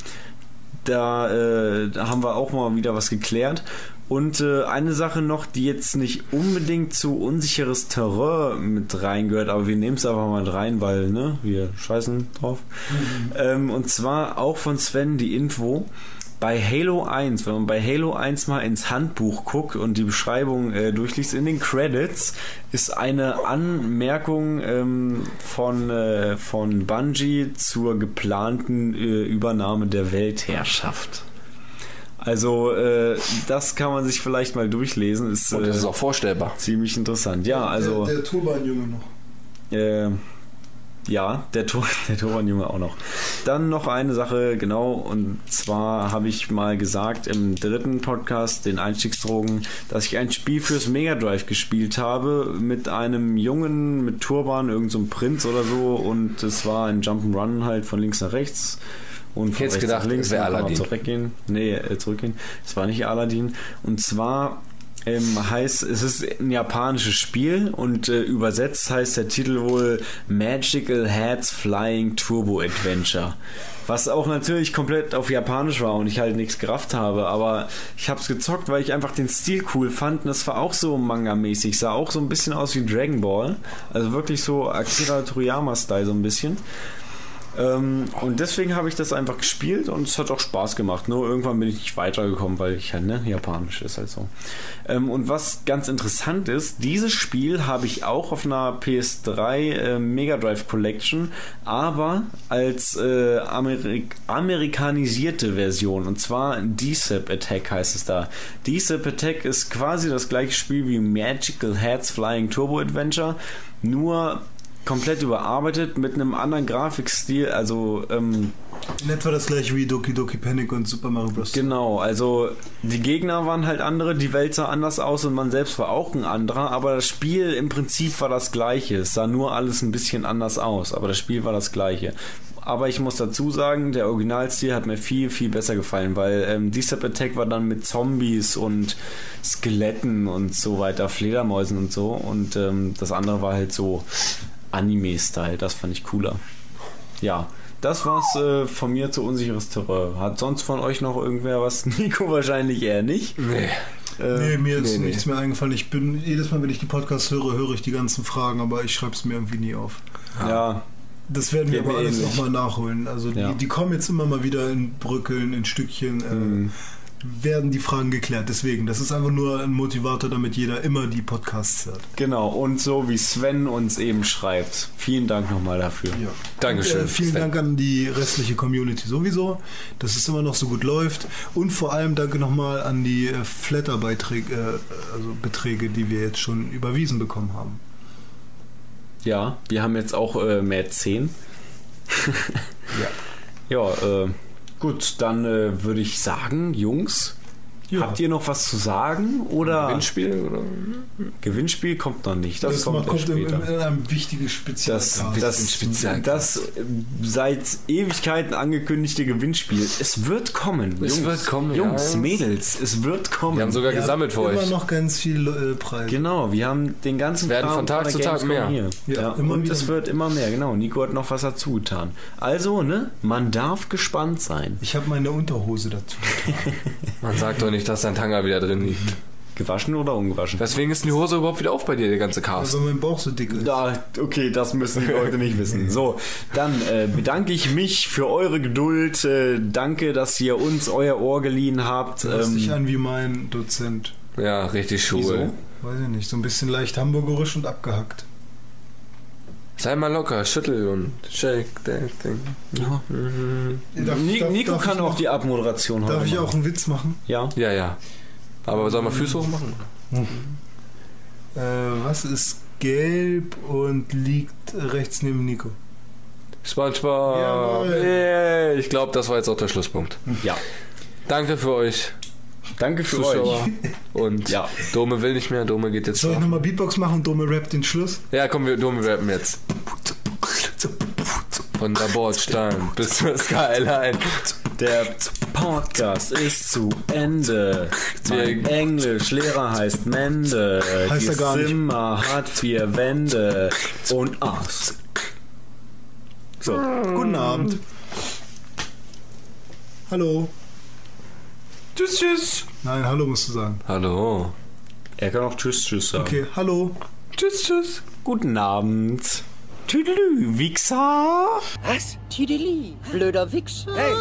da, 0.84 1.30
äh, 1.30 1.88
da 1.88 2.08
haben 2.08 2.22
wir 2.22 2.36
auch 2.36 2.52
mal 2.52 2.74
wieder 2.76 2.94
was 2.94 3.10
geklärt. 3.10 3.62
Und 4.06 4.40
äh, 4.42 4.64
eine 4.64 4.92
Sache 4.92 5.22
noch, 5.22 5.46
die 5.46 5.64
jetzt 5.64 5.96
nicht 5.96 6.24
unbedingt 6.30 6.92
zu 6.92 7.16
unsicheres 7.18 7.88
Terrain 7.88 8.74
mit 8.74 9.02
reingehört, 9.02 9.48
aber 9.48 9.66
wir 9.66 9.76
nehmen 9.76 9.96
es 9.96 10.04
einfach 10.04 10.28
mal 10.28 10.46
rein, 10.46 10.82
weil 10.82 11.08
ne, 11.08 11.38
wir 11.42 11.70
scheißen 11.76 12.28
drauf. 12.38 12.58
Ähm, 13.36 13.70
und 13.70 13.88
zwar 13.88 14.36
auch 14.36 14.58
von 14.58 14.76
Sven 14.76 15.16
die 15.16 15.34
Info. 15.34 15.86
Bei 16.40 16.60
Halo 16.60 17.04
1, 17.04 17.46
wenn 17.46 17.54
man 17.54 17.66
bei 17.66 17.80
Halo 17.80 18.12
1 18.12 18.48
mal 18.48 18.60
ins 18.60 18.90
Handbuch 18.90 19.44
guckt 19.44 19.76
und 19.76 19.96
die 19.96 20.02
Beschreibung 20.04 20.72
äh, 20.72 20.92
durchliest, 20.92 21.32
in 21.32 21.46
den 21.46 21.58
Credits 21.58 22.34
ist 22.70 22.90
eine 22.96 23.46
Anmerkung 23.46 24.60
ähm, 24.60 25.22
von, 25.38 25.88
äh, 25.88 26.36
von 26.36 26.86
Bungie 26.86 27.52
zur 27.54 27.98
geplanten 27.98 28.94
äh, 28.94 29.22
Übernahme 29.22 29.86
der 29.86 30.12
Weltherrschaft. 30.12 31.22
Also 32.18 32.72
äh, 32.72 33.16
das 33.48 33.74
kann 33.74 33.92
man 33.92 34.04
sich 34.04 34.20
vielleicht 34.20 34.54
mal 34.56 34.68
durchlesen. 34.68 35.30
Ist, 35.32 35.52
Und 35.52 35.66
das 35.66 35.76
äh, 35.76 35.78
ist 35.78 35.84
auch 35.84 35.94
vorstellbar. 35.94 36.54
ziemlich 36.58 36.96
interessant. 36.96 37.46
Ja, 37.46 37.66
also 37.66 38.04
Der, 38.04 38.16
der 38.16 38.24
Turbanjunge 38.24 38.86
noch. 38.88 39.78
äh, 39.78 40.10
ja, 41.08 41.44
der, 41.54 41.66
Tor, 41.66 41.86
der 42.08 42.16
Torwandjunge 42.16 42.68
auch 42.68 42.78
noch. 42.78 42.96
Dann 43.44 43.68
noch 43.68 43.86
eine 43.86 44.14
Sache, 44.14 44.56
genau, 44.56 44.92
und 44.92 45.40
zwar 45.48 46.12
habe 46.12 46.28
ich 46.28 46.50
mal 46.50 46.76
gesagt 46.76 47.26
im 47.26 47.54
dritten 47.54 48.00
Podcast, 48.00 48.66
den 48.66 48.78
Einstiegsdrogen, 48.78 49.66
dass 49.88 50.06
ich 50.06 50.18
ein 50.18 50.30
Spiel 50.32 50.60
fürs 50.60 50.88
Mega 50.88 51.14
Drive 51.14 51.46
gespielt 51.46 51.98
habe 51.98 52.54
mit 52.58 52.88
einem 52.88 53.36
Jungen 53.36 54.04
mit 54.04 54.20
Turban, 54.20 54.68
irgendein 54.68 54.90
so 54.90 55.06
Prinz 55.08 55.46
oder 55.46 55.64
so, 55.64 55.94
und 55.94 56.42
es 56.42 56.66
war 56.66 56.86
ein 56.88 57.02
Jump'n'Run 57.02 57.64
halt 57.64 57.86
von 57.86 58.00
links 58.00 58.20
nach 58.20 58.32
rechts. 58.32 58.78
Und 59.34 59.48
von 59.48 59.54
hätte 59.54 59.74
rechts 59.74 59.80
gedacht, 59.80 60.04
nach 60.04 60.10
links 60.10 60.26
es 60.28 60.32
wäre 60.32 60.44
Aladdin. 60.44 60.76
Zurückgehen. 60.76 61.32
Nee, 61.48 61.72
äh, 61.74 61.98
zurückgehen. 61.98 62.34
Es 62.64 62.76
war 62.76 62.86
nicht 62.86 63.04
Aladdin. 63.06 63.54
Und 63.82 64.00
zwar 64.00 64.62
ähm, 65.06 65.50
heißt, 65.50 65.82
es 65.82 66.02
ist 66.02 66.40
ein 66.40 66.50
japanisches 66.50 67.14
Spiel 67.14 67.70
und 67.70 68.08
äh, 68.08 68.22
übersetzt 68.22 68.90
heißt 68.90 69.16
der 69.16 69.28
Titel 69.28 69.60
wohl 69.60 70.00
Magical 70.28 71.10
Hats 71.10 71.50
Flying 71.50 72.16
Turbo 72.16 72.60
Adventure. 72.60 73.34
Was 73.86 74.08
auch 74.08 74.26
natürlich 74.26 74.72
komplett 74.72 75.14
auf 75.14 75.28
Japanisch 75.28 75.82
war 75.82 75.94
und 75.94 76.06
ich 76.06 76.18
halt 76.18 76.36
nichts 76.36 76.58
gerafft 76.58 76.94
habe, 76.94 77.26
aber 77.26 77.68
ich 77.98 78.08
hab's 78.08 78.28
gezockt, 78.28 78.70
weil 78.70 78.80
ich 78.80 78.94
einfach 78.94 79.10
den 79.10 79.28
Stil 79.28 79.62
cool 79.74 79.90
fand 79.90 80.22
und 80.22 80.28
das 80.28 80.46
war 80.46 80.58
auch 80.58 80.72
so 80.72 80.96
Manga-mäßig, 80.96 81.78
sah 81.78 81.92
auch 81.92 82.10
so 82.10 82.18
ein 82.18 82.30
bisschen 82.30 82.54
aus 82.54 82.74
wie 82.74 82.86
Dragon 82.86 83.20
Ball. 83.20 83.56
Also 83.92 84.12
wirklich 84.12 84.42
so 84.42 84.70
Akira 84.70 85.20
Toriyama-Style 85.20 86.06
so 86.06 86.12
ein 86.12 86.22
bisschen. 86.22 86.56
Ähm, 87.58 88.06
und 88.20 88.40
deswegen 88.40 88.74
habe 88.74 88.88
ich 88.88 88.94
das 88.94 89.12
einfach 89.12 89.38
gespielt 89.38 89.88
und 89.88 90.08
es 90.08 90.18
hat 90.18 90.30
auch 90.30 90.40
Spaß 90.40 90.76
gemacht. 90.76 91.08
Nur 91.08 91.28
irgendwann 91.28 91.60
bin 91.60 91.68
ich 91.68 91.76
nicht 91.76 91.96
weitergekommen, 91.96 92.58
weil 92.58 92.74
ich 92.74 92.92
halt, 92.92 93.06
ne, 93.06 93.22
Japanisch 93.24 93.82
ist 93.82 93.98
halt 93.98 94.08
so. 94.08 94.28
Ähm, 94.88 95.10
und 95.10 95.28
was 95.28 95.64
ganz 95.64 95.88
interessant 95.88 96.48
ist, 96.48 96.82
dieses 96.82 97.12
Spiel 97.12 97.66
habe 97.66 97.86
ich 97.86 98.04
auch 98.04 98.32
auf 98.32 98.44
einer 98.44 98.78
PS3 98.80 99.56
äh, 99.56 99.98
Mega 99.98 100.36
Drive 100.36 100.68
Collection, 100.68 101.32
aber 101.64 102.22
als 102.48 102.96
äh, 102.96 103.38
Amerik 103.38 104.16
amerikanisierte 104.26 105.54
Version. 105.54 106.06
Und 106.06 106.20
zwar 106.20 106.60
Decep 106.60 107.30
Attack 107.30 107.70
heißt 107.70 107.96
es 107.96 108.04
da. 108.04 108.28
Decep 108.66 109.06
Attack 109.06 109.44
ist 109.44 109.70
quasi 109.70 110.08
das 110.08 110.28
gleiche 110.28 110.52
Spiel 110.52 110.86
wie 110.88 110.98
Magical 110.98 111.76
Heads 111.76 112.10
Flying 112.10 112.50
Turbo 112.50 112.80
Adventure, 112.80 113.36
nur 113.82 114.42
komplett 114.84 115.22
überarbeitet 115.22 115.98
mit 115.98 116.14
einem 116.14 116.34
anderen 116.34 116.66
Grafikstil, 116.66 117.48
also 117.48 118.04
ähm, 118.10 118.52
In 119.02 119.10
etwa 119.10 119.30
das 119.30 119.46
gleiche 119.46 119.74
wie 119.74 119.86
Doki 119.86 120.12
Doki 120.12 120.36
Panic 120.36 120.72
und 120.72 120.86
Super 120.86 121.10
Mario 121.10 121.30
Bros. 121.30 121.52
genau, 121.52 121.98
also 121.98 122.50
die 122.82 123.00
Gegner 123.00 123.46
waren 123.46 123.66
halt 123.66 123.80
andere, 123.80 124.14
die 124.14 124.32
Welt 124.32 124.54
sah 124.54 124.66
anders 124.66 124.98
aus 124.98 125.24
und 125.24 125.34
man 125.34 125.50
selbst 125.50 125.78
war 125.78 125.88
auch 125.88 126.14
ein 126.14 126.24
anderer, 126.24 126.70
aber 126.70 126.96
das 126.96 127.08
Spiel 127.08 127.52
im 127.54 127.68
Prinzip 127.68 128.20
war 128.20 128.28
das 128.28 128.52
gleiche, 128.52 128.96
es 128.96 129.14
sah 129.14 129.26
nur 129.26 129.52
alles 129.52 129.82
ein 129.82 129.92
bisschen 129.92 130.24
anders 130.24 130.58
aus, 130.58 130.92
aber 130.92 131.08
das 131.08 131.18
Spiel 131.18 131.44
war 131.44 131.52
das 131.52 131.72
gleiche. 131.72 132.12
Aber 132.66 132.88
ich 132.88 132.98
muss 132.98 133.16
dazu 133.16 133.50
sagen, 133.50 133.92
der 133.92 134.08
Originalstil 134.08 134.74
hat 134.74 134.86
mir 134.86 134.96
viel, 134.96 135.28
viel 135.28 135.50
besser 135.50 135.74
gefallen, 135.74 136.16
weil 136.16 136.46
ähm, 136.48 136.70
Decep 136.70 137.04
Attack 137.04 137.36
war 137.36 137.44
dann 137.44 137.68
mit 137.68 137.84
Zombies 137.86 138.56
und 138.56 138.96
Skeletten 139.44 140.26
und 140.28 140.54
so 140.54 140.78
weiter, 140.78 141.10
Fledermäusen 141.10 141.76
und 141.76 141.92
so 141.92 142.12
und 142.12 142.56
ähm, 142.56 142.94
das 142.98 143.12
andere 143.12 143.42
war 143.42 143.52
halt 143.52 143.72
so 143.72 144.02
Anime-Style, 144.74 145.56
das 145.58 145.74
fand 145.74 145.92
ich 145.92 146.04
cooler. 146.04 146.36
Ja, 147.20 147.46
das 147.80 148.04
war's 148.06 148.34
äh, 148.36 148.66
von 148.66 148.92
mir 148.92 149.10
zu 149.10 149.22
unsicheres 149.24 149.68
Terrain. 149.68 150.18
Hat 150.18 150.38
sonst 150.38 150.62
von 150.62 150.80
euch 150.80 151.00
noch 151.00 151.16
irgendwer 151.16 151.60
was? 151.60 151.86
Nico 151.98 152.30
wahrscheinlich 152.30 152.82
eher 152.82 153.02
nicht. 153.02 153.38
Nee. 153.38 153.68
Äh, 154.22 154.38
nee, 154.38 154.58
mir 154.58 154.78
ist 154.78 154.92
nee, 154.92 154.98
nee. 154.98 155.06
nichts 155.06 155.26
mehr 155.26 155.36
eingefallen. 155.38 155.72
Ich 155.72 155.90
bin 155.90 156.22
jedes 156.24 156.50
Mal, 156.50 156.62
wenn 156.62 156.70
ich 156.70 156.78
die 156.78 156.86
Podcasts 156.86 157.30
höre, 157.30 157.54
höre 157.54 157.72
ich 157.74 157.82
die 157.82 157.90
ganzen 157.90 158.24
Fragen, 158.24 158.60
aber 158.60 158.84
ich 158.84 158.94
schreibe 158.94 159.14
es 159.14 159.24
mir 159.24 159.34
irgendwie 159.34 159.58
nie 159.58 159.74
auf. 159.74 159.96
Ja. 160.40 160.82
Das 161.28 161.52
werden 161.54 161.72
wir 161.72 161.80
aber 161.80 161.96
alles 161.96 162.20
nochmal 162.20 162.50
nachholen. 162.50 163.08
Also 163.08 163.30
Ja. 163.30 163.48
die, 163.52 163.54
die 163.58 163.66
kommen 163.66 163.92
jetzt 163.92 164.08
immer 164.10 164.26
mal 164.26 164.42
wieder 164.44 164.70
in 164.70 164.92
Brückeln, 164.94 165.52
in 165.54 165.64
Stückchen, 165.64 166.20
äh, 166.20 166.34
Mhm. 166.34 166.72
Werden 167.24 167.70
die 167.70 167.78
Fragen 167.78 168.10
geklärt. 168.10 168.48
Deswegen, 168.48 168.86
das 168.86 169.00
ist 169.00 169.10
einfach 169.10 169.30
nur 169.30 169.62
ein 169.62 169.72
Motivator, 169.72 170.28
damit 170.28 170.56
jeder 170.56 170.82
immer 170.82 171.06
die 171.06 171.22
Podcasts 171.22 171.86
hört. 171.86 172.00
Genau, 172.16 172.48
und 172.48 172.80
so 172.80 173.08
wie 173.08 173.16
Sven 173.16 173.66
uns 173.66 173.98
eben 173.98 174.24
schreibt. 174.24 174.90
Vielen 174.96 175.26
Dank 175.26 175.50
nochmal 175.50 175.78
dafür. 175.78 176.10
Ja. 176.10 176.28
Dankeschön. 176.60 177.00
Und, 177.00 177.06
äh, 177.06 177.08
vielen 177.08 177.30
Sven. 177.30 177.40
Dank 177.40 177.56
an 177.56 177.76
die 177.76 178.08
restliche 178.08 178.54
Community 178.54 179.08
sowieso, 179.08 179.60
dass 179.98 180.16
es 180.16 180.28
immer 180.28 180.42
noch 180.42 180.54
so 180.54 180.68
gut 180.68 180.84
läuft. 180.84 181.26
Und 181.54 181.70
vor 181.70 181.92
allem 181.92 182.14
danke 182.14 182.38
nochmal 182.38 182.82
an 182.82 183.04
die 183.04 183.28
äh, 183.28 183.44
Flatter-Beiträge, 183.44 184.54
äh, 184.54 185.14
also 185.14 185.36
Beträge, 185.40 185.88
die 185.88 186.10
wir 186.10 186.20
jetzt 186.20 186.38
schon 186.38 186.70
überwiesen 186.70 187.18
bekommen 187.18 187.52
haben. 187.54 187.80
Ja, 189.24 189.56
wir 189.68 189.82
haben 189.82 189.96
jetzt 189.96 190.14
auch 190.14 190.36
äh, 190.44 190.60
mehr 190.60 190.90
10. 190.90 191.30
ja. 193.00 193.08
Ja, 193.70 194.24
äh, 194.24 194.28
gut, 194.80 195.16
dann 195.18 195.44
äh, 195.44 195.82
würde 195.82 196.00
ich 196.00 196.18
sagen, 196.18 196.74
Jungs, 196.74 197.36
habt 198.00 198.20
ihr 198.20 198.28
noch 198.28 198.46
was 198.48 198.68
zu 198.68 198.76
sagen? 198.76 199.46
Oder 199.50 199.86
Gewinnspiel? 199.88 200.40
Oder? 200.40 200.62
Gewinnspiel 201.40 201.96
kommt 201.96 202.24
noch 202.26 202.34
nicht. 202.34 202.62
Das, 202.62 202.74
Das, 202.74 202.84
kommt, 202.84 203.06
kommt, 203.06 203.28
in, 203.28 203.48
später. 203.48 203.68
in 203.68 203.80
einem 203.80 204.10
wichtiges 204.10 204.52
Spezial. 204.52 204.96
Das, 204.96 205.22
das, 205.40 205.78
das, 206.22 206.56
äh, 206.56 206.60
seit 207.22 207.60
Ewigkeiten 207.88 208.54
angekündigte 208.54 209.24
Gewinnspiel. 209.24 209.82
Es 209.82 210.26
wird 210.26 210.54
kommen. 210.54 211.02
Es 211.02 211.16
Jungs, 211.16 211.24
wird 211.24 211.46
kommen, 211.46 211.74
Jungs, 211.74 212.14
ja. 212.14 212.20
Mädels, 212.20 212.78
es 212.80 213.02
wird 213.02 213.30
kommen. 213.30 213.58
Wir 213.58 213.64
haben 213.64 213.72
sogar 213.72 213.92
Ihr 213.92 214.00
gesammelt 214.00 214.32
für 214.32 214.44
habt 214.44 214.56
euch. 214.56 214.62
Immer 214.62 214.70
noch 214.78 214.86
ganz 214.86 215.18
viel 215.18 215.46
äh, 215.46 215.74
Preise. 215.74 216.10
Genau, 216.10 216.52
wir 216.52 216.66
haben 216.66 216.94
den 217.02 217.18
ganzen 217.18 217.48
Werden 217.48 217.66
Kram 217.66 217.76
von 217.76 217.86
Tag 217.86 218.10
zu 218.10 218.18
Tag 218.18 218.44
mehr. 218.44 218.68
Hier. 218.68 218.90
Ja, 219.06 219.22
Ja, 219.22 219.32
immer 219.34 219.54
und 219.54 219.68
es 219.68 219.86
wird 219.86 220.08
immer 220.08 220.28
mehr, 220.30 220.50
genau. 220.50 220.74
Nico 220.76 221.02
hat 221.02 221.12
noch 221.12 221.30
was 221.30 221.42
dazu 221.42 221.74
getan. 221.74 222.10
Also, 222.38 222.82
ne, 222.82 223.10
man 223.22 223.50
darf 223.50 223.88
gespannt 223.88 224.40
sein. 224.40 224.78
Ich 224.80 224.96
habe 224.96 225.08
meine 225.08 225.30
Unterhose 225.30 225.90
dazu. 225.90 226.16
Man 227.22 227.36
sagt 227.36 227.62
doch 227.62 227.70
nicht, 227.70 227.83
dass 227.88 228.02
dein 228.02 228.14
Tanga 228.14 228.44
wieder 228.44 228.60
drin 228.60 228.86
liegt. 228.86 229.16
Gewaschen 229.56 229.94
oder 229.94 230.14
ungewaschen? 230.16 230.58
Deswegen 230.58 230.90
ist 230.90 231.04
die 231.04 231.12
Hose 231.12 231.36
überhaupt 231.36 231.60
wieder 231.60 231.70
auf 231.70 231.84
bei 231.84 231.94
dir, 231.94 232.08
der 232.08 232.18
ganze 232.18 232.42
Cast. 232.42 232.74
Also 232.74 232.80
mein 232.80 232.98
Bauch 232.98 233.20
so 233.20 233.30
dick 233.30 233.52
ist. 233.52 233.64
Ja, 233.64 234.02
okay, 234.20 234.50
das 234.50 234.74
müssen 234.74 235.06
die 235.06 235.12
Leute 235.12 235.38
nicht 235.38 235.56
wissen. 235.58 235.90
So, 235.90 236.18
dann 236.54 236.72
äh, 236.90 237.06
bedanke 237.06 237.52
ich 237.52 237.72
mich 237.72 238.08
für 238.08 238.28
eure 238.28 238.60
Geduld. 238.60 239.24
Äh, 239.24 239.60
danke, 239.62 240.12
dass 240.12 240.40
ihr 240.40 240.60
uns 240.60 240.88
euer 240.88 241.20
Ohr 241.20 241.40
geliehen 241.40 241.84
habt. 241.84 242.24
Du 242.24 242.30
hörst 242.30 242.52
dich 242.56 242.66
Ähm, 242.66 242.72
an 242.72 242.88
wie 242.88 242.96
mein 242.96 243.48
Dozent. 243.50 244.12
Ja, 244.36 244.66
richtig 244.66 245.00
Wieso? 245.12 245.22
schwul. 245.28 245.50
Weiß 245.82 246.00
ich 246.02 246.08
nicht, 246.08 246.28
so 246.28 246.36
ein 246.36 246.42
bisschen 246.42 246.68
leicht 246.68 246.98
hamburgerisch 246.98 247.54
und 247.54 247.64
abgehackt. 247.66 248.24
Sei 249.76 249.96
mal 249.96 250.12
locker, 250.12 250.44
schüttel 250.44 250.88
und 250.88 251.12
shake 251.30 251.66
that 251.84 252.08
thing. 252.22 252.40
ja. 252.72 253.00
Darf- 253.96 254.18
Ni- 254.18 254.38
darf- 254.38 254.50
Nico 254.50 254.72
darf 254.72 254.82
kann 254.84 255.00
auch 255.00 255.10
noch- 255.10 255.16
die 255.16 255.28
Abmoderation 255.28 256.04
heute 256.04 256.12
Darf 256.14 256.24
ich 256.26 256.34
machen. 256.34 256.44
auch 256.46 256.54
einen 256.54 256.64
Witz 256.64 256.86
machen? 256.86 257.16
Ja. 257.26 257.48
Ja, 257.56 257.72
ja. 257.72 257.96
Aber 258.66 258.90
soll 258.90 259.02
man 259.02 259.12
Füße 259.12 259.38
hoch 259.38 259.46
machen? 259.48 259.74
Äh, 261.56 261.60
was 262.04 262.24
ist 262.24 262.58
gelb 262.78 263.56
und 263.68 264.12
liegt 264.12 264.74
rechts 264.74 265.22
neben 265.22 265.44
Nico? 265.44 265.70
SpongeBob. 266.62 267.86
Yeah. 267.86 268.72
Ich 268.74 268.88
glaube, 268.88 269.12
das 269.12 269.28
war 269.28 269.36
jetzt 269.36 269.48
auch 269.48 269.56
der 269.56 269.68
Schlusspunkt. 269.68 270.18
Ja. 270.42 270.56
Danke 271.28 271.56
für 271.58 271.72
euch, 271.74 272.12
Danke 272.78 273.04
für 273.04 273.16
Zuschauer. 273.16 273.64
euch. 273.64 273.70
Und 274.12 274.48
Ja. 274.48 274.68
Dome 274.92 275.22
will 275.22 275.34
nicht 275.34 275.50
mehr, 275.50 275.64
Dome 275.64 275.90
geht 275.90 276.06
jetzt 276.06 276.20
Soll 276.20 276.32
ich 276.32 276.38
nochmal 276.40 276.60
Beatbox 276.60 276.96
machen 276.96 277.14
und 277.16 277.26
Dome 277.26 277.48
Rap 277.48 277.70
den 277.70 277.82
Schluss? 277.82 278.20
Ja, 278.32 278.48
komm, 278.48 278.66
wir 278.66 278.76
Dome 278.76 279.06
rappen 279.06 279.28
jetzt. 279.28 279.58
Von 281.78 281.94
der 281.94 282.08
Bordstein 282.08 282.74
bis 282.96 283.18
zur 283.18 283.36
Skyline. 283.36 284.18
Der 284.80 285.06
Podcast 285.52 286.32
ist 286.32 286.72
zu 286.72 286.88
Ende. 287.12 287.90
Mein 288.28 288.64
Englischlehrer 288.66 289.72
heißt 289.72 290.06
Mende. 290.06 290.82
Heißt 291.10 291.22
Die 291.22 291.28
er 291.28 291.36
gar 291.36 291.56
nicht. 291.56 291.68
Zimmer 291.68 292.22
hat 292.32 292.48
vier 292.48 292.96
Wände 292.96 293.70
und 294.10 294.42
Ass. 294.42 294.94
So. 296.60 296.72
Guten 296.76 297.34
Abend. 297.34 297.78
Hallo. 300.10 300.48
Tschüss, 301.94 302.16
tschüss. 302.16 302.64
Nein, 302.82 303.04
hallo 303.04 303.26
musst 303.26 303.48
du 303.48 303.52
sagen. 303.52 303.78
Hallo. 303.86 304.52
Er 305.16 305.30
kann 305.30 305.44
auch 305.44 305.54
Tschüss, 305.54 305.84
Tschüss 305.84 306.10
sagen. 306.10 306.24
Okay, 306.24 306.44
hallo. 306.56 306.90
Tschüss, 307.36 307.62
tschüss. 307.62 308.02
Guten 308.24 308.56
Abend. 308.58 309.44
Tüdelü, 309.86 310.58
Wichser. 310.58 311.60
Was? 311.86 312.18
Tideli, 312.30 312.96
blöder 313.12 313.52
Wichser. 313.52 313.94
Hey, 313.94 314.12